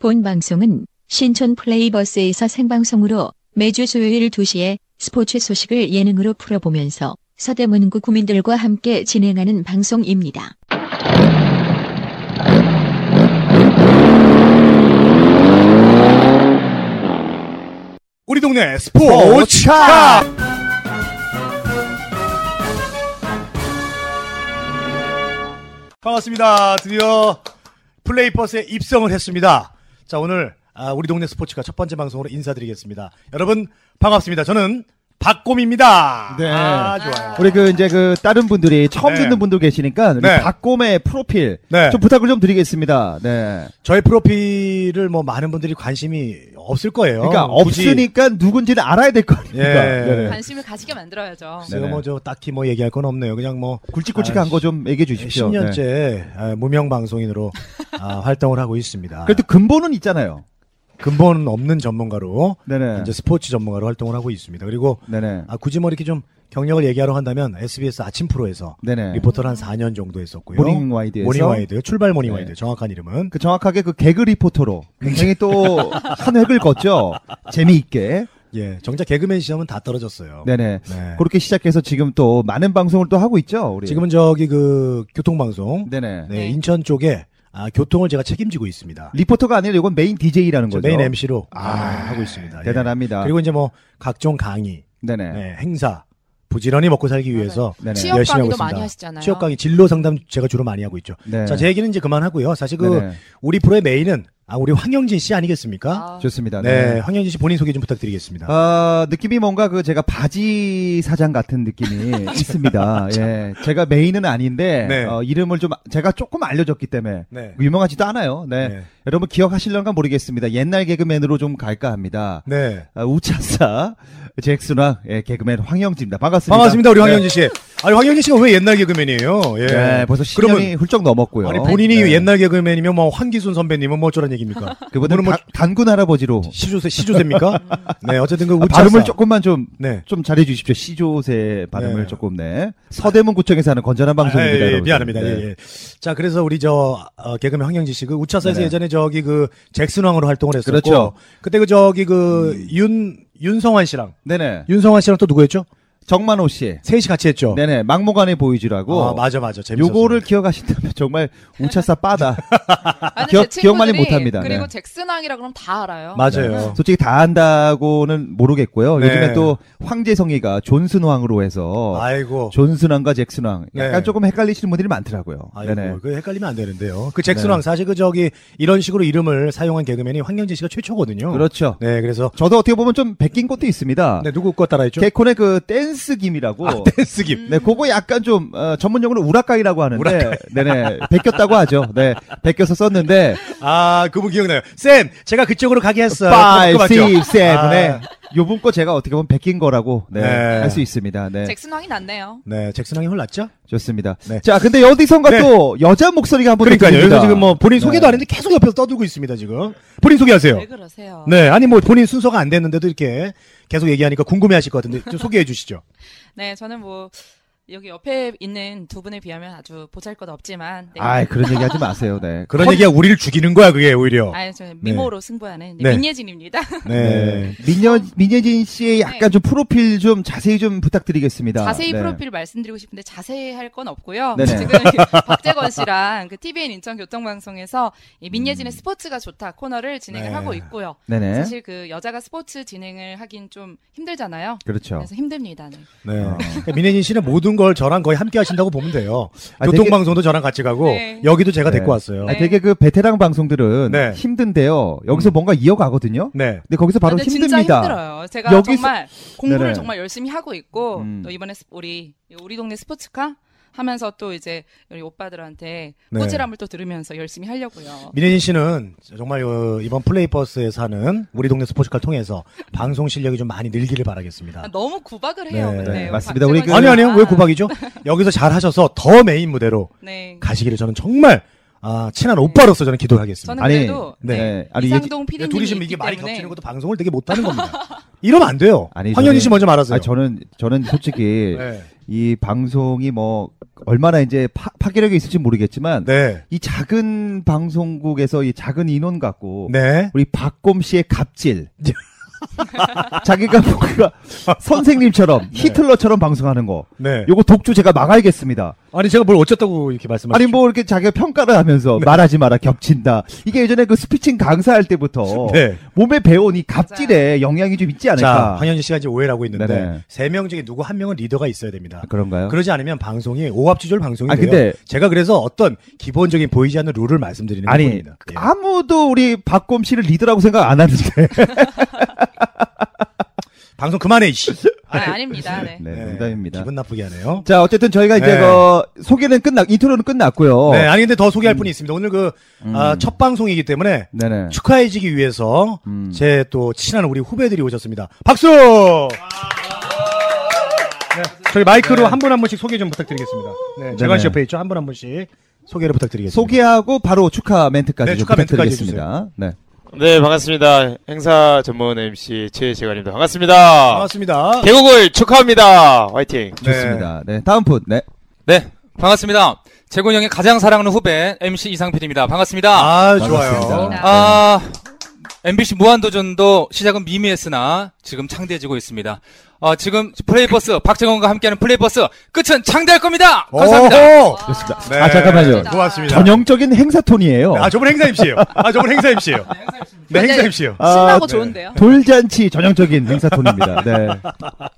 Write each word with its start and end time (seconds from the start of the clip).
본 0.00 0.22
방송은 0.22 0.86
신촌 1.08 1.54
플레이버스에서 1.54 2.48
생방송으로 2.48 3.32
매주 3.54 3.84
수요일 3.84 4.30
2시에 4.30 4.78
스포츠 4.98 5.38
소식을 5.38 5.92
예능으로 5.92 6.32
풀어보면서 6.32 7.16
서대문구 7.36 8.00
구민들과 8.00 8.56
함께 8.56 9.04
진행하는 9.04 9.62
방송입니다. 9.62 10.56
우리 18.26 18.40
동네 18.40 18.78
스포츠카! 18.78 20.22
반갑습니다. 26.00 26.76
드디어 26.76 27.42
플레이버스에 28.04 28.62
입성을 28.62 29.12
했습니다. 29.12 29.74
자, 30.10 30.18
오늘 30.18 30.56
아, 30.74 30.92
우리 30.92 31.06
동네 31.06 31.28
스포츠카 31.28 31.62
첫 31.62 31.76
번째 31.76 31.94
방송으로 31.94 32.28
인사드리겠습니다. 32.30 33.12
여러분 33.32 33.68
반갑습니다. 34.00 34.42
저는 34.42 34.82
박곰입니다. 35.20 36.36
네. 36.38 36.50
아, 36.50 36.98
좋아요. 36.98 37.34
우리 37.38 37.50
그 37.50 37.68
이제 37.68 37.88
그 37.88 38.14
다른 38.22 38.46
분들이 38.48 38.88
처음 38.88 39.14
네. 39.14 39.20
듣는 39.20 39.38
분들 39.38 39.58
계시니까 39.58 40.12
우리 40.12 40.22
네. 40.22 40.40
박곰의 40.40 41.00
프로필 41.00 41.58
네. 41.68 41.90
좀 41.90 42.00
부탁을 42.00 42.26
좀 42.26 42.40
드리겠습니다. 42.40 43.18
네. 43.22 43.66
저의 43.82 44.00
프로필을 44.00 45.10
뭐 45.10 45.22
많은 45.22 45.50
분들이 45.50 45.74
관심이 45.74 46.36
없을 46.56 46.90
거예요. 46.90 47.18
그러니까 47.20 47.44
어, 47.44 47.62
굳이 47.64 47.82
없으니까 47.88 48.30
누군지는 48.30 48.82
알아야 48.82 49.10
될거 49.10 49.34
아닙니까? 49.34 49.64
예. 49.64 50.04
네네. 50.06 50.28
관심을 50.30 50.62
가지게 50.62 50.94
만들어야죠. 50.94 51.60
제가. 51.68 51.86
뭐 51.88 52.06
저 52.06 52.20
딱히 52.24 52.50
뭐 52.50 52.66
얘기할 52.66 52.90
건 52.90 53.04
없네요. 53.04 53.36
그냥 53.36 53.60
뭐 53.60 53.78
굵직굵직한 53.92 54.48
거좀 54.48 54.88
얘기해 54.88 55.04
주십시오. 55.04 55.50
네. 55.50 55.58
10년째 55.58 56.56
무명 56.56 56.88
방송인으로 56.88 57.52
아, 58.00 58.20
활동을 58.20 58.58
하고 58.58 58.76
있습니다. 58.78 59.24
그래도 59.26 59.42
근본은 59.42 59.92
있잖아요. 59.94 60.44
근본 61.00 61.48
없는 61.48 61.78
전문가로 61.78 62.56
네네. 62.66 63.00
이제 63.02 63.12
스포츠 63.12 63.50
전문가로 63.50 63.86
활동을 63.86 64.14
하고 64.14 64.30
있습니다. 64.30 64.64
그리고 64.66 64.98
네네. 65.06 65.44
아, 65.48 65.56
굳이 65.56 65.78
뭐 65.80 65.90
이렇게 65.90 66.04
좀 66.04 66.22
경력을 66.50 66.84
얘기하려 66.84 67.14
한다면 67.14 67.54
SBS 67.56 68.02
아침 68.02 68.26
프로에서 68.28 68.76
네네. 68.82 69.12
리포터를 69.14 69.48
한 69.48 69.56
4년 69.56 69.94
정도 69.94 70.20
했었고요. 70.20 70.56
모닝 70.60 70.92
와이드에서 70.92 71.24
모닝 71.24 71.44
와이드, 71.46 71.82
출발 71.82 72.12
모닝 72.12 72.30
네. 72.32 72.36
와이드 72.36 72.54
정확한 72.54 72.90
이름은 72.90 73.30
그 73.30 73.38
정확하게 73.38 73.82
그 73.82 73.92
개그 73.92 74.22
리포터로 74.22 74.82
굉장히 75.00 75.34
또 75.36 75.90
한 76.18 76.36
획을 76.36 76.58
그었죠. 76.58 77.14
재미있게. 77.52 78.26
예 78.52 78.78
정작 78.82 79.04
개그맨 79.04 79.38
시험은 79.38 79.66
다 79.66 79.78
떨어졌어요. 79.78 80.42
네네. 80.44 80.80
네. 80.84 81.14
그렇게 81.18 81.38
시작해서 81.38 81.80
지금 81.80 82.10
또 82.16 82.42
많은 82.42 82.72
방송을 82.72 83.08
또 83.08 83.16
하고 83.16 83.38
있죠. 83.38 83.76
우리. 83.76 83.86
지금은 83.86 84.08
저기 84.08 84.48
그 84.48 85.04
교통방송 85.14 85.88
네네. 85.88 86.26
네, 86.28 86.48
인천 86.48 86.82
쪽에 86.82 87.26
아, 87.52 87.68
교통을 87.70 88.08
제가 88.08 88.22
책임지고 88.22 88.66
있습니다. 88.66 89.10
리포터가 89.14 89.56
아니라 89.56 89.74
이건 89.74 89.94
메인 89.94 90.16
DJ라는 90.16 90.70
저 90.70 90.78
거죠. 90.78 90.88
메인 90.88 91.00
MC로 91.00 91.48
아, 91.50 91.60
아, 91.60 92.08
하고 92.10 92.22
있습니다. 92.22 92.60
예. 92.60 92.64
대단합니다. 92.64 93.22
그리고 93.24 93.40
이제 93.40 93.50
뭐 93.50 93.70
각종 93.98 94.36
강의, 94.36 94.84
네네. 95.02 95.32
네, 95.32 95.56
행사 95.58 96.04
부지런히 96.50 96.88
먹고 96.90 97.08
살기 97.08 97.34
위해서 97.34 97.72
네네. 97.78 97.94
취업 97.94 98.18
열심히 98.18 98.40
하고 98.40 98.48
강의도 98.50 98.54
있습니다. 98.54 98.64
많이 98.64 98.80
하시잖아요. 98.82 99.22
취업 99.22 99.38
강의 99.38 99.56
진로 99.56 99.86
상담 99.88 100.18
제가 100.28 100.48
주로 100.48 100.64
많이 100.64 100.82
하고 100.82 100.98
있죠. 100.98 101.14
네. 101.24 101.46
자, 101.46 101.56
제 101.56 101.66
얘기는 101.68 101.88
이제 101.88 102.00
그만하고요. 102.00 102.54
사실 102.54 102.76
그 102.76 102.86
네네. 102.86 103.12
우리 103.40 103.58
프로의 103.60 103.80
메인은 103.80 104.24
아, 104.52 104.56
우리 104.56 104.72
황영진 104.72 105.20
씨 105.20 105.32
아니겠습니까? 105.32 105.92
아, 105.92 106.18
좋습니다. 106.20 106.60
네, 106.60 106.98
황영진 106.98 107.30
씨 107.30 107.38
본인 107.38 107.56
소개 107.56 107.72
좀 107.72 107.80
부탁드리겠습니다. 107.82 108.46
아, 108.48 109.06
느낌이 109.08 109.38
뭔가 109.38 109.68
그 109.68 109.84
제가 109.84 110.02
바지 110.02 111.00
사장 111.02 111.32
같은 111.32 111.62
느낌이 111.62 112.24
있습니다. 112.34 113.08
예. 113.16 113.54
제가 113.64 113.86
메인은 113.86 114.24
아닌데, 114.24 114.86
네. 114.88 115.04
어, 115.04 115.22
이름을 115.22 115.60
좀 115.60 115.70
제가 115.88 116.10
조금 116.10 116.42
알려졌기 116.42 116.88
때문에 116.88 117.26
네. 117.30 117.54
유명하지도 117.60 118.04
않아요. 118.06 118.44
네. 118.48 118.68
네. 118.68 118.82
여러분 119.06 119.28
기억하실런가 119.28 119.92
모르겠습니다. 119.92 120.50
옛날 120.50 120.84
개그맨으로 120.84 121.38
좀 121.38 121.56
갈까 121.56 121.92
합니다. 121.92 122.42
네. 122.44 122.86
아, 122.94 123.04
우차사 123.04 123.94
잭슨왕 124.42 124.98
예, 125.08 125.22
개그맨 125.22 125.60
황영진입니다. 125.60 126.18
반갑습니다. 126.18 126.56
반갑습니다, 126.56 126.90
우리 126.90 126.96
네. 126.98 127.02
황영진 127.02 127.28
씨. 127.28 127.48
아니, 127.82 127.94
황영진 127.96 128.22
씨가 128.22 128.36
왜 128.38 128.52
옛날 128.54 128.76
개그맨이에요? 128.76 129.54
예. 129.58 129.66
네, 129.66 130.06
벌써 130.06 130.22
10년이 130.22 130.34
그러면 130.36 130.74
훌쩍 130.74 131.02
넘었고요. 131.02 131.48
아니, 131.48 131.58
본인이 131.58 131.96
네. 132.02 132.12
옛날 132.12 132.38
개그맨이면 132.38 132.94
뭐 132.94 133.08
황기순 133.08 133.54
선배님은 133.54 133.98
뭐 133.98 134.08
어쩌란 134.08 134.32
얘기입니까? 134.32 134.76
그분은 134.92 135.24
뭐 135.24 135.32
다- 135.34 135.40
단군 135.54 135.88
할아버지로 135.88 136.42
시조세, 136.52 136.88
시조세입니까? 136.88 137.60
네, 138.08 138.18
어쨌든 138.18 138.46
그 138.46 138.54
아, 138.54 138.56
우차사. 138.58 138.82
발음을 138.82 139.04
조금만 139.04 139.42
좀 139.42 139.66
네. 139.78 140.02
좀 140.06 140.22
잘해 140.22 140.44
주십시오. 140.44 140.74
시조세 140.74 141.66
발음을 141.70 142.02
네. 142.02 142.06
조금 142.06 142.36
네. 142.36 142.72
서대문 142.90 143.34
구청에서 143.34 143.70
하는 143.70 143.82
건전한 143.82 144.14
방송입니다. 144.16 144.64
아, 144.64 144.68
예, 144.68 144.72
예. 144.74 144.80
미안합니다. 144.80 145.20
네. 145.20 145.26
예, 145.26 145.44
예. 145.50 145.54
자, 146.00 146.14
그래서 146.14 146.42
우리 146.42 146.58
저 146.58 147.06
어, 147.16 147.36
개그맨 147.38 147.66
황영지 147.66 147.92
씨그 147.92 148.14
우차사에서 148.14 148.58
네네. 148.58 148.66
예전에 148.66 148.88
저기 148.88 149.22
그 149.22 149.48
잭슨 149.72 150.04
왕으로 150.04 150.26
활동을 150.26 150.54
했었고 150.56 150.70
그렇죠. 150.70 151.12
음. 151.16 151.20
그때 151.40 151.58
그 151.58 151.66
저기 151.66 152.04
그윤 152.04 153.16
윤성환 153.40 153.86
씨랑 153.86 154.14
네네. 154.24 154.64
윤성환 154.68 155.00
씨랑 155.00 155.16
또 155.18 155.26
누구였죠? 155.26 155.64
정만호 156.06 156.48
씨. 156.48 156.76
셋이 156.82 157.02
같이 157.02 157.28
했죠. 157.28 157.54
네네. 157.54 157.84
막무가내 157.84 158.34
보이즈라고. 158.34 159.00
아, 159.04 159.14
맞아 159.14 159.38
맞아. 159.38 159.62
재밌었어요. 159.62 159.88
요거를 159.96 160.20
기억하신다면 160.22 160.92
정말 160.96 161.28
우차사 161.60 161.94
빠다. 161.96 162.36
아니, 163.14 163.28
기억- 163.28 163.48
제 163.50 163.60
기억 163.60 163.76
많이 163.76 163.92
못합니다. 163.92 164.40
그리고 164.40 164.62
네. 164.64 164.68
잭슨왕이라 164.68 165.36
그러면 165.36 165.52
다 165.54 165.84
알아요. 165.84 166.16
맞아요. 166.16 166.72
솔직히 166.74 166.96
다 166.96 167.20
한다고는 167.20 168.36
모르겠고요. 168.36 168.98
네. 168.98 169.06
요즘에 169.06 169.32
또 169.34 169.58
황제성이가 169.84 170.60
존슨왕으로 170.64 171.44
해서 171.44 171.96
아이고. 172.00 172.50
존슨왕과 172.52 173.14
잭슨왕 173.14 173.66
약간 173.76 173.92
네. 173.92 174.02
조금 174.02 174.24
헷갈리시는 174.24 174.68
분들이 174.68 174.88
많더라고요. 174.88 175.50
아이고, 175.54 175.74
네네. 175.76 175.96
그 176.02 176.16
헷갈리면 176.16 176.48
안 176.48 176.56
되는데요. 176.56 177.12
그 177.14 177.22
잭슨왕 177.22 177.62
사실 177.62 177.84
그 177.86 177.94
저기 177.94 178.30
이런 178.58 178.80
식으로 178.80 179.04
이름을 179.04 179.52
사용한 179.52 179.84
개그맨이 179.84 180.22
황영진 180.22 180.56
씨가 180.56 180.68
최초거든요. 180.68 181.30
그렇죠. 181.30 181.76
네, 181.80 182.00
그래서 182.00 182.32
저도 182.34 182.58
어떻게 182.58 182.74
보면 182.74 182.94
좀 182.94 183.14
베낀 183.14 183.46
것도 183.46 183.66
있습니다. 183.66 184.22
네, 184.24 184.32
누구 184.32 184.52
거 184.52 184.66
따라 184.66 184.82
했죠? 184.84 185.00
개콘의 185.00 185.34
그 185.36 185.60
댄스 185.66 185.99
김이라고. 186.16 186.68
아, 186.68 186.82
댄스 186.96 187.24
김. 187.24 187.48
네, 187.50 187.58
그거 187.58 187.88
약간 187.88 188.22
좀 188.22 188.50
어, 188.54 188.76
전문 188.76 189.02
용어로 189.02 189.22
우라카이라고 189.22 189.82
하는데, 189.82 190.00
우라카이. 190.00 190.36
네네 190.54 190.98
베꼈다고 191.10 191.54
하죠. 191.56 191.86
네, 191.94 192.14
베껴서 192.42 192.74
썼는데 192.74 193.36
아, 193.60 194.08
그분 194.12 194.30
기억나요. 194.30 194.60
쌤, 194.76 195.10
제가 195.24 195.44
그쪽으로 195.44 195.80
가게 195.80 196.02
했어요. 196.02 196.30
five, 196.32 196.72
그거 196.72 196.84
맞죠? 196.84 196.94
six, 197.08 197.30
seven. 197.36 197.70
네, 197.70 197.88
아, 197.88 198.00
요분 198.36 198.60
거 198.62 198.70
제가 198.70 198.94
어떻게 198.94 199.10
보면 199.10 199.26
베낀 199.26 199.58
거라고 199.58 200.06
네, 200.08 200.20
네. 200.20 200.26
할 200.28 200.70
수 200.70 200.80
있습니다. 200.80 201.30
네, 201.30 201.46
잭슨왕이 201.46 201.88
낫네요. 201.88 202.38
네, 202.44 202.70
잭슨왕이 202.72 203.08
홀랐죠? 203.08 203.48
좋습니다. 203.68 204.16
네. 204.28 204.40
자, 204.40 204.58
근데 204.60 204.82
어디선가 204.84 205.30
네. 205.30 205.40
또 205.40 205.76
여자 205.80 206.10
목소리가 206.12 206.52
한번 206.52 206.66
그러니까요. 206.66 206.96
여기서 207.00 207.20
지금 207.22 207.40
뭐 207.40 207.54
본인 207.54 207.80
소개도 207.80 208.02
네. 208.02 208.06
안 208.08 208.14
했는데 208.14 208.32
계속 208.32 208.52
옆에서 208.52 208.72
떠들고 208.72 209.02
있습니다, 209.04 209.34
지금. 209.36 209.74
본인 210.00 210.16
소개하세요. 210.18 210.56
왜 210.56 210.66
그러세요? 210.66 211.24
네, 211.28 211.48
아니 211.48 211.66
뭐 211.66 211.80
본인 211.80 212.06
순서가 212.06 212.38
안 212.38 212.50
됐는데도 212.50 212.86
이렇게 212.86 213.32
계속 213.70 213.88
얘기하니까 213.88 214.24
궁금해 214.24 214.56
하실 214.56 214.70
것 214.70 214.82
같은데 214.82 215.08
좀 215.08 215.18
소개해 215.18 215.44
주시죠. 215.46 215.82
네, 216.34 216.54
저는 216.54 216.80
뭐 216.80 217.10
여기 217.72 217.88
옆에 217.88 218.32
있는 218.40 218.86
두 218.88 219.00
분에 219.02 219.20
비하면 219.20 219.54
아주 219.54 219.88
보잘것 219.92 220.28
없지만 220.28 220.90
네. 220.94 221.00
아, 221.00 221.24
그런 221.24 221.50
얘기 221.50 221.62
하지 221.62 221.78
마세요. 221.78 222.18
네. 222.20 222.44
그런 222.48 222.70
얘기가 222.72 222.90
우리를 222.90 223.16
죽이는 223.16 223.54
거야, 223.54 223.72
그게 223.72 223.92
오히려. 223.92 224.32
아유, 224.34 224.52
저는 224.52 224.78
미모로 224.82 225.20
승부하는 225.20 225.78
네, 225.78 225.82
네. 225.90 225.96
민예진입니다. 225.96 226.60
네. 226.86 227.54
민여, 227.66 228.00
민예진 228.16 228.64
씨의 228.64 229.00
약간 229.00 229.18
네. 229.20 229.28
좀 229.30 229.40
프로필 229.42 229.98
좀 229.98 230.22
자세히 230.22 230.58
좀 230.58 230.80
부탁드리겠습니다. 230.80 231.64
자세히 231.64 231.92
네. 231.92 231.98
프로필 232.00 232.30
말씀드리고 232.30 232.76
싶은데 232.78 233.02
자세히 233.02 233.52
할 233.54 233.70
건 233.70 233.86
없고요. 233.86 234.34
네네. 234.36 234.56
지금 234.58 234.66
박재건 235.28 235.70
씨랑 235.70 236.26
그 236.26 236.36
TVN 236.36 236.72
인천 236.72 236.96
교통방송에서 236.96 237.92
이 238.20 238.30
민예진의 238.30 238.72
스포츠가 238.72 239.20
좋다 239.20 239.52
코너를 239.52 240.00
진행을 240.00 240.28
네. 240.30 240.34
하고 240.34 240.54
있고요. 240.54 240.96
네네. 241.06 241.34
사실 241.36 241.62
그 241.62 241.88
여자가 241.88 242.20
스포츠 242.20 242.64
진행을 242.64 243.20
하긴 243.20 243.48
좀 243.50 243.76
힘들잖아요. 243.92 244.58
그렇죠. 244.64 244.96
그래서 244.96 245.14
힘듭니다. 245.14 245.70
네. 245.70 245.78
네. 246.02 246.24
어. 246.24 246.36
그러니까 246.38 246.72
민혜진 246.72 247.02
씨는 247.02 247.22
모든 247.24 247.54
걸 247.60 247.74
저랑 247.74 248.02
거의 248.02 248.16
함께 248.16 248.38
하신다고 248.38 248.70
보면 248.70 248.90
돼요. 248.90 249.28
아, 249.58 249.66
교통방송도 249.66 250.22
저랑 250.22 250.40
같이 250.40 250.62
가고, 250.62 250.86
네. 250.86 251.20
여기도 251.24 251.52
제가 251.52 251.68
네. 251.70 251.76
데리고 251.76 251.92
왔어요. 251.92 252.24
아, 252.26 252.32
되게 252.32 252.58
그 252.58 252.74
베테랑 252.74 253.18
방송들은 253.18 253.90
네. 253.92 254.12
힘든데요. 254.14 255.00
여기서 255.06 255.28
음. 255.28 255.32
뭔가 255.34 255.52
이어가거든요. 255.52 256.30
네. 256.34 256.60
근데 256.66 256.76
거기서 256.78 256.98
바로 257.00 257.16
근데 257.16 257.24
힘듭니다. 257.30 257.58
진짜 257.58 257.76
힘들어요. 257.82 258.26
제가 258.30 258.50
여기서- 258.50 258.64
정말 258.76 259.08
공부를 259.36 259.64
네네. 259.66 259.74
정말 259.74 259.98
열심히 259.98 260.30
하고 260.30 260.54
있고 260.54 261.00
음. 261.00 261.20
또 261.22 261.30
이번에 261.30 261.52
스- 261.52 261.64
우리 261.70 262.14
우리 262.42 262.56
동네 262.56 262.76
스포츠카 262.76 263.36
하면서 263.72 264.12
또 264.18 264.32
이제 264.32 264.64
우리 264.90 265.00
오빠들한테 265.00 265.94
네. 266.10 266.20
꾸지람을 266.20 266.56
또 266.56 266.66
들으면서 266.66 267.16
열심히 267.16 267.48
하려고요. 267.48 268.10
민혜진 268.14 268.38
씨는 268.38 268.94
정말 269.16 269.42
어, 269.42 269.80
이번 269.80 270.02
플레이버스에서 270.02 270.82
하는 270.82 271.26
우리 271.32 271.48
동네 271.48 271.64
스포츠카를 271.64 272.00
통해서 272.00 272.44
방송 272.72 273.08
실력이 273.08 273.38
좀 273.38 273.48
많이 273.48 273.70
늘기를 273.70 274.04
바라겠습니다. 274.04 274.64
아, 274.64 274.68
너무 274.70 275.00
구박을 275.00 275.50
해요. 275.52 275.72
네. 275.72 275.82
네, 275.84 276.10
맞습니다. 276.10 276.46
우리 276.46 276.62
그-. 276.62 276.74
아니 276.74 276.86
아니요 276.86 277.14
왜 277.16 277.24
구박이죠? 277.24 277.68
여기서 278.06 278.30
잘 278.30 278.52
하셔서 278.52 278.90
더 278.94 279.22
메인 279.22 279.50
무대로 279.50 279.88
네. 280.02 280.36
가시기를 280.40 280.76
저는 280.76 280.94
정말 280.94 281.42
아, 281.82 282.10
친한 282.12 282.38
오빠로서 282.38 282.84
저는 282.84 282.98
기도하겠습니다. 282.98 283.50
저는 283.54 283.62
아니, 283.62 283.74
그래도 283.86 284.16
네. 284.20 284.36
네. 284.36 284.68
아니, 284.72 284.86
이상동 284.86 285.20
네, 285.20 285.26
PD님이 285.26 285.48
둘이 285.48 285.66
지금 285.66 285.82
이게 285.82 285.96
말이 285.96 286.16
때문에 286.16 286.32
겹치는 286.34 286.48
것도 286.50 286.60
방송을 286.60 286.96
되게 286.96 287.10
못하는 287.10 287.42
겁니다. 287.42 287.70
이러면 288.20 288.48
안 288.48 288.58
돼요. 288.58 288.90
아니, 288.94 289.12
황현희 289.12 289.40
씨 289.40 289.48
먼저 289.48 289.64
말하세요. 289.64 289.96
아, 289.96 289.98
저는 289.98 290.40
저는 290.58 290.82
솔직히 290.82 291.56
네. 291.58 291.82
이 292.06 292.36
방송이 292.38 293.10
뭐 293.10 293.50
얼마나 293.86 294.20
이제 294.20 294.48
파, 294.52 294.70
파괴력이 294.78 295.16
있을지 295.16 295.38
모르겠지만 295.38 296.04
네. 296.04 296.42
이 296.50 296.58
작은 296.58 297.44
방송국에서 297.44 298.42
이 298.42 298.52
작은 298.52 298.88
인원 298.88 299.18
갖고 299.18 299.68
네. 299.72 300.10
우리 300.12 300.26
박곰 300.26 300.82
씨의 300.82 301.04
갑질. 301.08 301.68
자기가 303.24 303.60
뭔가 303.60 304.12
선생님처럼 304.60 305.50
히틀러처럼 305.52 306.18
방송하는 306.18 306.66
거. 306.66 306.86
네. 306.96 307.24
요거 307.28 307.42
독주 307.42 307.74
제가 307.74 307.92
막아야겠습니다. 307.92 308.74
아니 308.92 309.08
제가 309.08 309.24
뭘 309.24 309.36
어쨌다고 309.36 309.92
이렇게 309.92 310.08
말씀하시죠? 310.08 310.34
아니 310.42 310.50
뭐 310.50 310.64
이렇게 310.66 310.82
자기가 310.84 311.12
평가를 311.12 311.56
하면서 311.56 311.98
말하지 312.04 312.38
마라 312.38 312.56
겹친다. 312.58 313.22
이게 313.44 313.60
예전에 313.62 313.84
그 313.84 313.94
speeching 313.96 314.36
강사할 314.38 314.84
때부터 314.84 315.48
네. 315.54 315.76
몸에 315.94 316.18
배인 316.20 316.56
이 316.56 316.62
갑질에 316.62 317.40
영향이 317.40 317.76
좀 317.76 317.88
있지 317.90 318.06
자, 318.06 318.12
않을까. 318.12 318.56
황현희 318.56 318.82
씨가 318.82 318.98
이제 318.98 319.08
오해를 319.08 319.32
하고 319.32 319.44
있는데. 319.44 320.00
세 320.08 320.28
명 320.28 320.48
중에 320.48 320.64
누구 320.64 320.82
한 320.82 320.96
명은 320.98 321.16
리더가 321.16 321.46
있어야 321.46 321.70
됩니다. 321.70 322.00
아, 322.02 322.06
그런가요? 322.08 322.48
그러지 322.48 322.70
않으면 322.70 322.98
방송이 322.98 323.48
오합지졸 323.50 323.98
방송이 324.00 324.30
아, 324.30 324.34
돼요. 324.36 324.46
근데- 324.50 324.72
제가 324.84 325.08
그래서 325.08 325.38
어떤 325.38 325.76
기본적인 325.98 326.48
보이지 326.50 326.78
않는 326.78 326.92
룰을 326.96 327.18
말씀드리는 327.18 327.68
아니 327.68 327.84
겁니다. 327.84 328.16
예. 328.30 328.34
아무도 328.36 329.10
우리 329.10 329.36
박곰 329.36 329.82
씨를 329.84 330.04
리더라고 330.04 330.40
생각 330.40 330.68
안 330.70 330.80
하는데. 330.80 330.96
방송 333.80 333.98
그만해 333.98 334.28
이씨. 334.28 334.52
아, 334.88 334.98
아닙니다. 334.98 335.62
네. 335.62 335.78
네, 335.80 335.90
네, 335.94 336.04
농담입니다. 336.04 336.58
기분 336.58 336.74
나쁘게 336.74 337.04
하네요. 337.04 337.42
자, 337.46 337.62
어쨌든 337.62 337.90
저희가 337.90 338.18
이제 338.18 338.26
네. 338.26 338.40
그 338.40 338.82
소개는 339.02 339.40
끝났, 339.40 339.70
인트로는 339.70 340.04
끝났고요. 340.04 340.72
네, 340.72 340.86
아니 340.86 341.00
근데 341.02 341.14
더 341.16 341.30
소개할 341.30 341.54
분이 341.54 341.70
있습니다. 341.70 341.94
오늘 341.94 342.10
그 342.10 342.32
아, 342.74 342.92
음. 342.92 342.98
첫 342.98 343.16
방송이기 343.16 343.62
때문에 343.64 344.08
네네. 344.12 344.48
축하해주기 344.50 345.16
위해서 345.16 345.80
음. 345.86 346.10
제 346.14 346.44
또 346.50 346.72
친한 346.74 347.04
우리 347.06 347.20
후배들이 347.20 347.62
오셨습니다. 347.62 348.08
박수! 348.24 348.48
네, 351.16 351.22
저희 351.52 351.64
마이크로 351.64 352.06
한 352.06 352.18
분한 352.18 352.38
분씩 352.40 352.58
소개 352.58 352.76
좀 352.78 352.90
부탁드리겠습니다. 352.90 353.50
네, 353.80 353.96
재관 353.96 354.18
씨. 354.18 354.26
옆에 354.26 354.42
있죠? 354.42 354.58
한분한 354.58 354.84
분씩 354.86 355.28
소개를 355.66 355.92
부탁드리겠습니다. 355.92 356.34
소개하고 356.34 356.98
바로 356.98 357.30
축하 357.30 357.70
멘트까지 357.70 358.10
네, 358.10 358.16
좀 358.16 358.20
축하 358.20 358.36
멘트까지 358.36 358.70
부탁드리겠습니다. 358.70 359.28
네. 359.36 359.52
네, 359.98 360.20
반갑습니다. 360.20 360.94
행사 361.08 361.62
전문 361.64 361.98
MC 361.98 362.50
최재관입니다. 362.52 363.10
반갑습니다. 363.10 363.54
반갑습니다. 363.92 364.60
개국을 364.62 365.10
축하합니다. 365.10 366.08
화이팅. 366.12 366.54
좋습니다. 366.54 367.22
네. 367.26 367.42
다음 367.44 367.64
분. 367.64 367.80
네. 367.86 368.02
네, 368.46 368.70
반갑습니다. 368.98 369.62
재곤 369.88 370.14
형의 370.14 370.28
가장 370.28 370.60
사랑하는 370.60 370.92
후배 370.92 371.36
MC 371.40 371.70
이상필입니다. 371.70 372.28
반갑습니다. 372.28 372.70
아, 372.70 373.18
반갑습니다. 373.18 373.60
좋아요. 373.66 373.90
아, 374.02 374.60
MBC 375.42 375.74
무한도전도 375.74 376.68
시작은 376.70 377.04
미미했으나 377.04 377.90
지금 378.02 378.28
창대해지고 378.28 378.76
있습니다. 378.76 379.20
어, 379.62 379.76
지금 379.76 380.10
플레이버스 380.24 380.78
박정원과 380.78 381.28
함께하는 381.28 381.58
플레이버스 381.58 382.06
끝은 382.32 382.62
창대할 382.62 382.98
겁니다. 382.98 383.46
감사합니다. 383.50 383.96
오호! 384.22 384.36
좋습니다. 384.46 384.80
네. 384.88 384.98
아, 384.98 385.10
잠깐만요. 385.10 385.62
고맙습니다. 385.64 386.14
전형적인 386.16 386.74
행사 386.74 387.00
톤이에요. 387.02 387.56
아, 387.56 387.68
저분 387.68 387.88
행사 387.88 388.08
MC예요. 388.08 388.36
아, 388.54 388.72
저분 388.72 388.90
행사 388.90 389.10
MC예요. 389.10 389.46
네, 390.08 390.20
행사 390.20 390.42
MC예요. 390.44 390.76
아, 390.78 390.90
신나고 390.92 391.26
네. 391.26 391.30
좋은데요. 391.30 391.74
돌잔치 391.76 392.48
전형적인 392.48 393.06
행사 393.08 393.28
톤입니다. 393.28 393.82
네. 393.82 394.08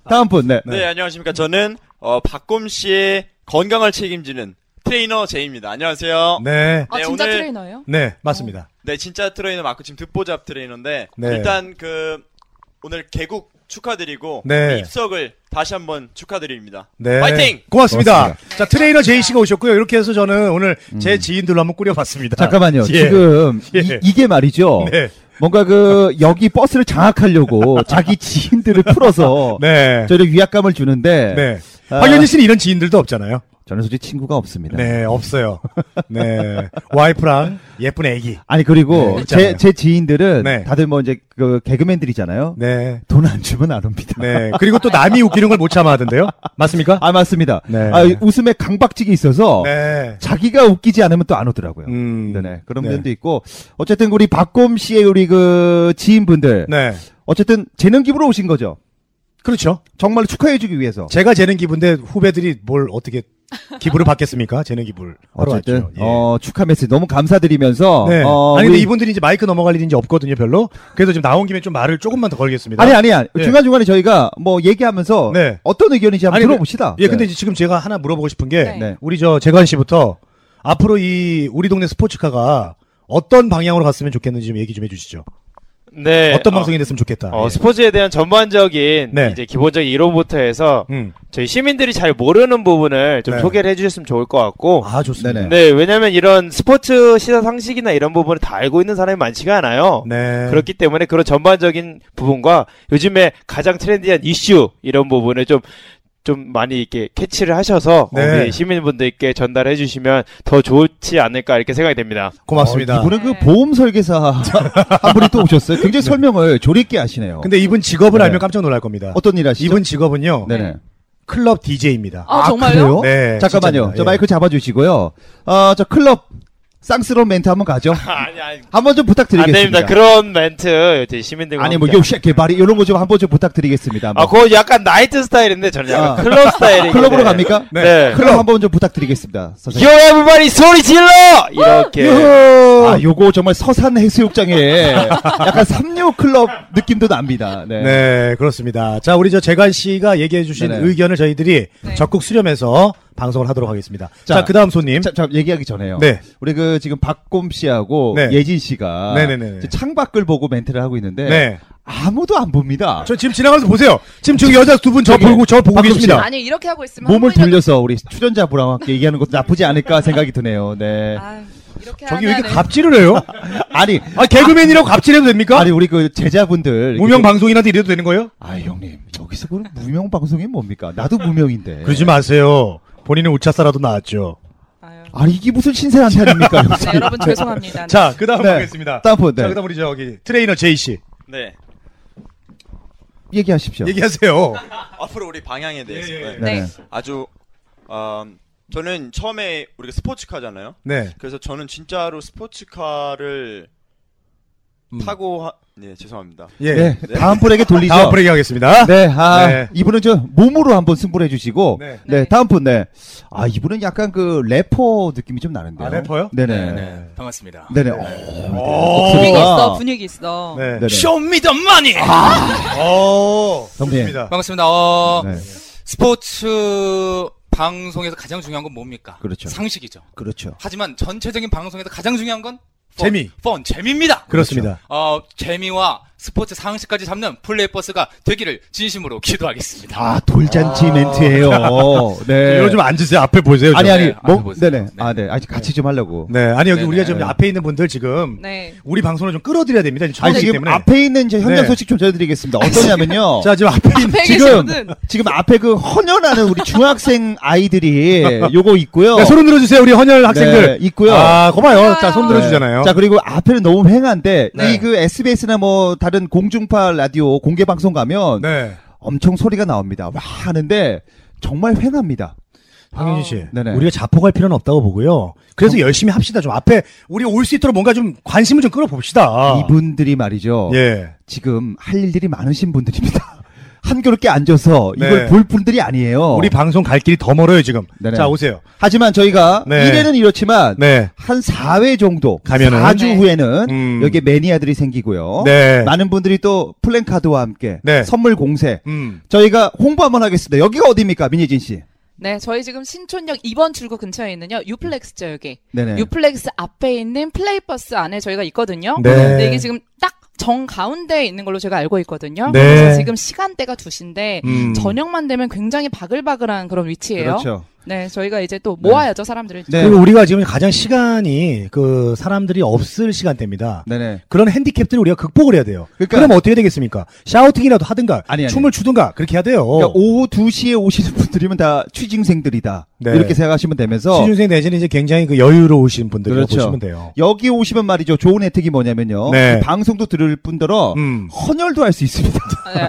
다음 0.09 0.29
분. 0.29 0.49
네. 0.49 0.61
네, 0.67 0.85
안녕하십니까. 0.87 1.33
저는 1.33 1.77
어, 2.01 2.19
박곰 2.19 2.67
씨의 2.67 3.27
건강을 3.47 3.93
책임지는 3.93 4.57
트레이너 4.83 5.27
제이입니다. 5.27 5.71
안녕하세요. 5.71 6.41
네. 6.43 6.87
아, 6.91 6.97
네, 6.99 7.05
진짜 7.05 7.23
오늘- 7.25 7.37
트레이너예요? 7.37 7.85
네, 7.87 8.17
맞습니다. 8.23 8.69
네, 8.83 8.97
진짜 8.97 9.33
트레이너 9.33 9.63
맞고 9.63 9.85
지금 9.85 9.97
듣보잡 9.97 10.45
트레이너인데 10.45 11.07
네. 11.17 11.29
일단 11.29 11.75
그 11.79 12.21
오늘 12.83 13.07
개국 13.13 13.52
축하드리고 13.73 14.43
네. 14.45 14.81
입성을 14.81 15.33
다시 15.51 15.73
한번 15.73 16.11
축하드립니다. 16.13 16.89
네. 16.99 17.21
파이팅! 17.21 17.61
고맙습니다. 17.71 18.37
자, 18.57 18.65
트레이너 18.67 19.01
제이 19.01 19.23
씨가 19.23 19.41
오셨고요. 19.41 19.75
이렇게 19.75 19.97
해서 19.97 20.13
저는 20.13 20.51
오늘 20.51 20.77
제 21.01 21.19
지인들로 21.19 21.59
한번 21.61 21.75
꾸려봤습니다. 21.77 22.37
음. 22.37 22.39
잠깐만요. 22.39 22.81
예. 22.81 22.85
지금 22.85 23.63
예. 23.75 24.01
이게 24.03 24.27
말이죠. 24.27 24.87
네. 24.91 25.09
뭔가 25.39 25.65
그 25.65 26.15
여기 26.21 26.51
버스를 26.51 26.85
장악하려고 26.85 27.83
자기 27.89 28.17
지인들을 28.17 28.83
풀어서 28.95 29.59
네. 29.61 30.05
저희를 30.09 30.31
위압감을 30.31 30.75
주는데 30.75 31.35
네. 31.35 31.59
아. 31.89 32.01
황현희 32.01 32.27
씨는 32.27 32.45
이런 32.45 32.59
지인들도 32.59 32.99
없잖아요. 32.99 33.41
저는 33.65 33.83
솔직히 33.83 34.09
친구가 34.09 34.37
없습니다. 34.37 34.77
네, 34.77 35.05
없어요. 35.05 35.61
네. 36.09 36.69
와이프랑 36.93 37.59
예쁜 37.81 38.07
애기. 38.07 38.39
아니 38.47 38.65
그리고 38.65 39.19
네. 39.19 39.25
제, 39.25 39.57
제 39.57 39.73
지인들은 39.73 40.43
네. 40.43 40.65
다들 40.65 40.87
뭐 40.89 41.01
이제 41.01 41.19
그 41.37 41.61
개그맨들이잖아요. 41.65 42.57
네. 42.59 43.01
돈 43.09 43.23
안 43.27 43.41
주면 43.43 43.71
안 43.71 43.85
옵니다. 43.85 44.15
네. 44.21 44.51
그리고 44.59 44.79
또 44.81 44.89
남이 44.91 45.23
웃기는 45.23 45.49
걸 45.49 45.59
못 45.59 45.69
참아 45.69 45.93
하던데요? 45.93 46.29
맞습니까? 46.57 46.99
아 47.01 47.13
맞습니다. 47.13 47.61
네. 47.69 47.79
아, 47.93 48.03
웃음에 48.21 48.53
강박증이 48.53 49.13
있어서 49.13 49.63
네. 49.65 50.17
자기가 50.19 50.65
웃기지 50.65 51.03
않으면 51.05 51.25
또 51.27 51.37
안 51.37 51.47
오더라고요. 51.49 51.87
음. 51.87 52.33
네네 52.33 52.63
그런 52.67 52.83
네. 52.85 52.91
면도 52.91 53.11
있고 53.11 53.43
어쨌든 53.77 54.11
우리 54.13 54.27
박곰 54.27 54.77
씨의 54.77 55.05
우리 55.05 55.27
그 55.29 55.93
지인분들 55.97 56.67
네. 56.69 56.95
어쨌든 57.27 57.67
재능 57.77 58.03
기부로 58.03 58.27
오신 58.27 58.49
거죠. 58.49 58.77
그렇죠. 59.45 59.81
정말 59.99 60.27
축하해주기 60.27 60.79
위해서. 60.79 61.07
제가 61.11 61.35
재능 61.35 61.57
기부인데 61.57 61.93
후배들이 61.95 62.57
뭘 62.65 62.87
어떻게 62.93 63.23
기부를 63.81 64.05
받겠습니까? 64.05 64.63
재능 64.65 64.85
기부를 64.85 65.17
하러 65.37 65.53
어쨌든 65.53 65.75
왔죠. 65.85 65.91
예. 65.97 66.01
어, 66.01 66.39
축하 66.41 66.65
메시지 66.65 66.89
너무 66.89 67.07
감사드리면서 67.07 68.07
네. 68.09 68.23
어, 68.25 68.57
아니 68.59 68.67
근데 68.67 68.79
우리- 68.79 68.83
이분들이 68.83 69.11
이제 69.11 69.21
마이크 69.21 69.45
넘어갈 69.45 69.75
일이 69.75 69.85
이제 69.85 69.97
없거든요, 69.97 70.35
별로. 70.35 70.69
그래서 70.95 71.13
지금 71.13 71.23
나온 71.23 71.47
김에 71.47 71.61
좀 71.61 71.73
말을 71.73 71.99
조금만 71.99 72.31
더 72.31 72.37
걸겠습니다. 72.37 72.83
아니 72.83 72.93
아니야 72.93 73.25
예. 73.37 73.43
중간 73.43 73.63
중간에 73.65 73.85
저희가 73.85 74.31
뭐 74.41 74.61
얘기하면서 74.63 75.31
네. 75.35 75.59
어떤 75.65 75.93
의견인지 75.93 76.27
한번 76.27 76.37
아니, 76.37 76.47
들어봅시다. 76.47 76.97
예, 76.99 77.09
근데 77.09 77.25
네. 77.25 77.31
이제 77.31 77.35
지금 77.35 77.55
제가 77.55 77.79
하나 77.79 77.99
물어보고 77.99 78.29
싶은 78.29 78.49
게 78.49 78.63
네. 78.65 78.77
네. 78.79 78.97
우리 79.01 79.19
저 79.19 79.39
재관 79.39 79.67
씨부터 79.67 80.19
앞으로 80.63 80.99
이 80.99 81.49
우리 81.53 81.69
동네 81.69 81.87
스포츠카가 81.87 82.77
어떤 83.09 83.49
방향으로 83.49 83.85
갔으면 83.85 84.13
좋겠는지 84.13 84.47
좀 84.47 84.57
얘기 84.57 84.73
좀 84.75 84.85
해주시죠. 84.85 85.25
네. 85.95 86.33
어떤 86.35 86.55
어, 86.55 86.57
방송이 86.57 86.79
됐으면 86.79 86.97
좋겠다. 86.97 87.29
어, 87.33 87.45
예. 87.47 87.49
스포츠에 87.51 87.91
대한 87.91 88.11
전반적인 88.11 89.11
네. 89.13 89.29
이제 89.33 89.45
기본적인 89.45 89.89
이론부터 89.89 90.39
해서 90.39 90.87
음. 90.91 91.13
저희 91.31 91.47
시민들이 91.47 91.93
잘 91.93 92.13
모르는 92.13 92.65
부분을 92.65 93.23
좀 93.23 93.37
네. 93.37 93.41
소개를 93.41 93.71
해주셨으면 93.71 94.07
좋을 94.07 94.27
것 94.27 94.39
같고 94.39 94.85
아 94.87 95.03
좋습니다. 95.03 95.49
네네. 95.49 95.49
네, 95.49 95.71
왜냐면 95.71 96.13
이런 96.13 96.51
스포츠 96.51 97.19
시사 97.19 97.43
상식이나 97.43 97.93
이런 97.93 98.13
부분을 98.13 98.39
다 98.39 98.57
알고 98.57 98.81
있는 98.81 98.97
사람이 98.97 99.17
많지가 99.19 99.59
않아요. 99.59 100.05
네. 100.07 100.47
그렇기 100.51 100.75
때문에 100.75 101.07
그런 101.07 101.25
전반적인 101.25 102.01
부분과 102.17 102.67
요즘에 102.91 103.33
가장 103.47 103.79
트렌디한 103.79 104.21
이슈 104.23 104.71
이런 104.83 105.09
부분을 105.09 105.47
좀, 105.47 105.61
좀 106.25 106.53
많이 106.53 106.79
이렇게 106.79 107.09
캐치를 107.15 107.57
하셔서 107.57 108.09
네. 108.13 108.43
우리 108.43 108.53
시민분들께 108.53 109.33
전달해 109.33 109.75
주시면 109.75 110.23
더 110.45 110.63
좋지 110.63 111.19
않을까 111.19 111.57
이렇게 111.57 111.75
생각이 111.75 111.95
됩니다. 111.97 112.31
고맙습니다. 112.47 112.99
어, 112.99 113.01
이분은 113.01 113.23
그 113.23 113.29
네. 113.31 113.39
보험 113.41 113.75
설계사 113.75 114.21
한 114.21 115.13
분이 115.15 115.29
또 115.33 115.43
오셨어요. 115.43 115.81
굉장히 115.81 116.03
설명을 116.03 116.61
조리 116.61 116.81
있게 116.83 116.99
하시네요. 116.99 117.41
근데 117.41 117.59
이분 117.59 117.81
직업을 117.81 118.19
네. 118.19 118.27
알면 118.27 118.39
깜짝 118.39 118.61
놀랄 118.63 118.81
겁니다. 118.81 119.13
어떤 119.15 119.37
일 119.37 119.49
하시죠? 119.49 119.67
이분 119.67 119.83
직업은요. 119.83 120.47
네네. 120.49 120.75
클럽 121.27 121.63
DJ입니다. 121.63 122.27
아, 122.29 122.47
정말요? 122.47 122.73
그래요? 122.73 123.01
네. 123.03 123.39
잠깐만요. 123.39 123.71
진짜입니다. 123.73 123.97
저 123.97 124.03
예. 124.03 124.05
마이크 124.05 124.27
잡아주시고요. 124.27 125.13
어, 125.47 125.75
저 125.77 125.85
클럽 125.85 126.29
쌍스러운 126.83 127.29
멘트 127.29 127.49
한번 127.49 127.65
가죠. 127.65 127.93
아니, 128.07 128.41
아니. 128.41 128.61
한번 128.73 128.95
좀안 128.97 129.07
부탁드리겠습니다. 129.07 129.59
됩니다. 129.59 129.87
그런 129.87 130.33
멘트 130.33 131.07
저희 131.09 131.23
시민들과 131.23 131.65
아니 131.65 131.77
뭐 131.79 131.87
함께. 131.87 131.99
요새끼 131.99 132.33
발이 132.33 132.55
이런 132.55 132.77
거 132.77 132.83
좀 132.85 132.97
한번 132.97 133.19
좀 133.21 133.29
부탁드리겠습니다. 133.31 134.13
아, 134.17 134.27
그거 134.27 134.51
약간 134.51 134.83
나이트 134.83 135.23
스타일인데 135.23 135.71
저는 135.71 135.93
약간 135.93 136.11
아. 136.11 136.23
클럽 136.23 136.51
스타일이 136.55 136.91
클럽으로 136.93 137.23
갑니까? 137.23 137.65
네. 137.71 138.13
클럽 138.17 138.37
한번 138.39 138.61
좀 138.61 138.71
부탁드리겠습니다. 138.71 139.53
선생님. 139.57 139.89
요 139.89 139.93
에브바리 139.93 140.51
소리 140.51 140.83
질러 140.83 141.07
이렇게 141.53 142.09
아, 142.11 142.99
요거 143.01 143.31
정말 143.31 143.55
서산 143.55 143.97
해수욕장에 143.97 144.93
약간 145.47 145.65
삼류 145.65 146.13
클럽 146.17 146.51
느낌도 146.75 147.07
납니다. 147.07 147.65
네. 147.69 147.83
네, 147.83 148.35
그렇습니다. 148.39 148.99
자, 149.01 149.15
우리 149.15 149.31
저 149.31 149.39
재관 149.39 149.71
씨가 149.71 150.19
얘기해 150.19 150.43
주신 150.43 150.69
네네. 150.69 150.85
의견을 150.87 151.15
저희들이 151.17 151.67
네. 151.83 151.95
적극 151.95 152.23
수렴해서 152.25 152.93
방송을 153.17 153.49
하도록 153.49 153.69
하겠습니다. 153.69 154.09
자, 154.25 154.35
자, 154.35 154.45
그 154.45 154.53
다음 154.53 154.71
손님. 154.71 155.01
자, 155.03 155.13
자, 155.15 155.29
얘기하기 155.33 155.65
전에요. 155.65 155.99
네. 155.99 156.21
우리 156.41 156.55
그 156.55 156.79
지금 156.81 156.99
박곰 156.99 157.51
씨하고 157.51 158.15
네. 158.17 158.31
예진 158.33 158.59
씨가 158.59 159.15
네네네. 159.17 159.69
창밖을 159.69 160.25
보고 160.25 160.49
멘트를 160.49 160.81
하고 160.83 160.97
있는데 160.97 161.29
네. 161.29 161.59
아무도 161.85 162.37
안 162.39 162.53
봅니다. 162.53 163.05
저 163.07 163.17
지금 163.17 163.33
지나가면서 163.33 163.67
보세요. 163.67 163.99
지금 164.21 164.37
저기 164.37 164.55
여자 164.55 164.77
두 164.77 164.91
분 164.93 165.03
저 165.05 165.17
보고 165.19 165.45
저 165.47 165.61
보고. 165.63 165.83
계십니다. 165.83 166.23
아니 166.25 166.41
이렇게 166.41 166.69
하고 166.69 166.85
있으면 166.85 167.11
몸을 167.13 167.33
돌려서 167.33 167.81
우리 167.81 167.97
출연자 167.97 168.47
분랑 168.47 168.71
함께 168.71 168.93
얘기하는 168.93 169.19
것도 169.19 169.31
나쁘지 169.33 169.65
않을까 169.65 170.01
생각이 170.01 170.31
드네요. 170.33 170.77
네. 170.79 171.17
아, 171.19 171.43
이렇게 171.83 172.07
저기 172.07 172.27
왜 172.27 172.33
이렇게 172.35 172.49
갑질을 172.49 172.95
해요? 172.95 173.19
아니, 173.73 173.99
아, 174.15 174.27
개그맨이라고 174.27 174.87
갑질해도 174.87 175.27
됩니까? 175.27 175.59
아니 175.59 175.71
우리 175.73 175.89
그 175.89 176.13
제자분들 176.13 176.97
무명 176.99 177.23
방송이라도 177.23 177.69
이래도 177.69 177.89
되는 177.89 178.05
거예요? 178.05 178.31
아 178.39 178.57
형님 178.59 178.99
여기서 179.19 179.49
그럼 179.49 179.65
무명 179.75 180.09
방송이 180.11 180.47
뭡니까? 180.47 180.93
나도 180.95 181.19
무명인데. 181.19 181.81
그러지 181.83 182.05
마세요. 182.05 182.79
본인은 183.05 183.31
웃찾사라도 183.33 183.79
나왔죠. 183.79 184.37
아유. 184.81 185.05
아 185.13 185.27
이게 185.27 185.51
무슨 185.51 185.73
신세 185.73 185.99
한탄입니까? 186.01 186.63
네, 186.63 186.91
여러분 186.95 187.19
죄송합니다. 187.21 187.87
자, 187.87 188.15
그 188.17 188.27
다음 188.27 188.43
네. 188.43 188.55
보겠습니다. 188.55 189.03
다음 189.03 189.17
분, 189.17 189.35
자, 189.37 189.43
네. 189.43 189.49
그 189.49 189.55
다음 189.55 189.65
우리 189.65 189.75
저기 189.75 190.19
트레이너 190.25 190.55
제이 190.55 190.77
씨. 190.77 190.99
네. 191.27 191.55
얘기하십시오. 193.33 193.87
얘기하세요. 193.87 194.55
앞으로 195.01 195.29
우리 195.29 195.43
방향에 195.43 195.85
대해서 195.85 196.13
예, 196.13 196.17
예. 196.17 196.37
네. 196.39 196.61
네. 196.61 196.67
아주 196.91 197.27
어, 197.89 198.25
저는 198.73 199.13
처음에 199.13 199.67
우리가 199.77 199.93
스포츠카잖아요. 199.93 200.77
네. 200.85 201.11
그래서 201.19 201.39
저는 201.39 201.67
진짜로 201.67 202.21
스포츠카를 202.21 203.69
음. 204.93 204.99
타고 204.99 205.47
하... 205.47 205.53
네 205.75 205.95
죄송합니다. 205.95 206.49
예. 206.61 206.75
네, 206.75 206.99
다음 207.15 207.41
분에게 207.41 207.65
돌리죠. 207.65 207.95
다음 207.95 208.11
브레이크 208.11 208.29
하겠습니다. 208.29 208.85
네, 208.85 209.07
아, 209.17 209.47
네. 209.47 209.69
이분은 209.73 210.03
저 210.03 210.17
몸으로 210.35 210.75
한번 210.75 210.97
승부를 210.97 211.25
해주시고, 211.25 211.79
네. 211.81 211.99
네, 212.07 212.19
네. 212.19 212.25
다음 212.27 212.47
분, 212.47 212.63
네. 212.65 212.85
아, 213.31 213.47
이분은 213.47 213.81
약간 213.81 214.13
그 214.13 214.43
래퍼 214.47 215.13
느낌이 215.17 215.41
좀 215.41 215.53
나는데요. 215.55 215.87
아, 215.89 215.91
래퍼요? 215.91 216.29
네네. 216.35 216.73
네. 216.73 217.09
반갑습니다. 217.17 217.69
네네. 217.75 217.91
오. 217.91 217.97
분위기 219.13 219.33
목소리가- 219.33 219.39
있어, 219.39 219.75
분위기 219.79 220.05
있어. 220.05 220.55
네. 220.59 220.73
네네. 220.75 220.89
쇼미더머니! 220.89 221.95
오. 222.79 223.69
형님. 223.79 223.93
좋습니다. 223.97 224.29
반갑습니다. 224.29 224.65
어, 224.69 225.23
네, 225.25 225.37
스포츠 225.87 227.27
방송에서 227.51 228.15
가장 228.17 228.41
중요한 228.43 228.63
건 228.63 228.75
뭡니까? 228.75 229.17
그렇죠. 229.21 229.49
상식이죠. 229.49 230.01
그렇죠. 230.15 230.55
하지만 230.61 230.97
전체적인 230.97 231.49
방송에서 231.51 231.89
가장 231.89 232.17
중요한 232.19 232.43
건 232.43 232.59
펀, 232.59 232.59
재미. 232.97 233.31
펀, 233.43 233.65
재미입니다. 233.65 234.25
그렇습니다. 234.27 234.79
어, 234.89 235.21
재미와 235.37 236.03
스포츠 236.23 236.55
상식까지 236.55 237.05
잡는 237.05 237.35
플레이버스가 237.43 238.07
되기를 238.23 238.61
진심으로 238.71 239.19
기도하겠습니다. 239.19 240.01
아, 240.01 240.21
돌잔치 240.25 240.85
멘트예요 240.85 241.51
네. 242.29 242.59
이거 242.59 242.71
좀 242.71 242.79
앉으세요. 242.79 243.19
앞에 243.23 243.41
보세요. 243.41 243.71
좀. 243.71 243.79
아니, 243.79 243.91
아니, 243.91 244.05
네, 244.07 244.15
뭐. 244.23 244.55
네네. 244.55 244.81
네. 244.83 244.87
아, 244.99 245.13
네. 245.13 245.27
아직 245.29 245.49
같이 245.49 245.75
좀 245.75 245.89
하려고. 245.89 246.29
네. 246.31 246.45
아니, 246.45 246.71
여기 246.71 246.83
네네. 246.83 246.89
우리가 246.89 247.05
지금 247.07 247.25
앞에 247.25 247.49
있는 247.49 247.65
분들 247.65 247.89
지금 247.89 248.39
네. 248.41 248.73
우리 248.85 249.03
방송을 249.03 249.33
좀 249.33 249.43
끌어들여야 249.43 249.83
됩니다. 249.83 250.07
지금 250.07 250.25
아니, 250.25 250.39
지금 250.39 250.53
때문에. 250.53 250.71
앞에 250.71 251.07
있는 251.07 251.29
제 251.29 251.41
현장 251.41 251.63
네. 251.63 251.67
소식 251.67 251.89
좀 251.89 251.99
전해드리겠습니다. 251.99 252.57
어떠냐면요. 252.57 253.41
자, 253.45 253.57
지금 253.57 253.73
앞에 253.73 253.89
있는 253.89 254.15
앞에 254.15 254.25
지금, 254.25 254.67
지금 255.09 255.27
앞에 255.27 255.59
그 255.59 255.75
헌혈하는 255.75 256.45
우리 256.45 256.63
중학생 256.63 257.35
아이들이 257.41 258.23
요거 258.53 258.77
있고요. 258.77 259.17
네, 259.17 259.25
손 259.25 259.45
들어주세요. 259.45 259.83
우리 259.83 259.91
헌혈 259.91 260.25
학생들. 260.25 260.67
네, 260.67 260.79
있고요. 260.83 261.15
아, 261.15 261.51
고마워요. 261.51 261.79
고마워요. 261.79 262.01
자, 262.01 262.13
손 262.13 262.29
들어주잖아요. 262.29 262.85
자, 262.85 262.93
그리고 262.93 263.19
앞에는 263.25 263.65
너무 263.65 263.89
횡한데, 263.89 264.51
네. 264.55 264.75
이그 264.75 264.95
SBS나 264.95 265.59
뭐 265.59 265.97
다른 265.97 266.12
공중파 266.29 266.93
라디오 266.93 267.39
공개 267.41 267.65
방송 267.65 267.93
가면 267.93 268.43
네. 268.43 268.73
엄청 268.99 269.37
소리가 269.37 269.65
나옵니다. 269.65 270.07
와 270.07 270.13
하는데 270.17 271.03
정말 271.41 271.77
횡합니다. 271.77 272.37
황현진 272.93 273.25
씨. 273.25 273.45
네네. 273.53 273.71
어. 273.71 273.75
우리가 273.75 273.91
자폭할 273.91 274.33
필요는 274.33 274.55
없다고 274.55 274.83
보고요. 274.83 275.35
그래서 275.57 275.79
열심히 275.79 276.13
합시다. 276.13 276.41
좀 276.41 276.53
앞에 276.53 276.83
우리 277.09 277.25
올 277.25 277.45
수 277.45 277.55
있도록 277.55 277.73
뭔가 277.75 277.93
좀 277.95 278.15
관심을 278.25 278.63
좀 278.63 278.71
끌어봅시다. 278.71 279.61
이분들이 279.61 280.15
말이죠. 280.17 280.71
예. 280.75 281.11
지금 281.27 281.75
할 281.79 281.97
일들이 281.97 282.29
많으신 282.29 282.73
분들입니다. 282.73 283.42
한겨울게 283.83 284.29
앉아서 284.29 284.93
이걸 284.97 285.25
네. 285.25 285.27
볼 285.27 285.45
분들이 285.45 285.81
아니에요. 285.81 286.35
우리 286.35 286.49
방송 286.49 286.83
갈 286.83 287.01
길이 287.01 287.17
더 287.19 287.35
멀어요, 287.35 287.63
지금. 287.63 287.83
네네. 288.01 288.17
자, 288.17 288.29
오세요. 288.29 288.61
하지만 288.79 289.13
저희가 289.13 289.65
네. 289.67 289.91
1회는 289.91 290.17
이렇지만 290.17 290.77
네. 290.79 291.11
한 291.17 291.41
4회 291.41 291.99
정도 291.99 292.39
가면은? 292.45 292.79
4주 292.81 293.03
네. 293.05 293.17
후에는 293.17 293.67
음. 293.71 294.01
여기에 294.03 294.23
매니아들이 294.23 294.75
생기고요. 294.75 295.43
네. 295.45 295.83
많은 295.83 296.11
분들이 296.11 296.39
또 296.39 296.75
플랜카드와 296.83 297.41
함께 297.41 297.81
네. 297.83 298.05
선물 298.05 298.37
공세 298.37 298.81
음. 298.87 299.21
저희가 299.29 299.73
홍보 299.79 300.05
한번 300.05 300.23
하겠습니다. 300.23 300.59
여기가 300.59 300.89
어디입니까, 300.89 301.29
민예진 301.29 301.59
씨? 301.59 301.83
네, 302.17 302.39
저희 302.39 302.63
지금 302.63 302.85
신촌역 302.85 303.39
2번 303.43 303.75
출구 303.75 303.97
근처에 303.99 304.33
있는요. 304.33 304.61
유플렉스죠, 304.65 305.33
여기. 305.33 305.59
네네. 305.73 305.99
유플렉스 305.99 306.51
앞에 306.57 306.95
있는 306.95 307.33
플레이버스 307.33 307.97
안에 307.97 308.21
저희가 308.21 308.45
있거든요. 308.45 308.97
네. 309.03 309.13
근데 309.13 309.47
이게 309.49 309.59
지금 309.59 309.81
딱 310.01 310.13
정 310.43 310.67
가운데에 310.67 311.25
있는 311.25 311.45
걸로 311.45 311.61
제가 311.61 311.77
알고 311.77 312.01
있거든요. 312.01 312.51
네. 312.51 312.61
그래서 312.61 312.99
지금 312.99 313.15
시간대가 313.15 313.77
2시인데 313.77 314.45
음. 314.45 314.75
저녁만 314.75 315.29
되면 315.29 315.49
굉장히 315.49 315.89
바글바글한 315.89 316.67
그런 316.67 316.89
위치예요. 316.89 317.25
그렇죠. 317.25 317.65
네, 317.85 318.09
저희가 318.09 318.41
이제 318.41 318.59
또 318.59 318.77
모아야죠, 318.81 319.25
사람들을. 319.25 319.65
네. 319.69 319.83
그리고 319.83 320.01
우리가 320.01 320.25
지금 320.27 320.43
가장 320.45 320.71
시간이 320.71 321.69
그 321.71 322.15
사람들이 322.17 322.63
없을 322.63 323.13
시간대입니다. 323.13 323.85
네네. 323.87 324.23
그런 324.29 324.49
핸디캡들을 324.49 325.01
우리가 325.01 325.17
극복을 325.17 325.55
해야 325.55 325.65
돼요. 325.65 325.89
그러니까- 325.97 326.17
그럼 326.19 326.31
어떻게 326.33 326.55
되겠습니까? 326.55 327.07
샤우팅이라도 327.25 327.85
하든가, 327.85 328.23
아니, 328.29 328.45
아니. 328.45 328.53
춤을 328.53 328.71
추든가 328.71 329.11
그렇게 329.13 329.37
해야 329.37 329.43
돼요. 329.43 329.67
그러니까 329.67 329.91
오후 329.95 330.27
2시에 330.29 330.81
오시는 330.81 331.13
분들이면 331.15 331.57
다 331.57 331.85
취직생들이다. 331.93 332.87
네. 332.99 333.17
이렇게 333.17 333.35
생각하시면 333.35 333.77
되면서 333.77 334.21
시중생 334.21 334.49
내지는 334.49 334.79
이제 334.79 334.87
굉장히 334.87 335.27
그 335.27 335.37
여유로우신 335.39 336.09
분들이라고 336.09 336.47
그렇죠. 336.47 336.67
보시면 336.71 336.79
돼요. 336.79 337.13
여기 337.19 337.49
오시면 337.49 337.85
말이죠. 337.85 338.17
좋은 338.17 338.43
혜택이 338.45 338.71
뭐냐면요. 338.71 339.31
네. 339.33 339.59
이 339.59 339.65
방송도 339.65 340.07
들을 340.07 340.37
뿐더러 340.37 340.95
음. 340.97 341.29
헌혈도 341.31 341.83
할 341.83 341.93
수 341.93 342.05
있습니다. 342.05 342.39
네. 342.75 342.89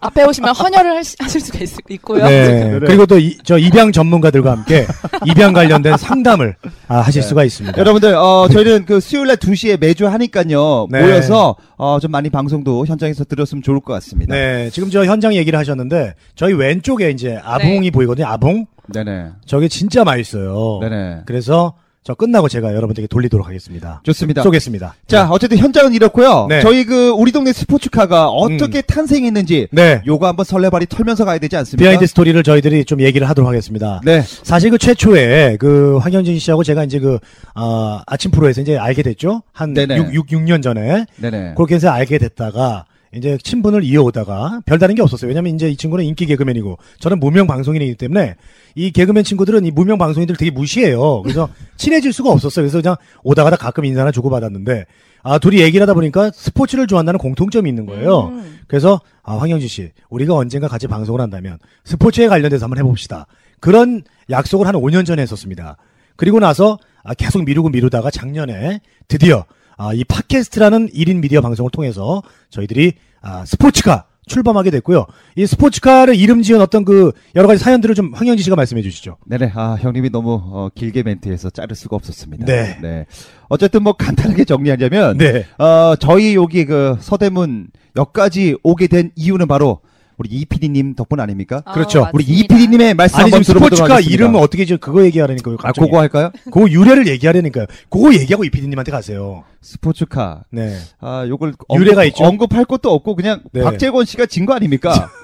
앞에 0.00 0.24
오시면 0.24 0.54
헌혈을 0.54 0.90
할 0.96 1.04
수- 1.04 1.16
하실 1.20 1.40
수가 1.40 1.60
있, 1.60 1.70
있고요. 1.88 2.24
네. 2.26 2.64
네. 2.74 2.78
그리고 2.80 3.06
또 3.06 3.14
저 3.44 3.56
입양 3.58 3.90
전문가들과 4.24 4.52
함께 4.52 4.86
입양 5.26 5.52
관련된 5.52 5.96
상담을 5.96 6.56
아, 6.88 6.98
하실 7.00 7.22
네. 7.22 7.28
수가 7.28 7.44
있습니다. 7.44 7.76
여러분들 7.78 8.14
어 8.14 8.48
저희는 8.50 8.86
그 8.86 9.00
수요일 9.00 9.28
날 9.28 9.36
2시에 9.36 9.78
매주 9.78 10.06
하니까요. 10.08 10.88
네. 10.90 11.02
모여서 11.02 11.56
어 11.76 11.98
좀 12.00 12.10
많이 12.10 12.28
방송도 12.28 12.86
현장에서 12.86 13.24
들었으면 13.24 13.62
좋을 13.62 13.80
것 13.80 13.92
같습니다. 13.94 14.34
네, 14.34 14.68
지금 14.70 14.90
저 14.90 15.04
현장 15.04 15.34
얘기를 15.34 15.58
하셨는데 15.58 16.14
저희 16.34 16.52
왼쪽에 16.54 17.10
이제 17.10 17.38
아붕이 17.42 17.90
보이거든요. 17.90 18.26
아붕. 18.26 18.66
네네. 18.92 19.28
저게 19.46 19.68
진짜 19.68 20.04
맛있어요. 20.04 20.78
네네. 20.82 21.22
그래서 21.24 21.74
저 22.04 22.14
끝나고 22.14 22.50
제가 22.50 22.74
여러분들께 22.74 23.06
돌리도록 23.06 23.46
하겠습니다. 23.46 24.02
좋습니다. 24.04 24.42
쏘겠습니다. 24.42 24.94
자, 25.06 25.26
어쨌든 25.30 25.56
현장은 25.56 25.94
이렇고요. 25.94 26.46
네. 26.50 26.60
저희 26.60 26.84
그 26.84 27.08
우리 27.12 27.32
동네 27.32 27.50
스포츠카가 27.54 28.28
어떻게 28.28 28.82
탄생했는지 28.82 29.68
네. 29.70 30.02
요거 30.06 30.26
한번 30.26 30.44
설레발이 30.44 30.84
털면서 30.84 31.24
가야 31.24 31.38
되지 31.38 31.56
않습니까? 31.56 31.82
비하인드 31.82 32.06
스토리를 32.06 32.42
저희들이 32.42 32.84
좀 32.84 33.00
얘기를 33.00 33.26
하도록 33.30 33.48
하겠습니다. 33.48 34.02
네. 34.04 34.22
사실 34.22 34.70
그 34.70 34.76
최초에 34.76 35.56
그 35.58 35.96
황현희 35.96 36.38
씨하고 36.38 36.62
제가 36.62 36.84
이제 36.84 36.98
그, 36.98 37.18
어, 37.54 38.00
아침 38.06 38.30
프로에서 38.30 38.60
이제 38.60 38.76
알게 38.76 39.02
됐죠? 39.02 39.42
한 39.52 39.72
네네. 39.72 39.96
6, 39.96 40.12
6, 40.12 40.26
6년 40.26 40.62
전에. 40.62 41.06
네네. 41.16 41.54
그렇게 41.56 41.76
해서 41.76 41.88
알게 41.88 42.18
됐다가 42.18 42.84
이제 43.16 43.38
친분을 43.42 43.84
이어오다가 43.84 44.60
별다른 44.66 44.94
게 44.94 45.02
없었어요. 45.02 45.28
왜냐면 45.28 45.54
이제 45.54 45.68
이 45.68 45.76
친구는 45.76 46.04
인기 46.04 46.26
개그맨이고 46.26 46.78
저는 47.00 47.20
무명 47.20 47.46
방송인이기 47.46 47.94
때문에 47.96 48.36
이 48.74 48.90
개그맨 48.90 49.24
친구들은 49.24 49.64
이 49.64 49.70
무명 49.70 49.98
방송인들 49.98 50.36
되게 50.36 50.50
무시해요. 50.50 51.22
그래서 51.22 51.48
친해질 51.76 52.12
수가 52.12 52.30
없었어요. 52.30 52.64
그래서 52.64 52.80
그냥 52.80 52.96
오다 53.22 53.44
가다 53.44 53.56
가끔 53.56 53.84
인사나 53.84 54.10
주고받았는데 54.10 54.86
아, 55.22 55.38
둘이 55.38 55.60
얘기를 55.60 55.82
하다 55.82 55.94
보니까 55.94 56.30
스포츠를 56.32 56.86
좋아한다는 56.86 57.18
공통점이 57.18 57.68
있는 57.68 57.86
거예요. 57.86 58.28
음. 58.28 58.58
그래서 58.68 59.00
아, 59.22 59.36
황영진 59.36 59.68
씨, 59.68 59.90
우리가 60.10 60.34
언젠가 60.34 60.68
같이 60.68 60.86
방송을 60.86 61.20
한다면 61.20 61.58
스포츠에 61.84 62.28
관련돼서 62.28 62.66
한번 62.66 62.78
해봅시다. 62.78 63.26
그런 63.58 64.02
약속을 64.28 64.66
한 64.66 64.74
5년 64.74 65.06
전에 65.06 65.22
했었습니다. 65.22 65.78
그리고 66.16 66.40
나서 66.40 66.78
아, 67.02 67.14
계속 67.14 67.44
미루고 67.44 67.70
미루다가 67.70 68.10
작년에 68.10 68.80
드디어 69.08 69.46
아, 69.76 69.92
이 69.92 70.04
팟캐스트라는 70.04 70.90
1인 70.90 71.20
미디어 71.20 71.40
방송을 71.40 71.70
통해서 71.70 72.22
저희들이 72.50 72.94
아, 73.20 73.44
스포츠카 73.44 74.06
출범하게 74.26 74.70
됐고요. 74.70 75.06
이 75.36 75.46
스포츠카를 75.46 76.16
이름 76.16 76.42
지은 76.42 76.60
어떤 76.60 76.84
그 76.84 77.12
여러 77.34 77.46
가지 77.46 77.62
사연들을 77.62 77.94
좀 77.94 78.12
황영진 78.14 78.42
씨가 78.44 78.56
말씀해 78.56 78.82
주시죠. 78.82 79.16
네네. 79.26 79.52
아, 79.54 79.76
형님이 79.78 80.10
너무 80.10 80.40
어, 80.42 80.68
길게 80.74 81.02
멘트해서 81.02 81.50
자를 81.50 81.76
수가 81.76 81.96
없었습니다. 81.96 82.46
네. 82.46 83.06
어쨌든 83.48 83.82
뭐 83.82 83.92
간단하게 83.92 84.44
정리하자면 84.44 85.18
네. 85.18 85.44
어, 85.58 85.94
저희 85.96 86.34
여기 86.34 86.64
그 86.64 86.96
서대문 87.00 87.68
역까지 87.96 88.56
오게 88.62 88.86
된 88.86 89.10
이유는 89.14 89.46
바로 89.46 89.80
우리 90.16 90.28
이 90.30 90.44
PD님 90.44 90.94
덕분 90.94 91.18
아닙니까? 91.20 91.62
아, 91.64 91.72
그렇죠. 91.72 92.06
우리 92.12 92.24
이 92.24 92.28
맞습니다. 92.42 92.54
PD님의 92.56 92.94
말씀 92.94 93.16
아니 93.16 93.22
한번 93.24 93.42
지금 93.42 93.52
들어보도록 93.54 93.76
스포츠카 93.78 93.94
하겠습니다. 93.96 94.14
이름은 94.14 94.40
어떻게 94.40 94.64
지금 94.64 94.78
그거 94.78 95.04
얘기하려니까 95.04 95.50
아, 95.52 95.56
갑자기 95.56 95.86
그거 95.86 95.98
할까요? 96.00 96.30
그거 96.52 96.68
유래를 96.70 97.06
얘기하려니까요. 97.08 97.66
그거 97.90 98.14
얘기하고 98.14 98.44
이 98.44 98.50
PD님한테 98.50 98.92
가세요. 98.92 99.44
스포츠카. 99.60 100.44
네. 100.50 100.76
아, 101.00 101.24
요걸 101.28 101.54
유래가 101.74 102.02
언급, 102.02 102.06
있죠? 102.08 102.24
언급할 102.24 102.64
것도 102.64 102.92
없고 102.92 103.16
그냥 103.16 103.40
네. 103.52 103.62
박재권 103.62 104.04
씨가 104.04 104.26
진 104.26 104.44
거 104.46 104.52
아닙니까? 104.54 105.10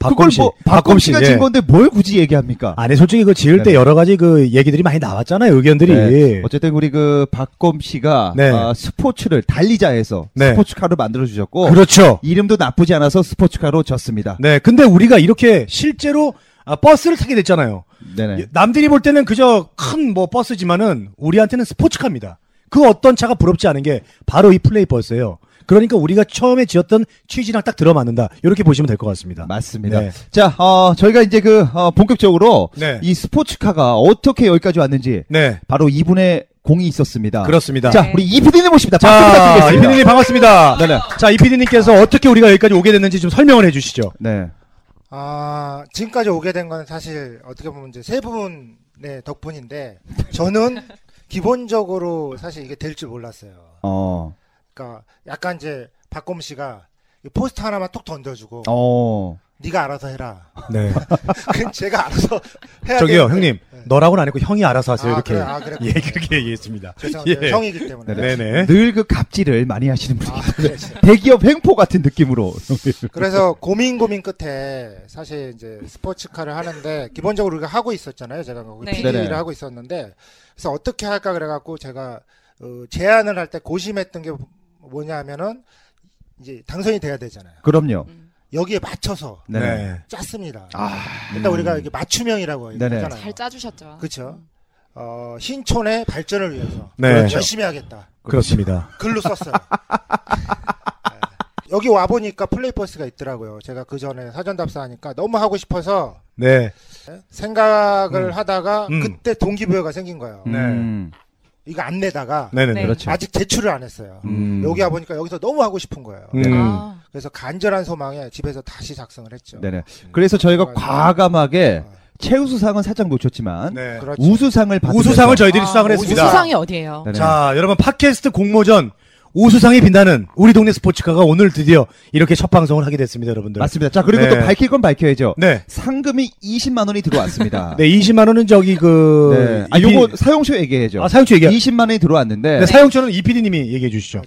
박검 0.00 0.16
그걸 0.16 0.30
씨. 0.32 0.40
뭐 0.40 0.52
박검 0.64 0.98
씨가 0.98 1.20
예. 1.20 1.24
진 1.26 1.38
건데 1.38 1.60
뭘 1.60 1.88
굳이 1.90 2.18
얘기합니까? 2.18 2.74
아니 2.76 2.96
솔직히 2.96 3.22
그 3.22 3.34
지을 3.34 3.58
때 3.58 3.64
네네. 3.64 3.74
여러 3.76 3.94
가지 3.94 4.16
그 4.16 4.48
얘기들이 4.48 4.82
많이 4.82 4.98
나왔잖아요. 4.98 5.54
의견들이. 5.54 5.94
네. 5.94 6.42
어쨌든 6.44 6.70
우리 6.70 6.90
그 6.90 7.26
박검 7.30 7.80
씨가 7.80 8.32
네. 8.36 8.50
아, 8.50 8.72
스포츠를 8.74 9.42
달리자해서 9.42 10.28
네. 10.34 10.50
스포츠카로 10.50 10.96
만들어 10.96 11.26
주셨고 11.26 11.68
그렇죠. 11.70 12.18
이름도 12.22 12.56
나쁘지 12.58 12.94
않아서 12.94 13.22
스포츠카로 13.22 13.82
졌습니다. 13.84 14.36
네. 14.40 14.58
근데 14.58 14.82
우리가 14.84 15.18
이렇게 15.18 15.66
실제로 15.68 16.32
아, 16.64 16.76
버스를 16.76 17.16
타게 17.16 17.34
됐잖아요. 17.36 17.84
네네. 18.16 18.46
남들이 18.52 18.88
볼 18.88 19.00
때는 19.00 19.24
그저 19.26 19.68
큰 19.76 20.14
뭐 20.14 20.26
버스지만은 20.26 21.10
우리한테는 21.18 21.64
스포츠카입니다. 21.64 22.38
그 22.70 22.88
어떤 22.88 23.16
차가 23.16 23.34
부럽지 23.34 23.68
않은 23.68 23.82
게 23.82 24.00
바로 24.26 24.52
이 24.52 24.58
플레이 24.58 24.86
버스예요. 24.86 25.38
그러니까 25.66 25.96
우리가 25.96 26.24
처음에 26.24 26.64
지었던 26.64 27.04
취지랑 27.28 27.62
딱 27.62 27.76
들어맞는다. 27.76 28.28
이렇게 28.42 28.62
보시면 28.62 28.86
될 28.86 28.96
것 28.96 29.06
같습니다. 29.08 29.46
맞습니다. 29.46 30.00
네. 30.00 30.10
자, 30.30 30.54
어, 30.58 30.94
저희가 30.96 31.22
이제 31.22 31.40
그, 31.40 31.66
어, 31.72 31.90
본격적으로 31.90 32.70
네. 32.76 32.98
이 33.02 33.14
스포츠카가 33.14 33.96
어떻게 33.96 34.46
여기까지 34.46 34.78
왔는지 34.78 35.24
네. 35.28 35.60
바로 35.68 35.88
이분의 35.88 36.46
공이 36.62 36.86
있었습니다. 36.88 37.44
그렇습니다. 37.44 37.90
자, 37.90 38.02
네. 38.02 38.12
우리 38.14 38.24
이PD님 38.24 38.70
모십니다. 38.70 38.98
박수 38.98 39.18
자, 39.18 39.26
부탁드리겠습니다. 39.30 39.78
이피디님 39.86 40.04
반갑습니다. 40.04 40.76
네네. 40.78 40.98
자, 41.18 41.30
이피디님께서 41.30 41.94
어떻게 42.02 42.28
우리가 42.28 42.48
여기까지 42.48 42.74
오게 42.74 42.92
됐는지 42.92 43.18
좀 43.20 43.30
설명을 43.30 43.64
해주시죠. 43.66 44.12
네. 44.20 44.46
아, 45.08 45.84
지금까지 45.92 46.28
오게 46.28 46.52
된 46.52 46.68
건 46.68 46.84
사실 46.86 47.40
어떻게 47.46 47.68
보면 47.70 47.88
이제 47.88 48.02
세 48.02 48.20
분의 48.20 49.22
덕분인데 49.24 49.98
저는 50.32 50.80
기본적으로 51.28 52.36
사실 52.36 52.64
이게 52.64 52.74
될 52.74 52.94
줄 52.94 53.08
몰랐어요. 53.08 53.52
어, 53.82 54.34
그러니까 54.80 55.04
약간 55.26 55.56
이제 55.56 55.90
박곰 56.08 56.40
씨가 56.40 56.86
이 57.24 57.28
포스터 57.28 57.64
하나만 57.64 57.90
톡 57.92 58.04
던져주고 58.04 58.62
어. 58.66 59.38
네가 59.62 59.84
알아서 59.84 60.08
해라. 60.08 60.46
네. 60.72 60.90
그럼 61.52 61.70
제가 61.70 62.06
알아서 62.06 62.40
해야 62.88 62.98
저기요, 62.98 63.28
되는데. 63.28 63.34
형님. 63.34 63.58
네. 63.72 63.82
너라고는 63.84 64.22
안 64.22 64.28
했고 64.28 64.38
형이 64.38 64.64
알아서 64.64 64.92
하세요. 64.92 65.10
아, 65.12 65.14
이렇게. 65.16 65.34
그래, 65.34 65.42
아, 65.44 65.60
그래. 65.60 65.76
예, 65.82 65.92
그렇게 65.92 66.36
얘기했습니다. 66.36 66.94
죄송합니다. 66.98 67.42
예. 67.46 67.50
형이기 67.50 67.86
때문에. 67.86 68.14
네네. 68.14 68.66
늘 68.66 68.94
그 68.94 69.04
갑질을 69.04 69.66
많이 69.66 69.88
하시는 69.90 70.18
분이 70.18 70.30
아, 70.34 70.40
그래. 70.56 70.76
대기업 71.02 71.44
횡포 71.44 71.74
같은 71.76 72.00
느낌으로. 72.00 72.54
그래서 73.12 73.52
고민 73.52 73.98
고민 73.98 74.22
끝에 74.22 74.96
사실 75.08 75.52
이제 75.54 75.78
스포츠카를 75.86 76.56
하는데 76.56 77.10
기본적으로 77.14 77.56
우리가 77.56 77.66
하고 77.68 77.92
있었잖아요. 77.92 78.42
제가 78.44 78.64
거기 78.64 78.86
네. 78.86 78.92
PD를 78.92 79.24
네네. 79.24 79.34
하고 79.34 79.52
있었는데 79.52 80.14
그래서 80.54 80.70
어떻게 80.70 81.04
할까 81.04 81.34
그래갖고 81.34 81.76
제가 81.76 82.20
어, 82.62 82.84
제안을 82.88 83.38
할 83.38 83.46
때 83.48 83.58
고심했던 83.58 84.22
게 84.22 84.30
뭐냐면은 84.82 85.62
이제 86.40 86.62
당선이 86.66 87.00
돼야 87.00 87.16
되잖아요. 87.16 87.54
그럼요. 87.62 88.06
음. 88.08 88.32
여기에 88.52 88.80
맞춰서 88.80 89.42
네. 89.48 89.60
네. 89.60 90.02
짰습니다. 90.08 90.68
아, 90.72 91.04
일단 91.34 91.52
우리가 91.52 91.76
이게 91.78 91.88
맞춤형이라고 91.90 92.72
네네. 92.78 92.96
얘기하잖아요. 92.96 93.22
잘 93.22 93.32
짜주셨죠. 93.32 93.98
그렇죠. 93.98 94.40
어, 94.94 95.36
신촌의 95.38 96.04
발전을 96.06 96.54
위해서 96.54 96.90
네. 96.96 97.14
그렇죠. 97.14 97.36
열심히 97.36 97.62
하겠다. 97.62 98.08
그렇습니다. 98.22 98.88
글로 98.98 99.20
썼어요. 99.20 99.52
네. 99.52 101.20
여기 101.70 101.88
와 101.88 102.06
보니까 102.06 102.46
플레이버스가 102.46 103.06
있더라고요. 103.06 103.60
제가 103.62 103.84
그 103.84 103.98
전에 103.98 104.32
사전 104.32 104.56
답사하니까 104.56 105.14
너무 105.14 105.38
하고 105.38 105.56
싶어서 105.56 106.20
네. 106.34 106.72
생각을 107.30 108.24
음. 108.24 108.30
하다가 108.32 108.88
음. 108.88 109.00
그때 109.00 109.34
동기부여가 109.34 109.92
생긴 109.92 110.18
거예요. 110.18 110.42
네. 110.46 110.58
음, 110.58 111.12
이거 111.70 111.82
안 111.82 112.00
내다가 112.00 112.50
네네. 112.52 112.72
네. 112.72 112.82
그렇죠. 112.82 113.10
아직 113.10 113.32
제출을 113.32 113.70
안 113.70 113.82
했어요. 113.82 114.20
음. 114.24 114.62
여기 114.64 114.82
와 114.82 114.88
보니까 114.88 115.16
여기서 115.16 115.38
너무 115.38 115.62
하고 115.62 115.78
싶은 115.78 116.02
거예요. 116.02 116.26
음. 116.34 116.42
아, 116.52 116.96
그래서 117.12 117.28
간절한 117.28 117.84
소망에 117.84 118.28
집에서 118.30 118.60
다시 118.62 118.94
작성을 118.94 119.32
했죠. 119.32 119.60
네네. 119.60 119.82
그래서 120.12 120.36
저희가. 120.36 120.72
과감하게 120.74 121.84
어, 121.86 121.92
최우수상은 122.18 122.82
살짝 122.82 123.08
놓쳤지만 123.08 123.74
네. 123.74 123.98
그렇죠. 123.98 124.20
우수상을 124.22 124.80
우수상을 124.82 125.36
저희들이 125.36 125.62
아, 125.62 125.66
수상을 125.66 125.90
했습니다. 125.90 126.24
우수상이 126.24 126.54
어디예요? 126.54 127.02
네네. 127.06 127.18
자, 127.18 127.52
여러분 127.56 127.76
팟캐스트 127.76 128.30
공모전 128.30 128.90
우수상이 129.32 129.80
빛나는 129.80 130.26
우리 130.34 130.52
동네 130.52 130.72
스포츠카가 130.72 131.22
오늘 131.22 131.50
드디어 131.50 131.86
이렇게 132.12 132.34
첫 132.34 132.50
방송을 132.50 132.84
하게 132.84 132.96
됐습니다, 132.96 133.30
여러분들. 133.30 133.60
맞습니다. 133.60 133.90
자, 133.90 134.02
그리고 134.02 134.24
네. 134.24 134.30
또 134.30 134.36
밝힐 134.40 134.68
건 134.68 134.82
밝혀야죠. 134.82 135.34
네. 135.38 135.62
상금이 135.68 136.30
20만 136.42 136.86
원이 136.88 137.02
들어왔습니다. 137.02 137.76
네, 137.78 137.88
20만 137.88 138.26
원은 138.26 138.46
저기 138.46 138.74
그 138.74 139.36
네. 139.36 139.66
아, 139.70 139.78
EP 139.78 139.94
요거 139.94 140.16
사용료 140.16 140.56
얘기해야죠. 140.56 141.04
아, 141.04 141.08
사용처 141.08 141.36
얘기. 141.36 141.46
20만 141.46 141.80
원이 141.80 141.98
들어왔는데 141.98 142.60
네, 142.60 142.66
사용처는 142.66 143.10
이PD 143.12 143.42
님이 143.42 143.72
얘기해 143.72 143.90
주시죠. 143.90 144.22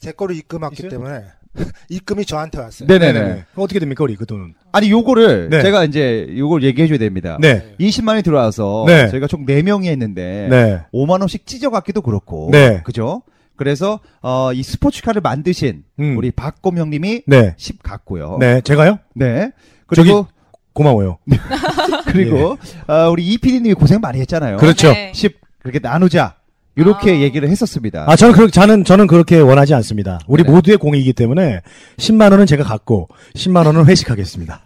제 0.00 0.12
거로 0.12 0.34
입금했기 0.34 0.76
있어요? 0.86 0.90
때문에 0.90 1.22
입금이 1.88 2.26
저한테 2.26 2.60
왔어요. 2.60 2.86
네네네. 2.86 3.18
그럼 3.20 3.44
어떻게 3.56 3.80
됩니까, 3.80 4.04
우리 4.04 4.14
그 4.16 4.26
돈은? 4.26 4.52
아니 4.72 4.90
요거를 4.90 5.48
네. 5.48 5.62
제가 5.62 5.84
이제 5.84 6.26
요걸 6.36 6.62
얘기해 6.62 6.86
줘야 6.86 6.98
됩니다. 6.98 7.38
네. 7.40 7.74
20만 7.80 8.08
원이 8.08 8.22
들어와서 8.22 8.84
네. 8.86 9.08
저희가 9.08 9.26
총 9.26 9.46
4명이 9.46 9.86
했는데 9.86 10.48
네. 10.50 10.80
5만 10.92 11.20
원씩 11.20 11.46
찢어 11.46 11.70
갖기도 11.70 12.02
그렇고 12.02 12.50
네. 12.52 12.82
그죠? 12.84 13.22
그래서 13.56 14.00
어, 14.22 14.52
이 14.52 14.62
스포츠카를 14.62 15.20
만드신 15.22 15.82
음. 16.00 16.16
우리 16.16 16.30
박곰 16.30 16.78
형님이 16.78 17.22
네. 17.26 17.54
10 17.56 17.82
갔고요. 17.82 18.36
네, 18.40 18.60
제가요? 18.62 18.98
네. 19.14 19.50
그리고 19.86 20.26
고마워요. 20.72 21.18
그리고 22.06 22.58
어, 22.86 23.08
우리 23.10 23.26
이PD 23.26 23.60
님이 23.60 23.74
고생 23.74 24.00
많이 24.00 24.20
했잖아요. 24.20 24.58
그렇죠. 24.58 24.92
네. 24.92 25.12
10 25.14 25.40
그렇게 25.62 25.78
나누자. 25.78 26.36
이렇게 26.78 27.10
아. 27.12 27.20
얘기를 27.20 27.48
했었습니다. 27.48 28.04
아, 28.06 28.16
저는 28.16 28.34
그렇게, 28.34 28.50
저는, 28.52 28.84
저는 28.84 29.06
그렇게 29.06 29.38
원하지 29.40 29.72
않습니다. 29.76 30.20
우리 30.26 30.42
네. 30.42 30.50
모두의 30.50 30.76
공이기 30.76 31.14
때문에 31.14 31.62
10만 31.96 32.30
원은 32.32 32.44
제가 32.44 32.64
갖고 32.64 33.08
10만 33.34 33.64
원은 33.64 33.86
회식하겠습니다. 33.88 34.60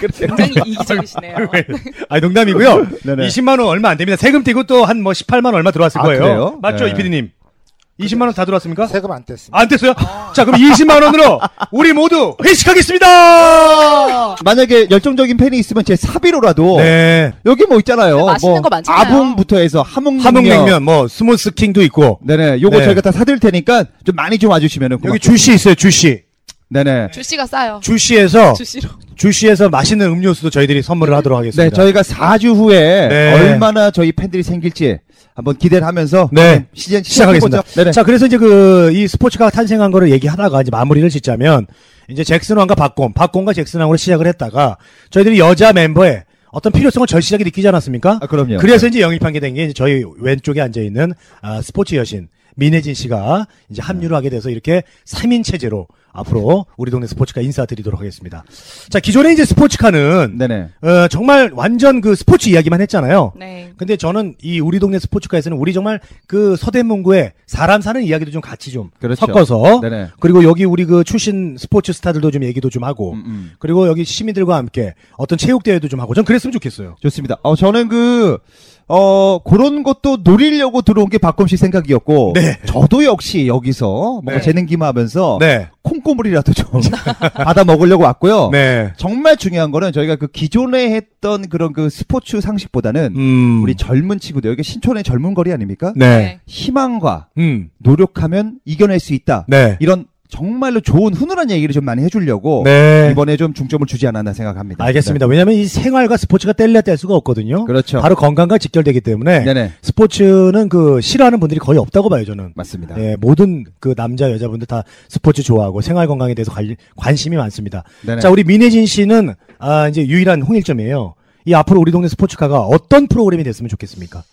굉장히 0.00 0.52
이기적이시네요. 0.64 1.36
아니, 2.08 2.20
농담이고요. 2.22 2.86
네네. 3.04 3.26
20만 3.26 3.60
원 3.60 3.68
얼마 3.68 3.90
안 3.90 3.98
됩니다. 3.98 4.16
세금 4.16 4.42
떼고 4.42 4.64
또 4.64 4.84
한 4.86 5.02
뭐 5.02 5.12
18만 5.12 5.44
원 5.46 5.56
얼마 5.56 5.70
들어왔을 5.70 6.00
아, 6.00 6.04
거예요. 6.04 6.20
그래요? 6.22 6.58
맞죠, 6.62 6.84
네. 6.86 6.92
이PD 6.92 7.10
님? 7.10 7.30
20만 7.98 8.22
원 8.22 8.32
다 8.34 8.44
들어왔습니까? 8.44 8.86
세금 8.86 9.10
안 9.10 9.24
뗐습니다. 9.24 9.48
안 9.52 9.68
뗐어요? 9.68 9.94
자, 10.34 10.44
그럼 10.44 10.60
20만 10.60 11.02
원으로 11.02 11.40
우리 11.72 11.92
모두 11.94 12.36
회식하겠습니다! 12.44 14.36
만약에 14.44 14.88
열정적인 14.90 15.36
팬이 15.38 15.58
있으면 15.58 15.82
제 15.84 15.96
사비로라도 15.96 16.76
네. 16.78 17.32
여기 17.46 17.64
뭐 17.64 17.78
있잖아요. 17.78 18.26
맛있는 18.26 18.52
뭐 18.54 18.60
거 18.62 18.68
많잖아요. 18.68 19.00
아붕부터 19.00 19.56
해서 19.58 19.80
함흥냉면. 19.82 20.26
함흥냉면, 20.26 20.82
뭐, 20.82 21.08
스무디 21.08 21.50
킹도 21.52 21.82
있고. 21.84 22.18
네네. 22.22 22.60
요거 22.60 22.78
네. 22.78 22.84
저희가 22.84 23.00
다 23.00 23.12
사드릴 23.12 23.38
테니까 23.40 23.84
좀 24.04 24.14
많이 24.14 24.38
좀 24.38 24.50
와주시면은 24.50 24.96
여기 24.96 25.02
고맙겠습니다. 25.02 25.32
쥬씨 25.32 25.54
있어요, 25.54 25.74
쥬씨. 25.74 26.25
네네. 26.68 27.10
쥬씨가 27.12 27.46
싸요. 27.46 27.80
쥬씨에서, 27.82 28.54
쥬씨로. 28.54 28.88
쥬씨에서 29.14 29.68
맛있는 29.68 30.06
음료수도 30.06 30.50
저희들이 30.50 30.82
선물을 30.82 31.14
하도록 31.16 31.38
하겠습니다. 31.38 31.62
네, 31.62 31.70
저희가 31.70 32.02
4주 32.02 32.54
후에 32.56 33.08
네. 33.08 33.32
얼마나 33.34 33.90
저희 33.90 34.12
팬들이 34.12 34.42
생길지 34.42 34.98
한번 35.34 35.56
기대를 35.56 35.86
하면서 35.86 36.28
네. 36.32 36.66
시즌 36.74 37.02
시작하겠습니다. 37.02 37.62
네네. 37.62 37.92
자, 37.92 38.02
그래서 38.02 38.26
이제 38.26 38.36
그, 38.36 38.90
이 38.92 39.06
스포츠가 39.06 39.50
탄생한 39.50 39.90
거를 39.92 40.10
얘기하다가 40.10 40.62
이제 40.62 40.70
마무리를 40.70 41.08
짓자면, 41.10 41.66
이제 42.08 42.24
잭슨 42.24 42.56
왕과 42.56 42.74
박곰, 42.74 43.12
박곰과 43.12 43.52
잭슨 43.52 43.80
왕으로 43.80 43.96
시작을 43.96 44.26
했다가, 44.26 44.76
저희들이 45.10 45.38
여자 45.38 45.72
멤버의 45.72 46.24
어떤 46.50 46.72
필요성을 46.72 47.06
절실하게 47.06 47.44
느끼지 47.44 47.68
않았습니까? 47.68 48.18
아, 48.22 48.26
그럼요. 48.26 48.56
그래서 48.58 48.86
이제 48.86 49.00
영입하게 49.00 49.40
된게 49.40 49.64
이제 49.64 49.72
저희 49.74 50.04
왼쪽에 50.18 50.60
앉아 50.60 50.80
있는, 50.80 51.12
아, 51.42 51.60
스포츠 51.60 51.94
여신, 51.96 52.28
민혜진 52.56 52.94
씨가 52.94 53.46
이제 53.70 53.80
합류를 53.80 54.16
하게 54.16 54.30
돼서 54.30 54.50
이렇게 54.50 54.82
3인 55.06 55.44
체제로 55.44 55.86
앞으로 56.16 56.66
우리 56.76 56.90
동네 56.90 57.06
스포츠카 57.06 57.42
인사드리도록 57.42 58.00
하겠습니다. 58.00 58.44
자, 58.88 59.00
기존에 59.00 59.32
이제 59.32 59.44
스포츠카는, 59.44 60.38
네네. 60.38 60.68
어, 60.80 61.08
정말 61.08 61.50
완전 61.52 62.00
그 62.00 62.14
스포츠 62.14 62.48
이야기만 62.48 62.80
했잖아요. 62.80 63.32
네. 63.36 63.72
근데 63.76 63.96
저는 63.96 64.34
이 64.42 64.58
우리 64.60 64.78
동네 64.78 64.98
스포츠카에서는 64.98 65.58
우리 65.58 65.74
정말 65.74 66.00
그 66.26 66.56
서대문구에 66.56 67.34
사람 67.46 67.82
사는 67.82 68.02
이야기도 68.02 68.30
좀 68.30 68.40
같이 68.40 68.72
좀 68.72 68.90
그렇죠. 68.98 69.26
섞어서 69.26 69.80
네네. 69.82 70.08
그리고 70.18 70.42
여기 70.44 70.64
우리 70.64 70.86
그 70.86 71.04
출신 71.04 71.56
스포츠 71.58 71.92
스타들도 71.92 72.30
좀 72.30 72.44
얘기도 72.44 72.70
좀 72.70 72.84
하고 72.84 73.12
음, 73.12 73.22
음. 73.26 73.52
그리고 73.58 73.86
여기 73.86 74.04
시민들과 74.04 74.56
함께 74.56 74.94
어떤 75.18 75.36
체육 75.36 75.62
대회도 75.62 75.88
좀 75.88 76.00
하고 76.00 76.14
전 76.14 76.24
그랬으면 76.24 76.52
좋겠어요. 76.52 76.96
좋습니다. 77.02 77.36
어, 77.42 77.54
저는 77.56 77.88
그, 77.88 78.38
어, 78.88 79.40
그런 79.42 79.82
것도 79.82 80.18
노리려고 80.22 80.82
들어온 80.82 81.08
게 81.08 81.18
박검 81.18 81.46
씨 81.48 81.56
생각이었고. 81.56 82.32
네. 82.34 82.58
저도 82.66 83.04
역시 83.04 83.46
여기서 83.46 83.86
뭔가 84.22 84.34
네. 84.34 84.40
재능 84.40 84.66
기마하면서 84.66 85.38
네. 85.40 85.68
콩고물이라도 85.82 86.52
좀 86.52 86.66
받아 87.34 87.64
먹으려고 87.64 88.04
왔고요. 88.04 88.50
네. 88.52 88.92
정말 88.96 89.36
중요한 89.36 89.70
거는 89.72 89.92
저희가 89.92 90.16
그 90.16 90.28
기존에 90.28 90.90
했던 90.94 91.48
그런 91.48 91.72
그 91.72 91.90
스포츠 91.90 92.40
상식보다는 92.40 93.14
음. 93.16 93.62
우리 93.62 93.74
젊은 93.74 94.20
친구들, 94.20 94.50
여기 94.50 94.62
신촌의 94.62 95.02
젊은 95.02 95.34
거리 95.34 95.52
아닙니까? 95.52 95.92
네. 95.96 96.40
희망과 96.46 97.28
음. 97.38 97.70
노력하면 97.78 98.58
이겨낼 98.64 99.00
수 99.00 99.14
있다. 99.14 99.46
네. 99.48 99.76
이런 99.80 100.06
정말로 100.28 100.80
좋은 100.80 101.14
훈훈한 101.14 101.50
얘기를 101.50 101.72
좀 101.72 101.84
많이 101.84 102.02
해주려고 102.02 102.62
네. 102.64 103.08
이번에 103.12 103.36
좀 103.36 103.54
중점을 103.54 103.86
주지 103.86 104.06
않았나 104.06 104.32
생각합니다. 104.32 104.84
알겠습니다. 104.84 105.26
왜냐하면 105.26 105.54
이 105.54 105.66
생활과 105.66 106.16
스포츠가 106.16 106.52
뗄래 106.52 106.82
뗄 106.82 106.96
수가 106.96 107.14
없거든요. 107.16 107.58
네. 107.58 107.64
그렇죠. 107.64 108.00
바로 108.00 108.14
건강과 108.16 108.58
직결되기 108.58 109.00
때문에 109.00 109.44
네네. 109.44 109.72
스포츠는 109.82 110.68
그 110.68 111.00
싫어하는 111.00 111.40
분들이 111.40 111.60
거의 111.60 111.78
없다고 111.78 112.08
봐요 112.08 112.24
저는. 112.24 112.52
맞습니다. 112.54 112.98
예, 112.98 113.16
모든 113.20 113.64
그 113.80 113.94
남자 113.94 114.30
여자분들 114.30 114.66
다 114.66 114.82
스포츠 115.08 115.42
좋아하고 115.42 115.80
생활 115.80 116.06
건강에 116.06 116.34
대해서 116.34 116.52
관, 116.52 116.74
관심이 116.96 117.36
많습니다. 117.36 117.84
네네. 118.04 118.20
자, 118.20 118.30
우리 118.30 118.44
민혜진 118.44 118.86
씨는 118.86 119.34
아 119.58 119.88
이제 119.88 120.06
유일한 120.06 120.42
홍일점이에요. 120.42 121.14
이 121.44 121.54
앞으로 121.54 121.80
우리 121.80 121.92
동네 121.92 122.08
스포츠카가 122.08 122.60
어떤 122.60 123.06
프로그램이 123.06 123.44
됐으면 123.44 123.68
좋겠습니까? 123.68 124.24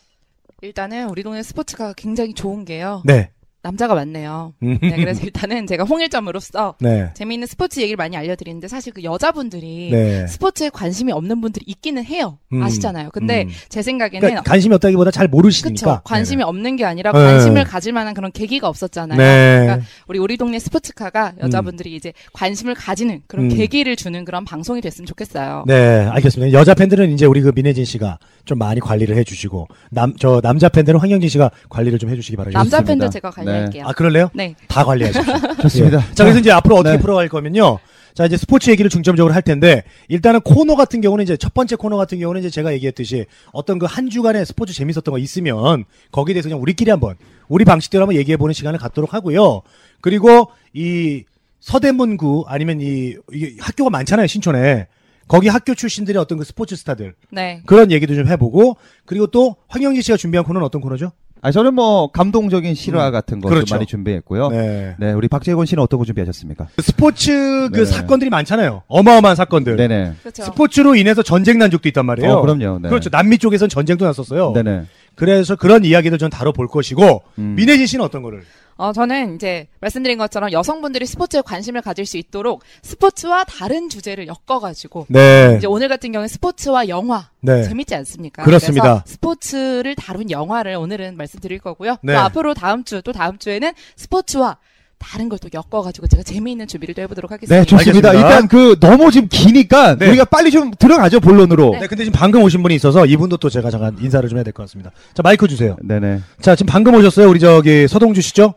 일단은 0.62 1.10
우리 1.10 1.24
동네 1.24 1.44
스포츠카가 1.44 1.94
굉장히 1.96 2.34
좋은 2.34 2.66
게요. 2.66 3.04
네. 3.06 3.30
남자가 3.64 3.96
많네요. 3.96 4.54
음. 4.62 4.78
네, 4.82 4.96
그래서 4.98 5.24
일단은 5.26 5.66
제가 5.68 5.86
홍일점으로서 5.86 6.76
네. 6.80 7.10
재미있는 7.14 7.48
스포츠 7.48 7.80
얘기를 7.80 7.96
많이 7.96 8.16
알려드리는데 8.18 8.68
사실 8.68 8.94
그 8.94 9.04
여자분들이 9.04 9.90
네. 9.92 10.28
스포츠에 10.28 10.70
관심이 10.70 11.12
없는 11.14 11.40
분들이 11.42 11.64
있기는 11.68 12.04
해요. 12.04 12.38
음. 12.52 12.62
아시잖아요. 12.62 13.10
근데 13.12 13.44
음. 13.44 13.50
제 13.70 13.82
생각에는 13.82 14.20
그러니까 14.20 14.42
관심이 14.44 14.76
없다기보다 14.76 15.12
잘 15.12 15.28
모르시니까. 15.28 15.70
그쵸. 15.74 16.02
관심이 16.04 16.44
없는 16.44 16.76
게 16.76 16.86
아니라 16.86 17.12
네. 17.14 17.18
관심을 17.20 17.64
가질 17.64 17.94
만한 17.94 18.14
그런 18.14 18.32
계기가 18.32 18.68
없었잖아요. 18.68 19.18
네. 19.18 19.62
그러니까 19.66 19.88
우리 20.08 20.20
우리 20.20 20.36
동네 20.38 20.60
스포츠카가 20.60 21.34
여자분들이 21.42 21.96
이제 21.96 22.12
관심을 22.34 22.76
가지는 22.76 23.22
그런 23.28 23.46
음. 23.50 23.56
계기를 23.56 23.96
주는 23.96 24.26
그런 24.26 24.44
방송이 24.46 24.82
됐으면 24.82 25.06
좋겠어요. 25.06 25.64
네, 25.68 26.06
알겠습니다. 26.12 26.52
여자 26.58 26.74
팬들은 26.74 27.12
이제 27.12 27.26
우리 27.26 27.42
그 27.42 27.52
민혜진 27.56 27.86
씨가 27.86 28.20
좀 28.46 28.58
많이 28.58 28.80
관리를 28.82 29.16
해주시고 29.16 29.68
남 29.92 30.14
저 30.20 30.40
남자 30.42 30.70
팬들은 30.70 31.00
황영진 31.00 31.28
씨가 31.30 31.50
관리를 31.70 31.98
좀 32.00 32.10
해주시기 32.10 32.38
바라겠습니다. 32.38 32.78
남자. 32.78 32.82
팬들 32.88 33.10
제가 33.10 33.32
관리 33.32 33.50
할게요. 33.62 33.84
아 33.88 33.94
그럴래요? 33.94 34.30
네. 34.34 34.56
다 34.68 34.84
관리하십시오. 34.84 35.34
좋습니다. 35.62 35.98
예. 36.10 36.14
자, 36.14 36.24
그래서 36.24 36.40
이제 36.40 36.52
앞으로 36.52 36.76
어떻게 36.78 36.98
네. 36.98 37.02
풀어갈 37.02 37.30
거면요. 37.30 37.80
자, 38.14 38.26
이제 38.26 38.38
스포츠 38.38 38.70
얘기를 38.70 38.92
중점적으로 38.92 39.34
할 39.34 39.42
텐데, 39.42 39.84
일단은 40.08 40.42
코너 40.42 40.76
같은 40.76 41.02
경우는 41.02 41.24
이제 41.24 41.36
첫 41.36 41.54
번째 41.56 41.76
코너 41.76 41.98
같은 41.98 42.20
경우는 42.20 42.42
이제 42.42 42.50
제가 42.52 42.72
얘기했듯이 42.74 43.26
어떤 43.52 43.80
그 43.80 43.88
한 43.88 44.10
주간의 44.12 44.46
스포츠 44.46 44.72
재밌었던 44.72 45.12
거 45.12 45.18
있으면 45.18 45.86
거기에 46.12 46.34
대해서 46.36 46.48
그냥 46.48 46.62
우리끼리 46.62 46.92
한번, 46.92 47.16
우리 47.48 47.66
방식대로 47.66 48.04
한번 48.04 48.16
얘기해 48.18 48.38
보는 48.38 48.54
시간을 48.54 48.78
갖도록 48.78 49.16
하고요. 49.16 49.62
그리고 50.02 50.52
이 50.74 51.24
서대문구 51.60 52.46
아니면 52.48 52.82
이, 52.82 53.16
이 53.34 53.58
학교가 53.60 53.90
많잖아요, 53.90 54.28
신촌에. 54.28 54.88
거기 55.28 55.48
학교 55.48 55.74
출신들의 55.74 56.22
어떤 56.22 56.38
그 56.38 56.44
스포츠 56.44 56.76
스타들. 56.76 57.16
네. 57.32 57.62
그런 57.66 57.92
얘기도 57.92 58.14
좀 58.14 58.28
해보고, 58.28 58.76
그리고 59.06 59.26
또 59.28 59.56
황영진 59.70 60.02
씨가 60.02 60.18
준비한 60.18 60.44
코너는 60.46 60.66
어떤 60.66 60.82
코너죠? 60.82 61.14
아, 61.44 61.52
저는 61.52 61.74
뭐 61.74 62.08
감동적인 62.08 62.74
실화 62.74 63.08
음. 63.08 63.12
같은 63.12 63.42
거 63.42 63.50
그렇죠. 63.50 63.66
좀 63.66 63.76
많이 63.76 63.86
준비했고요. 63.86 64.48
네. 64.48 64.96
네. 64.98 65.12
우리 65.12 65.28
박재곤 65.28 65.66
씨는 65.66 65.84
어떤 65.84 66.00
거 66.00 66.06
준비하셨습니까? 66.06 66.70
스포츠 66.82 67.70
그 67.74 67.80
네. 67.80 67.86
사건들이 67.86 68.30
많잖아요. 68.30 68.84
어마어마한 68.88 69.36
사건들. 69.36 69.76
네네. 69.76 70.14
그렇죠. 70.22 70.44
스포츠로 70.46 70.96
인해서 70.96 71.22
전쟁 71.22 71.58
난 71.58 71.70
적도 71.70 71.90
있단 71.90 72.06
말이에요. 72.06 72.32
어, 72.32 72.42
그럼요. 72.42 72.80
네. 72.80 72.88
그렇죠. 72.88 73.10
남미 73.10 73.40
쪽에선 73.40 73.68
전쟁도 73.68 74.06
났었어요. 74.06 74.54
네네. 74.54 74.84
그래서 75.16 75.58
그런 75.58 75.84
이야기들 75.84 76.18
좀 76.18 76.30
다뤄볼 76.30 76.70
것이고 76.70 77.24
음. 77.40 77.56
민혜진 77.58 77.88
씨는 77.88 78.06
어떤 78.06 78.22
거를? 78.22 78.44
어, 78.76 78.92
저는 78.94 79.36
이제 79.36 79.68
말씀드린 79.82 80.18
것처럼 80.18 80.52
여성분들이 80.52 81.06
스포츠에 81.06 81.42
관심을 81.42 81.82
가질 81.82 82.06
수 82.06 82.18
있도록 82.18 82.64
스포츠와 82.82 83.44
다른 83.44 83.90
주제를 83.90 84.28
엮어가지고 84.28 85.08
네. 85.10 85.56
이제 85.58 85.68
오늘 85.68 85.88
같은 85.90 86.12
경우는 86.12 86.28
스포츠와 86.28 86.88
영화 86.88 87.30
네. 87.42 87.64
재밌지 87.64 87.94
않습니까? 87.96 88.44
그렇습니다. 88.44 88.84
그래서 88.84 89.04
스포츠를 89.06 89.96
다룬 89.96 90.32
영화를 90.32 90.76
오늘은 90.76 91.18
말씀드릴 91.18 91.60
거고요. 91.60 91.98
네. 92.02 92.14
또 92.14 92.20
앞으로 92.20 92.54
다음 92.54 92.84
주 92.84 93.02
또 93.04 93.12
다음 93.12 93.38
주에는 93.38 93.74
스포츠와 93.96 94.58
다른 94.98 95.28
걸 95.28 95.38
또 95.40 95.50
엮어가지고 95.54 96.08
제가 96.08 96.24
재미있는 96.24 96.66
준비를 96.68 96.96
또 96.96 97.02
해보도록 97.02 97.30
하겠습니다. 97.32 97.60
네, 97.60 97.66
좋습니다. 97.66 98.10
알겠습니다. 98.12 98.30
일단 98.36 98.48
그 98.48 98.80
너무 98.80 99.12
지금 99.12 99.28
기니까 99.28 99.96
네. 99.98 100.08
우리가 100.08 100.24
빨리 100.26 100.50
좀 100.52 100.72
들어가죠, 100.80 101.20
본론으로. 101.20 101.72
네, 101.80 101.88
근데 101.88 102.06
지금 102.06 102.18
방금 102.18 102.42
오신 102.44 102.64
분이 102.64 102.74
있어서 102.76 103.06
이분도 103.06 103.36
또 103.38 103.50
제가 103.50 103.70
잠깐 103.70 103.98
인사를 104.00 104.30
좀 104.30 104.38
해야 104.38 104.44
될 104.46 104.54
것 104.54 104.64
같습니다. 104.64 104.92
자, 105.14 105.22
마이크 105.22 105.46
주세요. 105.50 105.76
네네. 105.82 106.22
자, 106.40 106.56
지금 106.56 106.72
방금 106.72 106.96
오셨어요. 106.96 107.30
우리 107.30 107.42
저기 107.42 107.86
서동주 107.90 108.22
씨죠? 108.22 108.54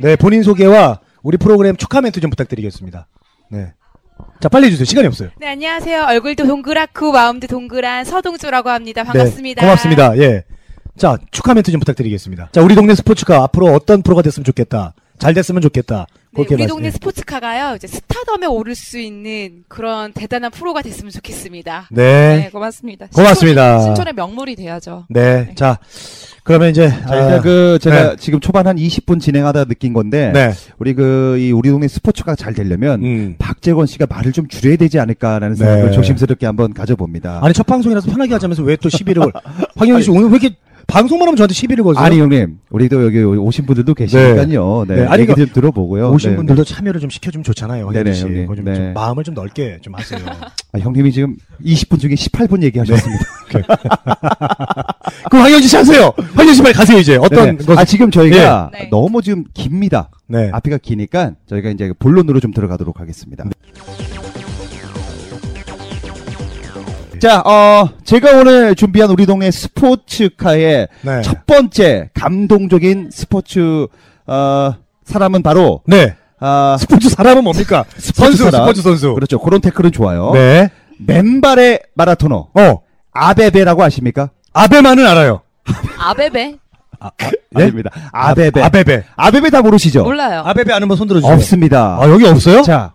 네, 0.00 0.16
본인 0.16 0.42
소개와 0.42 1.00
우리 1.22 1.36
프로그램 1.36 1.76
축하 1.76 2.00
멘트 2.00 2.20
좀 2.20 2.30
부탁드리겠습니다. 2.30 3.08
네. 3.50 3.72
자, 4.40 4.48
빨리 4.48 4.66
해주세요. 4.66 4.84
시간이 4.84 5.06
없어요. 5.08 5.30
네, 5.38 5.48
안녕하세요. 5.48 6.04
얼굴도 6.04 6.46
동그랗고 6.46 7.12
마음도 7.12 7.46
동그란 7.46 8.04
서동주라고 8.04 8.70
합니다. 8.70 9.04
반갑습니다. 9.04 9.60
네, 9.60 9.66
고맙습니다. 9.66 10.18
예. 10.18 10.44
자, 10.96 11.16
축하 11.30 11.54
멘트 11.54 11.70
좀 11.70 11.78
부탁드리겠습니다. 11.80 12.50
자, 12.52 12.60
우리 12.62 12.74
동네 12.74 12.94
스포츠가 12.94 13.42
앞으로 13.44 13.66
어떤 13.66 14.02
프로가 14.02 14.22
됐으면 14.22 14.44
좋겠다. 14.44 14.94
잘 15.18 15.34
됐으면 15.34 15.62
좋겠다. 15.62 16.06
네, 16.08 16.14
그렇게 16.34 16.54
우리 16.54 16.62
말씀- 16.62 16.74
동네 16.76 16.90
스포츠카가요. 16.92 17.74
이제 17.76 17.86
스타덤에 17.88 18.46
오를 18.46 18.74
수 18.76 18.98
있는 18.98 19.64
그런 19.68 20.12
대단한 20.12 20.50
프로가 20.52 20.82
됐으면 20.82 21.10
좋겠습니다. 21.10 21.88
네. 21.90 22.36
네, 22.44 22.50
고맙습니다. 22.50 23.06
고맙습니다. 23.12 23.78
신촌의, 23.78 23.82
신촌의 23.96 24.12
명물이 24.14 24.54
돼야죠. 24.56 25.06
네. 25.10 25.52
자, 25.56 25.78
그러면 26.48 26.70
이제, 26.70 26.88
자, 26.88 27.14
일단 27.14 27.32
아, 27.34 27.40
그 27.40 27.78
제가 27.80 28.10
네. 28.10 28.16
지금 28.18 28.40
초반 28.40 28.66
한 28.66 28.76
20분 28.76 29.20
진행하다 29.20 29.66
느낀 29.66 29.92
건데 29.92 30.32
네. 30.34 30.52
우리 30.78 30.94
그 30.94 31.36
이 31.38 31.52
우리 31.52 31.70
동네 31.70 31.86
스포츠가 31.86 32.34
잘 32.34 32.54
되려면 32.54 33.04
음. 33.04 33.34
박재권 33.38 33.86
씨가 33.86 34.06
말을 34.08 34.32
좀 34.32 34.48
줄여야 34.48 34.76
되지 34.76 34.98
않을까라는 34.98 35.54
생각을 35.54 35.86
네. 35.86 35.90
조심스럽게 35.92 36.46
한번 36.46 36.72
가져봅니다. 36.74 37.40
아니, 37.42 37.54
첫 37.54 37.66
방송이라서 37.66 38.10
편하게 38.10 38.32
하자면서 38.32 38.62
왜 38.64 38.76
또 38.80 38.88
시비를 38.88 39.22
걸. 39.22 39.32
황영희 39.76 40.02
씨 40.02 40.10
오늘 40.10 40.24
왜 40.30 40.38
이렇게 40.40 40.50
방송만 40.88 41.28
하면 41.28 41.36
저한테 41.36 41.52
시비를 41.52 41.84
거세요? 41.84 42.02
아니 42.02 42.18
형님, 42.18 42.60
우리도 42.70 43.04
여기 43.04 43.18
오신 43.22 43.66
분들도 43.66 43.92
계시니까요. 43.92 44.86
네, 44.88 44.96
네, 44.96 45.06
아니, 45.06 45.26
그좀 45.26 45.48
들어보고요. 45.52 46.10
오신 46.12 46.30
네. 46.30 46.36
분들도 46.36 46.64
참여를 46.64 46.98
좀 46.98 47.10
시켜주면 47.10 47.44
좋잖아요. 47.44 47.90
네네, 47.90 48.14
씨. 48.14 48.22
형님. 48.22 48.46
좀, 48.56 48.64
네. 48.64 48.74
좀 48.74 48.94
마음을 48.94 49.22
좀 49.22 49.34
넓게 49.34 49.80
좀 49.82 49.94
하세요. 49.94 50.18
아, 50.72 50.78
형님이 50.78 51.12
지금 51.12 51.36
20분 51.62 52.00
중에 52.00 52.14
18분 52.14 52.62
얘기하셨습니다. 52.62 53.24
그럼 55.30 55.44
황영지 55.44 55.68
씨 55.68 55.76
하세요. 55.76 56.10
황영지 56.34 56.54
씨 56.56 56.62
빨리 56.62 56.72
가세요, 56.74 56.98
이제. 56.98 57.16
어떤 57.16 57.56
네네. 57.56 57.64
것. 57.66 57.78
아 57.78 57.84
지금 57.84 58.10
저희가 58.10 58.70
네. 58.72 58.78
네. 58.84 58.88
너무 58.90 59.20
지금 59.20 59.44
깁니다. 59.52 60.08
네. 60.26 60.48
앞이가 60.54 60.78
기니까 60.78 61.32
저희가 61.46 61.68
이제 61.68 61.92
본론으로 61.98 62.40
좀 62.40 62.54
들어가도록 62.54 62.98
하겠습니다. 62.98 63.44
자, 67.20 67.40
어, 67.40 67.88
제가 68.04 68.38
오늘 68.38 68.74
준비한 68.74 69.10
우리 69.10 69.26
동네 69.26 69.50
스포츠카의 69.50 70.88
네. 71.02 71.22
첫 71.22 71.46
번째 71.46 72.10
감동적인 72.14 73.10
스포츠, 73.12 73.86
어, 74.26 74.74
사람은 75.04 75.42
바로, 75.42 75.82
네. 75.86 76.14
아, 76.40 76.76
스포츠 76.78 77.08
사람은 77.08 77.42
뭡니까? 77.42 77.84
선수, 77.98 78.44
사람. 78.44 78.62
스포츠 78.62 78.82
선수. 78.82 79.14
그렇죠. 79.14 79.38
그런 79.40 79.60
태클은 79.60 79.90
좋아요. 79.90 80.30
네. 80.34 80.70
맨발의 80.98 81.80
마라토너. 81.94 82.48
어. 82.54 82.80
아베베라고 83.12 83.82
아십니까? 83.82 84.30
아베만은 84.52 85.04
알아요. 85.06 85.40
아베베? 85.98 86.56
네? 87.10 87.32
아닙니다. 87.54 87.90
아베베. 88.12 88.62
아, 88.62 88.68
베베 88.68 89.04
아베베 89.16 89.50
다 89.50 89.62
모르시죠? 89.62 90.02
몰라요. 90.02 90.42
아베베 90.44 90.72
아는 90.72 90.88
분 90.88 90.96
손들어 90.96 91.20
주세요. 91.20 91.34
없습니다. 91.34 91.98
아, 92.00 92.08
여기 92.08 92.26
없어요? 92.26 92.62
자, 92.62 92.92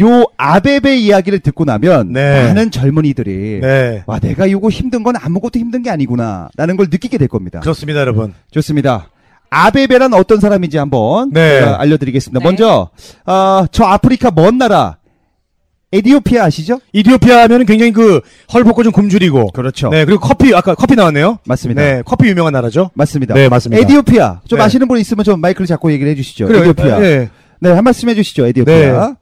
요 0.00 0.24
아베베 0.36 0.96
이야기를 0.96 1.40
듣고 1.40 1.64
나면 1.64 2.12
네. 2.12 2.44
많은 2.44 2.70
젊은이들이 2.70 3.60
네. 3.60 4.02
와 4.06 4.18
내가 4.18 4.46
이거 4.46 4.68
힘든 4.68 5.02
건 5.02 5.14
아무것도 5.16 5.58
힘든 5.58 5.82
게 5.82 5.90
아니구나라는 5.90 6.76
걸 6.76 6.88
느끼게 6.90 7.18
될 7.18 7.28
겁니다. 7.28 7.60
그렇습니다, 7.60 8.00
여러분. 8.00 8.34
좋습니다. 8.50 9.10
아베베란 9.48 10.12
어떤 10.12 10.40
사람인지 10.40 10.76
한번 10.76 11.30
네. 11.32 11.60
제가 11.60 11.80
알려드리겠습니다. 11.80 12.40
네. 12.40 12.44
먼저 12.44 12.90
어, 13.24 13.64
저 13.70 13.84
아프리카 13.84 14.30
먼 14.30 14.58
나라 14.58 14.96
에디오피아 15.92 16.44
아시죠? 16.44 16.80
이디오피아 16.92 17.44
하면 17.44 17.60
은 17.60 17.66
굉장히 17.66 17.92
그 17.92 18.20
헐벗고 18.52 18.82
좀 18.82 18.92
굶주리고. 18.92 19.52
그렇죠. 19.52 19.88
네, 19.88 20.04
그리고 20.04 20.20
커피, 20.20 20.54
아까 20.54 20.74
커피 20.74 20.96
나왔네요. 20.96 21.38
맞습니다. 21.46 21.80
네, 21.80 22.02
커피 22.04 22.28
유명한 22.28 22.52
나라죠. 22.52 22.90
맞습니다. 22.94 23.34
네, 23.34 23.48
맞습니다. 23.48 23.80
에디오피아 23.80 24.40
좀 24.48 24.58
네. 24.58 24.64
아시는 24.64 24.88
분 24.88 24.98
있으면 24.98 25.24
좀 25.24 25.40
마이크를 25.40 25.66
잡고 25.66 25.92
얘기를 25.92 26.10
해주시죠. 26.10 26.48
그래요, 26.48 26.62
에디오피아. 26.62 26.98
네. 26.98 27.28
네, 27.60 27.70
한 27.70 27.84
말씀 27.84 28.08
해주시죠. 28.08 28.46
에디오피아. 28.46 29.14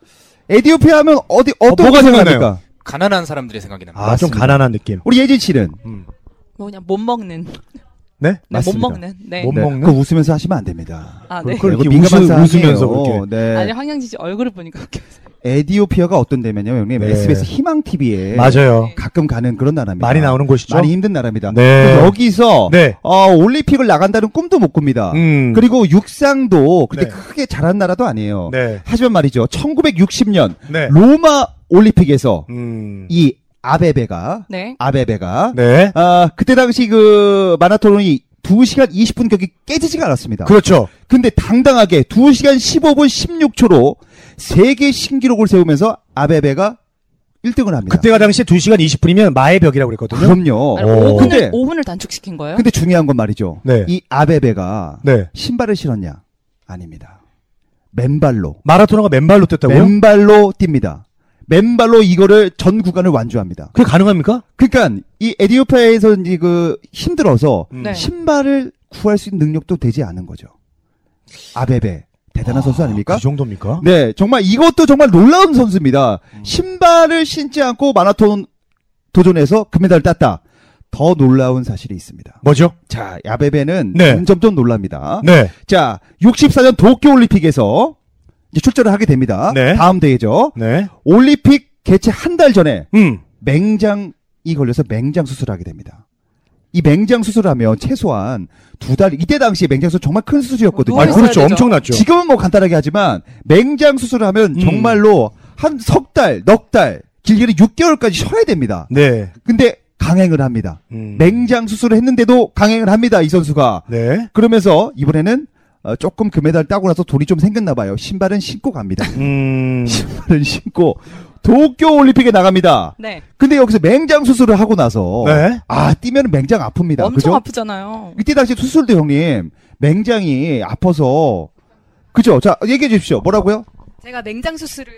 에디오피아 0.49 0.99
하면 0.99 1.19
어디 1.29 1.53
어떤 1.59 1.87
뭐가 1.87 2.01
거 2.01 2.03
생각나요? 2.03 2.59
가난한 2.85 3.25
사람들이 3.25 3.61
생각이 3.61 3.85
납니다. 3.85 4.01
아, 4.03 4.17
좀 4.17 4.29
맞습니다. 4.29 4.39
가난한 4.39 4.73
느낌. 4.73 5.01
우리 5.05 5.19
예진 5.19 5.39
씨는 5.39 5.71
음. 5.87 6.05
뭐 6.59 6.67
그냥 6.67 6.83
못 6.87 6.99
먹는. 6.99 7.47
네? 8.19 8.31
네, 8.31 8.39
못 8.39 8.41
맞습니다. 8.49 8.89
먹는. 8.89 9.15
네. 9.27 9.43
못 9.45 9.55
네, 9.55 9.61
먹는? 9.63 9.81
그거 9.81 9.93
웃으면서 9.93 10.35
하시면 10.35 10.59
안 10.59 10.65
됩니다. 10.65 11.23
아, 11.29 11.43
네. 11.43 11.55
그걸 11.57 11.73
이렇게 11.75 11.89
민감한 11.89 12.23
웃으- 12.23 12.29
사항이에요. 12.29 12.45
웃으면서 12.59 12.87
그렇게. 12.89 13.31
네. 13.37 13.57
아니, 13.57 13.73
황영지 13.73 14.07
씨 14.07 14.17
얼굴을 14.17 14.51
보니까 14.53 14.79
그렇게. 14.81 15.01
에디오피아가 15.45 16.19
어떤 16.19 16.41
데면요, 16.41 16.73
형님. 16.73 17.01
네. 17.01 17.11
SBS 17.11 17.45
희망 17.45 17.83
TV에 17.83 18.35
맞아요. 18.37 18.91
가끔 18.97 19.27
가는 19.27 19.57
그런 19.57 19.75
나라입니다. 19.75 20.07
많이 20.07 20.21
나오는 20.21 20.47
곳이죠. 20.47 20.75
많이 20.75 20.91
힘든 20.91 21.13
나라입니다. 21.13 21.53
네. 21.53 21.99
여기서 22.01 22.71
네. 22.73 22.97
어, 23.03 23.27
올림픽을 23.35 23.87
나간다는 23.87 24.31
꿈도 24.31 24.59
못 24.59 24.73
꿉니다. 24.73 25.13
음. 25.13 25.53
그리고 25.55 25.89
육상도 25.89 26.87
그렇게 26.87 27.09
네. 27.09 27.15
크게 27.15 27.47
잘한 27.47 27.77
나라도 27.79 28.05
아니에요. 28.07 28.49
네. 28.53 28.81
하지만 28.85 29.13
말이죠. 29.13 29.47
1960년 29.47 30.55
네. 30.71 30.89
로마 30.91 31.47
올림픽에서 31.69 32.47
음. 32.51 33.07
이 33.11 33.35
아베베가 33.63 34.47
네. 34.49 34.77
아베베가 34.79 35.53
네. 35.57 35.93
아, 35.95 36.29
그때 36.37 36.55
당시 36.55 36.87
그 36.89 37.57
마라톤이 37.61 38.21
2시간 38.45 38.93
20분 38.93 39.29
격이 39.29 39.49
깨지지가 39.67 40.07
않았습니다. 40.07 40.45
그렇죠. 40.45 40.87
근데 41.09 41.31
당당하게 41.31 42.03
2시간 42.03 42.57
15분 42.57 43.07
16초로 43.09 43.97
세계 44.37 44.93
신기록을 44.93 45.49
세우면서 45.49 45.97
아베베가 46.15 46.79
1등을 47.45 47.73
합니다. 47.73 47.97
그때가 47.97 48.19
당시에 48.19 48.45
2시간 48.45 48.79
20분이면 48.79 49.35
마의 49.35 49.61
벽이라고 49.61 49.91
그랬거든요. 49.91 50.21
그럼요. 50.21 50.79
아니, 50.79 50.89
오. 50.91 51.17
5분을, 51.17 51.19
근데- 51.19 51.51
5분을 51.51 51.85
단축시킨 51.85 52.37
거예요? 52.37 52.57
근데 52.57 52.71
중요한 52.71 53.07
건 53.07 53.17
말이죠. 53.17 53.61
네. 53.65 53.85
이 53.89 54.01
아베베가 54.09 55.01
네. 55.03 55.29
신발을 55.35 55.77
신었냐? 55.77 56.23
아닙니다. 56.67 57.21
맨발로. 57.91 58.57
마라토너가 58.65 59.09
맨발로 59.11 59.47
뛰었다고요? 59.47 59.79
맨발로 59.79 60.53
뜁니다. 60.59 61.05
맨발로 61.47 62.03
이거를 62.03 62.51
전 62.57 62.83
구간을 62.83 63.11
완주합니다. 63.11 63.71
그게 63.73 63.85
가능합니까? 63.85 64.43
그러니까 64.57 65.03
이 65.21 65.35
에디오피아에서 65.39 66.15
이제 66.15 66.37
그 66.37 66.77
힘들어서 66.93 67.67
음. 67.73 67.83
네. 67.83 67.95
신발을 67.95 68.73
구할 68.89 69.19
수 69.19 69.29
있는 69.29 69.47
능력도 69.47 69.77
되지 69.77 70.03
않은 70.03 70.27
거죠. 70.27 70.47
아베베 71.55 72.07
대단한 72.33 72.63
선수 72.63 72.83
아닙니까? 72.83 73.15
그 73.17 73.21
정도입니까? 73.21 73.81
네, 73.85 74.13
정말 74.13 74.43
이것도 74.45 74.87
정말 74.87 75.11
놀라운 75.11 75.55
선수입니다. 75.55 76.19
신발을 76.43 77.25
신지 77.25 77.63
않고 77.63 77.93
마라톤 77.93 78.47
도전에서 79.13 79.65
금메달을 79.65 80.03
땄다. 80.03 80.43
더 80.91 81.15
놀라운 81.15 81.65
사실이 81.65 81.95
있습니다. 81.95 82.41
뭐죠? 82.43 82.73
자, 82.87 83.19
야베베는 83.25 83.95
네. 83.97 84.25
점점 84.25 84.55
놀랍니다. 84.55 85.21
네. 85.25 85.51
자, 85.67 85.99
64년 86.23 86.77
도쿄올림픽에서 86.77 87.97
출전을 88.61 88.93
하게 88.93 89.07
됩니다. 89.07 89.53
네. 89.55 89.75
다음 89.75 90.01
대회죠. 90.01 90.53
네. 90.57 90.87
올림픽 91.05 91.71
개최 91.85 92.11
한 92.11 92.37
달 92.37 92.53
전에 92.53 92.87
음. 92.95 93.19
맹장이 93.41 94.55
걸려서 94.57 94.83
맹장 94.89 95.27
수술을 95.27 95.53
하게 95.53 95.65
됩니다. 95.65 96.07
이 96.73 96.83
맹장 96.83 97.23
수술하면 97.23 97.79
최소한 97.79 98.49
두 98.81 98.97
달, 98.97 99.15
이때 99.15 99.39
당시에 99.39 99.69
맹장 99.69 99.91
수술 99.91 100.01
정말 100.01 100.23
큰 100.25 100.41
수술이었거든요. 100.43 101.01
아, 101.01 101.07
그렇죠. 101.07 101.43
엄청났죠. 101.43 101.93
지금은 101.93 102.27
뭐 102.27 102.37
간단하게 102.37 102.75
하지만 102.75 103.21
맹장 103.45 103.97
수술을 103.99 104.27
하면 104.29 104.57
음. 104.57 104.61
정말로 104.61 105.31
한 105.57 105.79
석 105.79 106.13
달, 106.15 106.43
넉 106.45 106.71
달, 106.73 107.03
길게는 107.23 107.55
6개월까지 107.55 108.13
쉬어야 108.15 108.43
됩니다. 108.45 108.89
네. 108.91 109.31
근데 109.45 109.77
강행을 109.99 110.41
합니다. 110.41 110.81
음. 110.93 111.15
맹장 111.19 111.67
수술을 111.69 111.97
했는데도 111.97 112.49
강행을 112.55 112.89
합니다. 112.91 113.23
이 113.23 113.29
선수가. 113.29 113.85
네. 113.89 114.29
그러면서 114.33 114.91
이번에는 114.97 115.47
어, 115.85 115.95
조금 115.97 116.31
금메달 116.31 116.65
따고 116.65 116.89
나서 116.89 117.03
돈이 117.03 117.27
좀 117.27 117.39
생겼나 117.39 117.75
봐요. 117.75 117.95
신발은 117.97 118.41
신고 118.41 118.73
갑니다. 118.73 119.05
음. 119.17 119.85
신발은 119.87 120.43
신고 120.43 120.99
도쿄 121.43 121.93
올림픽에 121.95 122.31
나갑니다. 122.31 122.95
네. 122.99 123.23
근데 123.37 123.57
여기서 123.59 123.79
맹장 123.81 124.25
수술을 124.25 124.59
하고 124.59 124.75
나서 124.75 125.25
네. 125.27 125.61
아 125.69 125.93
뛰면 125.93 126.31
맹장 126.31 126.61
아픕니다. 126.61 127.01
엄청 127.01 127.15
그죠? 127.15 127.35
아프잖아요. 127.35 128.15
이때 128.19 128.33
당시 128.33 128.55
수술도 128.55 128.95
형님 128.95 129.51
맹장이 129.79 130.63
아파서 130.65 131.49
그죠? 132.13 132.41
자 132.41 132.57
얘기해 132.67 132.89
주십시오. 132.89 133.21
뭐라고요? 133.21 133.65
제가 134.03 134.23
맹장 134.23 134.57
수술을 134.57 134.91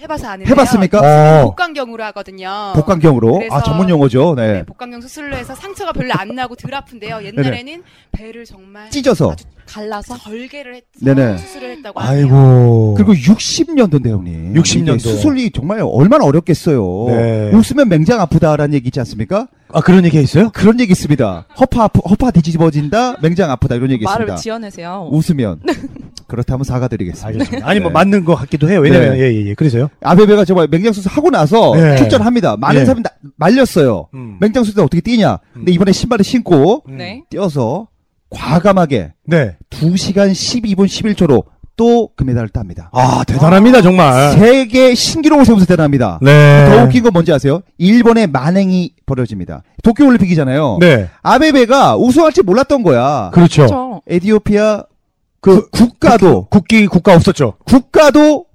해봐서 0.00 0.28
아는데요. 0.28 0.52
해봤습니까? 0.52 1.00
어. 1.00 1.44
복강경으로 1.46 2.04
하거든요. 2.04 2.72
복강경으로 2.76 3.32
그래서- 3.38 3.54
아 3.56 3.62
전문 3.62 3.88
용어죠. 3.90 4.34
네, 4.36 4.52
네. 4.52 4.62
복강경 4.64 5.00
수술로 5.00 5.36
해서 5.36 5.54
상처가 5.56 5.92
별로 5.92 6.12
안 6.14 6.34
나고 6.36 6.54
덜 6.54 6.72
아픈데요. 6.74 7.20
옛날에는 7.24 7.82
배를 8.12 8.44
정말 8.44 8.90
찢어서 8.90 9.32
아주 9.32 9.44
갈라서 9.66 10.16
절개를 10.18 10.76
했 10.76 10.84
네네. 11.02 11.38
수술을 11.38 11.70
했다고 11.78 11.98
하네요. 12.00 12.24
아이고. 12.24 12.94
그리고 12.96 13.12
60년도인데 13.12 14.08
형님. 14.10 14.54
60 14.56 14.84
년도. 14.84 14.94
이게 14.94 15.08
수술이 15.16 15.50
정말 15.50 15.80
얼마나 15.82 16.24
어렵겠어요. 16.26 17.04
네. 17.08 17.50
웃으면 17.52 17.88
맹장 17.88 18.20
아프다라는 18.20 18.74
얘기 18.74 18.88
있지 18.88 19.00
않습니까? 19.00 19.48
아, 19.72 19.80
그런 19.80 20.04
얘기 20.04 20.18
있어요? 20.22 20.50
그런 20.54 20.78
얘기 20.80 20.92
있습니다. 20.92 21.46
허파 21.60 21.84
아프, 21.84 22.00
허파 22.08 22.30
뒤집어진다, 22.30 23.16
맹장 23.20 23.50
아프다 23.50 23.74
이런 23.74 23.90
얘기 23.90 24.04
말을 24.04 24.26
있습니다. 24.26 24.36
지어내세요. 24.36 25.08
웃으면 25.10 25.60
그렇다면 26.28 26.62
사과드리겠습니다. 26.64 27.26
알겠습니다. 27.26 27.66
아니, 27.68 27.80
뭐, 27.80 27.88
네. 27.90 27.94
맞는 27.94 28.24
것 28.24 28.34
같기도 28.36 28.68
해요. 28.70 28.80
왜냐면, 28.80 29.14
네. 29.14 29.20
예, 29.20 29.34
예, 29.34 29.46
예. 29.46 29.54
그래서요? 29.54 29.88
아베베가 30.02 30.44
정말 30.44 30.68
맹장 30.70 30.92
수술 30.92 31.10
하고 31.10 31.30
나서 31.30 31.74
네. 31.74 31.96
출전합니다. 31.96 32.56
많은 32.58 32.80
네. 32.80 32.84
사람이 32.84 33.02
나- 33.02 33.10
말렸어요. 33.36 34.08
음. 34.14 34.36
맹장 34.40 34.62
수술 34.62 34.80
어떻게 34.82 35.00
뛰냐? 35.00 35.38
근데 35.54 35.72
이번에 35.72 35.90
신발을 35.92 36.24
신고 36.24 36.84
음. 36.88 36.98
네. 36.98 37.22
뛰어서 37.30 37.88
과감하게 38.30 39.12
네. 39.26 39.56
2시간 39.70 40.30
12분 40.32 40.86
11초로 40.86 41.44
또 41.76 42.10
금메달을 42.16 42.48
땁니다. 42.48 42.90
아, 42.92 43.22
대단합니다, 43.24 43.80
정말. 43.82 44.32
세계 44.32 44.94
신기록을 44.96 45.44
세우면서 45.44 45.66
대단합니다. 45.66 46.18
네. 46.20 46.66
더 46.68 46.82
웃긴 46.84 47.04
건 47.04 47.12
뭔지 47.12 47.32
아세요? 47.32 47.60
일본의 47.78 48.26
만행이 48.26 48.94
벌어집니다. 49.06 49.62
도쿄올림픽이잖아요. 49.84 50.78
네. 50.80 51.08
아베베가 51.22 51.96
우승할지 51.96 52.42
몰랐던 52.42 52.82
거야. 52.82 53.30
그렇죠. 53.32 53.62
그렇죠. 53.66 54.02
에디오피아 54.08 54.82
그, 55.40 55.68
국가도 55.70 56.46
국기, 56.46 56.86
국가 56.86 57.14
없었죠. 57.14 57.54
국가도 57.66 58.46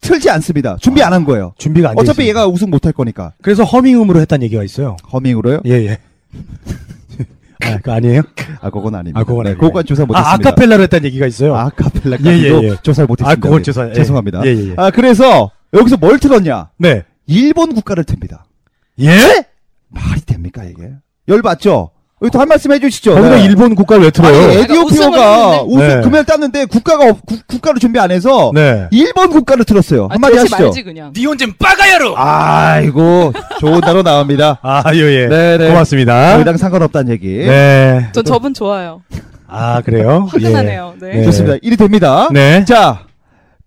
틀지 0.00 0.30
않습니다. 0.30 0.76
준비 0.80 1.02
안 1.02 1.12
한 1.12 1.24
거예요. 1.24 1.52
준비가 1.58 1.90
안 1.90 1.96
돼. 1.96 2.00
어차피. 2.02 2.26
얘가 2.28 2.46
우승 2.46 2.70
못할 2.70 2.92
거니까. 2.92 3.32
그래서 3.42 3.64
허밍음으로 3.64 4.20
했다는 4.20 4.44
얘기가 4.44 4.62
있어요. 4.64 4.96
허밍으로요? 5.12 5.60
예, 5.66 5.70
예. 5.86 5.98
아, 7.62 7.78
그 7.82 7.92
아니에요? 7.92 8.22
아, 8.62 8.70
그건 8.70 8.94
아닙니다. 8.94 9.20
아, 9.20 9.24
그건 9.24 9.44
네, 9.44 9.50
아니에요. 9.50 9.58
그건 9.60 9.84
조사 9.84 10.02
아, 10.04 10.06
못했습니다. 10.06 10.48
아카펠라로 10.48 10.82
했다는 10.84 11.04
얘기가 11.06 11.26
있어요. 11.26 11.54
아카펠라까지도 11.56 12.30
예, 12.32 12.38
예, 12.40 12.68
예. 12.70 12.76
조사를 12.82 13.06
못했습니다. 13.06 13.30
아, 13.30 13.34
그건 13.34 13.58
네. 13.58 13.62
조사, 13.62 13.88
예. 13.90 13.92
죄송합니다. 13.92 14.40
예, 14.46 14.48
예, 14.56 14.68
예. 14.70 14.74
아, 14.78 14.90
그래서 14.90 15.50
여기서 15.74 15.98
뭘 15.98 16.18
틀었냐? 16.18 16.70
네. 16.78 17.02
일본 17.26 17.74
국가를 17.74 18.04
틉니다. 18.04 18.40
예? 19.00 19.44
말이 19.88 20.20
됩니까 20.22 20.64
이게? 20.64 20.90
열 21.28 21.42
받죠? 21.42 21.90
여기 22.22 22.30
또한 22.30 22.48
말씀 22.48 22.70
해주시죠. 22.70 23.14
거기다 23.14 23.36
네. 23.36 23.44
일본 23.44 23.74
국가를 23.74 24.02
왜 24.02 24.06
아니, 24.08 24.12
틀어요? 24.12 24.36
우승을 24.36 24.60
에디오피아가. 24.64 25.62
우승 25.62 25.88
네. 25.88 26.00
금메달 26.02 26.24
땄는데 26.26 26.64
국가가 26.66 27.04
없- 27.08 27.24
국, 27.24 27.46
국가를 27.46 27.80
준비 27.80 27.98
안 27.98 28.10
해서 28.10 28.50
네. 28.54 28.88
일본 28.90 29.30
국가를 29.30 29.64
틀었어요. 29.64 30.04
아, 30.10 30.14
한마디 30.14 30.36
하시죠. 30.36 30.62
말지 30.64 30.82
그냥. 30.82 31.12
니 31.16 31.24
혼자 31.24 31.46
빠가야로! 31.58 32.14
아이고 32.18 33.32
좋은 33.58 33.80
단어 33.80 34.02
나옵니다. 34.02 34.58
아, 34.62 34.82
예, 34.94 34.98
예. 34.98 35.28
네네. 35.28 35.68
고맙습니다. 35.68 36.34
저희랑 36.34 36.56
상관없다는 36.58 37.10
얘기. 37.12 37.38
네. 37.46 38.08
전 38.12 38.22
저분 38.24 38.52
좋아요. 38.52 39.00
아, 39.48 39.80
그래요? 39.82 40.28
화끈하네요. 40.30 40.94
네. 41.00 41.12
네. 41.14 41.24
좋습니다. 41.24 41.56
일이 41.62 41.76
됩니다. 41.78 42.28
네. 42.32 42.64
자 42.66 43.00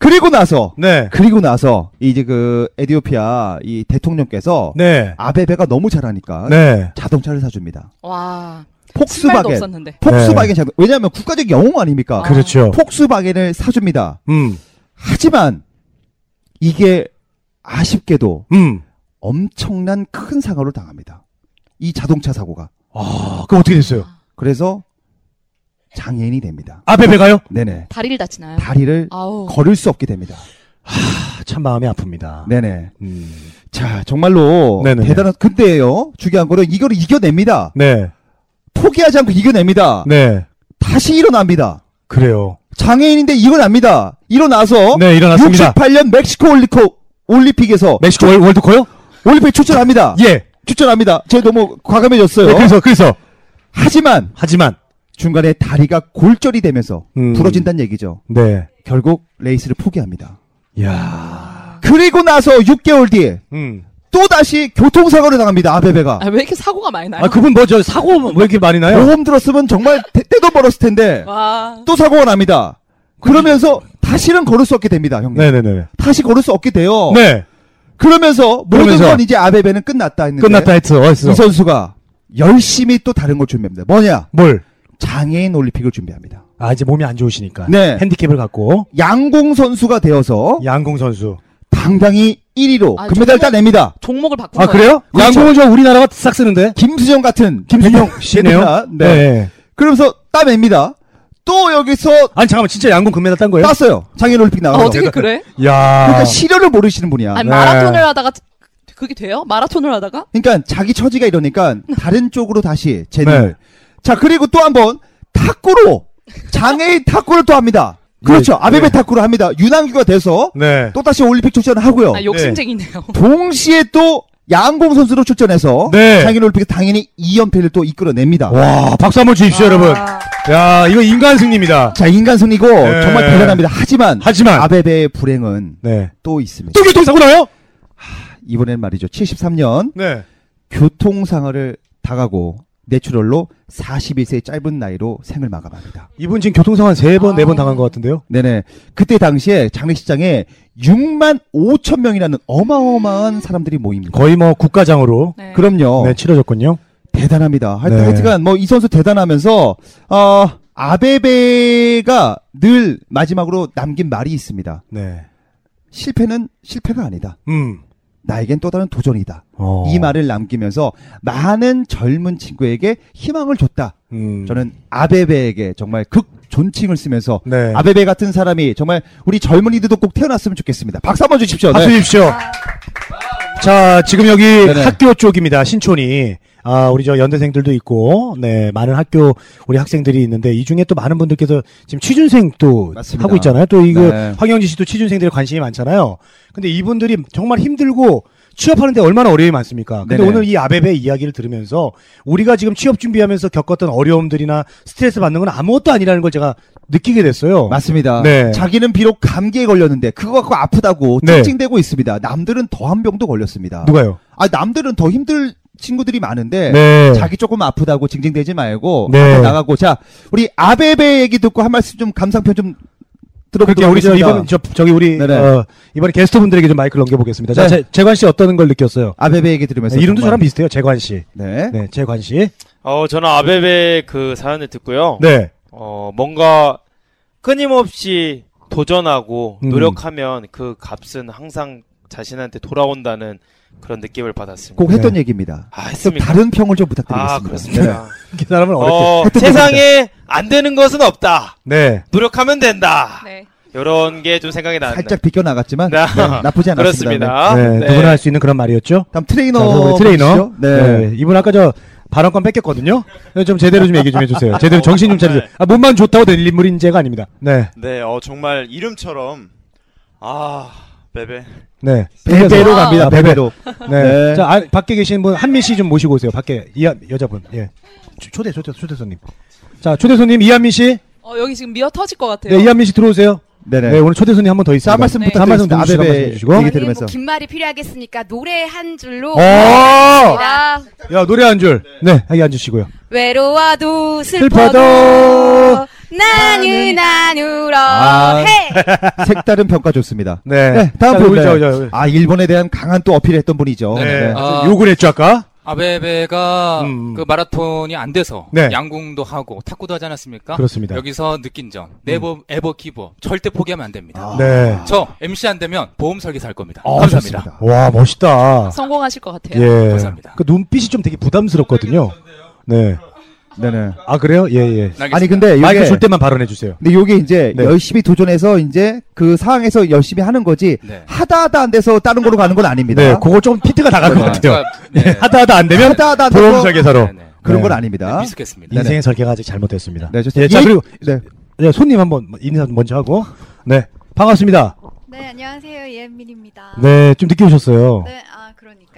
그리고 0.04 0.30
나서 0.30 0.74
네. 0.78 1.08
그리고 1.14 1.40
나서 1.40 1.92
이제 2.02 2.24
그 2.24 2.68
에디오피아 2.78 3.60
이 3.64 3.86
대통령께서 3.88 4.74
네. 4.76 5.14
아베베가 5.16 5.66
너무 5.66 5.90
잘하니까 5.90 6.48
네. 6.50 6.92
자동차를 6.96 7.40
사줍니다. 7.40 7.92
와. 8.02 8.66
신발도 9.08 9.50
폭스바겐. 9.50 9.54
없었는데. 9.54 9.98
폭스바겐 10.02 10.56
자동. 10.56 10.72
왜냐하면 10.76 11.10
국가적 11.10 11.50
영웅 11.50 11.80
아닙니까? 11.80 12.20
아. 12.20 12.22
그렇죠. 12.24 12.72
폭스바겐을 12.72 13.54
사줍니다. 13.54 14.20
음. 14.28 14.58
하지만 14.94 15.64
이게 16.60 17.08
아쉽게도 17.64 18.46
음. 18.52 18.82
엄청난 19.22 20.06
큰 20.12 20.42
사고를 20.42 20.74
당합니다. 20.74 21.24
이 21.80 21.94
자동차 21.94 22.34
사고가. 22.34 22.70
아, 22.94 23.46
그럼 23.48 23.62
어떻게 23.62 23.76
됐어요? 23.76 24.06
그래서 24.36 24.84
장애인이 25.96 26.40
됩니다. 26.42 26.82
아 26.86 26.96
베베가요? 26.98 27.40
네네. 27.50 27.86
다리를 27.90 28.18
다치나요? 28.18 28.58
다리를 28.58 29.08
아우. 29.12 29.46
걸을 29.48 29.76
수 29.76 29.90
없게 29.90 30.06
됩니다. 30.06 30.36
아, 30.86 30.92
참 31.46 31.62
마음이 31.64 31.88
아픕니다. 31.88 32.48
네네. 32.50 32.90
음. 33.02 33.34
자, 33.72 34.04
정말로 34.06 34.82
네네네. 34.84 35.08
대단한, 35.08 35.34
근데요, 35.40 36.12
중요한 36.18 36.48
거는 36.48 36.66
이거를 36.70 36.96
이겨냅니다. 36.98 37.72
네. 37.76 38.10
포기하지 38.74 39.20
않고 39.20 39.32
이겨냅니다. 39.32 40.04
네. 40.08 40.46
다시 40.80 41.16
일어납니다. 41.16 41.84
그래요. 42.08 42.58
장애인인데 42.76 43.36
일어납니다. 43.36 44.18
일어나서 44.30 44.98
네, 45.00 45.16
일어났습니다. 45.16 45.74
68년 45.74 46.12
멕시코 46.12 46.52
올리코, 46.52 46.98
올림픽에서 47.28 48.00
멕시코 48.02 48.28
월, 48.28 48.40
월드컵요? 48.40 48.86
올림픽 49.26 49.54
출전합니다. 49.54 50.16
예. 50.26 50.46
출전합니다. 50.66 51.24
제가 51.30 51.44
너무 51.50 51.78
과감해졌어요. 51.84 52.48
네, 52.48 52.54
그래서, 52.56 52.80
그래서. 52.80 53.16
하지만 53.72 54.32
하지만. 54.36 54.76
중간에 55.16 55.54
다리가 55.54 56.02
골절이 56.14 56.62
되면서 56.62 57.06
음. 57.18 57.34
부러진다는 57.34 57.80
얘기죠. 57.82 58.22
네. 58.28 58.68
결국 58.84 59.26
레이스를 59.40 59.76
포기합니다. 59.78 60.40
이야. 60.76 61.80
그리고 61.82 62.22
나서 62.24 62.52
6개월 62.60 63.10
뒤에 63.12 63.42
음. 63.54 63.84
또 64.12 64.28
다시 64.28 64.72
교통사고를 64.76 65.38
당합니다. 65.38 65.76
아베베가. 65.76 66.20
아, 66.22 66.28
왜 66.28 66.38
이렇게 66.42 66.56
사고가 66.56 66.92
많이 66.92 67.10
나요? 67.10 67.24
아, 67.26 67.30
그분 67.30 67.54
뭐, 67.54 67.66
저, 67.66 67.82
사고 67.82 68.10
왜 68.30 68.32
이렇게 68.38 68.60
많이 68.60 68.80
나요? 68.80 69.04
보험 69.06 69.24
들었으면 69.24 69.68
정말 69.68 70.02
때- 70.14 70.22
때도 70.24 70.50
벌었을 70.52 70.80
텐데 70.80 71.24
와. 71.26 71.78
또 71.86 71.96
사고가 71.96 72.26
납니다. 72.26 72.80
그러면서 73.20 73.82
다시는 74.02 74.46
걸을 74.46 74.66
수 74.66 74.76
없게 74.76 74.90
됩니다, 74.90 75.18
형님. 75.22 75.36
네네네. 75.36 75.86
다시 75.98 76.22
걸을 76.22 76.42
수 76.44 76.52
없게 76.52 76.70
돼요. 76.72 77.12
네. 77.16 77.46
그러면서 77.98 78.58
모든 78.58 78.80
그러면서 78.80 79.06
건 79.06 79.20
이제 79.20 79.36
아베베는 79.36 79.84
끝났다 79.84 80.26
했는데 80.26 80.46
끝났다 80.48 80.74
했어. 80.74 81.12
이 81.32 81.36
선수가 81.36 81.96
열심히 82.38 83.00
또 83.00 83.14
다른 83.14 83.38
걸 83.38 83.48
준비합니다. 83.48 83.84
뭐냐? 83.88 84.28
뭘? 84.32 84.62
장애인 85.08 85.54
올림픽을 85.54 85.92
준비합니다. 85.92 86.46
아, 86.58 86.72
이제 86.72 86.86
몸이 86.86 87.04
안 87.04 87.18
좋으시니까. 87.18 87.66
네. 87.68 87.98
핸디캡을 88.02 88.38
갖고. 88.38 88.88
양궁 88.98 89.54
선수가 89.54 90.00
되어서 90.00 90.60
양궁 90.64 90.98
선수. 90.98 91.38
당당히 91.70 92.40
1위로 92.56 92.98
아, 92.98 93.08
금메달 93.08 93.40
따냅니다. 93.40 93.96
종목을 94.00 94.38
바꾼 94.38 94.62
아, 94.62 94.66
거예요. 94.68 94.72
그래요? 94.72 95.02
그렇죠. 95.12 95.40
양궁은 95.40 95.54
저 95.56 95.70
우리나라가 95.70 96.08
싹 96.12 96.34
쓰는데? 96.34 96.72
김수정 96.76 97.22
같은 97.22 97.66
김순영 97.68 98.12
씨네요. 98.22 98.86
네. 98.92 99.06
네. 99.06 99.50
그러면서 99.76 100.14
따냅니다. 100.32 100.94
또 101.46 101.74
여기서 101.74 102.10
아니, 102.36 102.48
잠깐만, 102.48 102.70
진짜 102.70 102.90
양궁 102.90 103.12
금메달 103.12 103.38
딴 103.38 103.52
거예요? 103.52 103.68
땄어요. 103.68 104.06
장애인 104.16 104.40
올림픽 104.40 104.66
아, 104.66 104.70
나가서. 104.72 104.86
어떻게 104.86 105.10
그래? 105.10 105.42
야 105.66 106.06
그러니까 106.06 106.26
시련을 106.26 106.70
모르시는 106.70 107.10
분이야. 107.10 107.34
아니, 107.36 107.50
네. 107.50 107.50
마라톤을 107.50 108.02
하다가 108.08 108.32
그게 108.96 109.14
돼요? 109.14 109.44
마라톤을 109.48 109.94
하다가? 109.96 110.28
그러니까 110.32 110.64
자기 110.66 110.94
처지가 110.94 111.26
이러니까 111.26 111.76
다른 112.00 112.32
쪽으로 112.32 112.62
다시 112.62 113.04
재능을. 113.10 113.48
네. 113.60 113.63
자 114.04 114.16
그리고 114.16 114.48
또 114.48 114.60
한 114.60 114.74
번 114.74 115.00
탁구로 115.34 116.06
장애인 116.52 117.04
탁구를 117.06 117.46
또 117.46 117.54
합니다. 117.56 117.98
그렇죠. 118.26 118.54
네. 118.54 118.60
아베베 118.62 118.88
네. 118.88 118.90
탁구를 118.92 119.22
합니다. 119.24 119.50
유난규가 119.60 120.04
돼서 120.06 120.52
네. 120.56 120.92
또 120.94 121.02
다시 121.02 121.24
올림픽 121.24 121.54
출전을 121.54 121.84
하고요. 121.84 122.14
아, 122.16 122.24
욕심쟁이네요. 122.24 123.04
동시에 123.14 123.84
또 123.92 124.24
양공 124.50 124.94
선수로 124.94 125.24
출전해서 125.24 125.90
네. 125.92 126.22
장인올림픽에 126.22 126.66
당연히 126.66 127.08
2연패를 127.20 127.72
또 127.74 127.84
이끌어냅니다. 127.84 128.52
와, 128.52 128.96
박수 128.98 129.20
한번 129.20 129.36
주십시오, 129.36 129.66
여러분. 129.66 129.94
야, 130.52 130.88
이거 130.88 131.02
인간 131.02 131.38
승리입니다. 131.38 131.94
자, 131.94 132.08
인간 132.08 132.38
승리고 132.38 132.68
네. 132.68 133.02
정말 133.02 133.26
대단합니다. 133.30 133.70
하지만 133.72 134.20
하지만 134.22 134.62
아베베의 134.62 135.10
불행은 135.10 135.78
네. 135.82 136.12
또 136.24 136.40
있습니다. 136.40 136.78
또 136.78 136.84
교통사고 136.86 137.20
나요? 137.20 137.48
이번엔 138.48 138.80
말이죠. 138.80 139.08
73년 139.08 139.92
네. 139.96 140.24
교통상해를 140.70 141.78
당하고 142.02 142.58
내추럴로 142.86 143.48
41세의 143.70 144.44
짧은 144.44 144.78
나이로 144.80 145.20
생을 145.24 145.50
마감합니다. 145.50 146.10
이분 146.18 146.42
지금 146.42 146.54
교통사고 146.54 146.88
한세 146.88 147.18
번, 147.20 147.36
네번 147.36 147.54
아. 147.54 147.58
당한 147.58 147.76
것 147.76 147.84
같은데요? 147.84 148.24
네네. 148.28 148.64
그때 148.94 149.18
당시에 149.18 149.70
장례식장에 149.70 150.46
6만 150.80 151.40
5천 151.54 152.02
명이라는 152.02 152.38
어마어마한 152.46 153.42
사람들이 153.42 153.78
모입니다. 153.78 154.18
거의 154.18 154.36
뭐 154.36 154.54
국가장으로 154.54 155.36
네. 155.38 155.54
그럼요. 155.54 156.04
네, 156.06 156.14
치러졌군요. 156.14 156.78
대단합니다. 157.12 157.76
하여튼, 157.76 157.98
네. 158.00 158.04
하여튼간 158.06 158.44
뭐 158.44 158.56
이 158.58 158.66
선수 158.66 158.90
대단하면서 158.90 159.76
어, 160.10 160.46
아베베가 160.74 162.38
늘 162.60 163.00
마지막으로 163.10 163.68
남긴 163.76 164.10
말이 164.10 164.32
있습니다. 164.32 164.84
네. 164.90 165.22
실패는 165.92 166.50
실패가 166.64 167.06
아니다. 167.06 167.38
음. 167.48 167.80
나에겐 168.24 168.60
또 168.60 168.72
다른 168.72 168.88
도전이다. 168.88 169.44
어. 169.58 169.86
이 169.88 170.00
말을 170.00 170.28
남기면서 170.28 170.92
많은 171.22 171.86
젊은 171.88 172.38
친구에게 172.38 172.98
희망을 173.14 173.58
줬다. 173.58 173.94
음. 174.14 174.46
저는 174.48 174.72
아베베에게 174.90 175.74
정말 175.78 176.06
극 176.06 176.28
존칭을 176.50 176.98
쓰면서 176.98 177.42
네. 177.46 177.74
아베베 177.76 178.06
같은 178.06 178.32
사람이 178.32 178.76
정말 178.76 179.02
우리 179.26 179.40
젊은이들도 179.40 179.98
꼭 179.98 180.14
태어났으면 180.14 180.56
좋겠습니다. 180.56 181.00
박수 181.02 181.24
한번 181.24 181.40
주십시오. 181.40 181.74
박수 181.74 181.88
네. 181.88 181.96
주십시오. 181.96 182.32
자, 183.62 184.02
지금 184.04 184.28
여기 184.28 184.44
네네. 184.44 184.84
학교 184.84 185.14
쪽입니다. 185.14 185.64
신촌이. 185.64 186.36
아, 186.64 186.90
우리 186.90 187.04
저 187.04 187.18
연대생들도 187.18 187.72
있고, 187.74 188.36
네, 188.40 188.72
많은 188.74 188.96
학교, 188.96 189.34
우리 189.68 189.78
학생들이 189.78 190.22
있는데, 190.24 190.54
이 190.54 190.64
중에 190.66 190.86
또 190.86 190.96
많은 190.96 191.18
분들께서 191.18 191.62
지금 191.88 192.00
취준생 192.00 192.52
또 192.58 192.94
맞습니다. 192.96 193.24
하고 193.26 193.36
있잖아요. 193.36 193.66
또 193.66 193.86
이거, 193.86 194.02
네. 194.02 194.34
황영진 194.38 194.68
씨도 194.68 194.86
취준생들에 194.86 195.30
관심이 195.30 195.60
많잖아요. 195.60 196.18
근데 196.54 196.70
이분들이 196.70 197.18
정말 197.34 197.60
힘들고, 197.60 198.24
취업하는데 198.56 199.02
얼마나 199.02 199.32
어려움이 199.32 199.50
많습니까? 199.50 200.02
근데 200.02 200.18
네네. 200.18 200.30
오늘 200.30 200.44
이 200.46 200.56
아베베 200.56 200.94
이야기를 200.94 201.34
들으면서 201.34 201.92
우리가 202.24 202.56
지금 202.56 202.76
취업 202.76 203.00
준비하면서 203.00 203.50
겪었던 203.50 203.90
어려움들이나 203.90 204.64
스트레스 204.86 205.20
받는 205.20 205.40
건 205.40 205.50
아무것도 205.50 205.92
아니라는 205.92 206.22
걸 206.22 206.30
제가 206.30 206.54
느끼게 206.88 207.24
됐어요. 207.24 207.68
맞습니다. 207.70 208.22
네. 208.22 208.52
자기는 208.52 208.94
비록 208.94 209.18
감기에 209.22 209.66
걸렸는데 209.66 210.12
그거 210.12 210.34
갖고 210.34 210.54
아프다고 210.54 211.20
네. 211.24 211.38
찡찡대고 211.42 211.80
있습니다. 211.80 212.20
남들은 212.22 212.68
더 212.70 212.86
한 212.86 213.02
병도 213.02 213.26
걸렸습니다. 213.26 213.86
누가요? 213.88 214.20
아 214.38 214.48
남들은 214.48 214.94
더 214.98 215.10
힘들 215.10 215.56
친구들이 215.80 216.20
많은데 216.20 216.72
네. 216.72 217.14
자기 217.14 217.36
조금 217.38 217.62
아프다고 217.62 218.08
징징대지 218.08 218.54
말고 218.54 219.10
네. 219.12 219.40
나가고 219.42 219.76
자 219.76 219.98
우리 220.32 220.50
아베베 220.56 221.22
얘기 221.22 221.40
듣고 221.40 221.62
한 221.64 221.72
말씀 221.72 221.98
좀 221.98 222.12
감상평 222.12 222.54
좀 222.54 222.76
들어보도록 223.52 223.92
우리 223.92 224.02
저 224.02 224.10
하겠습니다. 224.12 224.30
이번 224.30 224.48
저 224.48 224.58
저기 224.74 224.92
우리 224.92 225.18
네네. 225.18 225.36
어, 225.36 225.66
이번에 225.96 226.12
게스트 226.12 226.40
분들에게 226.40 226.68
좀 226.68 226.76
마이크를 226.78 227.02
넘겨보겠습니다. 227.02 227.54
자, 227.54 227.64
네. 227.64 227.68
재, 227.68 227.84
재관 227.92 228.16
씨 228.16 228.26
어떤 228.26 228.56
걸 228.56 228.68
느꼈어요? 228.68 229.14
아베베 229.18 229.50
얘기 229.52 229.68
들으면서 229.68 229.96
네, 229.98 230.02
이름도 230.02 230.22
정말- 230.22 230.30
저랑 230.30 230.40
비슷해요. 230.40 230.68
재관 230.68 230.98
씨. 230.98 231.24
네. 231.34 231.70
네, 231.72 231.88
재관 231.92 232.20
씨. 232.22 232.50
어, 232.82 233.06
저는 233.08 233.28
아베베 233.30 234.04
그 234.08 234.36
사연을 234.36 234.68
듣고요. 234.70 235.20
네. 235.22 235.52
어, 235.72 236.12
뭔가 236.16 236.80
끊임없이 237.42 238.44
도전하고 238.70 239.60
음. 239.64 239.70
노력하면 239.70 240.48
그 240.52 240.76
값은 240.80 241.30
항상 241.30 241.84
자신한테 242.10 242.58
돌아온다는 242.60 243.38
그런 243.82 244.00
느낌을 244.00 244.34
받았습니다. 244.34 244.76
꼭 244.82 244.92
했던 244.92 245.14
네. 245.14 245.20
얘기입니다. 245.20 245.68
아, 245.72 245.84
좀 245.84 245.92
했습니까? 245.92 246.26
다른 246.26 246.52
평을 246.52 246.76
좀 246.76 246.88
부탁드리겠습니다. 246.88 247.36
아, 247.36 247.40
그렇습니다. 247.40 248.06
그 248.38 248.46
사람은 248.48 248.76
어렵게. 248.76 248.94
어, 248.96 249.40
세상에 249.40 250.10
안 250.28 250.50
되는 250.50 250.76
것은 250.76 251.02
없다. 251.02 251.58
네. 251.64 252.04
노력하면 252.12 252.60
된다. 252.60 253.22
네. 253.26 253.46
이런 253.76 254.22
게 254.22 254.40
좀 254.40 254.52
생각이 254.52 254.78
나네요. 254.80 254.96
살짝 254.96 255.22
비껴 255.22 255.42
나갔지만 255.42 255.90
네. 255.90 255.98
나쁘지 256.44 256.72
않았습니다. 256.72 256.76
네. 256.76 256.84
그렇습니다. 256.84 257.56
네, 257.56 257.80
네. 257.80 257.88
누구나 257.88 258.10
할 258.10 258.18
수 258.20 258.30
있는 258.30 258.40
그런 258.40 258.56
말이었죠. 258.56 259.06
다음 259.12 259.26
자, 259.26 259.34
트레이너 259.34 259.60
우리 259.68 259.98
트레이너. 259.98 260.26
보시죠. 260.28 260.54
네. 260.60 260.98
네. 261.10 261.12
이분 261.16 261.36
아까 261.36 261.52
저 261.52 261.74
발언권 262.12 262.44
뺏겼거든요. 262.44 263.04
네, 263.34 263.44
좀 263.44 263.58
제대로 263.58 263.88
좀 263.88 263.96
얘기 263.96 264.12
좀 264.12 264.22
해주세요. 264.22 264.58
제대로 264.62 264.82
정신 264.84 265.10
좀 265.10 265.18
차리세요. 265.18 265.44
아, 265.58 265.66
몸만 265.66 265.96
좋다고 265.96 266.26
될 266.26 266.40
인물인 266.46 266.78
제가 266.78 267.00
아닙니다. 267.00 267.26
네. 267.40 267.70
네, 267.76 268.02
어, 268.02 268.20
정말 268.22 268.68
이름처럼, 268.70 269.50
아, 270.20 270.70
베베. 271.14 271.44
네. 271.86 272.08
베베로 272.24 272.72
아, 272.72 272.76
갑니다. 272.86 273.10
베베. 273.10 273.22
베베로. 273.24 273.52
네. 273.90 274.02
네. 274.04 274.36
자, 274.36 274.46
아, 274.50 274.62
밖에 274.72 274.96
계신 274.96 275.22
분 275.22 275.34
한민 275.36 275.62
씨 275.62 275.76
좀 275.76 275.88
모시고 275.90 276.14
오세요. 276.16 276.32
밖에 276.32 276.66
이 276.76 276.86
여자분. 277.10 277.42
예. 277.54 277.70
초- 278.22 278.30
초대 278.32 278.52
초대 278.54 278.72
초대 278.72 278.96
손님. 278.96 279.18
자, 279.82 279.96
초대 279.98 280.16
손님 280.16 280.42
이한민 280.42 280.72
씨. 280.72 280.98
어, 281.22 281.34
여기 281.38 281.54
지금 281.56 281.74
미어 281.74 281.90
터질 281.90 282.18
것 282.18 282.28
같아요. 282.28 282.58
네, 282.58 282.64
이한민 282.64 282.86
씨 282.86 282.94
들어오세요. 282.94 283.42
네네. 283.66 283.92
네, 283.92 284.00
오늘 284.00 284.14
초대 284.14 284.34
손님 284.34 284.50
한 284.50 284.58
번 284.58 284.64
더. 284.66 284.78
자, 284.78 284.94
한 284.94 285.00
말씀 285.00 285.20
네. 285.22 285.30
한 285.34 285.48
말씀? 285.50 285.70
한 285.72 285.78
말씀 285.78 286.00
아베베 286.00 286.26
해주시고. 286.28 286.54
얘기 286.56 286.64
아니, 286.66 286.72
들으면서. 286.72 287.02
뭐 287.02 287.08
긴 287.08 287.22
말이 287.26 287.48
필요하겠습니까? 287.48 288.24
노래 288.24 288.64
한 288.64 288.98
줄로 288.98 289.34
어! 289.34 289.40
아, 289.42 290.82
야, 291.14 291.26
노래 291.26 291.44
한 291.46 291.60
줄. 291.60 291.82
네, 292.02 292.24
여기 292.30 292.42
앉으시고요. 292.44 292.88
외로워도 293.10 294.24
슬퍼도 294.24 294.50
슬퍼도 294.50 295.88
나는 296.18 297.00
안 297.00 297.38
울어 297.38 297.78
아. 297.78 298.38
해 298.38 298.70
색다른 299.26 299.68
평가 299.68 299.92
좋습니다. 299.92 300.42
네. 300.46 300.72
네, 300.72 300.92
다음 301.00 301.14
자, 301.14 301.20
분. 301.20 301.36
네. 301.36 301.44
저, 301.44 301.60
저, 301.60 301.90
아, 301.92 302.08
일본에 302.08 302.48
대한 302.48 302.70
강한 302.70 303.02
또 303.04 303.14
어필을 303.16 303.38
했던 303.38 303.58
분이죠. 303.58 303.96
네. 303.96 304.04
네. 304.06 304.34
아. 304.36 304.64
욕을 304.66 304.88
했죠, 304.88 305.08
아까? 305.08 305.46
아베베가 305.66 306.82
음. 306.82 307.14
그 307.14 307.24
마라톤이 307.26 307.96
안 307.96 308.12
돼서 308.12 308.48
네. 308.52 308.70
양궁도 308.72 309.24
하고 309.24 309.60
탁구도 309.66 309.94
하지 309.94 310.06
않았습니까? 310.06 310.58
그렇습니다. 310.58 310.96
여기서 310.96 311.40
느낀 311.42 311.72
점, 311.72 311.88
네버 312.04 312.40
에버 312.50 312.74
기버 312.74 313.14
절대 313.22 313.50
포기하면 313.50 313.86
안 313.86 313.92
됩니다. 313.92 314.36
네. 314.38 314.78
저 314.86 315.08
MC 315.22 315.48
안 315.48 315.60
되면 315.60 315.88
보험 315.98 316.20
설계사 316.20 316.48
할 316.48 316.54
겁니다. 316.54 316.82
어, 316.84 317.00
감사합니다. 317.00 317.44
좋습니다. 317.44 317.66
와, 317.66 317.92
멋있다. 317.92 318.72
성공하실 318.72 319.22
것 319.22 319.32
같아요. 319.32 319.64
예. 319.64 319.90
감사합니다. 319.92 320.34
그 320.36 320.44
눈빛이 320.46 320.90
좀 320.90 321.02
되게 321.02 321.16
부담스럽거든요. 321.16 322.12
네. 322.66 322.98
네네. 323.58 323.92
아, 324.08 324.18
그래요? 324.18 324.48
예, 324.50 324.56
예. 324.58 324.92
아니, 325.12 325.28
근데 325.28 325.56
마이크 325.58 325.86
줄 325.86 326.00
때만 326.00 326.20
발언해 326.20 326.46
주세요. 326.46 326.76
근데 326.80 326.94
요게 326.94 327.16
이제 327.18 327.54
네. 327.56 327.64
열심히 327.66 328.02
도전해서 328.02 328.58
이제 328.60 329.02
그 329.14 329.38
상황에서 329.38 329.90
열심히 329.90 330.24
하는 330.24 330.44
거지 330.44 330.78
네. 330.84 331.04
하다 331.06 331.44
하다 331.44 331.62
안 331.62 331.72
돼서 331.72 332.00
다른 332.00 332.24
거로 332.24 332.38
가는 332.38 332.56
건 332.56 332.66
아닙니다. 332.66 333.02
네, 333.02 333.14
그거 333.22 333.40
좀 333.40 333.60
피트가 333.60 333.90
나갈 333.90 334.10
것 334.14 334.20
네. 334.20 334.26
같아요. 334.26 334.42
제가, 334.42 334.64
네. 334.92 335.18
하다 335.20 335.40
하다 335.42 335.56
안 335.58 335.68
되면 335.68 335.92
하다 335.92 336.10
하다 336.12 336.26
안 336.26 336.32
보험 336.32 336.52
돼서 336.52 336.62
설계사로. 336.62 337.00
네, 337.06 337.12
네. 337.14 337.20
그런 337.42 337.58
네. 337.58 337.64
건 337.64 337.72
아닙니다. 337.74 338.20
미숙했습니다. 338.22 338.76
인생의 338.76 339.02
설계가 339.02 339.32
아직 339.32 339.44
잘못됐습니다. 339.46 340.10
네, 340.12 340.20
예, 340.20 340.24
좋습니다. 340.24 340.52
자, 340.54 340.60
이- 340.62 340.64
그리고 340.64 340.82
네. 341.06 341.20
네, 341.58 341.72
손님 341.72 342.00
한번 342.00 342.28
인사 342.42 342.66
먼저 342.70 342.96
하고. 342.96 343.26
네. 343.66 343.86
반갑습니다. 344.16 344.76
네, 345.12 345.30
안녕하세요. 345.30 345.86
이은민입니다. 345.86 346.78
네, 346.82 347.14
좀 347.16 347.28
늦게 347.28 347.44
오셨어요. 347.46 348.04
네. 348.06 348.24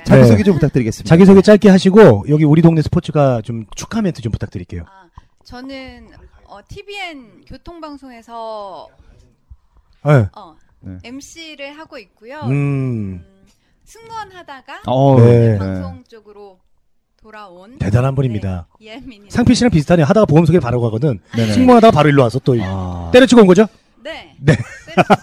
자기소개 0.05 0.37
네. 0.37 0.43
좀 0.43 0.53
부탁드리겠습니다. 0.55 1.09
자기소개 1.09 1.41
짧게 1.41 1.69
하시고, 1.69 2.25
여기 2.29 2.43
우리 2.45 2.61
동네 2.61 2.81
스포츠가 2.81 3.41
좀 3.41 3.65
축하 3.75 4.01
멘트 4.01 4.21
좀 4.21 4.31
부탁드릴게요. 4.31 4.83
아, 4.87 5.09
저는 5.43 6.09
어, 6.45 6.59
TVN 6.67 7.43
교통방송에서 7.47 8.87
네. 10.05 10.27
어, 10.35 10.55
네. 10.81 10.97
MC를 11.03 11.77
하고 11.77 11.97
있고요. 11.97 12.41
음, 12.43 12.51
음, 12.51 13.25
승무원 13.83 14.31
하다가 14.31 14.81
어, 14.85 15.19
네. 15.19 15.49
네. 15.49 15.57
방송 15.57 16.03
쪽으로 16.07 16.59
돌아온 17.21 17.77
대단한 17.79 18.13
분입니다. 18.15 18.67
네. 18.79 19.01
상필 19.29 19.55
씨랑 19.55 19.71
비슷하네요. 19.71 20.05
하다가 20.05 20.25
보험 20.25 20.45
소개를 20.45 20.61
바로 20.61 20.79
가거든. 20.79 21.19
네네. 21.35 21.53
승무하다가 21.53 21.91
바로 21.91 22.09
일로 22.09 22.21
와서 22.21 22.39
또 22.39 22.55
아. 22.61 23.09
때려치고 23.11 23.41
온 23.41 23.47
거죠? 23.47 23.67
네. 24.03 24.35
네. 24.39 24.55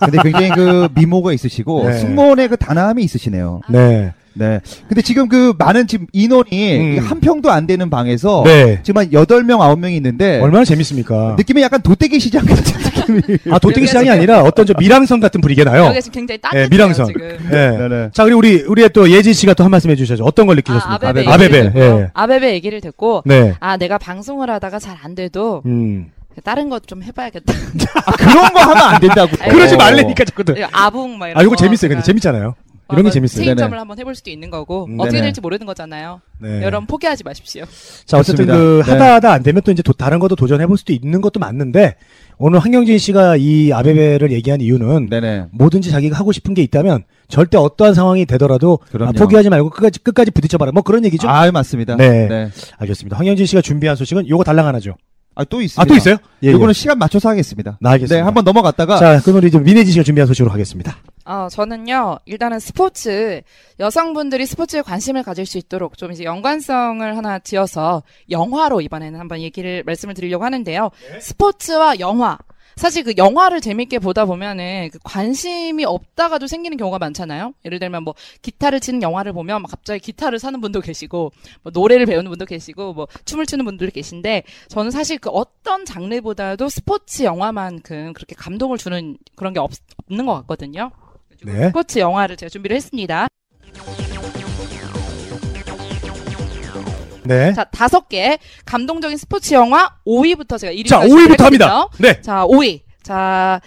근데 0.01 0.19
굉장히 0.23 0.51
그 0.51 0.89
미모가 0.95 1.33
있으시고 1.33 1.89
네. 1.89 1.99
승무원의 2.01 2.49
그 2.49 2.57
단아함이 2.57 3.03
있으시네요. 3.05 3.61
네. 3.71 4.13
네. 4.35 4.61
근데 4.89 5.03
지금 5.03 5.29
그 5.29 5.53
많은 5.59 5.87
지금 5.87 6.07
인원이 6.13 6.99
음. 6.99 7.05
한 7.05 7.21
평도 7.21 7.51
안 7.51 7.67
되는 7.67 7.91
방에서 7.91 8.43
네. 8.47 8.81
지금 8.83 9.01
한 9.01 9.11
8명, 9.11 9.59
9명이 9.59 9.93
있는데 9.97 10.41
얼마나 10.41 10.65
재밌습니까? 10.65 11.35
느낌이 11.39 11.61
약간 11.63 11.83
도떼기 11.83 12.19
시장 12.21 12.45
같은 12.45 12.63
느낌이. 13.13 13.39
아, 13.53 13.59
도떼기 13.59 13.87
시장이 13.87 14.09
아니라 14.11 14.43
어떤 14.43 14.65
저 14.67 14.75
미랑성 14.79 15.21
같은 15.21 15.41
분위기가 15.41 15.71
나요. 15.71 15.85
여기 15.87 16.01
지금 16.01 16.15
굉장히 16.21 16.41
따뜻해요. 16.41 16.65
예, 16.65 16.69
미랑성. 16.69 17.07
지금. 17.07 17.21
예. 17.53 17.57
네네. 17.79 18.11
자, 18.15 18.25
그리고 18.25 18.39
우리, 18.39 18.63
우리의 18.63 18.91
또 18.93 19.11
예진 19.11 19.33
씨가 19.33 19.55
또 19.55 19.65
한 19.65 19.71
말씀 19.71 19.91
해 19.91 19.97
주셔죠. 19.97 20.25
어떤 20.25 20.47
걸 20.47 20.57
느끼셨습니까? 20.57 21.07
아, 21.07 21.11
아베베, 21.11 21.29
아베베. 21.31 21.45
얘기를 21.57 21.73
듣고, 21.73 21.81
예. 22.01 22.11
아베베 22.15 22.53
얘기를 22.55 22.81
듣고 22.81 23.23
네. 23.27 23.55
아 23.61 23.77
내가 23.77 23.99
방송을 23.99 24.49
하다가 24.51 24.79
잘 24.79 24.97
안 25.03 25.15
돼도 25.15 25.63
음. 25.67 26.07
다른 26.45 26.69
것 26.71 26.83
좀 26.87 27.03
해봐야겠다. 27.03 27.53
아, 28.07 28.13
그런 28.13 28.53
거 28.53 28.61
하면 28.61 28.79
안 28.79 29.01
된다고. 29.01 29.31
아이고. 29.41 29.53
그러지 29.55 29.75
어. 29.75 29.79
말래니까 29.79 30.25
자꾸들. 30.25 30.67
아붕 30.73 31.19
막 31.19 31.29
이런 31.29 31.39
아, 31.39 31.43
이거 31.43 31.51
거 31.51 31.57
재밌어요. 31.57 31.89
근데 31.91 32.03
재밌잖아요. 32.03 32.55
이런 32.91 33.05
게 33.05 33.09
어, 33.09 33.11
재밌어요. 33.13 33.45
체인점을. 33.45 33.79
한번 33.79 33.99
해볼 33.99 34.15
수도 34.15 34.31
있는 34.31 34.51
거고 34.51 34.85
음, 34.87 34.99
어떻게 34.99 35.17
네네. 35.17 35.27
될지 35.29 35.41
모르는 35.41 35.67
거잖아요. 35.67 36.21
네. 36.41 36.63
여러분 36.63 36.87
포기하지 36.87 37.25
마십시오. 37.25 37.65
자, 38.05 38.19
어쨌든 38.19 38.47
좋습니다. 38.47 38.55
그 38.55 38.83
네. 38.85 38.93
하다 38.93 39.15
하다 39.15 39.33
안 39.33 39.43
되면 39.43 39.63
또 39.63 39.71
이제 39.73 39.83
도- 39.83 39.93
다른 39.93 40.19
것도 40.19 40.37
도전해 40.37 40.67
볼 40.67 40.77
수도 40.77 40.93
있는 40.93 41.21
것도 41.21 41.41
맞는데 41.41 41.97
오늘 42.39 42.59
황경진 42.59 42.99
씨가 42.99 43.37
이 43.37 43.73
아베베를 43.73 44.33
얘기한 44.33 44.61
이유는 44.61 45.09
네네. 45.09 45.47
뭐든지 45.53 45.91
자기가 45.91 46.19
하고 46.19 46.33
싶은 46.33 46.55
게 46.55 46.63
있다면 46.63 47.05
절대 47.29 47.57
어떠한 47.57 47.95
상황이 47.95 48.27
되더라도 48.27 48.79
그럼요. 48.91 49.11
아, 49.11 49.13
포기하지 49.13 49.49
말고 49.49 49.71
끝까지 49.71 50.01
끝까지 50.01 50.31
부딪혀봐라. 50.33 50.73
뭐 50.73 50.83
그런 50.83 51.05
얘기죠. 51.05 51.29
아, 51.29 51.51
맞습니다. 51.51 51.97
네. 51.97 52.27
네. 52.29 52.51
알겠습니다. 52.79 53.17
황경진 53.17 53.47
씨가 53.47 53.63
준비한 53.63 53.97
소식은 53.97 54.29
요거 54.29 54.45
달랑 54.45 54.67
하나죠. 54.67 54.97
아, 55.35 55.45
또 55.45 55.63
있습니다. 55.63 55.81
아또 55.83 55.95
있어요? 55.97 56.17
예, 56.43 56.49
예. 56.49 56.51
이거는 56.53 56.75
시간 56.75 56.99
맞춰서 56.99 57.31
하겠습니다. 57.31 57.79
나 57.81 57.91
알겠습니다. 57.93 58.17
네, 58.17 58.21
한번 58.23 58.45
넘어갔다가 58.45 58.99
자, 58.99 59.21
그럼 59.23 59.43
이제 59.47 59.59
민혜지 59.59 59.93
씨가 59.93 60.03
준비한 60.05 60.27
소식으로 60.27 60.51
가겠습니다. 60.51 60.95
어, 61.25 61.49
저는요, 61.51 62.19
일단은 62.25 62.59
스포츠, 62.59 63.43
여성분들이 63.79 64.45
스포츠에 64.47 64.83
관심을 64.83 65.23
가질 65.23 65.47
수 65.47 65.59
있도록 65.59 65.97
좀 65.97 66.13
이제 66.13 66.25
연관성을 66.25 67.17
하나 67.17 67.39
지어서 67.39 68.03
영화로 68.31 68.81
이번에는 68.81 69.21
한번 69.21 69.41
얘기를, 69.41 69.83
말씀을 69.85 70.15
드리려고 70.15 70.45
하는데요. 70.45 70.91
스포츠와 71.21 72.01
영화. 72.01 72.39
사실 72.77 73.05
그 73.05 73.13
영화를 73.19 73.61
재밌게 73.61 73.99
보다 73.99 74.25
보면은 74.25 74.89
그 74.91 74.99
관심이 75.05 75.85
없다가도 75.85 76.47
생기는 76.47 76.79
경우가 76.79 76.99
많잖아요. 76.99 77.53
예를 77.67 77.79
들면 77.79 78.03
뭐 78.03 78.15
기타를 78.41 78.81
치는 78.81 79.03
영화를 79.03 79.35
보면 79.35 79.61
막 79.63 79.71
갑자기 79.71 80.01
기타를 80.01 80.39
사는 80.39 80.59
분도 80.59 80.81
계시고 80.81 81.33
뭐 81.63 81.73
노래를 81.73 82.07
배우는 82.07 82.31
분도 82.31 82.47
계시고 82.47 82.95
뭐 82.95 83.09
춤을 83.27 83.45
추는 83.45 83.67
분들도 83.67 83.93
계신데 83.93 84.45
저는 84.69 84.91
사실 84.91 85.19
그 85.19 85.29
어떤 85.29 85.85
장르보다도 85.85 86.71
스포츠 86.71 87.25
영화만큼 87.25 88.15
그렇게 88.15 88.35
감동을 88.35 88.79
주는 88.79 89.19
그런 89.37 89.53
게 89.53 89.61
없, 89.61 89.71
없는 90.07 90.25
것 90.25 90.35
같거든요. 90.37 90.91
네. 91.45 91.67
스포츠 91.67 91.99
영화를 91.99 92.37
제가 92.37 92.51
준비를 92.51 92.77
했습니다. 92.77 93.29
네. 97.25 97.53
자, 97.53 97.65
다섯 97.65 98.09
개 98.09 98.39
감동적인 98.65 99.17
스포츠 99.17 99.55
영화 99.55 99.91
5위부터 100.07 100.59
제가 100.59 100.73
1위. 100.73 100.89
자, 100.89 101.01
5위부터 101.01 101.41
합니다. 101.43 101.89
네. 101.99 102.21
자, 102.21 102.45
5위. 102.47 102.81
자, 103.03 103.61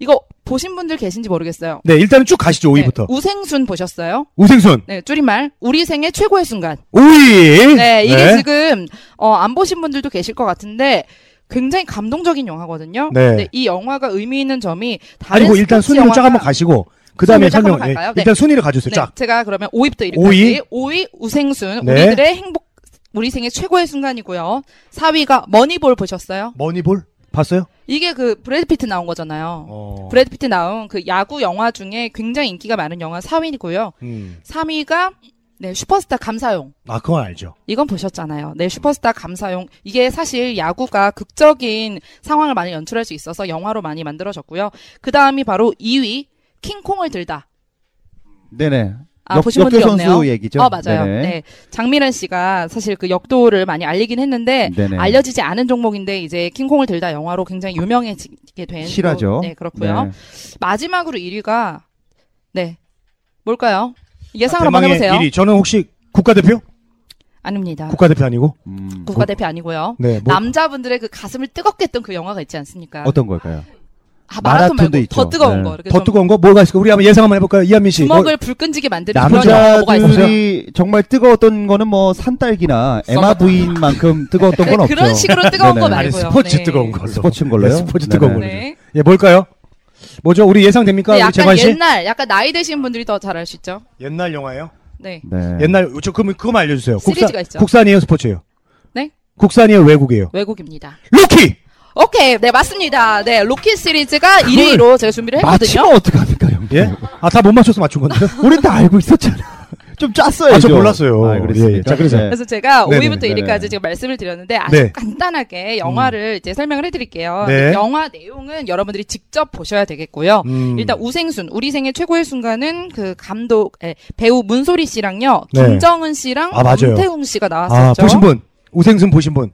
이거 0.00 0.20
보신 0.44 0.74
분들 0.74 0.96
계신지 0.96 1.28
모르겠어요. 1.28 1.80
네, 1.84 1.94
일단은 1.94 2.24
쭉 2.24 2.36
가시죠. 2.36 2.72
5위부터. 2.72 3.06
네, 3.08 3.14
우생순 3.14 3.66
보셨어요? 3.66 4.26
우생순. 4.36 4.82
네, 4.86 5.00
줄임말 5.02 5.50
우리 5.60 5.84
생의 5.84 6.10
최고의 6.12 6.44
순간. 6.44 6.76
5위. 6.92 7.76
네, 7.76 8.04
이게 8.04 8.36
지금 8.38 8.86
어, 9.16 9.34
안 9.34 9.54
보신 9.54 9.80
분들도 9.80 10.08
계실 10.10 10.34
것 10.34 10.44
같은데 10.44 11.04
굉장히 11.50 11.84
감동적인 11.84 12.46
영화거든요. 12.46 13.10
네. 13.12 13.28
근데 13.28 13.48
이 13.52 13.66
영화가 13.66 14.08
의미 14.08 14.40
있는 14.40 14.60
점이 14.60 14.98
다른 15.18 15.42
아니고 15.42 15.56
일단 15.56 15.80
순위로 15.80 16.12
쫙 16.12 16.24
한번 16.24 16.40
가시고 16.40 16.86
그 17.18 17.26
다음에 17.26 17.50
순위를 17.50 17.50
쫙 17.50 17.78
설명. 17.78 17.90
예, 17.90 17.94
네. 17.94 18.12
일단 18.16 18.34
순위를 18.34 18.62
가주세요. 18.62 18.90
네, 18.90 18.94
쫙. 18.94 19.14
제가 19.14 19.44
그러면 19.44 19.68
5위부터 19.70 20.10
1위까지. 20.12 20.16
5위? 20.16 20.68
5위 20.70 21.08
우생순 21.12 21.84
네. 21.84 21.92
우리들의 21.92 22.36
행복 22.36 22.66
우리 23.12 23.30
생의 23.30 23.50
최고의 23.50 23.86
순간이고요. 23.86 24.62
4위가 24.92 25.44
머니볼 25.48 25.96
보셨어요? 25.96 26.52
머니볼 26.56 27.02
봤어요? 27.32 27.66
이게 27.86 28.12
그 28.12 28.40
브래드 28.40 28.66
피트 28.66 28.86
나온 28.86 29.06
거잖아요. 29.06 29.66
어. 29.68 30.08
브래드 30.10 30.30
피트 30.30 30.46
나온 30.46 30.88
그 30.88 31.02
야구 31.06 31.42
영화 31.42 31.70
중에 31.70 32.10
굉장히 32.14 32.48
인기가 32.50 32.76
많은 32.76 33.00
영화 33.00 33.20
4위고요. 33.20 33.92
음. 34.02 34.38
3위가 34.44 35.14
네, 35.60 35.74
슈퍼스타 35.74 36.18
감사용. 36.18 36.72
아, 36.86 37.00
그건 37.00 37.24
알죠. 37.24 37.54
이건 37.66 37.88
보셨잖아요. 37.88 38.54
네, 38.56 38.68
슈퍼스타 38.68 39.12
감사용. 39.12 39.66
이게 39.82 40.08
사실 40.08 40.56
야구가 40.56 41.10
극적인 41.10 41.98
상황을 42.22 42.54
많이 42.54 42.70
연출할 42.72 43.04
수 43.04 43.12
있어서 43.12 43.48
영화로 43.48 43.82
많이 43.82 44.04
만들어졌고요. 44.04 44.70
그 45.00 45.10
다음이 45.10 45.42
바로 45.42 45.74
2위, 45.80 46.26
킹콩을 46.62 47.10
들다. 47.10 47.46
네네. 48.50 48.94
아, 49.30 49.36
역- 49.36 49.42
보신 49.44 49.62
분들이 49.62 49.82
선수 49.82 50.04
없네요. 50.10 50.26
얘기죠? 50.32 50.60
어, 50.62 50.70
맞아요. 50.70 51.04
네네. 51.04 51.22
네. 51.22 51.42
장미란 51.70 52.12
씨가 52.12 52.68
사실 52.68 52.96
그 52.96 53.10
역도를 53.10 53.66
많이 53.66 53.84
알리긴 53.84 54.18
했는데, 54.18 54.70
네네. 54.74 54.96
알려지지 54.96 55.42
않은 55.42 55.68
종목인데, 55.68 56.22
이제 56.22 56.48
킹콩을 56.50 56.86
들다 56.86 57.12
영화로 57.12 57.44
굉장히 57.44 57.76
유명해지게 57.76 58.64
된. 58.64 58.86
실화죠. 58.86 59.26
또- 59.26 59.40
네, 59.42 59.52
그렇고요. 59.54 60.04
네. 60.04 60.10
마지막으로 60.60 61.18
1위가, 61.18 61.80
네. 62.52 62.78
뭘까요? 63.44 63.92
예상을 64.34 64.66
한번 64.66 64.80
대망의 64.82 64.96
해보세요. 65.02 65.20
1위. 65.20 65.32
저는 65.32 65.52
혹시 65.54 65.88
국가대표? 66.12 66.60
아닙니다. 67.42 67.88
국가대표 67.88 68.24
아니고? 68.24 68.56
음, 68.66 69.04
국가대표 69.06 69.44
아니고요. 69.44 69.96
네. 69.98 70.20
뭐, 70.24 70.32
남자분들의 70.34 70.98
그 70.98 71.08
가슴을 71.10 71.48
뜨겁게 71.48 71.84
했던 71.84 72.02
그 72.02 72.12
영화가 72.14 72.40
있지 72.42 72.56
않습니까? 72.58 73.04
어떤 73.06 73.26
걸까요? 73.26 73.62
아, 74.30 74.40
마라톤 74.42 74.76
마라톤도 74.76 74.82
말고 74.82 74.90
더 74.92 74.98
있죠. 75.22 75.28
뜨거운 75.30 75.56
네. 75.58 75.62
거. 75.68 75.74
이렇게 75.74 75.90
더 75.90 75.98
좀 75.98 76.04
뜨거운 76.04 76.26
거 76.28 76.36
뭐가 76.36 76.62
있을까? 76.62 76.78
우리 76.78 76.90
한번 76.90 77.06
예상 77.06 77.24
한번 77.24 77.36
해볼까요? 77.36 77.62
이한민 77.62 77.90
씨. 77.90 78.02
주먹을 78.02 78.36
불 78.36 78.54
끈지게 78.54 78.88
만드는 78.90 79.20
남자- 79.20 79.40
그런 79.40 79.72
뭐가 79.78 79.96
있어요? 79.96 80.08
남자들이 80.08 80.66
정말 80.74 81.02
뜨거웠던 81.02 81.66
거는 81.66 81.88
뭐 81.88 82.12
산딸기나 82.12 83.02
에마 83.08 83.34
부인만큼 83.34 84.28
뜨거웠던 84.30 84.66
건 84.66 84.76
네, 84.76 84.82
없죠. 84.82 84.94
그런 84.94 85.14
식으로 85.14 85.50
뜨거운 85.50 85.74
네네. 85.74 85.80
거 85.80 85.86
아니, 85.86 85.94
말고요. 86.10 86.20
스포츠 86.30 86.56
네. 86.58 86.62
뜨거운 86.62 86.92
걸로. 86.92 87.06
스포츠인 87.06 87.50
걸로요? 87.50 87.70
네, 87.70 87.76
스포츠 87.76 88.06
뜨거운 88.08 88.34
걸로. 88.34 88.46
네. 88.46 88.76
예, 88.94 89.02
뭘까요? 89.02 89.46
뭐죠? 90.22 90.44
우리 90.46 90.64
예상됩니까? 90.64 91.12
우리 91.14 91.20
약간 91.20 91.32
재관 91.32 91.56
씨? 91.56 91.68
옛날, 91.68 92.04
약간 92.04 92.28
나이 92.28 92.52
드신 92.52 92.82
분들이 92.82 93.04
더 93.04 93.18
잘 93.18 93.36
알 93.36 93.46
수 93.46 93.56
있죠. 93.56 93.80
옛날 94.00 94.32
영화예요? 94.34 94.70
네. 94.98 95.22
네. 95.30 95.56
옛날 95.62 95.90
저 96.02 96.12
그럼 96.12 96.34
그거만 96.34 96.62
알려주세요. 96.62 96.98
시리즈가 96.98 97.40
있죠. 97.42 97.58
국산이에요, 97.58 97.98
스포츠예요? 98.00 98.42
네? 98.94 99.10
국산이에요, 99.38 99.80
외국이에요? 99.82 100.30
외국입니다. 100.32 100.98
로키. 101.12 101.56
오케이, 102.02 102.38
네 102.38 102.50
맞습니다. 102.52 103.22
네 103.24 103.42
로키 103.42 103.76
시리즈가 103.76 104.38
1위로 104.42 104.98
제가 104.98 105.10
준비를 105.10 105.40
했거든요. 105.40 105.82
맞히면 105.82 105.96
어떡합니까, 105.96 106.48
형? 106.50 106.68
예? 106.74 106.90
아, 107.20 107.28
다 107.28 107.40
못 107.42 107.52
맞춰서 107.52 107.80
맞춘 107.80 108.02
건데요? 108.02 108.28
우린 108.42 108.60
다 108.60 108.74
알고 108.74 108.98
있었잖아. 108.98 109.36
좀 109.98 110.12
짰어요. 110.12 110.54
아, 110.54 110.58
저 110.60 110.68
몰랐어요. 110.68 111.24
아, 111.24 111.40
그랬습니까? 111.40 111.72
예, 111.72 111.78
예. 111.78 111.82
자, 111.82 111.96
그래서. 111.96 112.16
네. 112.18 112.24
그래서 112.26 112.44
제가 112.44 112.86
네네, 112.86 113.08
5위부터 113.08 113.20
네네. 113.22 113.42
1위까지 113.42 113.62
지금 113.62 113.80
말씀을 113.82 114.16
드렸는데 114.16 114.56
아주 114.56 114.76
네. 114.76 114.92
간단하게 114.92 115.78
영화를 115.78 116.36
이제 116.36 116.54
설명을 116.54 116.84
해드릴게요. 116.84 117.46
네. 117.48 117.72
영화 117.72 118.06
내용은 118.06 118.68
여러분들이 118.68 119.04
직접 119.04 119.50
보셔야 119.50 119.84
되겠고요. 119.84 120.44
음. 120.46 120.78
일단 120.78 120.96
우생순 121.00 121.48
우리 121.50 121.72
생의 121.72 121.92
최고의 121.94 122.24
순간은 122.24 122.90
그 122.90 123.16
감독 123.18 123.72
에, 123.82 123.96
배우 124.16 124.44
문소리 124.46 124.86
씨랑요 124.86 125.42
네. 125.52 125.66
김정은 125.66 126.14
씨랑 126.14 126.50
아, 126.52 126.62
맞아요. 126.62 126.76
김태웅 126.94 127.24
씨가 127.24 127.46
아, 127.46 127.48
나왔었죠. 127.48 128.02
보신 128.02 128.20
분. 128.20 128.40
우생순 128.70 129.10
보신 129.10 129.34
분. 129.34 129.50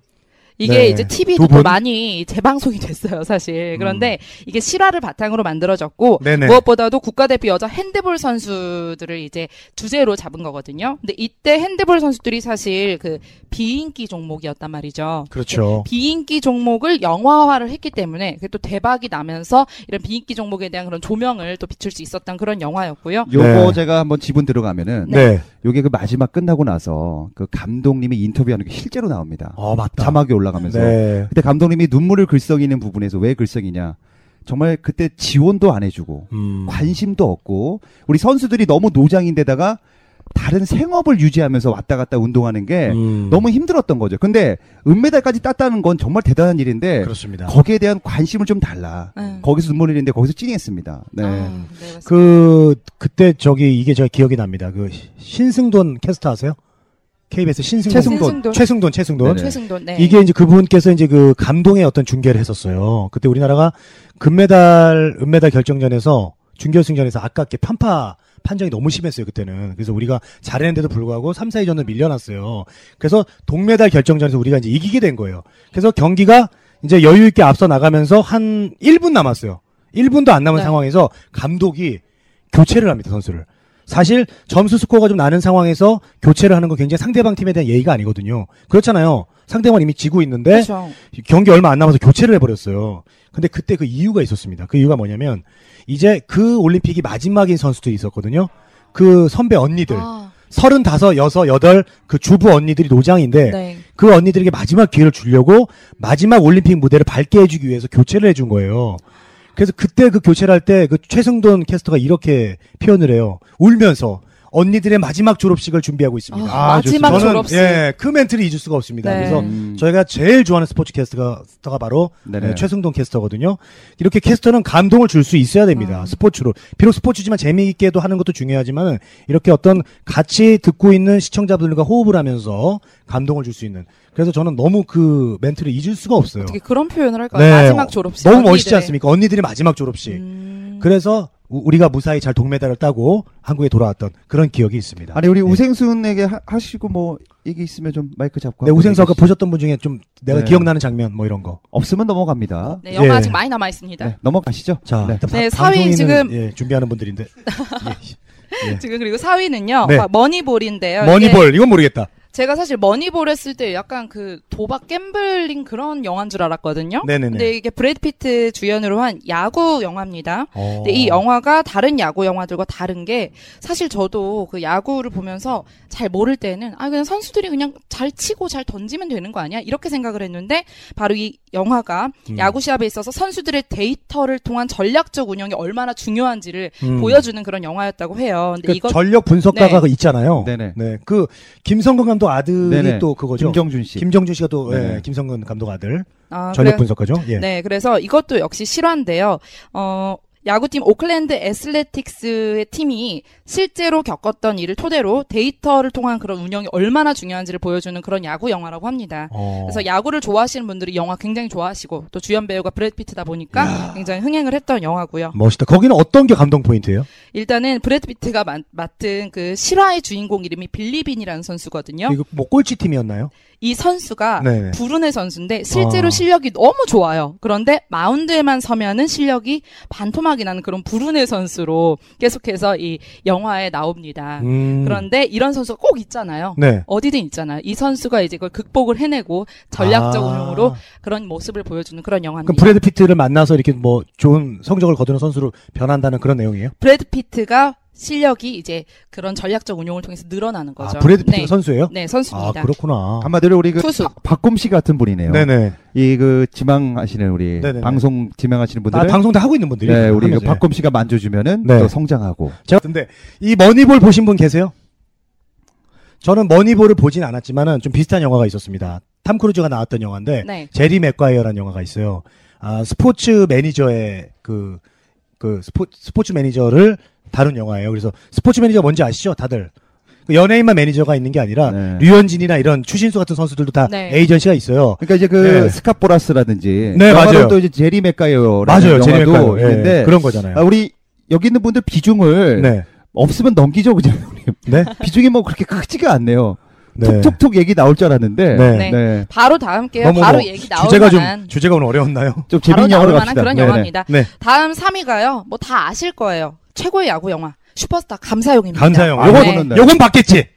이게 0.58 0.72
네. 0.74 0.88
이제 0.88 1.02
두 1.06 1.16
TV도 1.16 1.48
분? 1.48 1.62
많이 1.62 2.24
재방송이 2.24 2.78
됐어요, 2.80 3.24
사실. 3.24 3.76
그런데 3.78 4.18
이게 4.46 4.60
실화를 4.60 5.00
바탕으로 5.00 5.42
만들어졌고 5.42 6.20
네네. 6.22 6.46
무엇보다도 6.46 7.00
국가대표 7.00 7.48
여자 7.48 7.66
핸드볼 7.66 8.18
선수들을 8.18 9.18
이제 9.18 9.48
주제로 9.74 10.16
잡은 10.16 10.42
거거든요. 10.42 10.98
근데 11.00 11.14
이때 11.16 11.58
핸드볼 11.58 12.00
선수들이 12.00 12.40
사실 12.40 12.98
그 12.98 13.18
비인기 13.50 14.08
종목이었단 14.08 14.70
말이죠. 14.70 15.26
그렇죠. 15.30 15.82
비인기 15.86 16.40
종목을 16.40 17.02
영화화를 17.02 17.70
했기 17.70 17.90
때문에 17.90 18.34
그게 18.34 18.48
또 18.48 18.58
대박이 18.58 19.08
나면서 19.10 19.66
이런 19.88 20.02
비인기 20.02 20.34
종목에 20.34 20.68
대한 20.68 20.86
그런 20.86 21.00
조명을 21.00 21.56
또 21.56 21.66
비출 21.66 21.90
수 21.90 22.02
있었던 22.02 22.36
그런 22.36 22.60
영화였고요. 22.60 23.26
요거 23.32 23.44
네. 23.44 23.72
제가 23.72 23.98
한번 24.00 24.20
지분 24.20 24.46
들어가면은 24.46 25.06
네. 25.08 25.40
요게 25.64 25.82
그 25.82 25.88
마지막 25.90 26.30
끝나고 26.32 26.64
나서 26.64 27.28
그 27.34 27.46
감독님이 27.50 28.18
인터뷰하는 28.18 28.66
게 28.66 28.72
실제로 28.72 29.08
나옵니다. 29.08 29.52
어, 29.56 29.74
맞다. 29.74 30.04
자막이 30.04 30.32
올라 30.32 30.43
가면서 30.52 30.78
네. 30.78 31.26
그때 31.28 31.40
감독님이 31.40 31.88
눈물을 31.90 32.26
글썽이는 32.26 32.80
부분에서 32.80 33.18
왜 33.18 33.34
글썽이냐? 33.34 33.96
정말 34.44 34.76
그때 34.80 35.08
지원도 35.16 35.72
안 35.72 35.82
해주고 35.82 36.28
음. 36.32 36.66
관심도 36.68 37.30
없고 37.30 37.80
우리 38.06 38.18
선수들이 38.18 38.66
너무 38.66 38.90
노장인데다가 38.92 39.78
다른 40.34 40.64
생업을 40.64 41.20
유지하면서 41.20 41.70
왔다 41.70 41.96
갔다 41.96 42.18
운동하는 42.18 42.66
게 42.66 42.90
음. 42.92 43.28
너무 43.30 43.50
힘들었던 43.50 43.98
거죠. 43.98 44.16
근데 44.18 44.56
은메달까지 44.86 45.40
땄다는 45.40 45.80
건 45.80 45.96
정말 45.96 46.22
대단한 46.22 46.58
일인데 46.58 47.02
그렇습니다. 47.02 47.46
거기에 47.46 47.78
대한 47.78 48.00
관심을 48.02 48.46
좀 48.46 48.58
달라. 48.58 49.12
네. 49.16 49.38
거기서 49.42 49.68
눈물 49.68 49.90
흘리는데 49.90 50.12
거기서 50.12 50.32
찡했습니다. 50.32 51.04
네. 51.12 51.24
아, 51.24 51.30
네. 51.30 52.00
그 52.04 52.74
그때 52.98 53.32
저기 53.36 53.78
이게 53.78 53.94
제가 53.94 54.08
기억이 54.10 54.36
납니다. 54.36 54.70
그 54.72 54.90
신승돈 55.18 55.98
캐스터 56.00 56.30
아세요? 56.30 56.54
KBS 57.30 57.62
신승돈 57.62 57.92
최승돈. 57.92 58.18
최승돈. 58.20 58.52
최승돈 58.52 58.92
최승돈 58.92 59.26
네네. 59.28 59.42
최승돈. 59.42 59.84
네. 59.84 59.96
이게 59.98 60.20
이제 60.20 60.32
그분께서 60.32 60.92
이제 60.92 61.06
그 61.06 61.34
감동의 61.36 61.84
어떤 61.84 62.04
중계를 62.04 62.38
했었어요. 62.38 63.08
그때 63.12 63.28
우리나라가 63.28 63.72
금메달 64.18 65.16
은메달 65.20 65.50
결정전에서 65.50 66.34
준결승전에서 66.58 67.18
아깝게 67.20 67.56
편파 67.58 68.16
판정이 68.44 68.70
너무 68.70 68.90
심했어요 68.90 69.26
그때는 69.26 69.74
그래서 69.74 69.92
우리가 69.92 70.20
잘했는데도 70.40 70.88
불구하고 70.88 71.32
3, 71.32 71.48
4위전을 71.48 71.86
밀려났어요 71.86 72.64
그래서 72.98 73.24
동메달 73.46 73.90
결정전에서 73.90 74.38
우리가 74.38 74.58
이제 74.58 74.68
이기게 74.68 75.00
된 75.00 75.16
거예요 75.16 75.42
그래서 75.72 75.90
경기가 75.90 76.48
이제 76.84 77.02
여유 77.02 77.26
있게 77.26 77.42
앞서 77.42 77.66
나가면서 77.66 78.20
한 78.20 78.74
1분 78.80 79.12
남았어요 79.12 79.60
1분도 79.94 80.28
안 80.28 80.44
남은 80.44 80.58
네. 80.58 80.64
상황에서 80.64 81.08
감독이 81.32 82.00
교체를 82.52 82.88
합니다 82.90 83.10
선수를 83.10 83.46
사실 83.86 84.26
점수 84.48 84.78
스코어가 84.78 85.08
좀 85.08 85.16
나는 85.16 85.40
상황에서 85.40 86.00
교체를 86.22 86.56
하는 86.56 86.68
건 86.68 86.78
굉장히 86.78 86.98
상대방 86.98 87.34
팀에 87.34 87.52
대한 87.52 87.68
예의가 87.68 87.92
아니거든요 87.92 88.46
그렇잖아요 88.68 89.26
상대방은 89.46 89.82
이미 89.82 89.94
지고 89.94 90.22
있는데 90.22 90.52
그렇죠. 90.52 90.90
경기 91.26 91.50
얼마 91.50 91.70
안 91.70 91.78
남아서 91.78 91.98
교체를 91.98 92.34
해버렸어요. 92.36 93.02
근데 93.32 93.48
그때 93.48 93.76
그 93.76 93.84
이유가 93.84 94.22
있었습니다. 94.22 94.66
그 94.66 94.76
이유가 94.76 94.96
뭐냐면 94.96 95.42
이제 95.86 96.20
그 96.26 96.58
올림픽이 96.58 97.02
마지막인 97.02 97.56
선수들이 97.56 97.94
있었거든요. 97.94 98.48
그 98.92 99.28
선배 99.28 99.56
언니들 99.56 99.96
아, 99.98 100.30
서른다섯, 100.50 101.16
여섯, 101.16 101.48
여덟 101.48 101.84
그 102.06 102.18
주부 102.18 102.52
언니들이 102.52 102.88
노장인데 102.88 103.50
네. 103.50 103.78
그 103.96 104.14
언니들에게 104.14 104.50
마지막 104.50 104.90
기회를 104.90 105.10
주려고 105.10 105.68
마지막 105.98 106.42
올림픽 106.44 106.76
무대를 106.76 107.04
밝게 107.04 107.40
해주기 107.40 107.68
위해서 107.68 107.88
교체를 107.88 108.28
해준 108.28 108.48
거예요. 108.48 108.96
그래서 109.54 109.72
그때 109.76 110.10
그 110.10 110.20
교체를 110.20 110.52
할 110.52 110.60
때 110.60 110.86
그 110.86 110.98
최승돈 110.98 111.64
캐스터가 111.64 111.98
이렇게 111.98 112.56
표현을 112.80 113.10
해요. 113.10 113.38
울면서 113.58 114.20
언니들의 114.54 114.98
마지막 114.98 115.38
졸업식을 115.40 115.82
준비하고 115.82 116.16
있습니다. 116.16 116.48
아, 116.48 116.76
마지막 116.76 117.10
저는 117.10 117.26
졸업식. 117.26 117.56
예, 117.56 117.92
그 117.98 118.06
멘트를 118.06 118.44
잊을 118.44 118.58
수가 118.60 118.76
없습니다. 118.76 119.10
네. 119.10 119.16
그래서 119.16 119.40
음. 119.40 119.76
저희가 119.78 120.04
제일 120.04 120.44
좋아하는 120.44 120.64
스포츠 120.66 120.92
캐스터가 120.92 121.78
바로 121.80 122.10
네네. 122.22 122.50
예, 122.50 122.54
최승돈 122.54 122.92
캐스터거든요. 122.92 123.56
이렇게 123.98 124.20
캐스터는 124.20 124.62
감동을 124.62 125.08
줄 125.08 125.24
수 125.24 125.36
있어야 125.36 125.66
됩니다. 125.66 126.00
음. 126.02 126.06
스포츠로. 126.06 126.52
비록 126.78 126.92
스포츠지만 126.92 127.36
재미있게도 127.36 127.98
하는 127.98 128.16
것도 128.18 128.32
중요하지만 128.32 128.98
이렇게 129.26 129.50
어떤 129.50 129.82
같이 130.04 130.58
듣고 130.58 130.92
있는 130.92 131.18
시청자분들과 131.18 131.82
호흡을 131.82 132.14
하면서 132.14 132.78
감동을 133.06 133.42
줄 133.42 133.52
수 133.54 133.64
있는. 133.64 133.84
그래서 134.14 134.30
저는 134.30 134.54
너무 134.54 134.84
그 134.86 135.36
멘트를 135.40 135.72
잊을 135.72 135.96
수가 135.96 136.14
없어요. 136.14 136.44
어떻게 136.44 136.60
그런 136.60 136.86
표현을 136.88 137.20
할까요? 137.20 137.42
네. 137.42 137.50
마지막 137.50 137.90
졸업식. 137.90 138.22
너무 138.24 138.36
언니들의. 138.36 138.52
멋있지 138.52 138.74
않습니까? 138.76 139.08
언니들의 139.08 139.42
마지막 139.42 139.74
졸업식. 139.74 140.12
음. 140.12 140.78
그래서 140.80 141.28
우- 141.48 141.62
우리가 141.66 141.88
무사히 141.88 142.20
잘 142.20 142.32
동메달을 142.34 142.76
따고 142.76 143.24
한국에 143.42 143.68
돌아왔던 143.68 144.10
그런 144.28 144.48
기억이 144.50 144.76
있습니다. 144.76 145.12
아니 145.16 145.28
우리 145.28 145.40
네. 145.42 145.46
우생순에게 145.48 146.24
하, 146.24 146.40
하시고 146.46 146.88
뭐 146.88 147.18
얘기 147.46 147.62
있으면 147.62 147.92
좀 147.92 148.10
마이크 148.16 148.40
잡고 148.40 148.64
네, 148.66 148.72
우생서 148.72 149.02
아까 149.02 149.12
보셨던 149.14 149.50
분 149.50 149.58
중에 149.60 149.76
좀 149.76 150.00
내가 150.22 150.38
네. 150.40 150.44
기억나는 150.46 150.80
장면 150.80 151.14
뭐 151.14 151.26
이런 151.26 151.42
거. 151.42 151.60
없으면 151.70 152.06
넘어갑니다. 152.06 152.80
네, 152.82 152.94
영화 152.94 153.06
예. 153.06 153.10
아직 153.18 153.30
많이 153.30 153.48
남아 153.50 153.68
있습니다. 153.68 154.04
네, 154.06 154.16
넘어가시죠. 154.22 154.78
자, 154.84 155.06
네. 155.06 155.14
일단 155.14 155.30
네, 155.30 155.48
바- 155.50 155.56
사위 155.56 155.84
방송인은, 155.84 155.96
지금- 155.96 156.32
예, 156.32 156.50
준비하는 156.54 156.88
분들인데. 156.88 157.24
예. 157.24 158.70
예. 158.72 158.78
지금 158.78 158.98
그리고 158.98 159.16
4위는요. 159.16 159.88
네. 159.88 159.98
머니볼인데요. 160.10 161.04
머니볼 161.04 161.54
이건 161.54 161.68
모르겠다. 161.68 162.06
제가 162.34 162.56
사실 162.56 162.76
머니볼 162.76 163.28
했을 163.28 163.54
때 163.54 163.72
약간 163.74 164.08
그 164.08 164.40
도박 164.50 164.88
gambling 164.88 165.62
그런 165.62 166.04
영화인 166.04 166.28
줄 166.28 166.42
알았거든요. 166.42 167.04
네네네. 167.06 167.30
근데 167.30 167.52
이게 167.52 167.70
브래드 167.70 168.00
피트 168.00 168.50
주연으로 168.50 169.00
한 169.00 169.20
야구 169.28 169.80
영화입니다. 169.82 170.48
어. 170.52 170.82
근데 170.82 170.90
이 170.90 171.06
영화가 171.06 171.62
다른 171.62 172.00
야구 172.00 172.26
영화들과 172.26 172.64
다른 172.64 173.04
게 173.04 173.30
사실 173.60 173.88
저도 173.88 174.48
그 174.50 174.62
야구를 174.62 175.10
보면서 175.10 175.62
잘 175.88 176.08
모를 176.08 176.36
때는 176.36 176.74
아 176.76 176.90
그냥 176.90 177.04
선수들이 177.04 177.50
그냥 177.50 177.72
잘 177.88 178.10
치고 178.10 178.48
잘 178.48 178.64
던지면 178.64 179.08
되는 179.08 179.30
거 179.30 179.38
아니야 179.38 179.60
이렇게 179.60 179.88
생각을 179.88 180.20
했는데 180.20 180.64
바로 180.96 181.14
이 181.14 181.38
영화가 181.54 182.10
음. 182.30 182.38
야구 182.38 182.60
시합에 182.60 182.84
있어서 182.86 183.10
선수들의 183.10 183.64
데이터를 183.68 184.38
통한 184.38 184.68
전략적 184.68 185.30
운영이 185.30 185.54
얼마나 185.54 185.94
중요한지를 185.94 186.70
음. 186.82 187.00
보여주는 187.00 187.40
그런 187.42 187.64
영화였다고 187.64 188.18
해요. 188.18 188.52
근데 188.56 188.68
그 188.72 188.76
이거 188.76 188.88
전력 188.88 189.24
분석가가 189.24 189.80
네. 189.80 189.90
있잖아요. 189.90 190.42
네네. 190.44 190.72
네. 190.76 190.98
그 191.04 191.26
김성근 191.62 192.06
감독 192.06 192.28
아들이 192.28 192.70
네네. 192.82 192.98
또 192.98 193.14
그거죠. 193.14 193.46
김정준 193.46 193.84
씨. 193.84 193.98
김정준 193.98 194.34
씨가 194.34 194.48
또 194.48 194.70
네네. 194.70 194.96
예, 194.96 195.00
김성근 195.00 195.44
감독 195.44 195.70
아들 195.70 196.04
아, 196.30 196.52
전력 196.54 196.72
그래- 196.72 196.76
분석가죠. 196.78 197.14
예. 197.28 197.38
네, 197.38 197.62
그래서 197.62 197.98
이것도 197.98 198.40
역시 198.40 198.64
실화인데요. 198.64 199.38
어, 199.72 200.16
야구팀 200.46 200.82
오클랜드 200.84 201.32
애슬레틱스의 201.32 202.66
팀이 202.66 203.22
실제로 203.46 204.02
겪었던 204.02 204.58
일을 204.58 204.74
토대로 204.74 205.24
데이터를 205.28 205.90
통한 205.90 206.18
그런 206.18 206.38
운영이 206.40 206.68
얼마나 206.72 207.14
중요한지를 207.14 207.58
보여주는 207.58 207.98
그런 208.02 208.24
야구 208.24 208.50
영화라고 208.50 208.86
합니다. 208.86 209.28
어. 209.32 209.62
그래서 209.66 209.84
야구를 209.86 210.20
좋아하시는 210.20 210.66
분들이 210.66 210.94
영화 210.96 211.16
굉장히 211.16 211.48
좋아하시고 211.48 212.06
또 212.12 212.20
주연 212.20 212.46
배우가 212.46 212.70
브래드 212.70 212.94
피트다 212.96 213.24
보니까 213.24 213.92
굉장히 213.94 214.20
흥행을 214.20 214.54
했던 214.54 214.82
영화고요. 214.82 215.32
멋있다. 215.34 215.64
거기는 215.64 215.94
어떤 215.96 216.26
게 216.26 216.34
감동 216.34 216.62
포인트예요? 216.62 217.06
일단은 217.32 217.80
브래드 217.80 218.06
피트가 218.06 218.44
맡- 218.44 218.62
맡은 218.70 219.30
그 219.32 219.56
실화의 219.56 220.02
주인공 220.02 220.44
이름이 220.44 220.68
빌리빈이라는 220.68 221.42
선수거든요. 221.42 222.10
이거 222.12 222.24
뭐 222.30 222.46
꼴찌 222.48 222.76
팀이었나요? 222.76 223.30
이 223.60 223.72
선수가 223.74 224.42
네네. 224.44 224.70
불운의 224.72 225.10
선수인데 225.10 225.64
실제로 225.64 226.08
아. 226.08 226.10
실력이 226.10 226.52
너무 226.52 226.74
좋아요. 226.86 227.36
그런데 227.40 227.80
마운드에만 227.88 228.60
서면은 228.60 229.06
실력이 229.06 229.62
반토막 229.88 230.33
이 230.40 230.44
나는 230.44 230.62
그런 230.62 230.82
불운의 230.82 231.26
선수로 231.26 231.98
계속해서 232.18 232.76
이 232.76 232.98
영화에 233.26 233.70
나옵니다. 233.70 234.40
음. 234.42 234.84
그런데 234.84 235.24
이런 235.24 235.52
선수가 235.52 235.78
꼭 235.80 235.98
있잖아요. 236.00 236.54
네. 236.58 236.82
어디든 236.86 237.20
있잖아요. 237.26 237.60
이 237.62 237.74
선수가 237.74 238.20
이제 238.22 238.36
그걸 238.36 238.50
극복을 238.50 238.98
해내고 238.98 239.46
전략적 239.70 240.22
아. 240.22 240.26
운영으로 240.26 240.74
그런 241.00 241.26
모습을 241.26 241.62
보여주는 241.62 242.02
그런 242.02 242.24
영화입니다. 242.24 242.52
그럼 242.52 242.56
브래드 242.56 242.80
피트를 242.80 243.14
만나서 243.14 243.54
이렇게 243.54 243.72
뭐 243.72 244.02
좋은 244.16 244.60
성적을 244.62 244.94
거두는 244.94 245.18
선수로 245.18 245.52
변한다는 245.74 246.18
그런 246.18 246.36
내용이에요? 246.36 246.70
브래드 246.80 247.04
피트가 247.04 247.76
실력이 247.94 248.56
이제 248.56 248.84
그런 249.10 249.34
전략적 249.34 249.78
운용을 249.78 250.02
통해서 250.02 250.24
늘어나는 250.28 250.74
거죠. 250.74 250.98
아, 250.98 251.00
브래드 251.00 251.22
피트가 251.24 251.38
네. 251.38 251.46
선수예요? 251.46 251.88
네, 251.92 252.04
아, 252.04 252.06
선수입니다. 252.08 252.62
그렇구나. 252.62 253.20
한마디로 253.22 253.56
우리 253.56 253.70
그 253.72 253.80
투수. 253.80 254.02
박- 254.04 254.22
박곰 254.22 254.56
씨 254.56 254.68
같은 254.68 254.98
분이네요. 254.98 255.30
네네. 255.32 255.72
이 255.94 256.16
그 256.16 256.46
지망하시는 256.52 257.30
우리 257.30 257.60
네네네. 257.60 257.80
방송 257.80 258.30
지망하시는 258.36 258.82
분들 258.82 258.98
아, 259.00 259.06
방송 259.06 259.30
다 259.32 259.40
하고 259.40 259.54
있는 259.54 259.68
분들이. 259.68 259.92
네, 259.92 260.08
우리 260.08 260.28
그. 260.28 260.40
박곰 260.40 260.72
씨가 260.72 260.90
만져 260.90 261.18
주면은 261.18 261.62
네. 261.64 261.78
또 261.78 261.86
성장하고. 261.88 262.50
제가 262.66 262.80
근데 262.80 263.06
이 263.40 263.54
머니볼 263.56 264.00
보신 264.00 264.24
분 264.24 264.34
계세요? 264.36 264.72
저는 266.18 266.48
머니볼을 266.48 266.94
보진 266.94 267.22
않았지만은 267.22 267.80
좀 267.80 267.92
비슷한 267.92 268.22
영화가 268.22 268.46
있었습니다. 268.46 269.00
탐 269.22 269.38
크루즈가 269.38 269.68
나왔던 269.68 270.02
영화인데 270.02 270.44
네. 270.46 270.68
제리 270.72 270.98
맥과이어라는 271.00 271.56
영화가 271.56 271.82
있어요. 271.82 272.22
아, 272.58 272.82
스포츠 272.82 273.46
매니저의 273.48 274.30
그, 274.42 274.78
그 275.38 275.60
스포, 275.62 275.84
스포츠 275.92 276.32
매니저를 276.32 276.96
다룬 277.34 277.56
영화예요. 277.56 277.90
그래서 277.90 278.12
스포츠 278.30 278.60
매니저 278.60 278.80
뭔지 278.82 279.02
아시죠? 279.02 279.34
다들. 279.34 279.70
그 280.26 280.34
연예인만 280.34 280.74
매니저가 280.76 281.16
있는 281.16 281.32
게 281.32 281.40
아니라 281.40 281.70
네. 281.70 281.98
류현진이나 282.00 282.56
이런 282.56 282.82
추신수 282.82 283.18
같은 283.18 283.36
선수들도 283.36 283.72
다 283.72 283.88
네. 283.90 284.08
에이전시가 284.14 284.54
있어요. 284.54 284.96
그러니까 284.98 285.16
이제 285.16 285.26
그 285.26 285.36
네. 285.36 285.68
스캇 285.68 286.00
보라스라든지 286.00 286.94
네, 286.96 287.12
맞아요. 287.12 287.46
또 287.48 287.58
이제 287.58 287.68
제리 287.68 288.00
맥과이어라는 288.00 288.64
맞아요. 288.88 289.02
제리 289.02 289.20
영화도 289.20 289.52
맥과이어. 289.54 289.66
예, 289.68 289.70
있는데 289.72 290.04
그런 290.04 290.22
거잖아요. 290.22 290.54
아, 290.56 290.62
우리 290.62 290.92
여기 291.30 291.48
있는 291.48 291.60
분들 291.60 291.82
비중을 291.84 292.62
네. 292.62 292.84
없으면 293.12 293.52
넘기죠 293.54 293.94
그냥. 293.94 294.16
네? 294.66 294.84
비중이 295.02 295.28
뭐 295.28 295.42
그렇게 295.42 295.64
크지가 295.64 296.12
않네요. 296.14 296.56
네. 296.96 297.06
툭툭툭 297.20 297.56
얘기 297.56 297.74
나올 297.74 297.94
줄 297.96 298.06
알았는데 298.06 298.54
네. 298.56 298.76
네. 298.78 298.90
네. 298.92 299.26
바로 299.28 299.58
다음게요. 299.58 300.04
너무 300.06 300.20
바로 300.20 300.38
뭐 300.38 300.46
얘기 300.46 300.66
나올 300.68 300.84
주제가 300.84 301.10
만한 301.10 301.40
좀 301.40 301.48
주제가 301.48 301.74
오늘 301.74 301.86
어려웠나요? 301.88 302.34
좀 302.48 302.60
재밌는 302.62 302.90
영화로 302.92 303.12
갑시다. 303.14 303.40
그런. 303.42 303.58
영화입니다. 303.58 304.04
네. 304.08 304.24
다음 304.38 304.72
3위가요. 304.72 305.46
뭐 305.48 305.58
다 305.58 305.88
아실 305.88 306.12
거예요. 306.12 306.56
최고의 306.74 307.08
야구 307.08 307.30
영화 307.30 307.54
슈퍼스타 307.76 308.16
감사용입니다. 308.16 308.80
감사형. 308.84 309.20
아, 309.22 309.28
요건 309.28 309.42
네. 309.42 309.54
보는 309.54 309.68
날. 309.70 309.78
요건 309.78 309.98
봤겠지. 309.98 310.48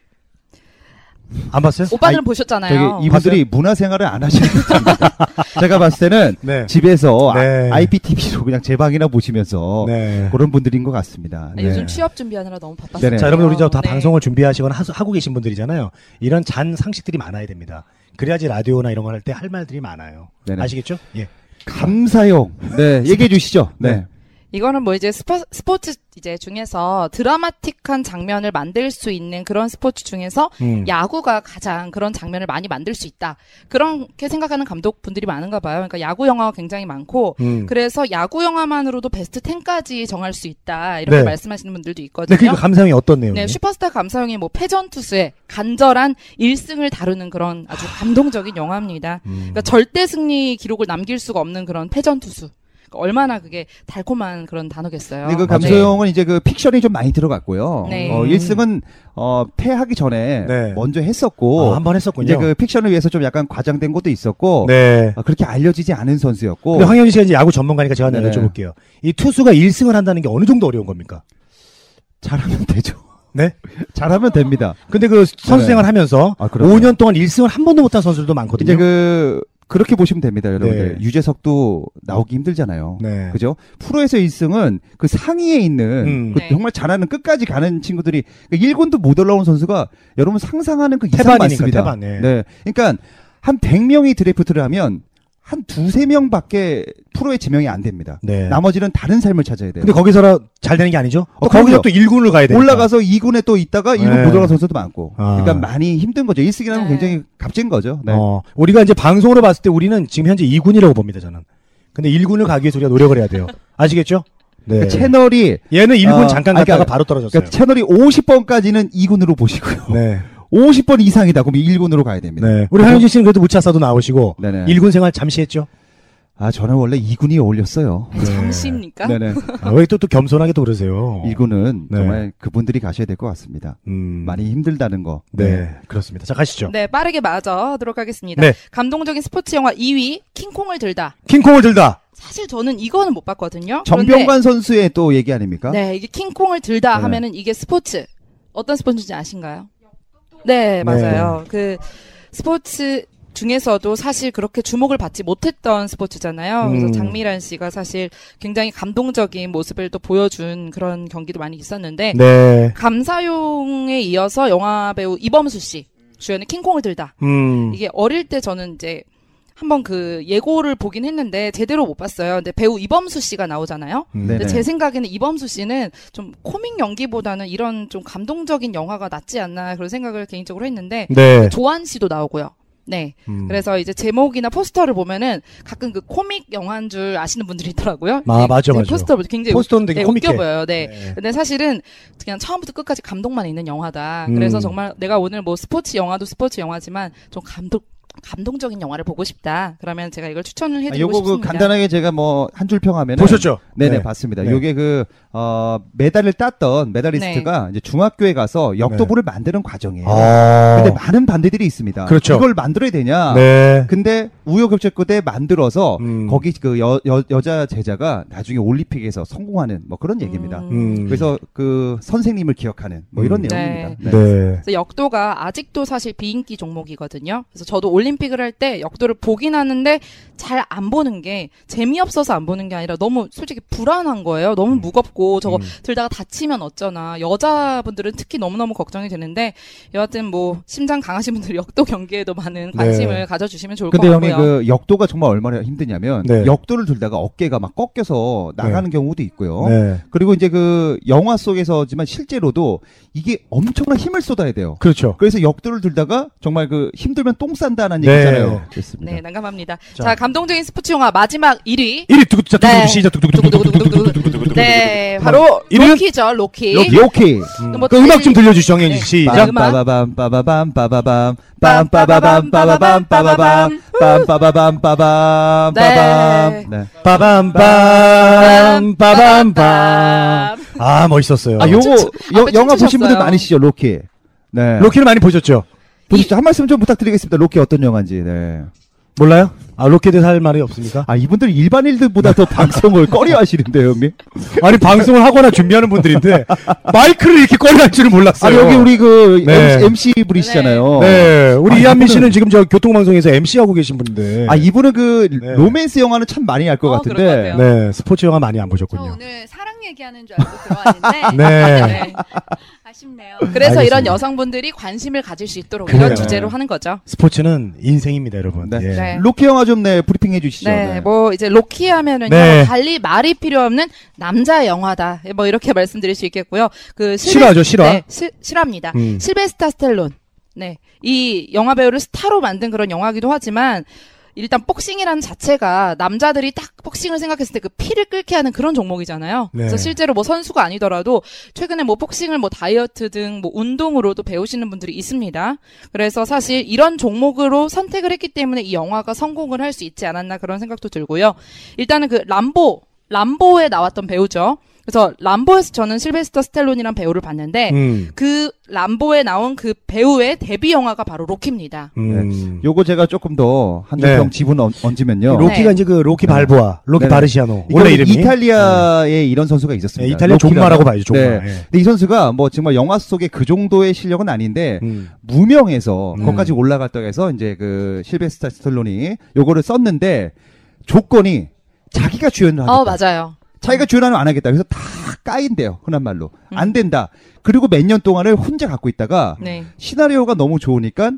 안 1.52 1.62
봤어요? 1.62 1.90
오빠들은 1.92 2.20
아니, 2.20 2.26
보셨잖아요. 2.26 2.92
저기 2.92 3.06
이분들이 3.06 3.44
문화생활을 3.52 4.06
안 4.06 4.24
하시는 4.24 4.48
것 4.48 4.66
같습니다. 4.66 5.18
제가 5.60 5.78
봤을 5.78 6.10
때는 6.10 6.36
네. 6.40 6.66
집에서 6.68 7.34
네. 7.36 7.70
IPTV로 7.70 8.46
그냥 8.46 8.62
제 8.62 8.78
방이나 8.78 9.10
보시면서 9.10 9.84
네. 9.88 10.30
그런 10.32 10.52
분들인 10.52 10.84
것 10.84 10.92
같습니다. 10.92 11.52
네, 11.56 11.64
네. 11.64 11.70
요즘 11.70 11.86
취업 11.86 12.16
준비하느라 12.16 12.60
너무 12.60 12.76
바빴어요. 12.78 13.18
자, 13.18 13.28
여러분 13.28 13.46
우리 13.46 13.58
저다 13.58 13.82
네. 13.82 13.90
방송을 13.90 14.22
준비하시거나 14.22 14.74
하, 14.74 14.84
하고 14.94 15.12
계신 15.12 15.34
분들이잖아요. 15.34 15.92
이런 16.22 16.46
잔 16.46 16.76
상식들이 16.78 17.18
많아야 17.18 17.46
됩니다. 17.46 17.84
그래야지 18.16 18.48
라디오나 18.48 18.92
이런 18.92 19.04
걸 19.04 19.14
할 19.14 19.22
때 19.22 19.34
할 19.34 19.50
말들이 19.50 19.82
많아요. 19.82 20.30
네네. 20.46 20.64
아시겠죠? 20.64 20.98
예. 21.18 21.28
감사용. 21.66 22.54
네, 22.78 23.04
얘기해 23.06 23.28
주시죠. 23.28 23.72
네. 23.80 24.06
네. 24.52 24.58
이거는 24.58 24.84
뭐 24.84 24.96
이제 24.96 25.12
스포, 25.12 25.42
스포츠 25.52 25.94
이제 26.16 26.38
중에서 26.38 27.10
드라마틱한 27.12 28.04
장면을 28.04 28.52
만들 28.52 28.90
수 28.90 29.12
있는 29.12 29.44
그런 29.44 29.70
스포츠 29.70 30.04
중에서 30.04 30.50
음. 30.62 30.88
야구가 30.88 31.42
가장 31.42 31.92
그런 31.92 32.12
장면을 32.12 32.48
많이 32.48 32.68
만들 32.68 32.96
수 32.96 33.08
있다. 33.08 33.38
그렇게 33.68 34.28
생각하는 34.28 34.66
감독분들이 34.66 35.28
많은가 35.28 35.60
봐요. 35.60 35.76
그러니까 35.76 36.00
야구 36.00 36.28
영화가 36.28 36.52
굉장히 36.54 36.86
많고 36.86 37.36
음. 37.40 37.66
그래서 37.68 38.10
야구 38.10 38.44
영화만으로도 38.44 39.10
베스트 39.10 39.40
10까지 39.42 40.08
정할 40.08 40.34
수 40.34 40.48
있다. 40.48 41.02
이렇게 41.02 41.18
네. 41.18 41.24
말씀하시는 41.24 41.72
분들도 41.72 42.02
있거든요. 42.04 42.36
네, 42.36 42.40
그러니까 42.40 42.62
감상이 42.62 42.92
어떤 42.92 43.20
내용이에요? 43.20 43.46
네, 43.46 43.52
슈퍼스타 43.52 43.90
감사형이 43.90 44.38
뭐 44.38 44.50
패전 44.52 44.90
투수의 44.90 45.34
간절한 45.48 46.16
1승을 46.40 46.90
다루는 46.92 47.30
그런 47.30 47.66
아주 47.68 47.86
감동적인 48.00 48.56
영화입니다. 48.58 49.22
음. 49.28 49.36
그러니까 49.38 49.62
절대 49.62 50.08
승리 50.08 50.58
기록을 50.58 50.88
남길 50.88 51.20
수가 51.20 51.40
없는 51.42 51.66
그런 51.66 51.90
패전 51.90 52.20
투수. 52.20 52.50
그러니까 52.90 53.00
얼마나 53.00 53.40
그게 53.40 53.66
달콤한 53.86 54.46
그런 54.46 54.70
단어겠어요. 54.70 55.28
근데 55.28 55.38
그. 55.38 55.48
감소용은 55.48 56.08
이제 56.08 56.24
그 56.24 56.40
픽션이 56.40 56.82
좀 56.82 56.92
많이 56.92 57.12
들어갔고요. 57.12 57.88
네. 57.90 58.12
어, 58.12 58.24
1승은 58.24 58.82
어, 59.16 59.46
패하기 59.58 59.96
전에 59.96 60.46
네. 60.48 60.74
먼저 60.74 61.02
했었고 61.02 61.74
아, 61.74 61.76
한번 61.76 61.96
했었군요. 61.96 62.26
이제 62.26 62.36
그 62.38 62.54
픽션을 62.54 62.90
위해서 62.90 63.10
좀 63.10 63.24
약간 63.24 63.48
과장된 63.48 63.92
것도 63.92 64.10
있었고 64.10 64.66
네. 64.68 65.14
어, 65.16 65.22
그렇게 65.22 65.46
알려지지 65.46 65.94
않은 65.94 66.18
선수였고 66.18 66.80
황현희 66.80 67.12
씨가 67.12 67.24
이제 67.24 67.34
야구 67.34 67.52
전문가니까 67.52 67.96
제가 67.96 68.08
하나 68.08 68.22
네네. 68.22 68.32
여쭤볼게요. 68.32 68.74
이 69.02 69.14
투수가 69.14 69.54
1승을 69.54 69.94
한다는 69.94 70.22
게 70.22 70.30
어느 70.30 70.46
정도 70.46 70.68
어려운 70.68 70.86
겁니까? 70.86 71.24
잘하면 72.22 72.66
되죠. 72.66 72.98
네? 73.34 73.54
잘하면 73.94 74.32
됩니다. 74.32 74.74
근데 74.90 75.08
그 75.08 75.26
선수 75.26 75.66
네. 75.66 75.68
생활 75.68 75.86
하면서 75.86 76.36
아, 76.40 76.48
그럼요. 76.48 76.74
5년 76.76 76.98
동안 76.98 77.16
1승을 77.16 77.48
한 77.48 77.66
번도 77.66 77.84
못한 77.84 78.02
선수들도 78.02 78.34
많거든요. 78.34 78.66
이제 78.66 78.76
그 78.76 79.42
그렇게 79.68 79.96
보시면 79.96 80.22
됩니다, 80.22 80.50
여러분들. 80.50 80.98
네. 80.98 81.04
유재석도 81.04 81.86
나오기 82.04 82.36
힘들잖아요. 82.36 83.00
네. 83.02 83.30
그죠? 83.34 83.58
프로에서 83.80 84.18
1승은 84.18 84.80
그 84.98 85.08
상위에 85.08 85.60
있는 85.60 86.08
음. 86.08 86.34
그 86.34 86.40
네. 86.40 86.50
정말 86.50 86.72
잘하는 86.72 87.08
끝까지 87.08 87.46
가는 87.46 87.82
친구들이 87.82 88.24
1군도 88.52 89.00
못 89.00 89.20
올라온 89.20 89.44
선수가 89.44 89.90
여러분 90.18 90.40
상상하는 90.40 91.00
그 91.00 91.08
이상 91.08 91.18
태반이니까, 91.18 91.44
많습니다. 91.44 91.80
태반, 91.84 92.00
네. 92.00 92.20
네. 92.22 92.44
그러니까 92.64 93.02
한 93.42 93.58
100명이 93.60 94.16
드래프트를 94.16 94.64
하면 94.64 95.02
한 95.48 95.64
두세 95.66 96.06
명 96.06 96.30
밖에 96.30 96.84
프로에 97.14 97.38
지명이 97.38 97.70
안 97.70 97.82
됩니다. 97.82 98.20
네. 98.22 98.50
나머지는 98.50 98.92
다른 98.94 99.22
삶을 99.22 99.46
찾아야 99.46 99.72
돼요. 99.72 99.82
근데 99.86 99.94
거기서 99.94 100.42
잘 100.60 100.76
되는 100.76 100.92
게 100.92 100.98
아니죠? 100.98 101.26
또 101.40 101.46
어, 101.46 101.48
거기서. 101.48 101.82
또 101.82 101.90
1군을 101.90 102.34
가야 102.34 102.48
되니까. 102.48 102.60
올라가서 102.60 102.98
2군에 102.98 103.46
또 103.46 103.56
있다가 103.56 103.96
1군 103.96 104.10
네. 104.10 104.24
못 104.26 104.32
올라간 104.32 104.50
선수도 104.50 104.74
많고. 104.74 105.14
아. 105.16 105.42
그러니까 105.42 105.54
많이 105.54 105.96
힘든 106.00 106.26
거죠. 106.26 106.42
1승이라는 106.42 106.74
건 106.74 106.84
네. 106.84 106.90
굉장히 106.90 107.24
값진 107.38 107.70
거죠. 107.70 108.02
네. 108.04 108.12
어, 108.14 108.42
우리가 108.56 108.82
이제 108.82 108.94
방송으로 108.94 109.42
봤을 109.42 109.62
때 109.62 109.70
우리는 109.70 110.06
지금 110.10 110.30
현재 110.30 110.44
2군이라고 110.44 110.94
봅니다, 110.94 111.22
저는. 111.22 111.40
근데 111.94 112.10
1군을 112.12 112.46
가기 112.46 112.66
위해서 112.66 112.78
우리가 112.80 112.90
노력을 112.90 113.18
해야 113.18 113.28
돼요. 113.28 113.48
아시겠죠? 113.78 114.26
네. 114.66 114.80
그 114.80 114.88
채널이 114.90 115.60
얘는 115.72 115.96
1군 115.96 116.26
어, 116.26 116.28
잠깐 116.28 116.58
아니, 116.58 116.66
갔다가 116.66 116.84
그러니까- 116.84 116.86
바로 116.92 117.04
떨어졌어요. 117.06 117.30
그러니까 117.30 117.50
채널이 117.52 117.84
50번까지는 117.84 118.92
2군으로 118.94 119.38
보시고요. 119.38 119.86
네. 119.94 120.20
50번 120.52 121.02
이상이다. 121.02 121.44
그럼 121.44 121.62
1군으로 121.62 122.04
가야 122.04 122.20
됩니다. 122.20 122.48
네. 122.48 122.68
우리 122.72 122.84
한현진 122.84 123.08
씨는 123.08 123.24
그래도 123.24 123.40
무차사도 123.42 123.80
나오시고 123.80 124.38
네네. 124.40 124.66
1군 124.66 124.92
생활 124.92 125.12
잠시 125.12 125.42
했죠? 125.42 125.68
아, 126.40 126.52
저는 126.52 126.76
원래 126.76 127.00
2군이 127.00 127.40
어울렸어요. 127.42 128.12
네. 128.14 128.24
잠시입니까? 128.26 129.08
네네. 129.08 129.34
아, 129.62 129.72
왜또 129.72 129.98
또 129.98 130.06
겸손하게 130.08 130.54
또 130.54 130.64
그러세요? 130.64 131.24
1군은 131.26 131.88
네. 131.90 131.98
정말 131.98 132.32
그분들이 132.38 132.80
가셔야 132.80 133.06
될 133.08 133.16
것 133.18 133.26
같습니다. 133.30 133.78
음. 133.88 134.24
많이 134.28 134.46
힘들다는 134.52 135.02
거. 135.02 135.24
네. 135.32 135.68
그렇습니다. 135.88 136.28
자, 136.28 136.36
가시죠. 136.36 136.70
네, 136.72 136.86
빠르게 136.86 137.22
맞아 137.22 137.72
하도록 137.72 137.98
하겠습니다. 137.98 138.40
네. 138.42 138.54
감동적인 138.70 139.20
스포츠 139.24 139.56
영화 139.56 139.72
2위 139.74 140.22
킹콩을 140.36 140.78
들다. 140.78 141.16
킹콩을 141.28 141.64
들다. 141.64 142.02
사실 142.14 142.48
저는 142.48 142.80
이거는 142.80 143.14
못 143.14 143.26
봤거든요. 143.26 143.82
정병관 143.86 144.44
선수의 144.44 144.92
또 144.94 145.16
얘기 145.16 145.34
아닙니까? 145.34 145.72
네, 145.72 145.96
이게 145.96 146.06
킹콩을 146.06 146.62
들다 146.62 146.98
네. 146.98 147.02
하면은 147.02 147.34
이게 147.34 147.52
스포츠 147.54 148.06
어떤 148.54 148.76
스포츠인지 148.76 149.14
아신가요? 149.14 149.70
네, 150.48 150.84
맞아요. 150.84 151.44
그 151.48 151.78
스포츠 152.32 153.06
중에서도 153.34 153.96
사실 153.96 154.32
그렇게 154.32 154.64
주목을 154.64 154.98
받지 154.98 155.22
못했던 155.22 155.88
스포츠잖아요. 155.88 156.70
그래서 156.70 156.88
음. 156.88 156.92
장미란 156.92 157.40
씨가 157.40 157.70
사실 157.70 158.10
굉장히 158.40 158.72
감동적인 158.72 159.52
모습을 159.52 159.90
또 159.90 160.00
보여준 160.00 160.72
그런 160.72 161.08
경기도 161.08 161.40
많이 161.40 161.56
있었는데 161.56 162.14
네. 162.18 162.72
감사용에 162.74 164.00
이어서 164.02 164.50
영화 164.50 164.94
배우 164.96 165.18
이범수 165.20 165.60
씨 165.60 165.86
주연의 166.18 166.48
킹콩을 166.48 166.82
들다. 166.82 167.14
음. 167.22 167.72
이게 167.76 167.90
어릴 167.94 168.24
때 168.24 168.42
저는 168.42 168.76
이제 168.76 169.04
한번 169.58 169.82
그 169.82 170.24
예고를 170.28 170.76
보긴 170.76 171.04
했는데 171.04 171.50
제대로 171.50 171.86
못 171.88 171.96
봤어요. 171.96 172.36
근데 172.36 172.52
배우 172.52 172.80
이범수 172.80 173.20
씨가 173.20 173.48
나오잖아요. 173.48 174.06
음. 174.14 174.28
네네. 174.28 174.40
근데 174.40 174.48
제 174.54 174.62
생각에는 174.62 175.10
이범수 175.10 175.48
씨는 175.48 175.90
좀 176.12 176.32
코믹 176.44 176.78
연기보다는 176.78 177.48
이런 177.48 177.90
좀 177.90 178.04
감동적인 178.04 178.76
영화가 178.76 179.10
낫지 179.10 179.40
않나 179.40 179.76
그런 179.76 179.90
생각을 179.90 180.28
개인적으로 180.28 180.64
했는데 180.66 181.08
네. 181.10 181.50
조한 181.50 181.86
씨도 181.86 182.08
나오고요. 182.08 182.52
네. 182.86 183.16
음. 183.28 183.48
그래서 183.48 183.80
이제 183.80 183.94
제목이나 183.94 184.50
포스터를 184.50 184.94
보면은 184.94 185.42
가끔 185.66 185.92
그 185.92 186.02
코믹 186.02 186.54
영화인 186.54 186.88
줄 186.88 187.18
아시는 187.18 187.48
분들이 187.48 187.72
있더라고요. 187.72 188.22
아, 188.28 188.38
네, 188.38 188.48
맞아, 188.48 188.72
네, 188.72 188.78
맞아. 188.78 188.90
포스터 188.92 189.16
굉장히 189.24 189.54
포스터는 189.54 189.88
되게 189.88 190.02
네, 190.02 190.06
코믹해. 190.06 190.28
웃겨 190.28 190.38
보여요. 190.38 190.66
네. 190.68 190.88
네. 190.88 191.14
근데 191.16 191.32
사실은 191.32 191.82
그냥 192.24 192.38
처음부터 192.38 192.74
끝까지 192.74 193.02
감동만 193.02 193.48
있는 193.48 193.66
영화다. 193.66 194.28
음. 194.30 194.36
그래서 194.36 194.60
정말 194.60 194.94
내가 194.98 195.18
오늘 195.18 195.42
뭐 195.42 195.56
스포츠 195.56 195.98
영화도 195.98 196.26
스포츠 196.26 196.62
영화지만 196.62 197.12
좀 197.32 197.42
감동 197.44 197.82
감동적인 198.24 198.82
영화를 198.82 199.04
보고 199.04 199.24
싶다. 199.24 199.78
그러면 199.80 200.12
제가 200.12 200.28
이걸 200.28 200.44
추천을 200.44 200.78
아, 200.78 200.80
해드리고 200.82 201.02
요거 201.02 201.22
그 201.22 201.28
싶습니다. 201.28 201.48
간단하게 201.50 201.88
제가 201.88 202.12
뭐 202.12 202.48
한 202.54 202.68
줄 202.68 202.80
평하면 202.80 203.18
보셨죠? 203.18 203.60
네네 203.76 203.98
네. 203.98 204.04
봤습니다. 204.04 204.44
네. 204.44 204.52
요게 204.52 204.74
그 204.74 205.06
어, 205.32 205.80
메달을 205.94 206.34
땄던 206.34 206.92
메달리스트가 206.94 207.70
이제 207.72 207.80
중학교에 207.80 208.34
가서 208.34 208.78
역도부를 208.80 209.24
만드는 209.24 209.64
과정이에요. 209.64 210.08
네. 210.08 210.14
아. 210.14 210.82
근데 210.84 210.92
많은 210.92 211.26
반대들이 211.26 211.66
있습니다. 211.66 212.06
그렇죠. 212.06 212.36
이걸 212.36 212.54
만들어야 212.54 212.90
되냐? 212.90 213.34
네. 213.36 213.86
근데 213.88 214.30
우여곡절 214.46 214.92
끝에 214.92 215.22
만들어서 215.22 215.98
음. 216.02 216.28
거기 216.28 216.52
그 216.54 216.80
여, 216.80 217.00
여, 217.06 217.24
여 217.30 217.42
자 217.42 217.66
제자가 217.66 218.26
나중에 218.30 218.58
올림픽에서 218.58 219.24
성공하는 219.24 219.82
뭐 219.88 219.98
그런 219.98 220.22
얘기입니다. 220.22 220.60
음. 220.60 221.06
그래서 221.06 221.38
그 221.54 221.98
선생님을 222.02 222.56
기억하는 222.56 223.04
뭐 223.12 223.24
이런 223.24 223.44
음. 223.44 223.48
내용입니다. 223.48 224.12
네. 224.12 224.18
네. 224.18 224.52
그래서 224.64 224.74
역도가 224.74 225.46
아직도 225.46 225.86
사실 225.86 226.14
비인기 226.14 226.58
종목이거든요. 226.58 227.46
그래서 227.52 227.64
저도 227.66 227.92
올림 227.92 228.07
픽을 228.16 228.40
할 228.40 228.54
때 228.54 228.80
역도를 228.80 229.16
보긴 229.16 229.54
하는데 229.56 230.00
잘 230.38 230.64
안 230.70 230.90
보는 230.92 231.22
게 231.24 231.50
재미없어서 231.68 232.34
안 232.34 232.46
보는 232.46 232.70
게 232.70 232.76
아니라 232.76 232.96
너무 232.96 233.28
솔직히 233.32 233.60
불안한 233.72 234.24
거예요. 234.24 234.54
너무 234.56 234.76
무겁고 234.76 235.40
저거 235.40 235.56
음. 235.58 235.62
들다가 235.84 236.08
다치면 236.08 236.62
어쩌나. 236.62 237.20
여자분들은 237.20 238.14
특히 238.16 238.38
너무너무 238.38 238.74
걱정이 238.76 239.10
되는데 239.10 239.54
여하튼 239.96 240.26
뭐 240.26 240.62
심장 240.68 241.00
강하신 241.00 241.34
분들이 241.34 241.58
역도 241.58 241.86
경기에도 241.86 242.34
많은 242.36 242.72
관심을 242.72 243.16
네. 243.16 243.26
가져주시면 243.26 243.76
좋을 243.76 243.90
것 243.90 243.98
근데 244.00 244.10
같고요. 244.12 244.32
형님 244.32 244.46
그 244.62 244.68
역도가 244.68 245.08
정말 245.08 245.32
얼마나 245.32 245.62
힘드냐면 245.64 246.24
네. 246.28 246.46
역도를 246.46 246.86
들다가 246.86 247.18
어깨가 247.18 247.60
막 247.60 247.74
꺾여서 247.76 248.54
나가는 248.56 248.88
경우도 248.90 249.24
있고요. 249.24 249.68
네. 249.70 250.02
그리고 250.12 250.34
이제 250.34 250.50
그 250.50 251.00
영화 251.08 251.36
속에서지만 251.38 252.06
실제로도 252.06 252.82
이게 253.14 253.40
엄청난 253.50 253.98
힘을 253.98 254.22
쏟아야 254.22 254.52
돼요. 254.52 254.76
그렇죠. 254.80 255.16
그래서 255.18 255.42
역도를 255.42 255.82
들다가 255.82 256.30
정말 256.42 256.68
그 256.70 256.92
힘들면 256.96 257.36
똥 257.40 257.56
싼다는 257.56 257.97
난감한 258.02 258.02
네. 258.02 258.12
얘기잖아요. 258.28 258.62
좋습니다. 258.70 259.12
네, 259.12 259.22
난감합니다. 259.22 259.78
자, 259.96 260.04
자, 260.04 260.16
감동적인 260.16 260.64
스포츠 260.64 260.92
영화 260.92 261.12
마지막 261.12 261.58
1위. 261.66 262.08
1위 262.08 262.30
두구두구 262.30 262.88
시작 262.88 263.12
두구 263.12 263.28
두구 263.32 263.50
두구 263.50 263.64
두구 263.72 263.90
두구 263.90 264.12
두구 264.14 264.32
두구 264.32 264.54
네, 264.56 265.20
바로 265.22 265.62
로키죠, 265.70 266.34
로키. 266.34 266.74
로키. 266.92 267.42
음악 267.94 268.24
좀 268.24 268.34
들려주시죠, 268.34 268.74
영현 268.74 268.94
씨. 268.98 269.26
시작. 269.28 269.54
빠바밤 269.54 270.16
빠바밤 270.16 270.72
빠바밤 270.74 271.36
빰 271.62 271.90
빠바밤 271.92 272.52
빠바밤 272.52 273.06
빠바밤 273.06 273.80
빰 274.00 274.28
빠바밤 274.28 274.82
빠밤 274.82 275.74
빠밤 275.74 276.66
네. 276.70 276.86
빠밤 277.04 277.54
빰 277.54 278.98
빠밤 278.98 280.58
아 280.80 281.08
멋있었어요. 281.08 281.60
아 281.62 281.70
요거 281.70 282.12
영화 282.54 282.76
보신 282.76 283.00
분들 283.00 283.18
많으시죠, 283.18 283.58
로키. 283.58 284.00
네. 284.52 284.80
로키를 284.80 285.06
많이 285.06 285.20
보셨죠? 285.20 285.64
보시죠. 286.10 286.36
한 286.36 286.44
말씀 286.44 286.68
좀 286.68 286.80
부탁드리겠습니다. 286.80 287.38
로키 287.38 287.60
어떤 287.60 287.84
영화인지. 287.84 288.16
네. 288.24 288.62
몰라요? 289.20 289.50
아 289.76 289.88
로키에 289.88 290.12
대해서 290.12 290.28
할 290.28 290.40
말이 290.40 290.62
없습니까? 290.62 291.04
아 291.08 291.16
이분들 291.16 291.50
일반인들보다 291.50 292.34
더 292.34 292.46
방송을 292.46 293.08
꺼려 293.10 293.38
하시는데요, 293.40 293.90
형님. 293.92 294.12
아니 294.62 294.78
방송을 294.78 295.24
하거나 295.24 295.50
준비하는 295.50 295.90
분들인데 295.90 296.46
마이크를 296.94 297.40
이렇게 297.40 297.58
꺼려할 297.58 297.92
줄은 297.92 298.12
몰랐어요. 298.12 298.56
아 298.60 298.62
여기 298.64 298.76
우리 298.76 298.96
그 298.98 299.44
네. 299.46 299.84
MC 299.84 300.14
분이시잖아요. 300.28 301.00
네, 301.02 301.52
우리 301.54 301.76
아, 301.76 301.78
이한민 301.80 302.08
이분은- 302.08 302.12
씨는 302.12 302.32
지금 302.32 302.50
저 302.50 302.64
교통방송에서 302.66 303.30
MC 303.32 303.58
하고 303.58 303.74
계신 303.74 303.98
분인데. 303.98 304.46
아 304.50 304.56
이분은 304.56 304.94
그 304.94 305.30
네. 305.42 305.54
로맨스 305.56 305.98
영화는 305.98 306.28
참 306.28 306.46
많이 306.46 306.70
알 306.70 306.78
것 306.78 306.90
어, 306.90 306.92
같은데. 306.98 307.24
것 307.24 307.30
같아요. 307.30 307.58
네, 307.58 307.92
스포츠 307.94 308.26
영화 308.28 308.40
많이 308.40 308.60
안 308.60 308.68
저 308.68 308.70
보셨군요. 308.70 309.14
오늘 309.14 309.48
사랑 309.48 309.74
얘기하는 309.84 310.28
줄 310.28 310.36
알고 310.40 310.58
들어왔는데 311.02 311.38
네. 311.44 311.82
네. 311.88 312.14
아쉽네요. 312.98 313.38
그래서 313.54 313.80
알겠습니다. 313.80 313.84
이런 313.84 314.06
여성분들이 314.06 314.72
관심을 314.72 315.22
가질 315.22 315.48
수 315.48 315.60
있도록 315.60 315.88
그래요. 315.88 316.06
이런 316.06 316.16
주제로 316.16 316.50
하는 316.50 316.66
거죠. 316.68 317.00
스포츠는 317.06 317.76
인생입니다, 317.80 318.38
여러분. 318.38 318.70
네. 318.70 318.78
예. 318.82 318.88
네. 318.96 319.18
로키 319.22 319.46
영화 319.46 319.66
좀 319.66 319.84
네, 319.84 320.02
브리핑 320.02 320.34
해 320.34 320.40
주시죠. 320.40 320.70
네, 320.70 321.02
뭐 321.02 321.32
이제 321.34 321.50
로키 321.50 321.88
하면은요 321.90 322.30
네. 322.30 322.66
달리 322.66 323.00
말이 323.00 323.34
필요 323.36 323.62
없는 323.62 323.88
남자 324.18 324.66
영화다. 324.66 325.22
뭐 325.36 325.48
이렇게 325.48 325.72
말씀드릴 325.74 326.16
수 326.16 326.26
있겠고요. 326.26 326.70
그 326.96 327.16
실베- 327.16 327.32
실화죠, 327.32 327.64
실화. 327.64 327.92
네, 327.92 328.04
시- 328.08 328.32
실화입니다. 328.42 328.94
음. 328.96 329.20
실베스타 329.20 329.70
스텔론. 329.72 330.12
네, 330.56 330.78
이 331.04 331.52
영화 331.54 331.76
배우를 331.76 332.00
스타로 332.00 332.42
만든 332.42 332.72
그런 332.72 332.90
영화기도 332.90 333.32
하지만 333.32 333.86
일단 334.38 334.64
복싱이라는 334.64 335.20
자체가 335.22 335.96
남자들이 335.98 336.52
딱 336.52 336.72
복싱을 336.84 337.20
생각했을 337.20 337.54
때 337.54 337.60
그 337.60 337.70
피를 337.70 338.06
끓게 338.06 338.36
하는 338.36 338.52
그런 338.52 338.74
종목이잖아요. 338.76 339.50
네. 339.54 339.58
그래서 339.58 339.78
실제로 339.78 340.14
뭐 340.14 340.24
선수가 340.24 340.64
아니더라도 340.64 341.24
최근에 341.54 341.84
뭐 341.84 341.96
복싱을 341.96 342.38
뭐 342.38 342.50
다이어트 342.50 343.10
등 343.10 343.42
뭐 343.42 343.52
운동으로도 343.54 344.24
배우시는 344.24 344.70
분들이 344.70 344.94
있습니다. 344.96 345.58
그래서 345.92 346.24
사실 346.26 346.64
이런 346.68 346.98
종목으로 346.98 347.68
선택을 347.70 348.12
했기 348.12 348.28
때문에 348.30 348.62
이 348.62 348.74
영화가 348.74 349.14
성공을 349.14 349.62
할 349.62 349.74
수 349.74 349.84
있지 349.84 350.06
않았나 350.06 350.38
그런 350.38 350.60
생각도 350.60 350.88
들고요. 350.90 351.36
일단은 351.78 352.08
그 352.08 352.24
람보, 352.26 352.82
람보에 353.10 353.70
나왔던 353.70 354.08
배우죠. 354.08 354.58
그래서 354.88 355.12
람보에서 355.20 355.74
저는 355.74 356.00
실베스터 356.00 356.42
스텔론이란 356.42 356.96
배우를 356.96 357.20
봤는데 357.20 357.72
음. 357.74 358.08
그 358.16 358.50
람보에 358.70 359.24
나온 359.24 359.58
그 359.58 359.74
배우의 359.86 360.38
데뷔 360.40 360.72
영화가 360.72 361.04
바로 361.04 361.26
로키입니다. 361.26 361.92
음. 361.98 362.62
요거 362.64 362.86
제가 362.86 363.06
조금 363.06 363.36
더 363.36 363.84
한줄 363.90 364.10
네. 364.10 364.16
평 364.16 364.30
지분 364.32 364.62
얹- 364.62 364.72
얹으면요. 364.86 365.40
로키가 365.40 365.64
네. 365.70 365.74
이제 365.74 365.84
그 365.84 365.92
로키 365.92 366.26
네. 366.26 366.32
발보아, 366.32 366.84
로키 366.86 367.02
네네. 367.04 367.10
마르시아노 367.10 367.66
원래 367.70 367.92
이름이 367.92 368.12
이탈리아에 368.12 369.26
이런 369.26 369.46
선수가 369.48 369.74
있었습니다. 369.74 370.08
네, 370.08 370.14
이탈리아. 370.14 370.38
종마라고 370.38 370.86
봐야죠. 370.86 371.04
종마. 371.04 371.22
네. 371.22 371.34
예. 371.36 371.40
근데 371.64 371.80
이 371.80 371.84
선수가 371.84 372.32
뭐 372.32 372.48
정말 372.48 372.74
영화 372.76 372.98
속의 372.98 373.28
그 373.28 373.44
정도의 373.44 373.94
실력은 373.94 374.30
아닌데 374.30 374.80
음. 374.84 375.10
무명에서 375.20 376.16
음. 376.18 376.24
거기까지 376.24 376.54
올라갔다고 376.54 377.06
해서 377.06 377.30
이제 377.32 377.58
그 377.60 378.02
실베스타 378.06 378.50
스텔론이 378.52 379.18
요거를 379.36 379.64
썼는데 379.64 380.32
조건이 380.86 381.50
자기가 381.92 382.30
주연을 382.30 382.64
하겠다. 382.64 382.74
어 382.74 382.86
맞아요. 382.86 383.36
자기가 383.62 383.86
주연하면 383.86 384.20
안 384.20 384.28
하겠다. 384.28 384.50
그래서 384.52 384.64
다 384.64 384.78
까인대요. 385.24 385.80
흔한 385.84 386.04
말로. 386.04 386.32
음. 386.52 386.58
안 386.58 386.74
된다. 386.74 387.10
그리고 387.42 387.68
몇 387.68 387.84
년 387.86 388.02
동안을 388.02 388.36
혼자 388.36 388.68
갖고 388.68 388.90
있다가 388.90 389.38
네. 389.42 389.66
시나리오가 389.78 390.34
너무 390.36 390.60
좋으니까 390.60 391.12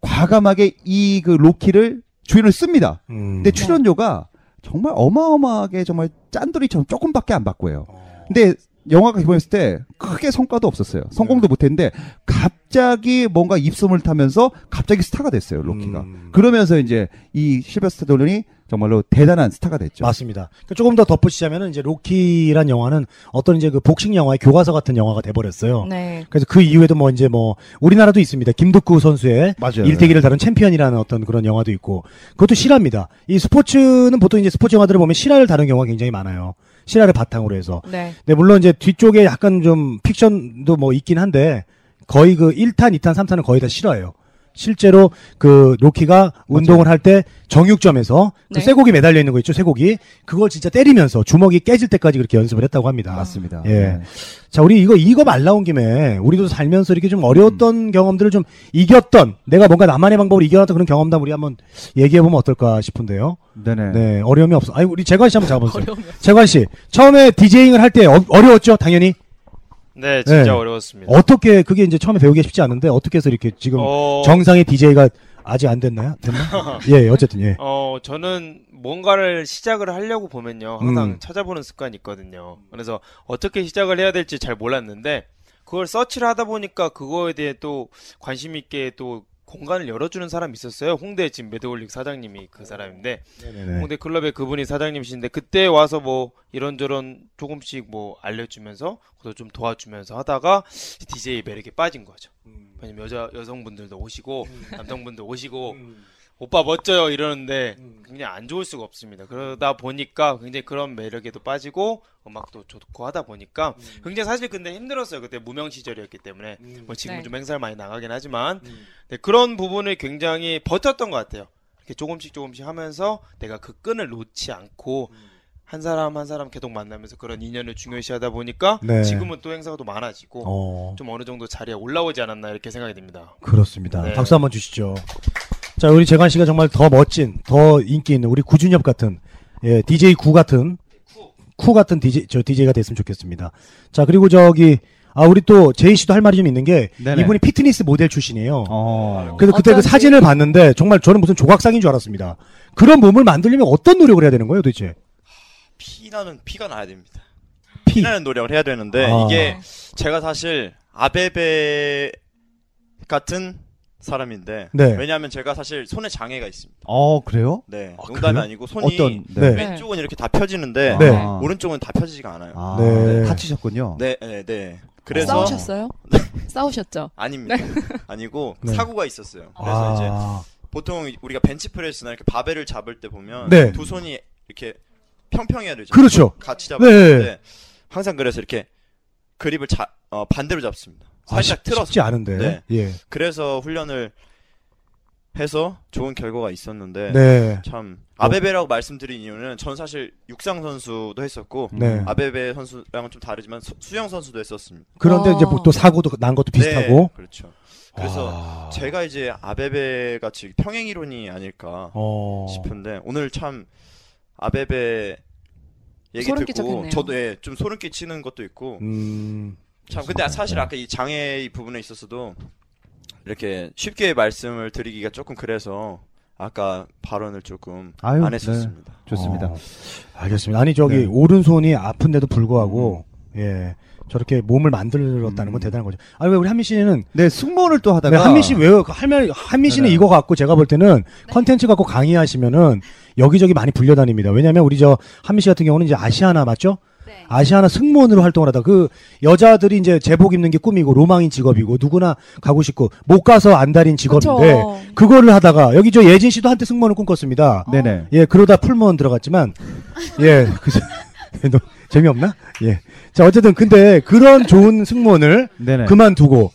과감하게 0.00 0.76
이 0.84 1.22
그 1.24 1.30
로키를 1.32 2.02
주연을 2.24 2.52
씁니다. 2.52 3.02
음. 3.10 3.36
근데 3.36 3.50
출연료가 3.50 4.28
정말 4.62 4.92
어마어마하게 4.96 5.84
정말 5.84 6.08
짠돌이처럼 6.30 6.86
조금밖에 6.86 7.32
안 7.34 7.42
받고 7.44 7.70
해요. 7.70 7.86
근데 8.26 8.54
영화가 8.90 9.18
개봉했을 9.20 9.50
때 9.50 9.78
크게 9.98 10.30
성과도 10.30 10.66
없었어요. 10.68 11.04
성공도 11.10 11.42
네. 11.42 11.48
못했는데 11.48 11.90
갑자기 12.26 13.26
뭔가 13.28 13.56
입소문을 13.56 14.00
타면서 14.00 14.50
갑자기 14.70 15.02
스타가 15.02 15.30
됐어요. 15.30 15.62
로키가. 15.62 16.00
음. 16.00 16.28
그러면서 16.32 16.78
이제 16.78 17.08
이 17.32 17.60
실베스터 17.62 18.06
돌론이 18.06 18.44
정말로 18.68 19.02
대단한 19.02 19.50
스타가 19.50 19.78
됐죠. 19.78 20.04
맞습니다. 20.04 20.50
그러니까 20.50 20.74
조금 20.74 20.94
더 20.94 21.04
덧붙이자면은 21.04 21.70
이제 21.70 21.80
로키란 21.82 22.68
영화는 22.68 23.06
어떤 23.32 23.56
이제 23.56 23.70
그 23.70 23.80
복싱 23.80 24.14
영화의 24.14 24.38
교과서 24.38 24.72
같은 24.72 24.96
영화가 24.96 25.22
돼버렸어요. 25.22 25.86
네. 25.86 26.24
그래서 26.28 26.44
그 26.48 26.60
이후에도 26.60 26.94
뭐 26.94 27.08
이제 27.10 27.28
뭐 27.28 27.56
우리나라도 27.80 28.20
있습니다. 28.20 28.52
김덕구 28.52 29.00
선수의 29.00 29.54
맞아요. 29.58 29.84
일대기를 29.84 30.20
다룬 30.20 30.38
챔피언이라는 30.38 30.98
어떤 30.98 31.24
그런 31.24 31.44
영화도 31.46 31.70
있고 31.72 32.04
그것도 32.32 32.54
실화입니다. 32.54 33.08
이 33.26 33.38
스포츠는 33.38 34.18
보통 34.20 34.38
이제 34.40 34.50
스포츠 34.50 34.74
영화들을 34.74 34.98
보면 34.98 35.14
실화를 35.14 35.46
다룬 35.46 35.66
경우가 35.66 35.86
굉장히 35.86 36.10
많아요. 36.10 36.54
실화를 36.84 37.12
바탕으로 37.12 37.54
해서. 37.54 37.82
네. 37.90 38.14
네, 38.26 38.34
물론 38.34 38.58
이제 38.58 38.72
뒤쪽에 38.72 39.24
약간 39.24 39.62
좀 39.62 39.98
픽션도 40.02 40.76
뭐 40.76 40.92
있긴 40.92 41.18
한데 41.18 41.64
거의 42.06 42.34
그 42.34 42.50
1탄, 42.50 42.98
2탄, 42.98 43.14
3탄은 43.14 43.44
거의 43.44 43.60
다 43.60 43.68
실화예요. 43.68 44.12
실제로 44.58 45.10
그 45.38 45.76
로키가 45.80 46.32
운동을 46.48 46.88
할 46.88 46.98
때 46.98 47.22
정육점에서 47.46 48.32
그 48.52 48.58
네. 48.58 48.60
쇠고기 48.60 48.90
매달려 48.90 49.20
있는 49.20 49.32
거 49.32 49.38
있죠, 49.38 49.52
쇠고기. 49.52 49.98
그걸 50.26 50.50
진짜 50.50 50.68
때리면서 50.68 51.22
주먹이 51.22 51.60
깨질 51.60 51.86
때까지 51.88 52.18
그렇게 52.18 52.36
연습을 52.36 52.64
했다고 52.64 52.88
합니다. 52.88 53.14
맞습니다. 53.14 53.62
예. 53.66 53.70
네. 53.70 54.00
자, 54.50 54.62
우리 54.62 54.80
이거, 54.82 54.96
이거 54.96 55.22
말 55.24 55.44
나온 55.44 55.62
김에, 55.62 56.16
우리도 56.18 56.48
살면서 56.48 56.92
이렇게 56.92 57.08
좀 57.08 57.22
어려웠던 57.22 57.92
경험들을 57.92 58.30
좀 58.32 58.42
이겼던, 58.72 59.36
내가 59.44 59.68
뭔가 59.68 59.86
나만의 59.86 60.18
방법으로 60.18 60.44
이겨놨던 60.44 60.74
그런 60.74 60.86
경험담 60.86 61.22
우리 61.22 61.30
한번 61.30 61.56
얘기해 61.96 62.20
보면 62.20 62.36
어떨까 62.36 62.80
싶은데요. 62.80 63.36
네네. 63.54 63.92
네, 63.92 64.20
어려움이 64.22 64.54
없어. 64.54 64.72
아니, 64.72 64.86
우리 64.86 65.04
재관 65.04 65.28
씨 65.30 65.38
한번 65.38 65.48
잡아보세요. 65.48 65.96
재관 66.18 66.46
씨, 66.46 66.66
처음에 66.90 67.30
디제잉을 67.30 67.80
할 67.80 67.90
때 67.90 68.06
어려웠죠, 68.06 68.76
당연히? 68.76 69.14
네, 69.98 70.22
진짜 70.22 70.44
네. 70.44 70.50
어려웠습니다. 70.50 71.12
어떻게, 71.12 71.62
그게 71.62 71.82
이제 71.82 71.98
처음에 71.98 72.18
배우기 72.18 72.42
쉽지 72.44 72.62
않은데, 72.62 72.88
어떻게 72.88 73.18
해서 73.18 73.28
이렇게 73.28 73.50
지금 73.50 73.80
어, 73.82 74.22
정상의 74.24 74.64
DJ가 74.64 75.08
아직 75.42 75.66
안 75.66 75.80
됐나요? 75.80 76.14
됐나? 76.22 76.38
예, 76.90 77.08
어쨌든, 77.08 77.40
예. 77.40 77.56
어, 77.58 77.98
저는 78.02 78.66
뭔가를 78.72 79.44
시작을 79.44 79.92
하려고 79.92 80.28
보면요. 80.28 80.78
항상 80.80 81.04
음. 81.10 81.16
찾아보는 81.18 81.62
습관이 81.62 81.96
있거든요. 81.96 82.58
그래서 82.70 83.00
어떻게 83.24 83.64
시작을 83.64 83.98
해야 83.98 84.12
될지 84.12 84.38
잘 84.38 84.54
몰랐는데, 84.54 85.26
그걸 85.64 85.86
서치를 85.86 86.26
하다 86.28 86.44
보니까 86.44 86.88
그거에 86.90 87.32
대해 87.32 87.54
또 87.58 87.88
관심 88.20 88.56
있게 88.56 88.92
또 88.96 89.24
공간을 89.48 89.88
열어주는 89.88 90.28
사람이 90.28 90.52
있었어요. 90.52 90.92
홍대 90.92 91.30
지금 91.30 91.50
매드올릭 91.50 91.90
사장님이 91.90 92.48
그 92.50 92.64
사람인데, 92.64 93.22
네네네. 93.42 93.80
홍대 93.80 93.96
클럽의 93.96 94.32
그분이 94.32 94.66
사장님이신데, 94.66 95.28
그때 95.28 95.66
와서 95.66 96.00
뭐 96.00 96.32
이런저런 96.52 97.22
조금씩 97.38 97.90
뭐 97.90 98.18
알려주면서, 98.20 98.98
그것도 99.16 99.34
좀 99.34 99.48
도와주면서 99.48 100.18
하다가 100.18 100.64
DJ 101.08 101.42
매력에 101.44 101.70
빠진 101.70 102.04
거죠. 102.04 102.30
왜냐면 102.80 103.04
여자, 103.04 103.30
여성분들도 103.34 103.96
오시고, 103.98 104.46
남성분들 104.72 105.24
오시고, 105.24 105.76
오빠 106.38 106.62
멋져요 106.62 107.10
이러는데 107.10 107.76
굉장히 108.06 108.24
안 108.24 108.46
좋을 108.48 108.64
수가 108.64 108.84
없습니다. 108.84 109.26
그러다 109.26 109.76
보니까 109.76 110.38
굉장히 110.38 110.64
그런 110.64 110.94
매력에도 110.94 111.40
빠지고 111.40 112.02
음악도 112.26 112.64
좋고 112.66 113.06
하다 113.06 113.22
보니까 113.22 113.74
굉장히 114.04 114.24
사실 114.24 114.48
근데 114.48 114.72
힘들었어요. 114.72 115.20
그때 115.20 115.38
무명 115.38 115.70
시절이었기 115.70 116.18
때문에 116.18 116.58
뭐 116.86 116.94
지금 116.94 117.14
네. 117.14 117.20
은좀 117.20 117.34
행사를 117.34 117.58
많이 117.58 117.74
나가긴 117.74 118.12
하지만 118.12 118.60
네, 119.08 119.16
그런 119.16 119.56
부분을 119.56 119.96
굉장히 119.96 120.60
버텼던 120.60 121.10
것 121.10 121.16
같아요. 121.16 121.48
이렇게 121.78 121.94
조금씩 121.94 122.32
조금씩 122.32 122.66
하면서 122.66 123.20
내가 123.38 123.58
그 123.58 123.72
끈을 123.80 124.08
놓지 124.08 124.52
않고 124.52 125.10
한 125.64 125.82
사람 125.82 126.16
한 126.16 126.26
사람 126.26 126.50
계속 126.50 126.70
만나면서 126.70 127.16
그런 127.16 127.42
인연을 127.42 127.74
중요시하다 127.74 128.30
보니까 128.30 128.78
네. 128.82 129.02
지금은 129.02 129.40
또 129.42 129.52
행사가 129.52 129.76
또 129.76 129.84
많아지고 129.84 130.44
어. 130.46 130.96
좀 130.96 131.08
어느 131.10 131.24
정도 131.24 131.46
자리에 131.46 131.74
올라오지 131.74 132.22
않았나 132.22 132.50
이렇게 132.50 132.70
생각이 132.70 132.94
듭니다. 132.94 133.34
그렇습니다. 133.40 134.02
네. 134.02 134.14
박수 134.14 134.34
한번 134.34 134.50
주시죠. 134.50 134.94
자, 135.78 135.90
우리 135.90 136.04
재관 136.04 136.28
씨가 136.28 136.44
정말 136.44 136.68
더 136.68 136.88
멋진, 136.88 137.38
더 137.46 137.80
인기 137.80 138.14
있는 138.14 138.28
우리 138.28 138.42
구준엽 138.42 138.82
같은, 138.82 139.20
예, 139.62 139.80
DJ 139.82 140.14
구 140.14 140.32
같은, 140.32 140.76
쿠 141.56 141.72
같은 141.72 142.00
DJ, 142.00 142.26
저 142.28 142.42
DJ가 142.44 142.72
됐으면 142.72 142.96
좋겠습니다. 142.96 143.52
자, 143.92 144.04
그리고 144.04 144.28
저기, 144.28 144.78
아, 145.14 145.24
우리 145.24 145.40
또 145.40 145.72
제이 145.72 145.94
씨도 145.94 146.14
할 146.14 146.20
말이 146.20 146.36
좀 146.36 146.46
있는 146.48 146.64
게, 146.64 146.90
네네. 146.96 147.22
이분이 147.22 147.38
피트니스 147.38 147.84
모델 147.84 148.08
출신이에요. 148.08 148.64
어. 148.68 149.36
그래서 149.38 149.56
그때 149.56 149.70
그 149.70 149.78
어쩐지. 149.78 149.88
사진을 149.88 150.20
봤는데, 150.20 150.72
정말 150.74 150.98
저는 151.00 151.20
무슨 151.20 151.36
조각상인 151.36 151.80
줄 151.80 151.88
알았습니다. 151.90 152.36
그런 152.74 152.98
몸을 152.98 153.22
만들려면 153.22 153.68
어떤 153.68 153.98
노력을 153.98 154.22
해야 154.22 154.30
되는 154.30 154.48
거예요, 154.48 154.62
도대체? 154.62 154.94
피나는 155.78 156.40
피가 156.44 156.66
나야 156.66 156.86
됩니다. 156.86 157.22
피. 157.84 157.94
피나는 157.94 158.24
노력을 158.24 158.50
해야 158.50 158.62
되는데 158.62 159.06
아. 159.06 159.26
이게 159.26 159.56
제가 159.94 160.20
사실 160.20 160.74
아베베 160.92 162.10
같은 163.06 163.58
사람인데 164.00 164.68
네. 164.72 164.96
왜냐하면 164.96 165.28
제가 165.28 165.54
사실 165.54 165.86
손에 165.86 166.08
장애가 166.08 166.46
있습니다. 166.46 166.80
어, 166.84 167.20
그래요? 167.20 167.62
네, 167.66 167.96
아, 167.98 168.06
농담이 168.06 168.32
그래요? 168.32 168.44
아니고 168.44 168.66
손이 168.66 168.94
어떤, 168.94 169.24
네. 169.34 169.48
왼쪽은 169.48 169.98
이렇게 169.98 170.14
다 170.14 170.28
펴지는데 170.28 170.96
네. 170.98 171.16
아. 171.16 171.40
오른쪽은 171.42 171.80
다 171.80 171.90
펴지지가 171.92 172.32
않아요. 172.34 172.52
아, 172.54 172.76
네. 172.78 173.24
다치셨군요. 173.24 173.96
네, 173.98 174.16
네, 174.20 174.44
네. 174.44 174.80
그래서 175.04 175.32
싸우셨어요? 175.32 175.88
싸우셨죠? 176.48 177.10
아닙니다. 177.16 177.56
아니고 178.06 178.56
네. 178.60 178.74
사고가 178.74 179.04
있었어요. 179.04 179.52
그래서 179.58 179.94
이제 179.94 180.04
아, 180.10 180.42
보통 180.70 181.10
우리가 181.20 181.40
벤치프레스나 181.40 182.10
이렇게 182.10 182.24
바벨을 182.24 182.66
잡을 182.66 183.00
때 183.00 183.08
보면 183.08 183.48
네. 183.48 183.72
두 183.72 183.84
손이 183.84 184.18
이렇게 184.48 184.74
평평해야 185.30 185.74
되죠. 185.76 185.92
그렇죠. 185.94 186.30
같이 186.38 186.68
네. 186.68 186.74
잡을 186.74 187.22
때 187.24 187.40
항상 187.88 188.16
그래서 188.16 188.38
이렇게 188.38 188.66
그립을 189.38 189.66
자, 189.66 189.86
어, 190.10 190.24
반대로 190.26 190.60
잡습니다. 190.60 191.07
아, 191.30 191.36
살짝 191.36 191.58
쉽, 191.58 191.64
틀어서. 191.64 191.84
쉽지 191.86 192.00
않은데. 192.00 192.36
네. 192.36 192.62
예. 192.70 192.92
그래서 193.08 193.60
훈련을 193.60 194.12
해서 195.36 195.78
좋은 195.92 196.14
결과가 196.14 196.50
있었는데 196.50 197.12
네. 197.12 197.62
참 197.64 197.98
아베베라고 198.16 198.66
말씀드린 198.66 199.20
이유는 199.20 199.56
전 199.56 199.76
사실 199.76 200.12
육상 200.28 200.62
선수도 200.62 201.22
했었고 201.22 201.70
네. 201.72 202.02
아베베 202.06 202.54
선수랑은 202.54 203.10
좀 203.10 203.20
다르지만 203.20 203.60
수, 203.60 203.74
수영 203.78 204.08
선수도 204.08 204.40
했었습니다. 204.40 204.88
그런데 204.98 205.30
와. 205.30 205.36
이제 205.36 205.44
뭐또 205.44 205.70
사고도 205.70 206.10
난 206.18 206.34
것도 206.34 206.50
비슷하고. 206.50 206.88
네, 206.88 207.08
그렇죠. 207.14 207.52
그래서 207.94 208.30
아. 208.32 208.70
제가 208.70 209.02
이제 209.04 209.32
아베베 209.40 210.18
같이 210.18 210.52
평행 210.56 210.88
이론이 210.88 211.30
아닐까 211.30 211.90
어. 211.94 212.46
싶은데 212.48 213.00
오늘 213.04 213.30
참 213.30 213.66
아베베 214.38 215.16
얘기 216.14 216.26
듣고 216.26 216.44
끼쳤겠네요. 216.44 216.90
저도 216.90 217.14
예, 217.14 217.36
좀 217.40 217.54
소름 217.54 217.78
끼치는 217.78 218.22
것도 218.22 218.42
있고 218.42 218.78
음. 218.82 219.56
참 219.90 220.04
근데 220.06 220.28
사실 220.28 220.58
아까 220.58 220.76
이 220.76 220.86
장애 220.86 221.40
이 221.40 221.48
부분에 221.48 221.78
있어서도 221.80 222.34
이렇게 223.24 223.70
쉽게 223.74 224.14
말씀을 224.14 224.70
드리기가 224.70 225.10
조금 225.10 225.34
그래서 225.34 226.00
아까 226.36 226.86
발언을 227.02 227.42
조금 227.42 227.92
아유, 228.00 228.24
안 228.24 228.30
네. 228.30 228.36
했었습니다. 228.36 228.92
좋습니다. 229.06 229.46
어, 229.46 229.56
알겠습니다. 230.14 230.60
아니 230.60 230.74
저기 230.74 230.98
네. 230.98 231.06
오른손이 231.06 231.74
아픈데도 231.74 232.26
불구하고 232.26 233.04
예 233.36 233.74
저렇게 234.08 234.40
몸을 234.40 234.70
만들었다는 234.70 235.52
건 235.52 235.54
음. 235.54 235.60
대단한 235.60 235.84
거죠. 235.84 235.98
아니 236.18 236.30
왜 236.30 236.36
우리 236.36 236.48
한미 236.48 236.62
씨는 236.62 237.04
네, 237.12 237.28
승무원을 237.28 237.80
또왜 237.80 237.94
하다가 237.96 238.24
한미 238.24 238.42
씨 238.42 238.54
왜요? 238.54 238.82
할말 238.86 239.30
한미 239.32 239.70
씨는 239.70 239.84
네네. 239.86 239.94
이거 239.94 240.08
갖고 240.08 240.34
제가 240.34 240.54
볼 240.54 240.66
때는 240.66 241.02
컨텐츠 241.30 241.66
갖고 241.66 241.84
강의하시면은 241.84 242.80
여기저기 243.18 243.52
많이 243.52 243.72
불려다닙니다. 243.72 244.30
왜냐하면 244.30 244.64
우리 244.64 244.78
저 244.78 244.96
한미 245.24 245.42
씨 245.42 245.48
같은 245.48 245.66
경우는 245.66 245.86
이제 245.86 245.94
아시아나 245.94 246.44
맞죠? 246.44 246.78
네. 247.08 247.24
아시아나 247.28 247.68
승무원으로 247.68 248.22
활동을 248.22 248.48
하다 248.48 248.60
그 248.60 248.88
여자들이 249.22 249.78
이제 249.78 249.98
제복 249.98 250.34
입는 250.34 250.50
게 250.50 250.58
꿈이고 250.58 250.92
로망인 250.94 251.30
직업이고 251.30 251.78
누구나 251.80 252.16
가고 252.40 252.62
싶고 252.62 252.90
못 253.06 253.22
가서 253.22 253.54
안달인 253.56 253.96
직업인데 253.96 254.54
그쵸. 254.54 254.78
그거를 254.94 255.32
하다가 255.34 255.74
여기 255.74 255.90
저 255.90 256.04
예진 256.04 256.30
씨도 256.30 256.48
한때 256.48 256.64
승무원을 256.64 256.94
꿈꿨습니다. 256.94 257.64
네네. 257.72 258.06
예, 258.12 258.24
그러다 258.26 258.56
풀무원 258.56 258.96
들어갔지만, 258.96 259.54
예, 260.20 260.46
그, 260.60 260.70
너- 261.50 261.58
재미없나? 261.88 262.34
예. 262.62 262.80
자, 263.14 263.24
어쨌든 263.24 263.54
근데 263.54 264.00
그런 264.00 264.46
좋은 264.46 264.84
승무원을 264.84 265.48
네네. 265.56 265.86
그만두고 265.86 266.52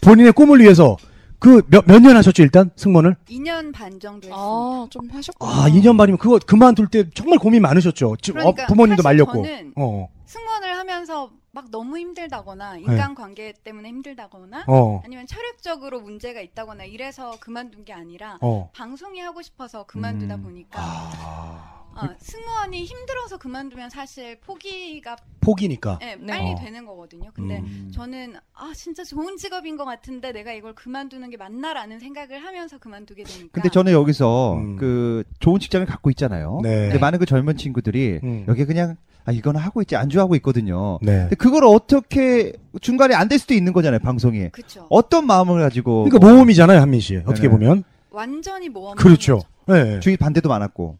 본인의 0.00 0.32
꿈을 0.32 0.60
위해서 0.60 0.96
그 1.40 1.62
몇 1.70 1.86
몇 1.88 2.00
년 2.02 2.16
하셨죠, 2.16 2.42
일단 2.42 2.70
승무원을? 2.76 3.16
2년 3.28 3.72
반 3.72 3.98
정도 3.98 4.28
했습니다. 4.28 4.36
아, 4.36 4.86
좀 4.90 5.08
하셨구나. 5.10 5.50
아, 5.50 5.68
2년 5.70 5.96
반이면 5.96 6.18
그거 6.18 6.38
그만둘 6.38 6.88
때 6.88 7.08
정말 7.14 7.38
고민 7.38 7.62
많으셨죠. 7.62 8.16
지금 8.20 8.40
어, 8.40 8.52
그러니까 8.52 8.66
부모님도 8.66 9.02
사실 9.02 9.16
말렸고. 9.16 9.32
저는 9.44 9.72
어. 9.76 10.08
승무원을 10.26 10.76
하면서 10.76 11.30
막 11.52 11.70
너무 11.72 11.98
힘들다거나 11.98 12.76
인간관계 12.76 13.54
때문에 13.64 13.88
힘들다거나 13.88 14.58
네. 14.58 14.64
어. 14.68 15.00
아니면 15.04 15.26
체력적으로 15.26 16.00
문제가 16.00 16.40
있다거나 16.40 16.84
이래서 16.84 17.32
그만둔 17.40 17.84
게 17.84 17.92
아니라 17.92 18.38
어. 18.40 18.70
방송이 18.72 19.18
하고 19.20 19.42
싶어서 19.42 19.84
그만두다 19.84 20.36
음. 20.36 20.42
보니까 20.42 20.78
아. 20.80 21.79
어, 21.94 22.08
승무원이 22.18 22.84
힘들어서 22.84 23.36
그만두면 23.38 23.90
사실 23.90 24.38
포기가 24.40 25.16
포기니까. 25.40 25.98
예, 26.02 26.16
네. 26.16 26.26
빨리 26.26 26.50
어. 26.52 26.54
되는 26.56 26.84
거거든요. 26.86 27.30
근데 27.34 27.58
음. 27.58 27.90
저는 27.94 28.34
아 28.54 28.72
진짜 28.74 29.04
좋은 29.04 29.36
직업인 29.36 29.76
것 29.76 29.84
같은데 29.84 30.32
내가 30.32 30.52
이걸 30.52 30.74
그만두는 30.74 31.30
게 31.30 31.36
맞나라는 31.36 31.98
생각을 31.98 32.44
하면서 32.44 32.78
그만두게 32.78 33.24
되니까. 33.24 33.48
근데 33.52 33.68
저는 33.68 33.92
여기서 33.92 34.54
음. 34.54 34.76
그 34.76 35.24
좋은 35.40 35.58
직장을 35.60 35.86
갖고 35.86 36.10
있잖아요. 36.10 36.60
네. 36.62 36.86
근데 36.88 36.98
많은 36.98 37.18
그 37.18 37.26
젊은 37.26 37.56
친구들이 37.56 38.20
음. 38.22 38.44
여기 38.48 38.64
그냥 38.64 38.96
아 39.26 39.32
이거는 39.32 39.60
하고 39.60 39.82
있지 39.82 39.96
안주하고 39.96 40.34
있거든요. 40.36 40.98
네. 41.02 41.20
근데 41.22 41.36
그걸 41.36 41.64
어떻게 41.64 42.52
중간에 42.80 43.14
안 43.14 43.28
될 43.28 43.38
수도 43.38 43.52
있는 43.54 43.72
거잖아요 43.72 44.00
방송이. 44.00 44.48
그쵸. 44.50 44.86
어떤 44.90 45.26
마음을 45.26 45.60
가지고 45.60 46.04
그러니까 46.04 46.26
모험이잖아요, 46.32 46.80
한민 46.80 47.00
씨. 47.00 47.16
어떻게 47.18 47.42
네네. 47.48 47.50
보면. 47.50 47.84
완전히 48.10 48.68
모험. 48.68 48.96
그렇죠. 48.96 49.40
네. 49.66 50.00
주위 50.00 50.16
반대도 50.16 50.48
많았고. 50.48 50.98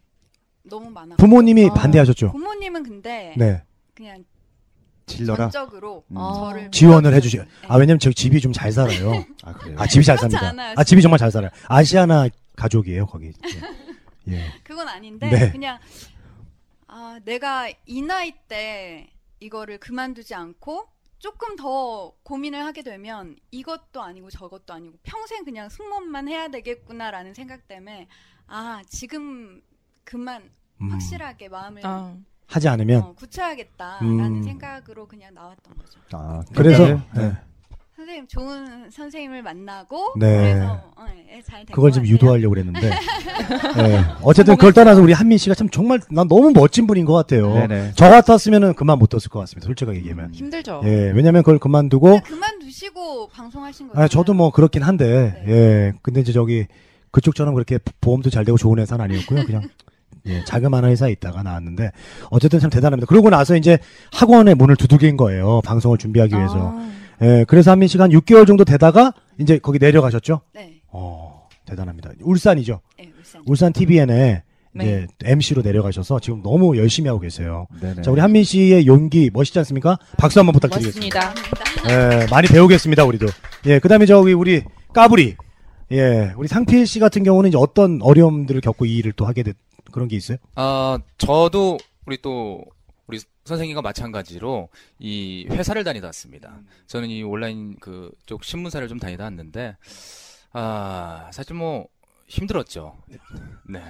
너무 0.71 0.89
많아. 0.89 1.17
부모님이 1.17 1.67
아. 1.69 1.73
반대하셨죠. 1.73 2.31
부모님은 2.31 2.83
근데 2.83 3.35
네. 3.37 3.61
그냥 3.93 4.23
질러라. 5.05 5.49
전적으로 5.49 6.05
음. 6.07 6.15
저를 6.15 6.71
지원을 6.71 7.11
밀어주셨어요. 7.11 7.41
해주시. 7.41 7.61
네. 7.61 7.67
아 7.67 7.75
왜냐면 7.77 7.99
저 7.99 8.11
집이 8.11 8.39
좀 8.39 8.53
잘 8.53 8.71
살아요. 8.71 9.25
아 9.43 9.53
그래요. 9.53 9.75
아 9.77 9.85
집이 9.85 10.05
잘 10.05 10.15
그렇지 10.17 10.33
삽니다. 10.35 10.49
않아요, 10.49 10.75
아 10.77 10.83
집이 10.83 11.01
정말 11.01 11.17
잘 11.19 11.29
살아요. 11.31 11.51
아시아나 11.67 12.29
가족이에요 12.55 13.05
거기. 13.05 13.33
예. 14.29 14.33
예. 14.33 14.45
그건 14.63 14.87
아닌데 14.87 15.29
네. 15.29 15.51
그냥 15.51 15.79
아 16.87 17.19
내가 17.25 17.69
이 17.85 18.01
나이 18.01 18.33
때 18.47 19.09
이거를 19.41 19.77
그만두지 19.79 20.33
않고 20.35 20.87
조금 21.19 21.55
더 21.55 22.13
고민을 22.23 22.63
하게 22.63 22.81
되면 22.83 23.35
이것도 23.51 24.01
아니고 24.01 24.29
저것도 24.29 24.73
아니고 24.73 24.97
평생 25.03 25.43
그냥 25.43 25.69
승무원만 25.69 26.27
해야 26.29 26.47
되겠구나라는 26.47 27.33
생각 27.33 27.67
때문에 27.67 28.07
아 28.47 28.81
지금 28.87 29.61
그만 30.03 30.49
음. 30.81 30.91
확실하게 30.91 31.49
마음을 31.49 31.81
아, 31.85 32.13
하지 32.47 32.67
않으면 32.67 33.01
어, 33.01 33.13
굳혀야겠다라는 33.15 34.19
음. 34.19 34.43
생각으로 34.43 35.07
그냥 35.07 35.33
나왔던 35.33 35.75
거죠. 35.77 35.99
아, 36.13 36.41
그래서 36.55 36.85
네. 36.87 36.99
네. 37.15 37.33
선생님 37.95 38.27
좋은 38.27 38.89
선생님을 38.89 39.43
만나고 39.43 40.13
네. 40.17 40.53
그래서 40.55 40.91
어, 40.97 41.05
예, 41.29 41.41
잘 41.43 41.59
된 41.65 41.75
그걸 41.75 41.91
것 41.91 41.97
같아요. 41.97 42.11
유도하려고 42.11 42.49
그랬는데. 42.55 42.87
예. 42.89 44.03
어쨌든 44.23 44.55
그걸 44.55 44.73
떠나서 44.73 45.01
우리 45.03 45.13
한민 45.13 45.37
씨가 45.37 45.53
참 45.53 45.69
정말 45.69 45.99
난 46.09 46.27
너무 46.27 46.51
멋진 46.51 46.87
분인 46.87 47.05
것 47.05 47.13
같아요. 47.13 47.53
네네. 47.53 47.91
저 47.95 48.09
같았으면은 48.09 48.73
그만 48.73 48.97
못 48.97 49.07
뒀을 49.07 49.29
것 49.29 49.39
같습니다. 49.41 49.67
솔직하게 49.67 49.99
얘기하면. 49.99 50.33
힘들죠. 50.33 50.81
예. 50.85 51.11
왜냐면 51.13 51.43
그걸 51.43 51.59
그만두고 51.59 52.21
그만두시고 52.21 53.27
방송하신 53.29 53.89
거예요. 53.89 54.03
아, 54.03 54.07
저도 54.07 54.33
뭐 54.33 54.49
그렇긴 54.51 54.81
한데, 54.81 55.43
네. 55.45 55.51
예. 55.53 55.93
근데 56.01 56.21
이제 56.21 56.31
저기, 56.31 56.65
그쪽처럼 57.11 57.53
그렇게 57.53 57.77
보험도 57.99 58.31
잘 58.31 58.45
되고 58.45 58.57
좋은 58.57 58.79
회사는 58.79 59.03
아니었고요. 59.05 59.45
그냥, 59.45 59.61
예, 60.27 60.43
자그마한 60.45 60.85
회사에 60.85 61.11
있다가 61.11 61.43
나왔는데, 61.43 61.91
어쨌든 62.29 62.59
참 62.59 62.69
대단합니다. 62.69 63.07
그러고 63.07 63.29
나서 63.29 63.55
이제 63.55 63.79
학원의 64.13 64.55
문을 64.55 64.75
두들긴 64.75 65.17
거예요. 65.17 65.61
방송을 65.63 65.97
준비하기 65.97 66.35
위해서. 66.35 66.73
아, 66.75 66.91
예, 67.21 67.45
그래서 67.47 67.71
한민 67.71 67.87
씨가 67.87 68.05
한 68.05 68.11
6개월 68.11 68.47
정도 68.47 68.65
되다가, 68.65 69.13
이제 69.39 69.59
거기 69.59 69.79
내려가셨죠? 69.79 70.41
네, 70.53 70.81
어, 70.87 71.47
대단합니다. 71.65 72.11
울산이죠. 72.21 72.81
네, 72.97 73.11
울산. 73.17 73.41
울산 73.45 73.73
TVN에 73.73 74.43
네. 74.73 74.83
이제 74.83 75.07
MC로 75.23 75.61
내려가셔서 75.61 76.19
지금 76.19 76.41
너무 76.41 76.77
열심히 76.77 77.09
하고 77.09 77.19
계세요. 77.19 77.67
네네. 77.81 78.03
자, 78.03 78.11
우리 78.11 78.21
한민 78.21 78.43
씨의 78.43 78.87
용기 78.87 79.29
멋있지 79.33 79.59
않습니까? 79.59 79.97
박수 80.17 80.39
한번 80.39 80.53
부탁드리겠습니다. 80.53 81.19
맞습니다. 81.19 82.23
예, 82.23 82.25
많이 82.27 82.47
배우겠습니다, 82.47 83.03
우리도. 83.03 83.27
예, 83.65 83.79
그 83.79 83.89
다음에 83.89 84.05
저기, 84.05 84.33
우리, 84.33 84.63
까불이. 84.93 85.35
예, 85.91 86.31
우리 86.37 86.47
상필 86.47 86.87
씨 86.87 86.99
같은 86.99 87.23
경우는 87.23 87.49
이제 87.49 87.57
어떤 87.57 88.01
어려움들을 88.01 88.61
겪고 88.61 88.85
이 88.85 88.95
일을 88.97 89.11
또 89.11 89.25
하게 89.25 89.43
된 89.43 89.53
그런 89.91 90.07
게 90.07 90.15
있어요? 90.15 90.37
아, 90.55 90.97
저도 91.17 91.77
우리 92.05 92.21
또 92.21 92.63
우리 93.07 93.19
선생님과 93.45 93.81
마찬가지로 93.81 94.69
이 94.99 95.45
회사를 95.49 95.83
다니다 95.83 96.07
왔습니다. 96.07 96.59
저는 96.87 97.09
이 97.09 97.23
온라인 97.23 97.75
그쪽 97.79 98.43
신문사를 98.43 98.87
좀 98.87 98.99
다니다 98.99 99.25
왔는데 99.25 99.75
아, 100.53 101.29
사실 101.33 101.55
뭐 101.55 101.87
힘들었죠. 102.27 102.97
네. 103.67 103.81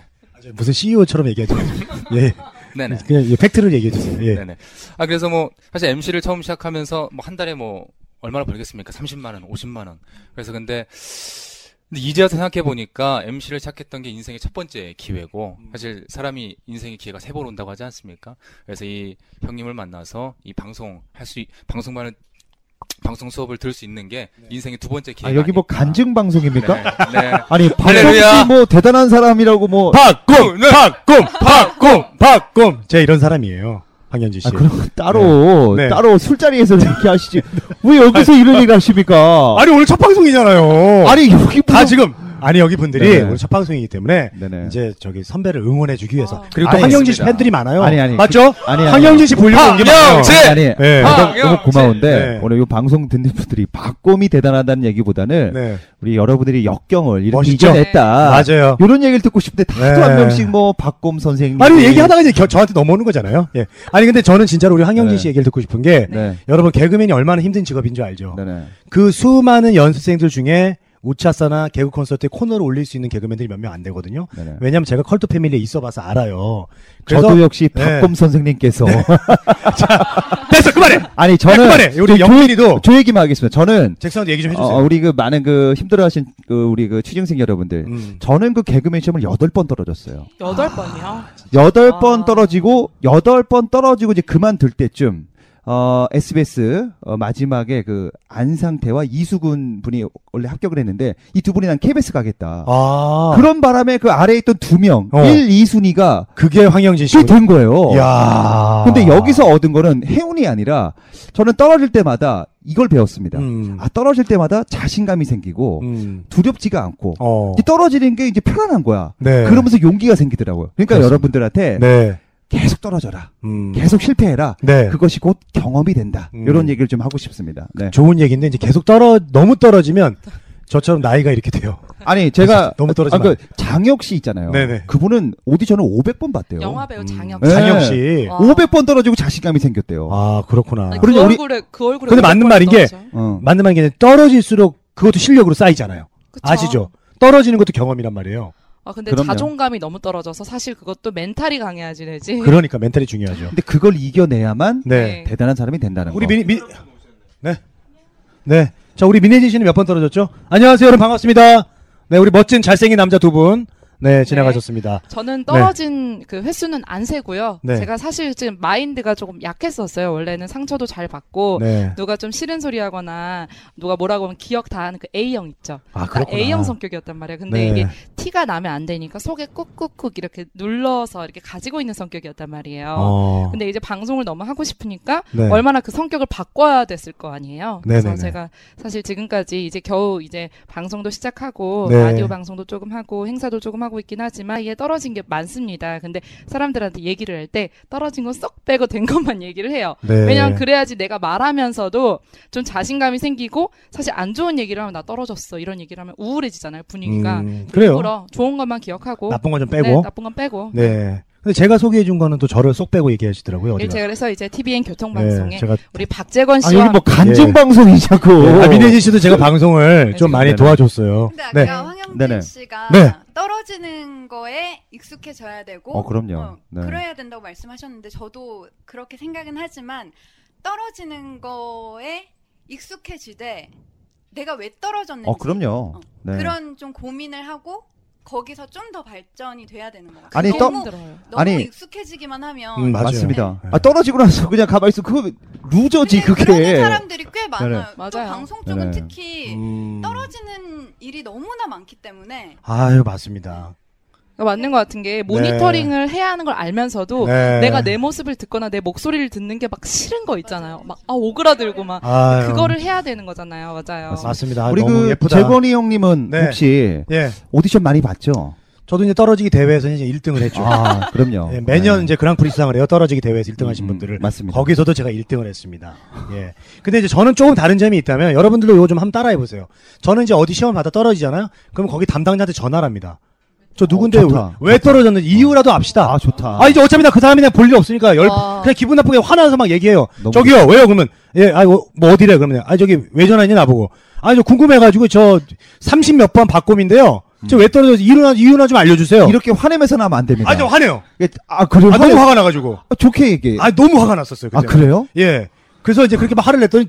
무슨 0.54 0.74
CEO처럼 0.74 1.28
얘기하지 1.28 1.54
마세요. 1.54 1.88
예, 2.14 2.34
네네. 2.76 2.98
그냥 3.06 3.24
이 3.24 3.36
팩트를 3.36 3.72
얘기해 3.74 3.92
주세요. 3.92 4.18
예. 4.24 4.34
네네. 4.36 4.58
아, 4.98 5.06
그래서 5.06 5.30
뭐, 5.30 5.52
사실 5.72 5.90
MC를 5.90 6.22
처음 6.22 6.42
시작하면서 6.42 7.10
뭐 7.14 7.24
한 7.24 7.36
달에 7.36 7.54
뭐, 7.54 7.86
얼마나 8.22 8.44
벌겠습니까? 8.46 8.92
30만 8.92 9.34
원, 9.36 9.48
50만 9.48 9.86
원. 9.88 10.00
그래서 10.34 10.52
근데, 10.52 10.88
근데 11.92 12.02
이제 12.02 12.22
와서 12.22 12.38
생각해 12.38 12.64
보니까 12.64 13.22
MC를 13.26 13.60
시작했던 13.60 14.02
게 14.02 14.10
인생의 14.12 14.40
첫 14.40 14.54
번째 14.54 14.94
기회고, 14.96 15.58
사실 15.74 16.06
사람이 16.08 16.56
인생의 16.66 16.96
기회가 16.98 17.20
세 17.20 17.34
번 17.34 17.46
온다고 17.48 17.70
하지 17.70 17.84
않습니까? 17.84 18.38
그래서 18.66 18.86
이 18.86 19.18
형님을 19.44 19.74
만나서 19.74 20.36
이 20.46 20.54
방송 20.54 21.02
할 21.14 21.26
수, 21.26 21.44
방송만을, 21.68 22.14
방송 23.04 23.30
수업을 23.30 23.58
들을 23.58 23.74
수 23.74 23.84
있는 23.84 24.08
게 24.08 24.30
인생의 24.50 24.78
두 24.78 24.88
번째 24.88 25.12
기회가 25.14 25.30
아 25.30 25.36
여기 25.36 25.52
뭐 25.52 25.66
아닐까. 25.68 25.84
간증 25.86 26.14
방송입니까? 26.14 26.76
네. 27.12 27.22
네. 27.22 27.32
아니. 27.50 27.70
박성씨 27.70 28.46
뭐 28.48 28.66
대단한 28.66 29.10
사람이라고 29.10 29.68
뭐 29.68 29.92
박꿈! 29.92 30.60
박꿈! 30.60 31.26
박꿈! 31.26 32.18
박꿈! 32.18 32.84
제가 32.88 33.02
이런 33.02 33.20
사람이에요. 33.20 33.84
황현지 34.12 34.42
씨. 34.42 34.48
아, 34.48 34.52
그럼 34.52 34.70
따로 34.96 35.74
네. 35.76 35.84
네. 35.84 35.90
따로 35.90 36.18
술자리에서 36.18 36.76
이렇게 36.76 37.08
하시지 37.08 37.42
왜 37.84 37.98
여기서 37.98 38.34
이런 38.34 38.62
얘기 38.62 38.72
하십니까? 38.72 39.56
아니, 39.58 39.72
오늘 39.72 39.86
첫 39.86 39.96
방송이잖아요. 39.98 41.08
아니 41.08 41.32
여기 41.32 41.62
다 41.62 41.82
무슨- 41.82 41.86
지금, 41.88 42.14
아니, 42.42 42.60
여기 42.60 42.76
분들이 42.76 43.08
네네. 43.10 43.22
오늘 43.24 43.38
첫 43.38 43.50
방송이기 43.50 43.88
때문에 43.88 44.32
네네. 44.40 44.66
이제 44.68 44.94
저기 45.00 45.24
선배를 45.24 45.62
응원해주기 45.62 46.16
위해서. 46.16 46.38
어. 46.38 46.44
그리고 46.54 46.70
또 46.72 46.76
아니, 46.78 46.84
황영진 46.84 47.14
씨. 47.14 47.22
팬들이 47.24 47.52
많아요. 47.52 47.82
아니, 47.84 48.00
아니. 48.00 48.16
맞죠? 48.16 48.54
아니, 48.66 48.82
아니. 48.84 48.92
황영진 48.92 49.28
씨 49.28 49.36
보려고 49.36 49.72
온게 49.72 49.84
많아요. 49.84 50.04
황영진! 50.08 50.36
아니 50.50 50.64
네. 50.78 51.02
너무, 51.02 51.14
황영진! 51.16 51.44
너무 51.44 51.58
고마운데 51.64 52.20
네. 52.20 52.40
오늘 52.42 52.62
이 52.62 52.66
방송 52.66 53.08
듣는 53.10 53.32
분들이 53.32 53.66
박곰이 53.66 54.30
대단하다는 54.30 54.84
얘기보다는 54.86 55.52
네. 55.54 55.78
우리 56.02 56.16
여러분들이 56.16 56.66
역경을 56.66 57.22
이렇게 57.24 57.36
멋있죠? 57.38 57.68
이겨냈다. 57.68 58.04
맞아요. 58.32 58.78
이런 58.80 59.04
얘기를 59.04 59.20
듣고 59.22 59.40
싶은데 59.40 59.64
다들 59.66 59.94
네. 59.94 60.02
한 60.02 60.16
명씩 60.18 60.50
뭐 60.50 60.74
박곰 60.74 61.20
선생님 61.20 61.62
아니 61.62 61.84
얘기하다가 61.86 62.22
이제 62.22 62.32
겨- 62.32 62.48
저한테 62.48 62.74
넘어오는 62.74 63.06
거잖아요. 63.06 63.50
예. 63.56 63.66
아니 63.92 64.06
근데 64.06 64.22
저는 64.22 64.46
진짜로 64.48 64.76
우리 64.76 64.84
황영진 64.84 65.16
네. 65.16 65.22
씨 65.22 65.28
얘기를 65.28 65.44
듣고 65.44 65.62
싶은 65.62 65.82
게 65.82 66.08
네. 66.10 66.36
여러분 66.50 66.72
개그맨이 66.72 67.12
얼마나 67.12 67.42
힘든 67.42 67.64
직업인 67.64 67.94
줄 67.94 68.04
알죠. 68.04 68.34
네네. 68.38 68.64
그 68.90 69.12
수많은 69.12 69.76
연습생들 69.76 70.30
중에 70.30 70.78
우차사나 71.04 71.70
개그 71.70 71.90
콘서트에 71.90 72.30
코너를 72.32 72.64
올릴 72.64 72.86
수 72.86 72.96
있는 72.98 73.10
개그맨들이 73.10 73.48
몇 73.48 73.58
명 73.60 73.74
안 73.74 73.82
되거든요. 73.84 74.28
네네. 74.36 74.58
왜냐면 74.60 74.86
제가 74.86 75.02
컬트 75.04 75.28
패밀리에 75.28 75.60
있어봐서 75.60 76.02
알아요. 76.02 76.68
그래서 77.06 77.28
저도 77.28 77.42
역시 77.42 77.70
네. 77.74 78.00
박곰 78.02 78.14
선생님께서 78.16 78.86
됐어 80.52 80.72
그만해. 80.74 81.00
아니 81.16 81.34
야, 81.34 81.38
저는 81.38 81.58
그만해. 81.66 82.00
우리 82.00 82.20
영민이도 82.20 82.82
조 82.82 82.94
얘기만 82.96 83.24
하겠습니다. 83.24 83.54
저는 83.54 83.96
잭슨한테 84.00 84.32
얘기 84.34 84.44
좀 84.44 84.52
해주세요. 84.52 84.68
어, 84.68 84.82
우리 84.82 85.00
그 85.00 85.14
많은 85.16 85.44
그 85.44 85.74
힘들어하신 85.78 86.26
그 86.48 86.66
우리 86.66 86.88
그 86.88 87.02
취준생 87.02 87.40
여러분들 87.40 87.86
음. 87.88 88.16
저는 88.20 88.54
그 88.54 88.64
개그맨 88.64 89.02
시험을 89.02 89.24
여덟 89.24 89.50
번 89.50 89.68
떨어졌어요. 89.68 90.26
여덟 90.42 90.70
번이요. 90.70 91.24
여덟 91.54 91.94
아. 91.94 92.00
번 92.00 92.26
떨어지고 92.26 92.92
여덟 93.04 93.44
번 93.44 93.70
떨어지고 93.70 94.12
이제 94.12 94.22
그만둘 94.22 94.72
때쯤 94.72 95.28
어 95.64 96.08
SBS 96.12 96.90
어, 97.02 97.18
마지막에 97.18 97.84
그 97.84 98.10
안상태와 98.28 99.04
이수근 99.06 99.82
분이 99.84 100.04
원래 100.34 100.48
합격을 100.48 100.80
했는데 100.80 101.14
이 101.36 101.42
두 101.42 101.54
분이 101.54 101.68
난 101.68 101.78
KBS 101.78 102.12
가겠다. 102.14 102.64
아 102.68 103.34
그런 103.36 103.62
바람에 103.62 103.98
그 104.00 104.10
아래에 104.12 104.38
있던 104.40 104.56
두 104.60 104.80
명, 104.80 105.10
어. 105.12 105.24
1, 105.24 105.50
2순위가 105.50 106.26
그게 106.34 106.66
황영진 106.66 107.06
씨. 107.08 107.26
된 107.26 107.46
거예요. 107.46 107.96
야. 107.98 108.82
근데 108.86 109.08
여기서 109.08 109.46
얻은 109.46 109.72
거는 109.74 110.04
행운이 110.06 110.48
아니라 110.48 110.94
저는 111.34 111.54
떨어질 111.58 111.92
때마다 111.92 112.46
이걸 112.66 112.88
배웠습니다. 112.88 113.38
음. 113.40 113.78
아 113.80 113.88
떨어질 113.90 114.24
때마다 114.24 114.64
자신감이 114.64 115.26
생기고 115.26 115.82
음. 115.84 116.24
두렵지가 116.30 116.84
않고 116.84 117.14
어. 117.20 117.56
이 117.60 117.62
떨어지는 117.64 118.16
게 118.16 118.28
이제 118.28 118.40
편안한 118.40 118.84
거야. 118.84 119.14
네. 119.20 119.44
그러면서 119.46 119.80
용기가 119.82 120.16
생기더라고요. 120.16 120.70
그러니까 120.76 120.96
그렇습니다. 120.96 121.06
여러분들한테 121.06 121.78
네. 121.80 122.20
계속 122.82 122.90
떨어져라. 122.90 123.30
음. 123.44 123.72
계속 123.74 124.02
실패해라. 124.02 124.58
네. 124.64 124.90
그것이 124.90 125.20
곧 125.20 125.38
경험이 125.54 125.94
된다. 125.94 126.30
음. 126.34 126.46
이런 126.48 126.68
얘기를 126.68 126.88
좀 126.88 127.00
하고 127.02 127.18
싶습니다. 127.18 127.68
네. 127.76 127.92
좋은 127.92 128.20
얘기인데 128.20 128.48
이제 128.48 128.58
계속 128.58 128.84
떨어 128.86 129.20
너무 129.32 129.56
떨어지면 129.56 130.18
저처럼 130.66 131.02
나이가 131.02 131.32
이렇게 131.32 131.52
돼요. 131.52 131.78
아니 132.04 132.32
제가 132.32 132.74
너무 132.78 132.94
떨어지 132.94 133.16
아, 133.16 133.20
마. 133.20 133.24
그 133.24 133.36
장혁 133.56 134.04
씨 134.04 134.16
있잖아요. 134.16 134.52
네네. 134.52 134.84
그분은 134.88 135.36
오디션을 135.46 135.84
500번 135.84 136.34
봤대요. 136.34 136.62
영화 136.62 136.88
배우 136.88 137.06
장혁 137.06 137.42
네. 137.42 137.50
씨. 137.50 137.56
장혁 137.56 137.82
씨. 137.84 138.28
와. 138.30 138.38
500번 138.40 138.88
떨어지고 138.88 139.16
자신감이 139.16 139.60
생겼대요. 139.60 140.10
아 140.12 140.44
그렇구나. 140.48 140.88
아니, 140.92 141.00
그 141.00 141.08
우리- 141.12 141.20
얼굴에 141.20 141.62
그 141.72 141.88
얼굴에 141.88 142.10
근데 142.10 142.22
맞는 142.22 142.48
말인 142.48 142.70
게 142.70 142.88
떨어져. 142.88 142.98
어. 143.14 143.40
맞는 143.42 143.64
말인 143.64 143.76
게 143.76 143.92
떨어질수록 144.00 144.80
그것도 144.96 145.20
실력으로 145.20 145.54
쌓이잖아요. 145.54 146.08
그쵸? 146.32 146.42
아시죠? 146.44 146.90
떨어지는 147.20 147.60
것도 147.60 147.72
경험이란 147.74 148.14
말이에요. 148.14 148.54
아 148.84 148.92
근데 148.94 149.12
그럼요. 149.12 149.28
자존감이 149.28 149.80
너무 149.80 150.00
떨어져서 150.00 150.44
사실 150.44 150.74
그것도 150.74 151.12
멘탈이 151.12 151.60
강해야지 151.60 152.06
되지. 152.06 152.38
그러니까 152.40 152.80
멘탈이 152.80 153.06
중요하죠. 153.06 153.50
근데 153.50 153.62
그걸 153.62 153.96
이겨내야만 153.96 154.84
네. 154.86 155.24
대단한 155.28 155.56
사람이 155.56 155.78
된다는 155.80 156.14
우리 156.14 156.26
거. 156.26 156.30
미니 156.34 156.44
미 156.44 156.60
네. 157.42 157.56
네. 158.44 158.72
자, 158.96 159.06
우리 159.06 159.20
민혜진 159.20 159.50
씨는 159.50 159.66
몇 159.66 159.74
번 159.76 159.86
떨어졌죠? 159.86 160.30
안녕하세요, 160.50 160.88
여러분 160.88 161.00
반갑습니다. 161.00 161.66
네, 162.10 162.18
우리 162.18 162.30
멋진 162.32 162.62
잘생긴 162.62 162.98
남자 162.98 163.18
두 163.20 163.32
분. 163.32 163.66
네, 164.04 164.24
지나가셨습니다. 164.24 165.02
저는 165.10 165.46
떨어진 165.46 166.24
그 166.28 166.42
횟수는 166.42 166.82
안 166.88 167.06
세고요. 167.06 167.60
네. 167.62 167.78
제가 167.78 167.98
사실 167.98 168.34
지금 168.34 168.58
마인드가 168.60 169.14
조금 169.14 169.40
약했었어요. 169.44 170.12
원래는 170.12 170.48
상처도 170.48 170.88
잘 170.88 171.08
받고 171.08 171.60
네. 171.62 171.94
누가 171.96 172.18
좀 172.18 172.32
싫은 172.32 172.62
소리 172.62 172.80
하거나 172.80 173.48
누가 173.78 173.96
뭐라고 173.96 174.24
하면 174.26 174.38
기억 174.38 174.70
다 174.70 174.82
하는 174.82 174.98
그 174.98 175.06
A형 175.16 175.50
있죠. 175.50 175.82
아, 175.94 176.08
그러니까 176.08 176.14
그렇구나. 176.14 176.38
A형 176.42 176.64
성격이었단 176.64 177.16
말이에요. 177.16 177.38
근데 177.38 177.60
네. 177.60 177.68
이게 177.70 177.88
티가 178.24 178.46
나면 178.46 178.72
안 178.72 178.86
되니까 178.86 179.20
속에 179.20 179.48
꾹꾹꾹 179.48 180.12
이렇게 180.18 180.46
눌러서 180.54 181.24
이렇게 181.26 181.40
가지고 181.40 181.82
있는 181.82 181.94
성격이었단 181.94 182.50
말이에요. 182.50 182.96
어. 183.00 183.50
근데 183.52 183.68
이제 183.68 183.80
방송을 183.80 184.26
너무 184.26 184.44
하고 184.44 184.64
싶으니까 184.64 185.24
네. 185.32 185.50
얼마나 185.50 185.80
그 185.82 185.92
성격을 185.92 186.28
바꿔야 186.30 186.86
됐을 186.86 187.14
거 187.14 187.32
아니에요. 187.34 187.82
그래서 187.84 188.10
네네네. 188.10 188.22
제가 188.22 188.50
사실 188.78 189.02
지금까지 189.04 189.66
이제 189.66 189.80
겨우 189.80 190.22
이제 190.22 190.50
방송도 190.68 191.10
시작하고 191.10 191.88
네. 191.90 191.96
라디오 192.04 192.28
방송도 192.28 192.66
조금 192.66 192.92
하고 192.94 193.28
행사도 193.28 193.60
조금 193.60 193.82
하고 193.84 194.00
있긴 194.00 194.22
하지만 194.22 194.62
이게 194.62 194.76
떨어진 194.76 195.14
게 195.14 195.22
많습니다. 195.26 196.00
근데 196.00 196.22
사람들한테 196.48 197.02
얘기를 197.02 197.36
할 197.38 197.48
때 197.48 197.70
떨어진 197.90 198.24
건 198.24 198.34
쏙 198.34 198.64
빼고 198.66 198.88
된 198.88 199.06
것만 199.06 199.42
얘기를 199.44 199.72
해요. 199.72 199.96
네. 200.02 200.14
왜냐면 200.26 200.56
그래야지 200.56 200.96
내가 200.96 201.20
말하면서도 201.20 202.20
좀 202.52 202.64
자신감이 202.64 203.18
생기고 203.18 203.72
사실 203.90 204.14
안 204.16 204.34
좋은 204.34 204.58
얘기를 204.58 204.82
하면 204.82 204.94
나 204.94 205.02
떨어졌어 205.02 205.60
이런 205.60 205.80
얘기를 205.80 206.00
하면 206.02 206.16
우울해지잖아요 206.18 206.84
분위기가. 206.88 207.42
음, 207.42 207.68
그래요. 207.72 207.96
좋은 208.32 208.58
것만 208.58 208.80
기억하고 208.80 209.30
나쁜 209.30 209.52
건좀 209.52 209.70
네, 209.70 209.82
빼고. 209.82 210.02
나쁜 210.02 210.24
건 210.24 210.34
빼고. 210.34 210.72
네. 210.74 211.24
근데 211.44 211.54
제가 211.54 211.80
소개해 211.80 212.04
준 212.04 212.20
거는 212.20 212.38
또 212.38 212.48
저를 212.48 212.72
쏙 212.74 212.92
빼고 212.92 213.12
얘기하시더라고요. 213.14 213.72
예, 213.72 213.76
어디가. 213.76 213.92
제가 213.92 214.06
그래서 214.06 214.30
이제 214.30 214.48
TVN 214.48 214.84
교통방송에 214.84 215.50
네, 215.50 215.58
제가 215.58 215.76
우리 215.96 216.06
박재건 216.06 216.58
아, 216.58 216.70
씨와 216.70 216.82
여기 216.82 216.92
뭐 216.92 217.02
간증 217.02 217.52
방송이자고. 217.52 218.32
네. 218.44 218.64
아, 218.64 218.68
민혜진 218.68 219.00
씨도 219.00 219.18
제가 219.18 219.38
방송을 219.38 220.12
네, 220.12 220.16
좀 220.18 220.30
많이 220.30 220.50
네네. 220.52 220.56
도와줬어요. 220.56 221.30
근데 221.30 221.44
아까 221.44 221.64
네. 221.64 221.70
황영진 221.70 222.18
네네. 222.18 222.42
씨가 222.42 222.90
네. 222.92 223.14
떨어지는 223.34 224.28
거에 224.28 224.84
익숙해져야 224.92 225.64
되고 225.66 225.98
어, 225.98 226.06
그럼요. 226.06 226.58
네. 226.70 226.82
그래야 226.82 227.16
된다고 227.16 227.42
말씀하셨는데 227.42 228.10
저도 228.10 228.68
그렇게 228.86 229.18
생각은 229.18 229.58
하지만 229.58 230.12
떨어지는 230.62 231.42
거에 231.42 232.28
익숙해지되 232.68 233.72
내가 234.30 234.54
왜 234.54 234.70
떨어졌는지 234.80 235.28
어, 235.28 235.34
그럼요. 235.38 236.02
네. 236.22 236.38
그런 236.38 236.78
좀 236.78 236.94
고민을 236.94 237.48
하고 237.48 237.84
거기서 238.24 238.68
좀 238.68 238.92
더 238.92 239.04
발전이 239.04 239.66
돼야 239.68 239.90
되는 239.90 240.14
것 240.14 240.22
같아요. 240.22 240.30
아니, 240.34 240.52
떠- 240.52 240.66
너무, 240.66 240.78
힘들어요. 240.80 241.20
너무 241.30 241.42
아니, 241.42 241.62
익숙해지기만 241.64 242.44
하면 242.44 242.78
음, 242.84 242.92
맞아요. 242.92 243.06
맞습니다. 243.06 243.60
네. 243.64 243.70
아, 243.72 243.78
떨어지고 243.80 244.18
나서 244.18 244.50
그냥 244.50 244.68
가만히 244.68 244.90
있어. 244.90 245.02
그거 245.02 245.30
루저지, 245.70 246.22
근데 246.22 246.44
그게. 246.44 246.46
그러는 246.62 246.82
사람들이 246.82 247.26
꽤 247.34 247.48
많아요. 247.48 247.70
네네. 247.70 247.86
또 248.12 248.18
맞아요. 248.20 248.30
방송 248.32 248.60
쪽은 248.66 248.92
네네. 248.92 248.92
특히 248.92 249.56
음. 249.56 250.02
떨어지는 250.02 250.94
일이 251.00 251.24
너무나 251.24 251.68
많기 251.68 251.96
때문에 251.96 252.58
아유, 252.64 253.02
맞습니다. 253.06 253.76
그러니까 254.42 254.46
맞는 254.46 254.72
것 254.72 254.78
같은 254.78 255.02
게 255.04 255.22
모니터링을 255.24 256.10
해야 256.10 256.32
하는 256.32 256.46
걸 256.46 256.54
알면서도 256.56 257.28
네. 257.28 257.60
내가 257.60 257.82
내 257.82 257.98
모습을 257.98 258.36
듣거나 258.36 258.70
내 258.70 258.80
목소리를 258.80 259.30
듣는 259.30 259.60
게 259.60 259.68
막 259.72 259.86
싫은 259.86 260.26
거 260.26 260.38
있잖아요. 260.40 260.82
막 260.86 260.98
아 261.08 261.14
오그라들고 261.14 261.84
막 261.84 262.04
아유. 262.06 262.48
그거를 262.48 262.82
해야 262.82 263.02
되는 263.02 263.26
거잖아요. 263.26 263.80
맞아요. 263.88 264.16
맞습니다. 264.24 264.66
아, 264.66 264.70
우리 264.70 264.82
너무 264.82 265.02
그 265.04 265.10
예쁘다. 265.12 265.38
재건이 265.38 265.72
형님은 265.74 266.30
네. 266.32 266.46
혹시 266.46 267.04
예. 267.12 267.30
오디션 267.52 267.84
많이 267.84 268.02
봤죠? 268.02 268.56
저도 268.88 269.04
이제 269.06 269.14
떨어지기 269.14 269.50
대회에서 269.50 269.90
이제 269.90 270.06
1등을 270.06 270.42
했죠. 270.42 270.62
아, 270.66 271.10
그럼요. 271.12 271.52
예, 271.54 271.62
매년 271.62 272.00
네. 272.00 272.04
이제 272.04 272.16
그랑프리 272.18 272.50
수상을 272.50 272.76
해요. 272.76 272.86
떨어지기 272.88 273.22
대회에서 273.22 273.52
1등 273.54 273.68
하신 273.68 273.86
음, 273.86 273.88
분들을. 273.88 274.20
맞습니다. 274.20 274.58
거기서도 274.58 274.94
제가 274.94 275.10
1등을 275.12 275.46
했습니다. 275.48 275.94
예. 276.34 276.54
근데 276.84 277.00
이제 277.00 277.08
저는 277.08 277.36
조금 277.36 277.56
다른 277.56 277.78
점이 277.78 277.98
있다면 278.00 278.34
여러분들도 278.34 278.76
이거 278.76 278.88
좀 278.88 278.98
한번 278.98 279.12
따라해 279.14 279.38
보세요. 279.38 279.68
저는 280.02 280.24
이제 280.24 280.34
어디 280.34 280.54
시험 280.54 280.74
받아 280.74 280.90
떨어지잖아요. 280.90 281.48
그럼 281.74 281.90
거기 281.90 282.06
담당자한테 282.06 282.52
전화를 282.54 282.86
합니다. 282.86 283.20
저 283.76 283.86
누군데 283.90 284.20
어, 284.20 284.22
좋다. 284.28 284.58
왜 284.60 284.78
떨어졌는지 284.78 285.28
이유라도 285.28 285.72
압시다. 285.72 286.12
아, 286.14 286.18
좋다. 286.18 286.58
아 286.62 286.68
이제 286.68 286.82
어차피 286.82 287.02
나그 287.04 287.20
다음에 287.20 287.50
볼일 287.50 287.74
없으니까 287.76 288.16
열 288.16 288.28
와. 288.28 288.62
그냥 288.62 288.76
기분 288.78 288.96
나쁘게 288.98 289.18
화나서 289.20 289.58
막 289.58 289.70
얘기해요. 289.70 290.08
너무 290.22 290.32
저기요 290.34 290.66
왜요 290.68 290.86
그러면 290.86 291.08
예 291.36 291.52
아이고 291.52 291.88
뭐 291.98 292.12
어디래 292.12 292.38
그러면 292.38 292.62
아 292.68 292.76
저기 292.78 293.00
왜 293.14 293.28
전화했냐 293.28 293.56
나보고 293.56 293.90
아니 294.22 294.36
저 294.36 294.44
궁금해가지고 294.44 295.08
저 295.08 295.40
30 295.80 296.16
몇 296.18 296.34
번 296.34 296.48
박곰인데요. 296.48 297.22
저왜 297.50 297.70
떨어졌지 297.70 298.04
이유나 298.04 298.34
이유나 298.34 298.68
좀 298.68 298.78
알려주세요. 298.78 299.28
이렇게 299.30 299.50
화내면서 299.52 299.98
나면 299.98 300.20
안 300.20 300.26
됩니다. 300.28 300.48
아저 300.52 300.66
화내요. 300.68 301.02
예, 301.22 301.28
아, 301.48 301.66
그래요? 301.66 301.92
아 301.92 301.98
너무 301.98 302.12
화내- 302.14 302.20
화가 302.20 302.36
나가지고 302.36 302.78
아, 302.88 302.96
좋게 302.96 303.30
얘기해. 303.32 303.58
아 303.60 303.72
너무 303.72 304.00
화가 304.00 304.14
났었어요. 304.14 304.52
아, 304.54 304.62
그때. 304.62 304.74
그래요? 304.74 305.08
예. 305.18 305.48
그래서 305.82 306.06
이제 306.06 306.18
그렇게 306.18 306.36
막 306.36 306.46
화를 306.46 306.60
냈더니 306.60 306.86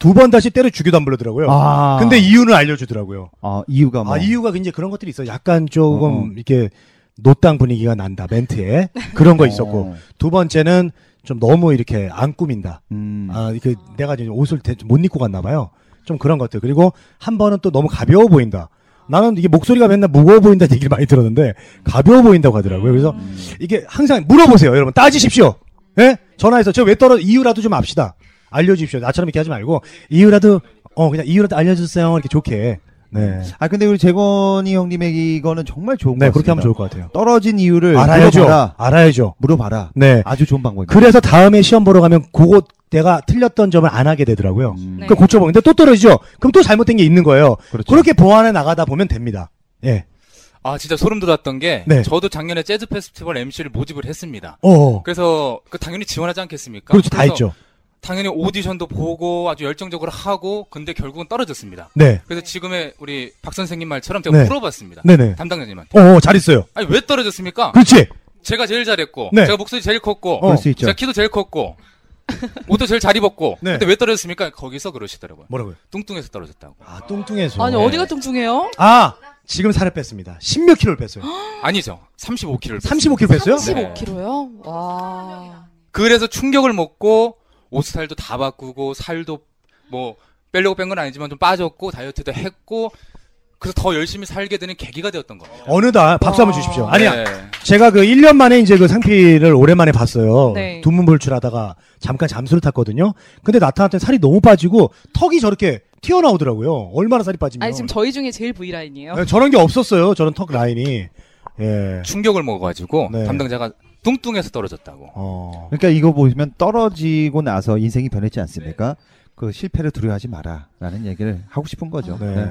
두 0.00 0.12
번 0.14 0.30
다시 0.30 0.50
때려 0.50 0.68
죽여도 0.70 0.96
안 0.96 1.04
불러더라고요. 1.04 1.46
아. 1.50 1.98
근데 2.00 2.18
이유는 2.18 2.52
알려주더라고요. 2.54 3.30
아, 3.42 3.62
이유가 3.68 4.02
뭐. 4.02 4.14
아 4.14 4.18
이유가 4.18 4.50
이제 4.50 4.70
그런 4.72 4.90
것들이 4.90 5.10
있어요. 5.10 5.28
약간 5.28 5.66
조금 5.70 6.12
어, 6.12 6.20
어. 6.22 6.28
이렇게 6.34 6.70
노땅 7.18 7.58
분위기가 7.58 7.94
난다 7.94 8.26
멘트에 8.30 8.88
그런 9.14 9.36
거 9.36 9.46
있었고 9.46 9.78
어. 9.78 9.94
두 10.18 10.30
번째는 10.30 10.90
좀 11.22 11.38
너무 11.38 11.74
이렇게 11.74 12.08
안 12.10 12.32
꾸민다. 12.34 12.80
음. 12.92 13.28
아, 13.30 13.50
이렇게 13.52 13.74
내가 13.98 14.14
이제 14.14 14.26
옷을 14.26 14.58
대- 14.60 14.74
못 14.86 15.04
입고 15.04 15.18
갔나 15.18 15.42
봐요. 15.42 15.70
좀 16.06 16.16
그런 16.18 16.38
것들. 16.38 16.60
그리고 16.60 16.92
한 17.18 17.36
번은 17.38 17.58
또 17.62 17.70
너무 17.70 17.86
가벼워 17.88 18.26
보인다. 18.26 18.68
나는 19.06 19.36
이게 19.36 19.48
목소리가 19.48 19.86
맨날 19.88 20.08
무거워 20.08 20.40
보인다는 20.40 20.72
얘기를 20.72 20.88
많이 20.88 21.04
들었는데 21.04 21.52
가벼워 21.84 22.22
보인다고 22.22 22.56
하더라고요. 22.56 22.90
그래서 22.90 23.14
이게 23.60 23.84
항상 23.86 24.24
물어보세요. 24.26 24.70
여러분 24.74 24.92
따지십시오. 24.94 25.56
예? 25.98 26.16
전화해서 26.38 26.72
저 26.72 26.84
왜 26.84 26.94
떨어 26.94 27.18
이유라도 27.18 27.60
좀 27.60 27.74
압시다. 27.74 28.14
알려주십시오. 28.50 29.00
나처럼 29.00 29.28
이렇게 29.28 29.38
하지 29.40 29.50
말고 29.50 29.82
이유라도 30.10 30.60
어 30.94 31.10
그냥 31.10 31.26
이유라도 31.26 31.56
알려주세요. 31.56 32.12
이렇게 32.14 32.28
좋게. 32.28 32.78
네. 33.12 33.42
아, 33.58 33.66
근데 33.66 33.86
우리 33.86 33.98
재건이 33.98 34.72
형님에게 34.74 35.34
이거는 35.36 35.64
정말 35.64 35.96
좋은 35.96 36.14
것네 36.18 36.30
같습니다. 36.30 36.32
그렇게 36.32 36.50
하면 36.52 36.62
좋을 36.62 36.74
것 36.74 36.88
같아요. 36.88 37.08
떨어진 37.12 37.58
이유를 37.58 37.96
알아야죠. 37.96 38.40
물어봐라. 38.40 38.74
알아야죠. 38.78 39.34
물어봐라. 39.38 39.90
네. 39.96 40.22
아주 40.24 40.46
좋은 40.46 40.62
방법입니다. 40.62 40.94
그래서 40.94 41.18
다음에 41.20 41.60
시험 41.60 41.82
보러 41.82 42.00
가면 42.00 42.26
그거 42.32 42.62
내가 42.90 43.20
틀렸던 43.26 43.70
점을 43.72 43.88
안 43.92 44.06
하게 44.06 44.24
되더라고요. 44.24 44.74
음, 44.78 44.98
네. 45.00 45.06
그 45.06 45.14
고쳐보는데 45.16 45.60
또 45.60 45.72
떨어지죠. 45.72 46.18
그럼 46.38 46.52
또 46.52 46.62
잘못된 46.62 46.96
게 46.98 47.04
있는 47.04 47.24
거예요. 47.24 47.56
그렇죠. 47.72 47.90
그렇게 47.90 48.12
보완해 48.12 48.52
나가다 48.52 48.84
보면 48.84 49.08
됩니다. 49.08 49.50
예. 49.84 50.04
아 50.62 50.76
진짜 50.76 50.96
소름 50.96 51.20
돋았던 51.20 51.58
게 51.58 51.84
네. 51.86 52.02
저도 52.02 52.28
작년에 52.28 52.62
재즈 52.62 52.86
페스티벌 52.86 53.38
MC를 53.38 53.70
모집을 53.70 54.04
했습니다. 54.04 54.58
어. 54.62 55.02
그래서 55.02 55.60
그 55.70 55.78
당연히 55.78 56.04
지원하지 56.04 56.40
않겠습니까? 56.42 56.92
그렇죠. 56.92 57.08
다 57.08 57.22
했죠. 57.22 57.52
당연히 58.00 58.28
오디션도 58.28 58.86
보고 58.86 59.50
아주 59.50 59.64
열정적으로 59.64 60.10
하고 60.10 60.66
근데 60.70 60.92
결국은 60.92 61.26
떨어졌습니다. 61.28 61.90
네. 61.94 62.20
그래서 62.26 62.42
지금의 62.42 62.94
우리 62.98 63.32
박 63.42 63.52
선생님 63.54 63.88
말처럼 63.88 64.22
제가 64.22 64.36
네. 64.36 64.44
물어봤습니다. 64.44 65.02
네네. 65.04 65.36
담당자님한테. 65.36 65.98
어, 65.98 66.14
어, 66.16 66.20
잘했어요. 66.20 66.64
아니 66.74 66.86
왜 66.90 67.00
떨어졌습니까? 67.06 67.72
그렇지. 67.72 68.08
제가 68.42 68.66
제일 68.66 68.84
잘했고 68.84 69.30
네. 69.32 69.44
제가 69.44 69.58
목소리 69.58 69.82
제일 69.82 70.00
컸고 70.00 70.36
어. 70.36 70.40
그럴 70.40 70.56
수 70.56 70.68
있죠. 70.70 70.80
제가 70.80 70.94
키도 70.94 71.12
제일 71.12 71.28
컸고 71.28 71.76
옷도 72.68 72.86
제일 72.86 73.00
잘 73.00 73.16
입었고 73.16 73.58
네. 73.60 73.72
근데 73.72 73.86
왜 73.86 73.96
떨어졌습니까? 73.96 74.50
거기서 74.50 74.92
그러시더라고요. 74.92 75.46
뭐라고요? 75.48 75.74
뚱뚱해서 75.90 76.28
떨어졌다고. 76.28 76.76
아, 76.84 77.00
뚱뚱해서. 77.06 77.62
아니 77.62 77.76
네. 77.76 77.84
어디가 77.84 78.06
뚱뚱해요? 78.06 78.70
아, 78.78 79.14
지금 79.46 79.72
살을 79.72 79.92
뺐습니다. 79.92 80.38
16kg를 80.40 80.98
뺐어요. 80.98 81.24
아니죠. 81.62 82.00
35kg를 82.18 82.80
35kg 82.80 83.28
뺐어요? 83.28 83.56
네. 83.56 83.92
35kg요? 83.94 84.64
와. 84.66 85.66
그래서 85.90 86.26
충격을 86.28 86.72
먹고 86.72 87.36
옷 87.70 87.82
스타일도 87.84 88.14
다 88.14 88.36
바꾸고 88.36 88.94
살도 88.94 89.40
뭐 89.90 90.16
빼려고 90.52 90.74
뺀 90.74 90.88
건 90.88 90.98
아니지만 90.98 91.28
좀 91.30 91.38
빠졌고 91.38 91.90
다이어트도 91.90 92.32
했고 92.32 92.90
그래서 93.58 93.74
더 93.76 93.94
열심히 93.94 94.24
살게 94.26 94.56
되는 94.56 94.74
계기가 94.74 95.10
되었던 95.10 95.36
거예요. 95.38 95.64
어느다 95.66 96.16
박수 96.18 96.40
한번 96.42 96.56
와. 96.56 96.62
주십시오. 96.62 96.86
아니야. 96.86 97.24
네. 97.24 97.24
제가 97.62 97.90
그 97.90 98.00
1년 98.00 98.34
만에 98.34 98.58
이제 98.58 98.78
그 98.78 98.88
상피를 98.88 99.54
오랜만에 99.54 99.92
봤어요. 99.92 100.52
네. 100.54 100.80
두문불출 100.80 101.34
하다가 101.34 101.76
잠깐 101.98 102.26
잠수를 102.28 102.60
탔거든요. 102.62 103.12
근데 103.44 103.58
나타났더니 103.58 104.00
살이 104.00 104.18
너무 104.18 104.40
빠지고 104.40 104.92
턱이 105.12 105.40
저렇게 105.40 105.82
튀어나오더라고요. 106.00 106.90
얼마나 106.94 107.22
살이 107.22 107.36
빠지면. 107.36 107.64
아니 107.66 107.74
지금 107.74 107.86
저희 107.86 108.12
중에 108.12 108.30
제일 108.30 108.54
V 108.54 108.70
라인이에요. 108.70 109.14
네, 109.14 109.24
저런 109.26 109.50
게 109.50 109.58
없었어요. 109.58 110.14
저런 110.14 110.32
턱 110.32 110.50
라인이. 110.50 111.06
예. 111.60 112.02
충격을 112.06 112.42
먹어가지고 112.42 113.10
네. 113.12 113.24
담당자가 113.24 113.72
뚱뚱해서 114.02 114.50
떨어졌다고. 114.50 115.10
어. 115.14 115.68
그러니까 115.70 115.88
이거 115.88 116.12
보시면 116.12 116.52
떨어지고 116.58 117.42
나서 117.42 117.78
인생이 117.78 118.08
변했지 118.08 118.40
않습니까? 118.40 118.96
그 119.34 119.52
실패를 119.52 119.90
두려워하지 119.90 120.28
마라라는 120.28 121.06
얘기를 121.06 121.42
하고 121.48 121.66
싶은 121.66 121.90
거죠. 121.90 122.18
네. 122.20 122.34
네. 122.34 122.50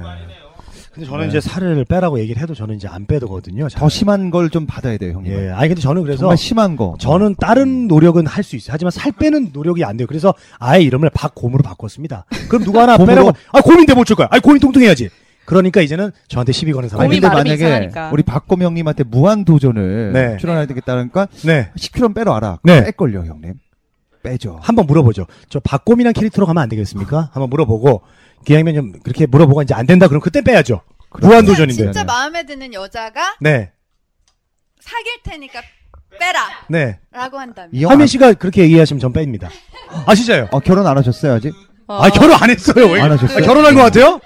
근데 0.92 1.06
저는 1.08 1.24
네. 1.26 1.28
이제 1.28 1.40
살을 1.40 1.84
빼라고 1.84 2.18
얘기를 2.18 2.42
해도 2.42 2.52
저는 2.52 2.74
이제 2.74 2.88
안 2.88 3.06
빼거든요. 3.06 3.68
잘. 3.68 3.78
더 3.78 3.88
심한 3.88 4.30
걸 4.30 4.50
좀 4.50 4.66
받아야 4.66 4.96
돼요, 4.98 5.12
형님. 5.12 5.32
예. 5.32 5.48
아니 5.50 5.68
근데 5.68 5.80
저는 5.80 6.02
그래서 6.02 6.18
정말 6.20 6.36
심한 6.36 6.74
거. 6.74 6.96
저는 6.98 7.36
다른 7.38 7.86
노력은 7.86 8.26
할 8.26 8.42
수 8.42 8.56
있어요. 8.56 8.72
하지만 8.72 8.90
살 8.90 9.12
빼는 9.12 9.50
노력이 9.52 9.84
안 9.84 9.96
돼요. 9.96 10.08
그래서 10.08 10.34
아예 10.58 10.82
이름을 10.82 11.10
박곰으로 11.10 11.62
바꿨습니다. 11.62 12.24
그럼 12.48 12.64
누가 12.64 12.82
하나? 12.82 12.96
빼라고 12.98 13.30
아 13.52 13.60
곰인데 13.60 13.94
못 13.94 14.04
줄 14.04 14.16
거야. 14.16 14.26
아 14.32 14.40
곰이 14.40 14.58
통통해야지. 14.58 15.10
그러니까 15.50 15.80
이제는 15.80 16.12
저한테 16.28 16.52
시비 16.52 16.72
거는 16.72 16.88
사람이 16.88 17.06
아니 17.08 17.20
근데 17.20 17.28
만약에 17.34 17.54
이상하니까. 17.54 18.10
우리 18.12 18.22
박검 18.22 18.62
형님한테 18.62 19.02
무한 19.02 19.44
도전을 19.44 20.12
네. 20.12 20.36
출연해야 20.36 20.66
되겠다니까 20.66 21.26
네. 21.44 21.72
10kg 21.76 22.14
빼러 22.14 22.30
와라. 22.30 22.60
네. 22.62 22.84
뺄걸요, 22.84 23.24
형님. 23.24 23.54
빼죠. 24.22 24.60
한번 24.62 24.86
물어보죠. 24.86 25.26
저 25.48 25.58
박곰이란 25.58 26.12
캐릭터로 26.12 26.46
가면 26.46 26.62
안 26.62 26.68
되겠습니까? 26.68 27.30
한번 27.32 27.50
물어보고 27.50 28.02
기왕이면 28.44 28.74
좀 28.76 28.92
그렇게 29.02 29.26
물어보고 29.26 29.62
이제 29.62 29.74
안 29.74 29.86
된다 29.86 30.06
그럼 30.06 30.20
그때 30.20 30.40
빼야죠. 30.40 30.82
무한 31.20 31.44
도전인데. 31.44 31.74
진짜 31.82 32.04
마음에 32.04 32.44
드는 32.46 32.72
여자가 32.72 33.34
네. 33.40 33.72
사귈 34.80 35.12
테니까 35.24 35.60
빼라. 36.20 36.40
네. 36.68 37.00
라고 37.10 37.38
한다면. 37.40 37.70
이 37.72 37.82
형 37.82 37.90
하민 37.90 38.02
안- 38.02 38.06
씨가 38.06 38.34
그렇게 38.34 38.62
얘기하시면 38.62 39.00
전 39.00 39.12
뺍니다. 39.12 39.48
아 40.06 40.14
진짜요? 40.14 40.46
어, 40.52 40.60
결혼 40.60 40.86
안 40.86 40.96
하셨어요, 40.96 41.32
아직? 41.34 41.52
어. 41.88 42.02
아 42.02 42.08
결혼 42.10 42.36
안 42.40 42.50
했어요. 42.50 42.86
왜? 42.92 43.00
안 43.00 43.10
하셨어요? 43.10 43.38
아, 43.38 43.40
결혼한 43.40 43.74
것 43.74 43.82
같아요? 43.82 44.20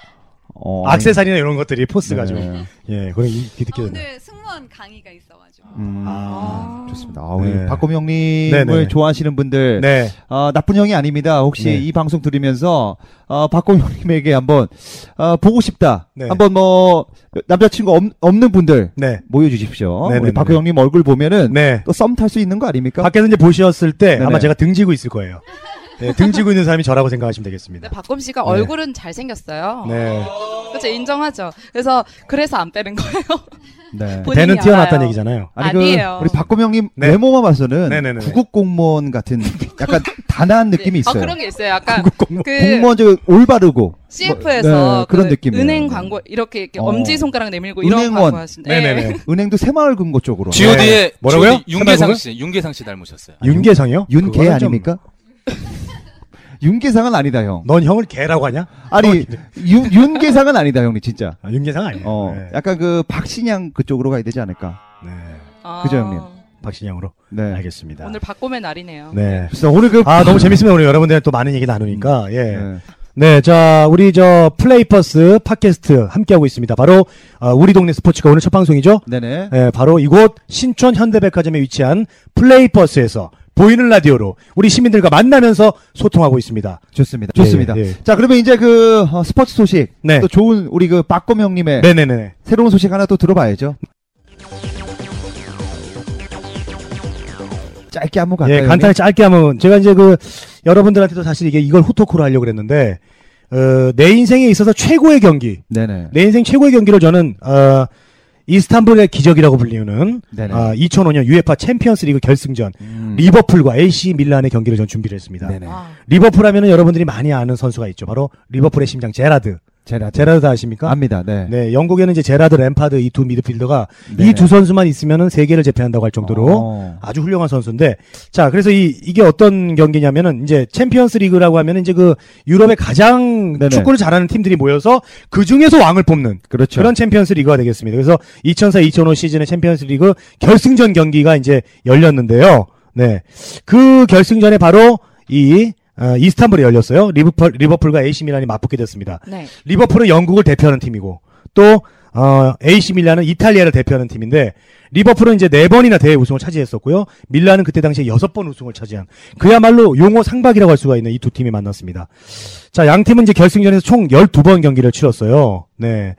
어, 0.55 0.87
악세사리나 0.87 1.37
이런 1.37 1.57
것들이 1.57 1.85
포스가 1.87 2.25
네. 2.25 2.29
좀. 2.29 2.67
예, 2.89 3.13
그런 3.13 3.29
이렇게 3.29 3.49
아, 3.49 3.65
느껴졌네. 3.67 3.89
오늘 3.91 4.21
승무원 4.21 4.69
강의가 4.69 5.11
있어가지고. 5.11 5.69
음, 5.79 6.05
아. 6.07 6.87
좋습니다. 6.91 7.21
아, 7.23 7.35
우리 7.35 7.53
네. 7.53 7.67
박검 7.67 7.93
형님을 7.93 8.67
네네. 8.67 8.89
좋아하시는 8.89 9.35
분들 9.35 9.81
네. 9.81 10.09
아, 10.29 10.53
나쁜 10.55 10.77
형이 10.77 10.95
아닙니다. 10.95 11.41
혹시 11.41 11.65
네. 11.65 11.77
이 11.79 11.91
방송 11.91 12.23
들으면서 12.23 12.97
어, 13.27 13.49
박검 13.49 13.79
형님에게 13.79 14.33
한번 14.33 14.69
어, 15.17 15.37
보고 15.37 15.61
싶다. 15.61 16.09
네. 16.15 16.29
한번 16.29 16.53
뭐 16.53 17.07
남자친구 17.49 17.93
없, 17.93 18.05
없는 18.21 18.53
분들 18.53 18.93
네. 18.97 19.21
모여주십시오. 19.29 20.09
네네네. 20.11 20.23
우리 20.23 20.33
박검 20.33 20.57
형님 20.57 20.79
얼굴 20.79 21.03
보면은 21.03 21.53
네. 21.53 21.83
또썸 21.85 22.15
탈 22.15 22.29
수 22.29 22.39
있는 22.39 22.59
거 22.59 22.67
아닙니까? 22.67 23.03
밖에서 23.03 23.27
이제 23.27 23.37
보셨을 23.37 23.93
때 23.93 24.15
네네. 24.17 24.27
아마 24.27 24.39
제가 24.39 24.55
등지고 24.55 24.93
있을 24.93 25.11
거예요. 25.11 25.41
네, 26.01 26.13
등지고 26.13 26.51
있는 26.51 26.65
사람이 26.65 26.83
저라고 26.83 27.09
생각하시면 27.09 27.45
되겠습니다. 27.45 27.91
박검 27.91 28.19
씨가 28.21 28.43
네. 28.43 28.49
얼굴은 28.49 28.95
잘생겼어요. 28.95 29.87
네. 29.89 30.25
그렇죠 30.71 30.89
인정하죠. 30.89 31.51
그래서 31.73 32.05
그래서 32.27 32.57
안 32.57 32.71
빼는 32.73 32.95
거예요. 32.97 33.23
네. 33.97 34.25
배는 34.35 34.59
튀어났다는. 34.59 35.07
얘기잖아요. 35.07 35.51
아니 35.55 35.79
아니에요. 35.79 36.17
그 36.19 36.25
우리 36.25 36.33
박검 36.33 36.61
형님 36.61 36.89
네. 36.97 37.09
외모만 37.11 37.43
봐서는 37.43 37.91
네네네. 37.91 38.25
구급 38.25 38.51
공무원 38.51 39.13
같은 39.13 39.41
약간 39.81 40.01
단아한 40.27 40.71
느낌이 40.71 40.99
아 40.99 41.01
있어요. 41.01 41.21
그런 41.21 41.39
게 41.39 41.47
있어요. 41.47 41.69
약간 41.69 42.03
공무원. 42.03 42.43
그 42.43 42.59
공무원 42.59 42.97
저 42.97 43.17
올바르고 43.27 43.95
CF에서 44.09 44.69
뭐, 44.69 44.99
네, 45.01 45.07
그런 45.09 45.27
그 45.27 45.31
느낌이에요. 45.35 45.63
은행 45.63 45.87
광고 45.87 46.21
이렇게, 46.25 46.61
이렇게 46.63 46.81
어. 46.81 46.85
엄지 46.85 47.17
손가락 47.19 47.51
내밀고 47.51 47.85
이런 47.85 48.01
은행원. 48.01 48.23
광고 48.23 48.39
하신데. 48.39 48.69
네네네. 48.69 49.17
은행도 49.29 49.57
새마을 49.57 49.95
금고 49.95 50.19
쪽으로. 50.19 50.51
G.O.D의 50.51 50.87
네. 50.91 51.13
뭐라고요? 51.21 51.61
윤계상? 51.69 52.15
씨, 52.15 52.37
윤계상 52.37 52.73
씨 52.73 52.85
닮으셨어요. 52.85 53.37
윤계상이요? 53.45 54.09
윤계 54.11 54.51
아닙니까? 54.51 54.99
윤계상은 56.63 57.15
아니다 57.15 57.45
형. 57.45 57.63
넌 57.67 57.83
형을 57.83 58.05
개라고 58.05 58.47
하냐? 58.47 58.67
아니 58.91 59.27
윤 59.67 59.93
윤계상은 59.93 60.57
아니다 60.57 60.83
형님 60.83 61.01
진짜. 61.01 61.37
아, 61.43 61.51
윤계상 61.51 61.85
아니에요. 61.85 62.05
어 62.07 62.35
네. 62.37 62.49
약간 62.55 62.79
그 62.79 63.03
박신양 63.09 63.73
그쪽으로 63.73 64.11
가야 64.11 64.23
되지 64.23 64.41
않을까. 64.41 64.79
네. 65.05 65.11
아, 65.63 65.83
그죠, 65.83 65.97
형님? 65.99 66.21
박신양으로. 66.63 67.13
네. 67.31 67.53
알겠습니다. 67.55 68.07
오늘 68.07 68.21
박곰의 68.21 68.61
날이네요. 68.61 69.13
네. 69.15 69.47
그래서 69.51 69.71
오늘 69.71 69.91
그 69.91 70.03
아, 70.07 70.25
너무 70.25 70.39
재밌으면 70.39 70.73
오늘 70.75 70.85
여러분들 70.85 71.21
또 71.21 71.31
많은 71.31 71.55
얘기 71.55 71.67
나누니까, 71.67 72.33
예. 72.33 72.43
네. 72.57 72.79
네, 73.17 73.41
자, 73.43 73.87
우리 73.89 74.13
저 74.13 74.51
플레이버스 74.57 75.39
팟캐스트 75.45 76.09
함께하고 76.11 76.47
있습니다. 76.47 76.75
바로, 76.75 77.07
어, 77.39 77.55
우리 77.55 77.73
동네 77.73 77.93
스포츠가 77.93 78.29
오늘 78.31 78.41
첫 78.41 78.51
방송이죠? 78.51 79.03
네네. 79.07 79.51
예, 79.53 79.71
바로 79.73 80.01
이곳 80.01 80.35
신촌 80.49 80.97
현대백화점에 80.97 81.61
위치한 81.61 82.07
플레이버스에서 82.35 83.31
보이는 83.55 83.89
라디오로 83.89 84.37
우리 84.55 84.69
시민들과 84.69 85.11
만나면서 85.11 85.73
소통하고 85.95 86.39
있습니다. 86.39 86.81
좋습니다. 86.93 87.33
예, 87.37 87.43
좋습니다. 87.43 87.77
예. 87.77 87.95
자 88.03 88.17
그러면 88.17 88.39
이제 88.39 88.57
그 88.57 89.07
어, 89.11 89.23
스포츠 89.23 89.55
소식 89.55 89.89
네. 90.03 90.21
또 90.21 90.29
좋은 90.29 90.67
우리 90.71 90.89
그 90.89 91.03
박검 91.03 91.41
형님의 91.41 91.83
네네네. 91.83 92.35
새로운 92.45 92.71
소식 92.71 92.93
하나 92.93 93.07
또 93.07 93.17
들어봐야죠. 93.17 93.77
짧게 97.91 98.19
한번 98.19 98.37
갈까요? 98.37 98.63
예, 98.63 98.67
간단히 98.67 98.93
짧게 98.93 99.23
하면 99.23 99.59
제가 99.59 99.77
이제 99.77 99.95
그 99.95 100.17
여러분들한테도 100.67 101.23
사실 101.23 101.47
이게 101.47 101.61
이걸 101.61 101.83
후토크로 101.83 102.25
하려고 102.25 102.41
그랬는데 102.41 102.99
어, 103.53 103.93
내 103.95 104.11
인생에 104.11 104.49
있어서 104.49 104.73
최고의 104.73 105.21
경기, 105.21 105.61
네네. 105.69 106.09
내 106.13 106.23
인생 106.23 106.43
최고의 106.43 106.73
경기를 106.73 106.99
저는 106.99 107.37
어, 107.41 107.87
이스탄불의 108.47 109.09
기적이라고 109.09 109.57
불리는 109.57 110.23
네네. 110.31 110.53
아, 110.53 110.75
2005년 110.75 111.27
UEFA 111.27 111.57
챔피언스리그 111.57 112.19
결승전 112.19 112.73
음. 112.81 112.94
리버풀과 113.17 113.77
AC 113.77 114.15
밀란의 114.15 114.51
경기를 114.51 114.77
전 114.77 114.87
준비를 114.87 115.17
했습니다. 115.17 115.49
네네. 115.49 115.67
아, 115.69 115.89
리버풀 116.07 116.45
하면은 116.47 116.69
여러분들이 116.71 117.05
많이 117.05 117.33
아는 117.33 117.57
선수가 117.57 117.89
있죠. 117.89 118.07
바로 118.07 118.31
리버풀의 118.51 118.87
심장 118.87 119.13
제라드. 119.13 119.57
제라드. 119.87 120.17
제라드 120.17 120.41
다 120.41 120.49
아십니까? 120.49 120.91
압니다. 120.91 121.23
네. 121.27 121.47
네, 121.51 121.75
영국에는 121.75 122.11
이제 122.13 122.23
제라드 122.23 122.55
램파드 122.55 122.99
이 123.01 123.11
두 123.11 123.27
미드필더가 123.27 123.87
네네. 124.17 124.31
이두 124.31 124.47
선수만 124.47 124.87
있으면은 124.87 125.29
세계를 125.29 125.63
제패한다고 125.63 126.03
할 126.07 126.11
정도로 126.11 126.47
어. 126.49 126.99
아주 127.03 127.21
훌륭한 127.21 127.49
선수인데 127.49 127.97
자 128.31 128.49
그래서 128.49 128.71
이 128.71 128.97
이게 129.03 129.21
어떤 129.21 129.75
경기냐면은 129.75 130.43
이제 130.43 130.65
챔피언스 130.73 131.19
리그라고 131.19 131.59
하면은 131.59 131.83
이제 131.83 131.93
그 131.93 132.15
유럽의 132.47 132.77
가장 132.77 133.59
네네. 133.59 133.69
축구를 133.69 133.99
잘하는 133.99 134.27
팀들이 134.27 134.57
모여서 134.57 135.03
그 135.29 135.45
중에서 135.45 135.79
왕을 135.79 136.05
뽑는 136.05 136.39
그렇죠. 136.49 136.81
그런 136.81 136.95
챔피언스 136.95 137.35
리그가 137.35 137.59
되겠습니다. 137.59 137.95
그래서 137.95 138.19
2004-2005 138.47 139.15
시즌의 139.15 139.47
챔피언스 139.47 139.85
리그 139.85 140.15
결승전 140.39 140.95
경기가 140.95 141.37
이제 141.37 141.61
열렸는데요. 141.85 142.69
네. 142.95 143.23
그 143.65 144.07
결승전에 144.07 144.59
바로 144.59 144.99
이 145.29 145.73
어, 145.97 146.17
이스탄불에 146.19 146.63
열렸어요. 146.63 147.11
리버풀, 147.13 147.53
리버풀과 147.59 148.03
AC 148.03 148.25
밀란이 148.25 148.47
맞붙게 148.47 148.77
됐습니다. 148.77 149.21
네. 149.29 149.47
리버풀은 149.65 150.09
영국을 150.09 150.43
대표하는 150.43 150.81
팀이고 150.81 151.21
또 151.55 151.83
어, 152.13 152.53
AC 152.65 152.93
밀란은 152.95 153.25
이탈리아를 153.25 153.71
대표하는 153.73 154.07
팀인데 154.09 154.55
리버풀은 154.93 155.35
이제 155.35 155.49
네 155.49 155.67
번이나 155.67 155.99
대회 155.99 156.15
우승을 156.15 156.39
차지했었고요. 156.39 157.05
밀란은 157.29 157.65
그때 157.65 157.81
당시에 157.81 158.07
여섯 158.07 158.33
번 158.33 158.47
우승을 158.49 158.73
차지한 158.73 159.07
그야말로 159.39 159.97
용어 159.99 160.23
상박이라고 160.23 160.71
할 160.71 160.77
수가 160.77 160.97
있는 160.97 161.11
이 161.11 161.19
두 161.19 161.31
팀이 161.31 161.51
만났습니다. 161.51 162.07
자, 162.71 162.87
양 162.87 163.03
팀은 163.03 163.25
이제 163.25 163.33
결승전에서 163.33 163.81
총 163.81 164.07
12번 164.09 164.63
경기를 164.63 164.93
치렀어요. 164.93 165.67
네. 165.77 166.15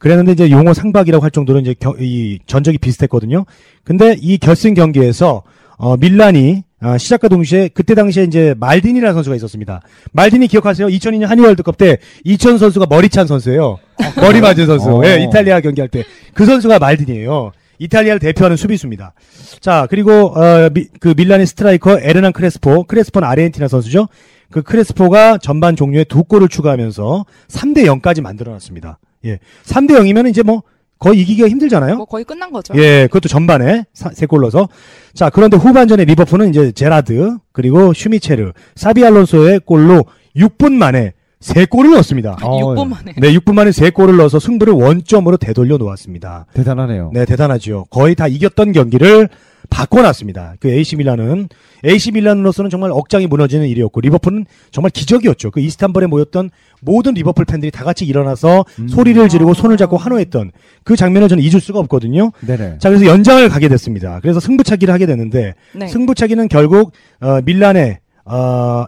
그랬는데 0.00 0.32
이제 0.32 0.50
용어 0.50 0.74
상박이라고 0.74 1.22
할 1.22 1.30
정도로 1.30 1.60
이제 1.60 1.74
겨- 1.78 1.94
이 2.00 2.40
전적이 2.46 2.78
비슷했거든요. 2.78 3.44
근데 3.84 4.16
이 4.20 4.38
결승 4.38 4.74
경기에서 4.74 5.42
어, 5.78 5.96
밀란이 5.96 6.64
아, 6.80 6.98
시작과 6.98 7.28
동시에 7.28 7.68
그때 7.68 7.94
당시에 7.94 8.24
이제 8.24 8.54
말딘이라는 8.58 9.14
선수가 9.14 9.34
있었습니다. 9.36 9.80
말디니 10.12 10.46
기억하세요? 10.48 10.88
2002년 10.88 11.26
한일 11.26 11.46
월드컵 11.46 11.76
때 11.78 11.98
이천수 12.24 12.58
선수가 12.58 12.86
머리 12.88 13.08
찬 13.08 13.26
선수예요. 13.26 13.78
머리 14.20 14.40
맞은 14.40 14.66
선수. 14.66 14.90
어. 14.90 15.02
예, 15.06 15.22
이탈리아 15.22 15.60
경기할 15.60 15.88
때 15.88 16.04
그 16.34 16.44
선수가 16.44 16.78
말디니예요. 16.78 17.52
이탈리아를 17.78 18.20
대표하는 18.20 18.56
수비수입니다. 18.58 19.14
자, 19.60 19.86
그리고 19.88 20.34
어, 20.38 20.68
미- 20.72 20.86
그 21.00 21.14
밀란의 21.16 21.46
스트라이커 21.46 22.00
에르난 22.00 22.32
크레스포, 22.32 22.84
크레스포는 22.84 23.26
아르헨티나 23.26 23.68
선수죠. 23.68 24.08
그 24.50 24.62
크레스포가 24.62 25.38
전반 25.38 25.76
종료에 25.76 26.04
두 26.04 26.24
골을 26.24 26.48
추가하면서 26.48 27.24
3대 27.48 27.84
0까지 28.00 28.20
만들어 28.20 28.52
놨습니다. 28.52 28.98
예, 29.24 29.38
3대 29.64 29.92
0이면 29.92 30.28
이제 30.28 30.42
뭐 30.42 30.62
거의 30.98 31.20
이기기가 31.20 31.48
힘들잖아요. 31.48 31.96
뭐 31.96 32.06
거의 32.06 32.24
끝난 32.24 32.50
거죠. 32.50 32.74
예, 32.76 33.06
그것도 33.06 33.28
전반에 33.28 33.84
세골 33.92 34.40
넣어서. 34.40 34.68
자, 35.14 35.30
그런데 35.30 35.56
후반전에 35.56 36.04
리버풀은 36.04 36.50
이제 36.50 36.72
제라드, 36.72 37.36
그리고 37.52 37.92
슈미체르, 37.92 38.52
사비 38.74 39.04
알론소의 39.04 39.60
골로 39.64 40.04
6분 40.36 40.72
만에 40.72 41.12
세 41.40 41.66
골을 41.66 41.92
넣었습니다. 41.92 42.38
어, 42.42 42.74
6분 42.74 42.88
만에. 42.88 43.14
네, 43.18 43.32
6분 43.34 43.54
만에 43.54 43.72
세 43.72 43.90
골을 43.90 44.16
넣어서 44.16 44.38
승부를 44.38 44.72
원점으로 44.72 45.36
되돌려 45.36 45.76
놓았습니다. 45.76 46.46
대단하네요. 46.54 47.10
네, 47.12 47.24
대단하지요. 47.26 47.84
거의 47.90 48.14
다 48.14 48.26
이겼던 48.26 48.72
경기를 48.72 49.28
바꿔놨습니다. 49.70 50.54
그 50.60 50.68
AC 50.68 50.96
밀란은 50.96 51.48
AC 51.84 52.12
밀란으로서는 52.12 52.70
정말 52.70 52.90
억장이 52.92 53.26
무너지는 53.26 53.66
일이었고 53.68 54.00
리버풀은 54.00 54.46
정말 54.70 54.90
기적이었죠. 54.90 55.50
그 55.50 55.60
이스탄불에 55.60 56.06
모였던 56.06 56.50
모든 56.80 57.14
리버풀 57.14 57.44
팬들이 57.44 57.70
다 57.70 57.84
같이 57.84 58.04
일어나서 58.04 58.64
음. 58.78 58.88
소리를 58.88 59.28
지르고 59.28 59.54
손을 59.54 59.76
잡고 59.76 59.96
환호했던 59.96 60.52
그 60.84 60.96
장면을 60.96 61.28
저는 61.28 61.42
잊을 61.42 61.60
수가 61.60 61.78
없거든요. 61.80 62.32
네네. 62.46 62.78
자, 62.78 62.88
그래서 62.88 63.06
연장을 63.06 63.48
가게 63.48 63.68
됐습니다. 63.68 64.20
그래서 64.20 64.40
승부차기를 64.40 64.92
하게 64.92 65.06
됐는데 65.06 65.54
네. 65.74 65.86
승부차기는 65.88 66.48
결국 66.48 66.92
어, 67.20 67.40
밀란의 67.44 67.98
어, 68.24 68.86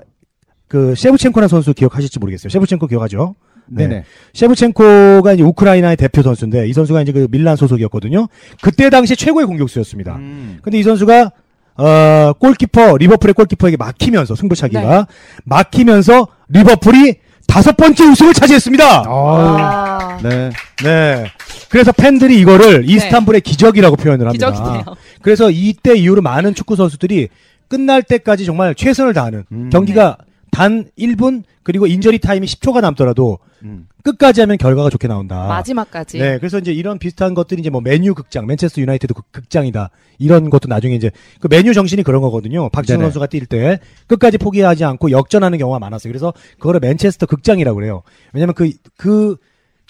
그 0.68 0.94
셰브첸코라는 0.94 1.48
선수 1.48 1.72
기억하실지 1.72 2.18
모르겠어요. 2.18 2.50
셰브첸코 2.50 2.86
기억하죠? 2.86 3.34
네. 3.70 3.86
네네. 3.86 4.04
셰브첸코가 4.34 5.34
이제 5.34 5.42
우크라이나의 5.42 5.96
대표 5.96 6.22
선수인데 6.22 6.68
이 6.68 6.72
선수가 6.72 7.02
이제 7.02 7.12
그 7.12 7.28
밀란 7.30 7.56
소속이었거든요. 7.56 8.28
그때 8.62 8.90
당시 8.90 9.16
최고의 9.16 9.46
공격수였습니다. 9.46 10.16
음. 10.16 10.58
근데 10.62 10.78
이 10.78 10.82
선수가 10.82 11.32
어 11.76 12.32
골키퍼 12.38 12.96
리버풀의 12.96 13.34
골키퍼에게 13.34 13.76
막히면서 13.76 14.34
승부차기가 14.34 14.80
네. 14.80 15.04
막히면서 15.44 16.26
리버풀이 16.48 17.16
다섯 17.46 17.76
번째 17.76 18.04
우승을 18.04 18.34
차지했습니다. 18.34 18.84
아, 18.84 19.08
아, 19.08 20.18
네. 20.22 20.50
네. 20.84 21.24
그래서 21.70 21.92
팬들이 21.92 22.38
이거를 22.40 22.88
이스탄불의 22.88 23.40
기적이라고 23.40 23.96
표현을 23.96 24.26
합니다. 24.26 24.50
기적이네요. 24.50 24.84
그래서 25.22 25.50
이때 25.50 25.96
이후로 25.96 26.20
많은 26.20 26.54
축구 26.54 26.76
선수들이 26.76 27.28
끝날 27.68 28.02
때까지 28.02 28.44
정말 28.44 28.74
최선을 28.74 29.14
다하는 29.14 29.44
음. 29.52 29.70
경기가 29.70 30.16
단 30.50 30.90
1분 30.98 31.42
그리고 31.62 31.86
인저리 31.86 32.18
타임이 32.18 32.46
10초가 32.46 32.80
남더라도 32.80 33.38
음. 33.62 33.88
끝까지 34.04 34.40
하면 34.42 34.56
결과가 34.56 34.88
좋게 34.90 35.06
나온다. 35.08 35.46
마지막까지. 35.48 36.18
네, 36.18 36.38
그래서 36.38 36.58
이제 36.58 36.72
이런 36.72 36.98
비슷한 36.98 37.34
것들이 37.34 37.60
이제 37.60 37.68
뭐 37.70 37.80
메뉴 37.80 38.14
극장, 38.14 38.46
맨체스터 38.46 38.80
유나이티드 38.80 39.12
극- 39.14 39.30
극장이다. 39.32 39.90
이런 40.18 40.48
것도 40.50 40.68
나중에 40.68 40.94
이제 40.94 41.10
그 41.40 41.48
메뉴 41.50 41.74
정신이 41.74 42.02
그런 42.04 42.22
거거든요. 42.22 42.68
박지성. 42.70 43.00
선수가 43.02 43.26
뛸 43.26 43.46
때 43.48 43.80
끝까지 44.06 44.38
포기하지 44.38 44.84
않고 44.84 45.10
역전하는 45.10 45.58
경우가 45.58 45.78
많았어요. 45.78 46.10
그래서 46.10 46.32
그거를 46.58 46.80
맨체스터 46.80 47.26
극장이라고 47.26 47.74
그래요. 47.76 48.02
왜냐면 48.32 48.54
그, 48.54 48.70
그 48.96 49.36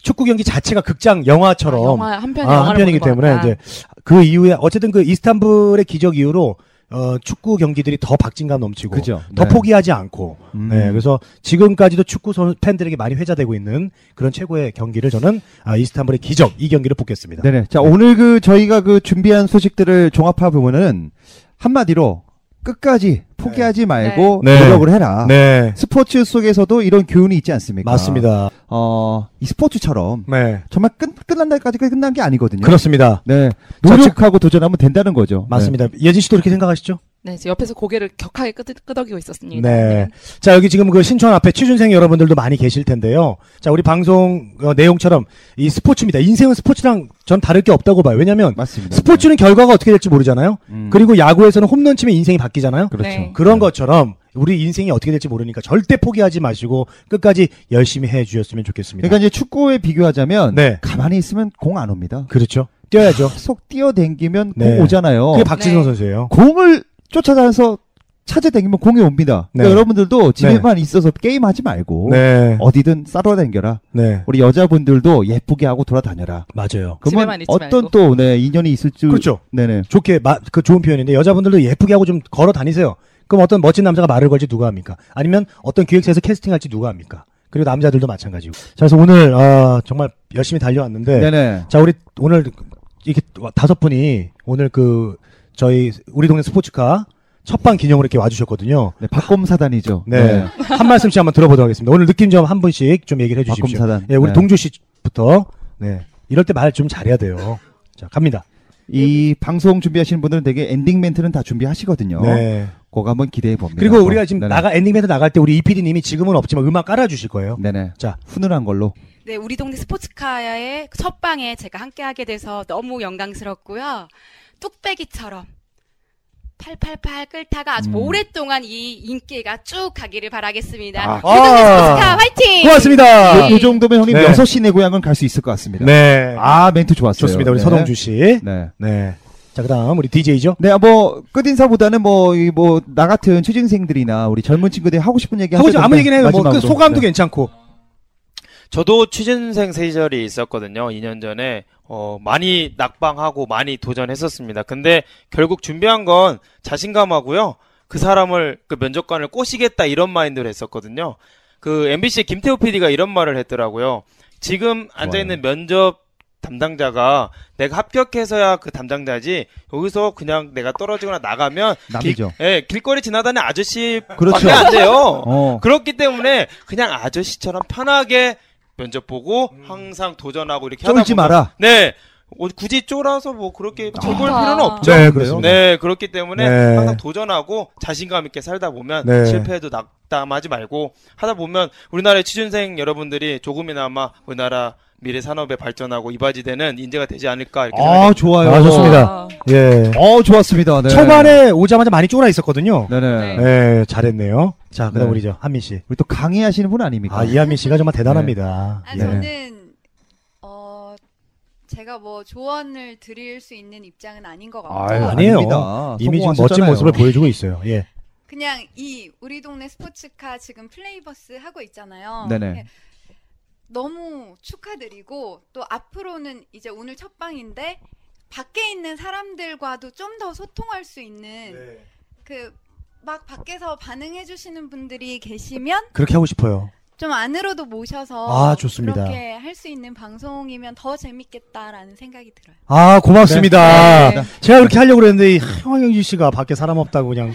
축구 0.03 0.25
경기 0.25 0.45
자체가 0.45 0.81
극장 0.81 1.27
영화처럼 1.27 1.81
아, 1.81 1.85
영화 1.85 2.19
한 2.19 2.35
편의 2.35 2.55
아, 2.57 2.69
한 2.69 2.77
편이기 2.77 3.01
때문에. 3.01 3.39
이제 3.41 3.57
그 4.05 4.23
이후에 4.23 4.57
어쨌든 4.59 4.91
그 4.91 5.03
이스탄불의 5.03 5.85
기적 5.85 6.17
이후로 6.17 6.57
어, 6.91 7.19
축구 7.19 7.57
경기들이 7.57 7.99
더 8.01 8.17
박진감 8.17 8.61
넘치고 8.61 8.97
그죠. 8.97 9.21
더 9.35 9.45
네. 9.45 9.51
포기하지 9.51 9.93
않고 9.93 10.39
음. 10.55 10.69
네, 10.71 10.89
그래서 10.91 11.21
지금까지도 11.43 12.03
축구 12.03 12.33
선 12.33 12.55
팬들에게 12.61 12.97
많이 12.97 13.15
회자되고 13.15 13.55
있는 13.55 13.91
그런 14.15 14.33
최고의 14.33 14.73
경기를 14.73 15.11
저는 15.11 15.41
아, 15.65 15.77
이스탄불의 15.77 16.19
기적 16.19 16.55
이 16.57 16.69
경기를 16.69 16.95
뽑겠습니다. 16.95 17.43
네네. 17.43 17.67
자, 17.69 17.83
오늘 17.83 18.17
그 18.17 18.41
저희가 18.41 18.81
그 18.81 19.01
준비한 19.01 19.47
소식들을 19.47 20.11
종합해 20.13 20.51
보면은 20.51 21.11
한마디로 21.59 22.23
끝까지 22.69 23.23
포기하지 23.39 23.87
말고 23.87 24.43
네. 24.45 24.61
노력을 24.61 24.91
해라. 24.91 25.25
네, 25.27 25.73
스포츠 25.77 26.25
속에서도 26.25 26.83
이런 26.83 27.07
교훈이 27.07 27.37
있지 27.37 27.53
않습니까? 27.53 27.91
맞습니다. 27.91 28.51
어, 28.69 29.29
이 29.41 29.47
스포츠처럼 29.47 30.25
네, 30.29 30.63
정말 30.69 30.91
끝, 30.99 31.11
끝난 31.27 31.49
날까지 31.49 31.79
끝난 31.79 32.13
게 32.13 32.21
아니거든요. 32.21 32.61
그렇습니다. 32.63 33.23
네. 33.25 33.51
자, 33.87 33.97
노력하고 33.97 34.39
도전하면 34.39 34.77
된다는 34.77 35.15
거죠. 35.15 35.47
맞습니다. 35.49 35.89
예진 36.01 36.21
씨도 36.21 36.37
그렇게 36.37 36.51
생각하시죠? 36.51 36.99
네, 37.29 37.35
이제 37.35 37.49
옆에서 37.51 37.75
고개를 37.75 38.09
격하게 38.17 38.53
끄덕, 38.53 38.77
끄덕이고 38.87 39.19
있었습니다. 39.19 39.69
네. 39.69 40.09
자, 40.41 40.55
여기 40.55 40.69
지금 40.71 40.89
그 40.91 41.03
신촌 41.03 41.33
앞에 41.35 41.53
취준생 41.53 41.93
여러분들도 41.93 42.35
많이 42.35 42.57
계실 42.57 42.85
텐데요. 42.85 43.37
자, 43.61 43.71
우리 43.71 43.83
방송 43.83 44.53
어, 44.63 44.73
내용처럼 44.75 45.25
이 45.57 45.69
스포츠입니다. 45.69 46.21
인생은 46.21 46.55
스포츠랑 46.55 47.09
전 47.27 47.41
다를 47.41 47.61
게 47.63 47.71
없다고 47.73 48.03
봐요. 48.03 48.17
왜냐면 48.17 48.55
맞습니다. 48.57 48.97
스포츠는 48.97 49.37
결과가 49.37 49.75
어떻게 49.75 49.91
될지 49.91 50.09
모르잖아요. 50.09 50.57
음. 50.71 50.89
그리고 50.91 51.19
야구에서는 51.19 51.69
홈런 51.69 51.97
치면 51.97 52.15
인생이 52.15 52.39
바뀌잖아요. 52.39 52.89
그렇죠. 52.89 53.09
네. 53.09 53.31
그런 53.35 53.59
것처럼 53.59 54.15
우리 54.35 54.63
인생이 54.63 54.91
어떻게 54.91 55.11
될지 55.11 55.29
모르니까 55.29 55.61
절대 55.61 55.97
포기하지 55.97 56.41
마시고 56.41 56.87
끝까지 57.09 57.49
열심히 57.73 58.09
해 58.09 58.25
주셨으면 58.25 58.65
좋겠습니다. 58.65 59.07
그러니까 59.07 59.27
이제 59.27 59.31
축구에 59.31 59.79
비교하자면 59.79 60.55
네. 60.55 60.79
가만히 60.81 61.19
있으면 61.19 61.51
공 61.59 61.77
안 61.77 61.91
옵니다. 61.91 62.25
그렇죠. 62.29 62.69
뛰어야죠. 62.91 63.29
계속 63.31 63.69
뛰어댕기면 63.69 64.55
네. 64.57 64.77
공 64.77 64.85
오잖아요. 64.85 65.33
그게 65.33 65.45
박지성 65.45 65.79
네. 65.79 65.85
선수예요. 65.85 66.29
공을 66.29 66.83
쫓아다녀서 67.11 67.79
찾아다니면 68.29 68.79
공이 68.79 69.01
옵니다. 69.01 69.49
네. 69.55 69.63
그러니까 69.63 69.73
여러분들도 69.73 70.33
집에만 70.33 70.77
있어서 70.79 71.11
게임하지 71.11 71.63
말고 71.63 72.09
네. 72.13 72.59
어디든 72.61 73.05
싸러다녀라. 73.07 73.81
네. 73.93 74.23
우리 74.27 74.41
여자분들도 74.41 75.27
예쁘게 75.27 75.65
하고 75.65 75.85
돌아다녀라. 75.85 76.45
맞아요. 76.55 76.99
그러면 77.01 77.11
집에만 77.11 77.41
있지 77.41 77.47
어떤. 77.49 77.89
또 77.91 78.15
네, 78.15 78.37
인연이 78.37 78.71
있을 78.71 78.91
줄 78.91 79.09
그렇죠. 79.09 79.41
네네. 79.51 79.85
좋게 79.89 80.19
마, 80.23 80.37
그 80.53 80.61
좋은 80.61 80.83
표현인데 80.83 81.15
여자분들도 81.15 81.63
예쁘게 81.63 81.95
하고 81.95 82.05
좀 82.05 82.21
걸어 82.31 82.53
다니세요. 82.53 82.97
그럼 83.29 83.43
어떤 83.43 83.63
멋진 83.63 83.85
남자가 83.85 84.07
말을 84.07 84.29
걸지 84.29 84.47
누가 84.47 84.67
합니까? 84.67 84.97
아니면 85.15 85.47
어떤 85.63 85.87
기획사에서 85.87 86.21
캐스팅할지 86.21 86.69
누가 86.69 86.89
합니까? 86.89 87.25
그리고 87.51 87.69
남자들도 87.71 88.07
마찬가지고. 88.07 88.53
자, 88.53 88.87
그래서 88.87 88.97
오늘 88.99 89.35
아, 89.35 89.81
정말 89.87 90.11
열심히 90.35 90.61
달려왔는데 90.61 91.19
네네. 91.21 91.65
자, 91.69 91.81
우리 91.81 91.95
오늘 92.21 92.45
이렇게 93.05 93.23
다섯 93.55 93.81
분이 93.81 94.29
오늘 94.45 94.69
그 94.69 95.17
저희 95.59 95.91
우리 96.13 96.29
동네 96.29 96.41
스포츠카 96.43 97.05
첫방 97.43 97.79
기념으로 97.79 98.05
이렇게 98.07 98.17
와주셨거든요. 98.17 98.93
네, 99.01 99.09
박검사단이죠. 99.09 100.05
네. 100.07 100.45
한 100.61 100.87
말씀씩 100.87 101.19
한번 101.19 101.33
들어보도록 101.35 101.65
하겠습니다. 101.65 101.91
오늘 101.93 102.07
느낌 102.07 102.31
좀 102.31 102.45
한 102.45 102.61
분씩 102.61 103.09
좀 103.09 103.21
얘기를 103.21 103.41
해주십시오. 103.41 103.77
박검사단. 103.79 104.07
예, 104.11 104.17
우리 104.17 104.29
네. 104.29 104.33
동주 104.35 104.57
씨부터. 104.57 105.47
네. 105.79 106.03
이럴 106.29 106.45
때 106.45 106.53
말 106.53 106.71
좀 106.73 106.87
잘해야 106.87 107.17
돼요. 107.17 107.59
자, 107.97 108.07
갑니다. 108.07 108.45
이 108.87 109.35
방송 109.41 109.81
준비하시는 109.81 110.21
분들은 110.21 110.45
되게 110.45 110.71
엔딩 110.71 111.01
멘트는 111.01 111.33
다 111.33 111.43
준비하시거든요. 111.43 112.23
네. 112.23 112.69
그거 112.93 113.11
한번 113.11 113.29
기대해 113.29 113.57
봅니다. 113.57 113.81
그리고 113.81 113.97
우리가 113.99 114.27
지금 114.27 114.39
네네. 114.41 114.55
나가 114.55 114.73
엔딩 114.73 114.93
멘트 114.93 115.09
나갈 115.09 115.31
때 115.31 115.41
우리 115.41 115.57
이PD님이 115.57 116.03
지금은 116.03 116.37
없지만 116.37 116.65
음악 116.67 116.85
깔아주실 116.85 117.29
거예요. 117.31 117.57
네네. 117.61 117.95
자. 117.99 118.17
훈훈한 118.27 118.65
걸로. 118.65 118.93
네, 119.27 119.35
우리 119.35 119.57
동네 119.57 119.75
스포츠카의 119.77 120.89
첫 120.97 121.21
방에 121.21 121.57
제가 121.57 121.81
함께하게 121.81 122.25
돼서 122.27 122.65
너무 122.69 123.03
영광스럽고요. 123.03 124.07
뚝배기처럼 124.61 125.45
팔팔팔 126.59 127.27
끓다가 127.27 127.77
아주 127.77 127.89
음. 127.91 127.95
오랫동안 127.95 128.65
이 128.65 128.93
인기가 128.95 129.59
쭉 129.63 129.93
가기를 129.95 130.29
바라겠습니다. 130.31 131.01
아. 131.01 131.21
동네 131.21 131.39
스포츠카 131.39 132.19
화이팅! 132.19 132.63
고맙습니다. 132.65 133.49
요, 133.49 133.55
요 133.55 133.59
정도면 133.61 134.01
형님 134.01 134.17
네. 134.17 134.25
여섯 134.25 134.45
시내 134.45 134.71
고향은 134.73 135.01
갈 135.01 135.15
수 135.15 135.25
있을 135.25 135.41
것 135.41 135.53
같습니다. 135.53 135.85
네. 135.85 136.35
아 136.39 136.73
멘트 136.73 136.95
좋았어요. 136.97 137.21
좋습니다. 137.21 137.53
우리 137.53 137.59
네. 137.59 137.65
서동주 137.65 137.95
씨. 137.95 138.41
네. 138.43 138.71
네. 138.77 139.15
자, 139.55 139.63
그 139.63 139.69
다음 139.69 139.99
우리 139.99 140.09
DJ죠. 140.09 140.57
네, 140.59 140.77
뭐 140.77 141.23
끝인사보다는 141.33 142.03
뭐 142.03 142.35
이 142.35 142.51
뭐 142.53 142.81
나 142.95 143.07
같은 143.07 143.43
취준생들이나 143.43 144.27
우리 144.29 144.43
젊은 144.43 144.71
친구들이 144.71 145.01
하고 145.01 145.19
싶은 145.19 145.41
얘기 145.41 145.55
하고 145.55 145.71
싶 145.71 145.79
아무 145.79 145.97
얘기나 145.97 146.17
해요. 146.17 146.31
뭐, 146.31 146.43
그. 146.43 146.61
소감도 146.61 147.01
네. 147.01 147.07
괜찮고. 147.07 147.51
저도 148.71 149.07
취준생 149.07 149.73
시절이 149.73 150.25
있었거든요. 150.25 150.89
2년 150.89 151.23
전에 151.23 151.65
어, 151.85 152.19
많이 152.21 152.75
낙방하고 152.77 153.47
많이 153.47 153.77
도전했었습니다. 153.79 154.63
근데 154.65 155.03
결국 155.31 155.63
준비한 155.63 156.05
건 156.05 156.39
자신감하고요. 156.63 157.57
그 157.89 157.99
사람을 157.99 158.59
그 158.67 158.77
면접관을 158.79 159.29
꼬시겠다 159.29 159.87
이런 159.87 160.11
마인드를 160.11 160.49
했었거든요. 160.49 161.17
그 161.61 161.89
MBC의 161.89 162.25
김태호 162.25 162.59
PD가 162.59 162.91
이런 162.91 163.09
말을 163.09 163.37
했더라고요. 163.39 164.03
지금 164.41 164.89
앉아 164.95 165.19
있는 165.19 165.41
면접 165.41 166.07
담당자가 166.41 167.31
내가 167.57 167.79
합격해서야 167.79 168.57
그 168.57 168.71
담당자지 168.71 169.47
여기서 169.73 170.13
그냥 170.13 170.53
내가 170.55 170.73
떨어지거나 170.73 171.19
나가면 171.19 171.75
남이죠. 171.89 172.33
길, 172.37 172.47
예, 172.47 172.61
길거리 172.67 173.03
지나다니는 173.03 173.43
아저씨 173.43 174.01
그렇죠. 174.17 174.49
안 174.51 174.71
돼요. 174.71 174.91
어. 175.27 175.59
그렇기 175.61 175.95
때문에 175.95 176.47
그냥 176.67 176.93
아저씨처럼 176.93 177.63
편하게 177.69 178.37
면접 178.79 179.07
보고 179.07 179.51
항상 179.67 180.15
도전하고 180.17 180.69
이렇게 180.69 180.87
하다 180.87 181.01
쫄지 181.01 181.15
보면 181.15 181.29
마라. 181.29 181.51
네. 181.59 181.95
어, 182.39 182.47
굳이 182.55 182.83
쫄아서 182.83 183.33
뭐 183.33 183.53
그렇게 183.53 183.91
쫄볼 183.91 184.29
좋다. 184.29 184.41
필요는 184.41 184.61
없죠. 184.65 184.91
네, 184.95 185.11
그렇습니다. 185.11 185.49
네, 185.49 185.77
그렇기 185.79 186.09
때문에 186.13 186.49
네. 186.49 186.77
항상 186.77 186.97
도전하고 186.97 187.71
자신감 187.81 188.27
있게 188.27 188.41
살다 188.41 188.71
보면 188.71 189.05
네. 189.07 189.25
실패해도 189.27 189.71
낙담하지 189.71 190.49
말고 190.49 190.93
하다 191.17 191.35
보면 191.35 191.71
우리나라의 191.91 192.25
취준생 192.25 192.79
여러분들이 192.79 193.41
조금이나마 193.41 194.11
우리나라 194.27 194.75
미래 195.01 195.21
산업에 195.21 195.57
발전하고 195.57 196.11
이바지되는 196.11 196.79
인재가 196.79 197.07
되지 197.07 197.29
않을까 197.29 197.67
이렇게 197.67 197.81
아 197.81 197.85
생각합니다. 198.13 198.15
좋아요. 198.21 198.51
아, 198.51 198.63
좋습니다. 198.63 198.99
아, 198.99 199.29
예. 199.51 199.91
어 199.97 200.23
좋았습니다. 200.23 200.83
네. 200.83 200.89
초반에 200.91 201.51
오자마자 201.51 201.89
많이 201.89 202.09
쫄아 202.09 202.29
있었거든요. 202.29 202.89
네네. 202.91 203.37
네. 203.37 203.37
네, 203.37 203.85
잘했네요. 203.87 204.55
자, 204.71 204.91
그다음 204.91 205.07
네. 205.07 205.11
우리 205.13 205.23
저 205.23 205.37
한민 205.41 205.61
씨. 205.61 205.83
우리 205.89 205.97
또 205.97 206.05
강의하시는 206.05 206.69
분 206.71 206.83
아닙니까? 206.83 207.19
아, 207.19 207.25
이한민 207.25 207.57
씨가 207.57 207.77
정말 207.77 207.93
대단합니다. 207.95 208.83
아, 208.87 208.95
예. 208.95 208.99
저는 208.99 209.75
어 210.43 210.95
제가 211.67 211.99
뭐 211.99 212.23
조언을 212.25 212.97
드릴 213.01 213.41
수 213.41 213.55
있는 213.55 213.85
입장은 213.85 214.27
아닌 214.27 214.51
것 214.51 214.63
같고 214.63 214.79
아유, 214.79 215.05
아니에요. 215.07 215.37
아닙니다. 215.39 215.97
이미 216.01 216.19
지금 216.19 216.29
멋진 216.29 216.35
성공하셨잖아요. 216.37 216.71
모습을 216.73 216.93
보여주고 216.93 217.27
있어요. 217.27 217.61
예. 217.65 217.87
그냥 218.27 218.67
이 218.77 219.11
우리 219.21 219.41
동네 219.41 219.69
스포츠카 219.69 220.37
지금 220.39 220.69
플레이버스 220.69 221.33
하고 221.39 221.63
있잖아요. 221.63 222.27
네네. 222.29 222.67
너무 223.69 224.35
축하드리고 224.43 225.43
또 225.53 225.65
앞으로는 225.69 226.45
이제 226.53 226.69
오늘 226.69 226.95
첫 226.97 227.19
방인데 227.19 227.81
밖에 228.31 228.71
있는 228.71 228.97
사람들과도 228.97 229.91
좀 229.93 230.19
더 230.19 230.35
소통할 230.35 230.85
수 230.85 231.01
있는 231.01 231.79
그 232.25 232.53
막 233.03 233.27
밖에서 233.27 233.77
반응해 233.77 234.25
주시는 234.25 234.71
분들이 234.71 235.19
계시면 235.19 235.89
그렇게 235.93 236.15
하고 236.15 236.27
싶어요. 236.27 236.71
좀 236.99 237.13
안으로도 237.13 237.65
모셔서 237.67 238.27
아, 238.51 238.57
좋습니다. 238.57 239.05
그렇게 239.05 239.33
할 239.33 239.55
수 239.55 239.67
있는 239.69 239.93
방송이면 239.95 240.75
더 240.77 240.97
재밌겠다라는 240.97 241.97
생각이 241.97 242.31
들어요. 242.35 242.57
아, 242.67 243.01
고맙습니다. 243.01 244.11
네. 244.11 244.23
제가 244.41 244.59
그렇게 244.61 244.79
하려고 244.79 245.01
그랬는데, 245.01 245.35
이 245.35 245.39
황영진 245.39 246.03
씨가 246.03 246.31
밖에 246.31 246.55
사람 246.55 246.77
없다고 246.79 247.09
그냥 247.09 247.33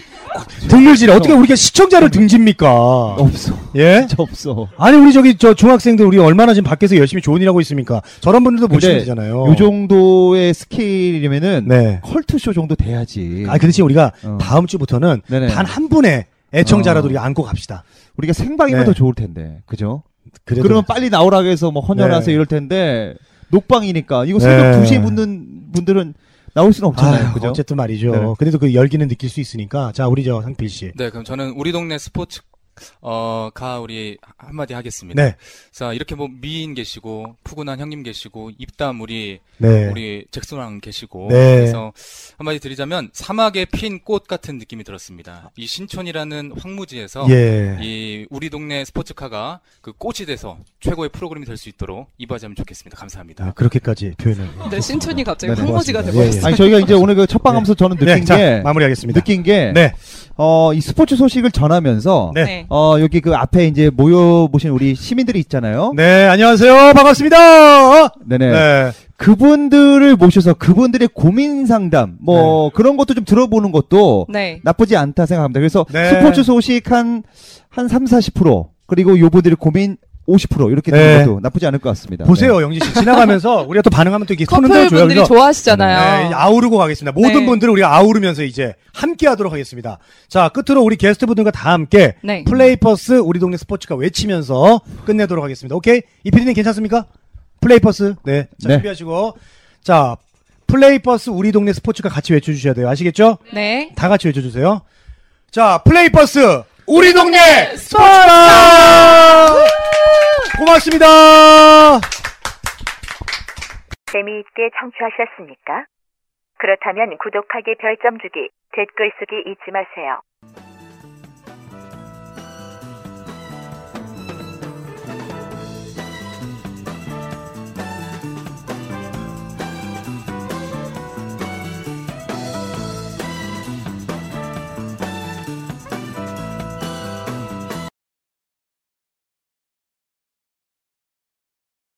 등을지래. 0.68 1.12
어떻게 1.12 1.34
우리가 1.34 1.54
시청자를 1.54 2.10
등집니까? 2.10 2.70
없어. 3.14 3.58
예? 3.76 4.06
진짜 4.08 4.16
없어. 4.22 4.68
아니, 4.78 4.96
우리 4.96 5.12
저기 5.12 5.36
저 5.36 5.52
중학생들 5.54 6.06
우리 6.06 6.18
얼마나 6.18 6.54
지금 6.54 6.68
밖에서 6.68 6.96
열심히 6.96 7.20
좋은 7.20 7.42
일 7.42 7.48
하고 7.48 7.60
있습니까? 7.62 8.00
저런 8.20 8.42
분들도 8.44 8.68
모시면 8.68 8.98
되잖아요. 9.00 9.46
요 9.48 9.56
정도의 9.56 10.54
스케일이면은 10.54 11.64
네. 11.66 12.00
컬투쇼 12.02 12.52
정도 12.54 12.74
돼야지. 12.74 13.44
아, 13.48 13.58
그 13.58 13.66
대신 13.66 13.84
우리가 13.84 14.12
어. 14.24 14.38
다음 14.40 14.66
주부터는 14.66 15.20
네네. 15.28 15.48
단 15.48 15.66
한 15.66 15.88
분의 15.90 16.26
애청자라도 16.54 17.06
어. 17.06 17.08
우리가 17.08 17.24
안고 17.24 17.42
갑시다. 17.42 17.82
우리가 18.16 18.32
생방이면 18.32 18.80
네. 18.80 18.86
더 18.86 18.92
좋을 18.92 19.14
텐데. 19.14 19.62
그죠? 19.66 20.02
그래도 20.44 20.62
그러면 20.62 20.84
빨리 20.86 21.10
나오라고 21.10 21.46
해서 21.46 21.70
뭐 21.70 21.82
헌혈하세요 21.82 22.26
네. 22.26 22.32
이럴 22.32 22.46
텐데 22.46 23.14
녹방이니까 23.48 24.24
이거 24.24 24.38
새벽 24.38 24.80
네. 24.80 24.82
2시에 24.82 24.98
묻는 25.00 25.72
분들은 25.72 26.14
나올 26.54 26.72
수는 26.72 26.88
없잖아요. 26.90 27.26
아유, 27.26 27.34
그죠? 27.34 27.48
어쨌든 27.48 27.76
말이죠. 27.76 28.12
네. 28.12 28.34
그래도 28.38 28.58
그 28.58 28.74
열기는 28.74 29.06
느낄 29.08 29.28
수 29.28 29.40
있으니까. 29.40 29.90
자, 29.92 30.06
우리 30.06 30.24
저 30.24 30.40
상필 30.40 30.68
씨. 30.68 30.92
네, 30.94 31.10
그럼 31.10 31.24
저는 31.24 31.50
우리 31.56 31.72
동네 31.72 31.98
스포츠 31.98 32.42
어 33.00 33.50
가 33.54 33.78
우리 33.80 34.16
한마디 34.38 34.74
하겠습니다. 34.74 35.22
네. 35.22 35.36
자 35.70 35.92
이렇게 35.92 36.14
뭐 36.14 36.28
미인 36.30 36.74
계시고 36.74 37.36
푸근한 37.44 37.78
형님 37.80 38.02
계시고 38.02 38.50
입담 38.58 39.00
우리 39.00 39.38
네. 39.58 39.86
우리 39.88 40.24
잭슨왕 40.30 40.80
계시고 40.80 41.28
네. 41.30 41.56
그래서 41.56 41.92
한마디 42.38 42.58
드리자면 42.58 43.10
사막에 43.12 43.64
핀 43.66 44.00
꽃 44.04 44.26
같은 44.26 44.58
느낌이 44.58 44.82
들었습니다. 44.84 45.50
이 45.56 45.66
신촌이라는 45.66 46.52
황무지에서 46.58 47.26
예. 47.30 47.78
이 47.80 48.26
우리 48.28 48.50
동네 48.50 48.84
스포츠카가 48.84 49.60
그 49.80 49.92
꽃이 49.92 50.26
돼서 50.26 50.58
최고의 50.80 51.10
프로그램이 51.10 51.46
될 51.46 51.56
수 51.56 51.68
있도록 51.68 52.10
이바지하면 52.18 52.56
좋겠습니다. 52.56 52.96
감사합니다. 52.98 53.44
아, 53.46 53.52
그렇게까지 53.52 54.14
표현을. 54.18 54.48
네, 54.70 54.80
신촌이 54.80 55.22
갑자기 55.22 55.54
네네, 55.54 55.64
황무지가 55.66 56.00
고맙습니다. 56.02 56.36
예. 56.36 56.40
예. 56.42 56.46
아니 56.46 56.56
저희가 56.56 56.80
이제 56.80 56.94
오늘 56.94 57.14
그 57.14 57.26
첫방 57.28 57.54
하면서 57.54 57.72
저는 57.74 57.96
느낀 57.96 58.14
네, 58.16 58.24
자, 58.24 58.36
게 58.36 58.60
마무리하겠습니다. 58.62 59.20
느낀 59.20 59.42
게 59.44 59.70
네. 59.72 59.94
어, 60.36 60.72
이 60.74 60.80
스포츠 60.80 61.14
소식을 61.14 61.52
전하면서 61.52 62.32
네. 62.34 62.63
네. 62.64 62.66
어, 62.70 62.96
여기 63.00 63.20
그 63.20 63.34
앞에 63.34 63.66
이제 63.66 63.90
모여 63.94 64.48
보신 64.50 64.70
우리 64.70 64.94
시민들이 64.94 65.38
있잖아요. 65.40 65.92
네, 65.94 66.26
안녕하세요. 66.26 66.92
반갑습니다. 66.94 68.08
네네. 68.26 68.50
네. 68.50 68.90
그분들을 69.16 70.16
모셔서 70.16 70.54
그분들의 70.54 71.08
고민 71.14 71.66
상담 71.66 72.16
뭐 72.20 72.70
그런 72.70 72.96
것도 72.96 73.14
좀 73.14 73.24
들어보는 73.24 73.70
것도 73.70 74.26
네. 74.28 74.60
나쁘지 74.64 74.96
않다 74.96 75.26
생각합니다. 75.26 75.60
그래서 75.60 75.86
네. 75.92 76.10
스포츠 76.10 76.42
소식 76.42 76.90
한, 76.90 77.22
한 77.68 77.88
3, 77.88 78.04
40% 78.04 78.68
그리고 78.86 79.18
요분들의 79.18 79.56
고민 79.56 79.96
50% 80.28 80.70
이렇게 80.72 80.90
네. 80.90 80.98
되는 80.98 81.26
것도 81.26 81.40
나쁘지 81.40 81.66
않을 81.66 81.78
것 81.78 81.90
같습니다. 81.90 82.24
보세요, 82.24 82.62
영지 82.62 82.80
씨. 82.80 82.94
지나가면서 82.94 83.62
우리가 83.68 83.82
또 83.82 83.90
반응하면 83.90 84.26
또 84.26 84.32
이렇게 84.34 84.46
손 84.46 84.64
흔들어줘요. 84.64 84.88
커플분들이 84.88 85.16
그래서 85.16 85.34
좋아하시잖아요. 85.34 86.28
네, 86.30 86.34
아우르고 86.34 86.78
가겠습니다. 86.78 87.12
모든 87.12 87.40
네. 87.40 87.46
분들을 87.46 87.70
우리가 87.72 87.94
아우르면서 87.94 88.42
이제 88.44 88.74
함께 88.94 89.28
하도록 89.28 89.52
하겠습니다. 89.52 89.98
자, 90.28 90.48
끝으로 90.48 90.82
우리 90.82 90.96
게스트 90.96 91.26
분들과 91.26 91.50
다 91.50 91.72
함께 91.72 92.14
네. 92.22 92.44
플레이퍼스 92.44 93.14
우리 93.14 93.38
동네 93.38 93.56
스포츠카 93.56 93.96
외치면서 93.96 94.80
끝내도록 95.04 95.44
하겠습니다. 95.44 95.76
오케이? 95.76 96.00
이 96.24 96.30
PD님 96.30 96.54
괜찮습니까? 96.54 97.04
플레이퍼스. 97.60 98.14
네. 98.24 98.48
자, 98.62 98.68
네. 98.68 98.74
준비하시고. 98.74 99.36
자, 99.82 100.16
플레이퍼스 100.66 101.30
우리 101.30 101.52
동네 101.52 101.72
스포츠카 101.74 102.08
같이 102.08 102.32
외쳐주셔야 102.32 102.72
돼요. 102.74 102.88
아시겠죠? 102.88 103.38
네. 103.52 103.92
다 103.94 104.08
같이 104.08 104.26
외쳐주세요. 104.28 104.80
자, 105.50 105.82
플레이버스 105.84 106.62
우리 106.86 107.12
동네 107.12 107.76
스포츠카 107.76 109.64
고맙습니다. 110.58 111.06
재미있게 114.12 114.70
청취하셨습니까? 114.78 115.86
그렇다면 116.58 117.18
구독하기, 117.18 117.74
별점 117.80 118.18
주기, 118.18 118.48
댓글 118.72 119.12
쓰기 119.18 119.36
잊지 119.50 119.70
마세요. 119.72 120.20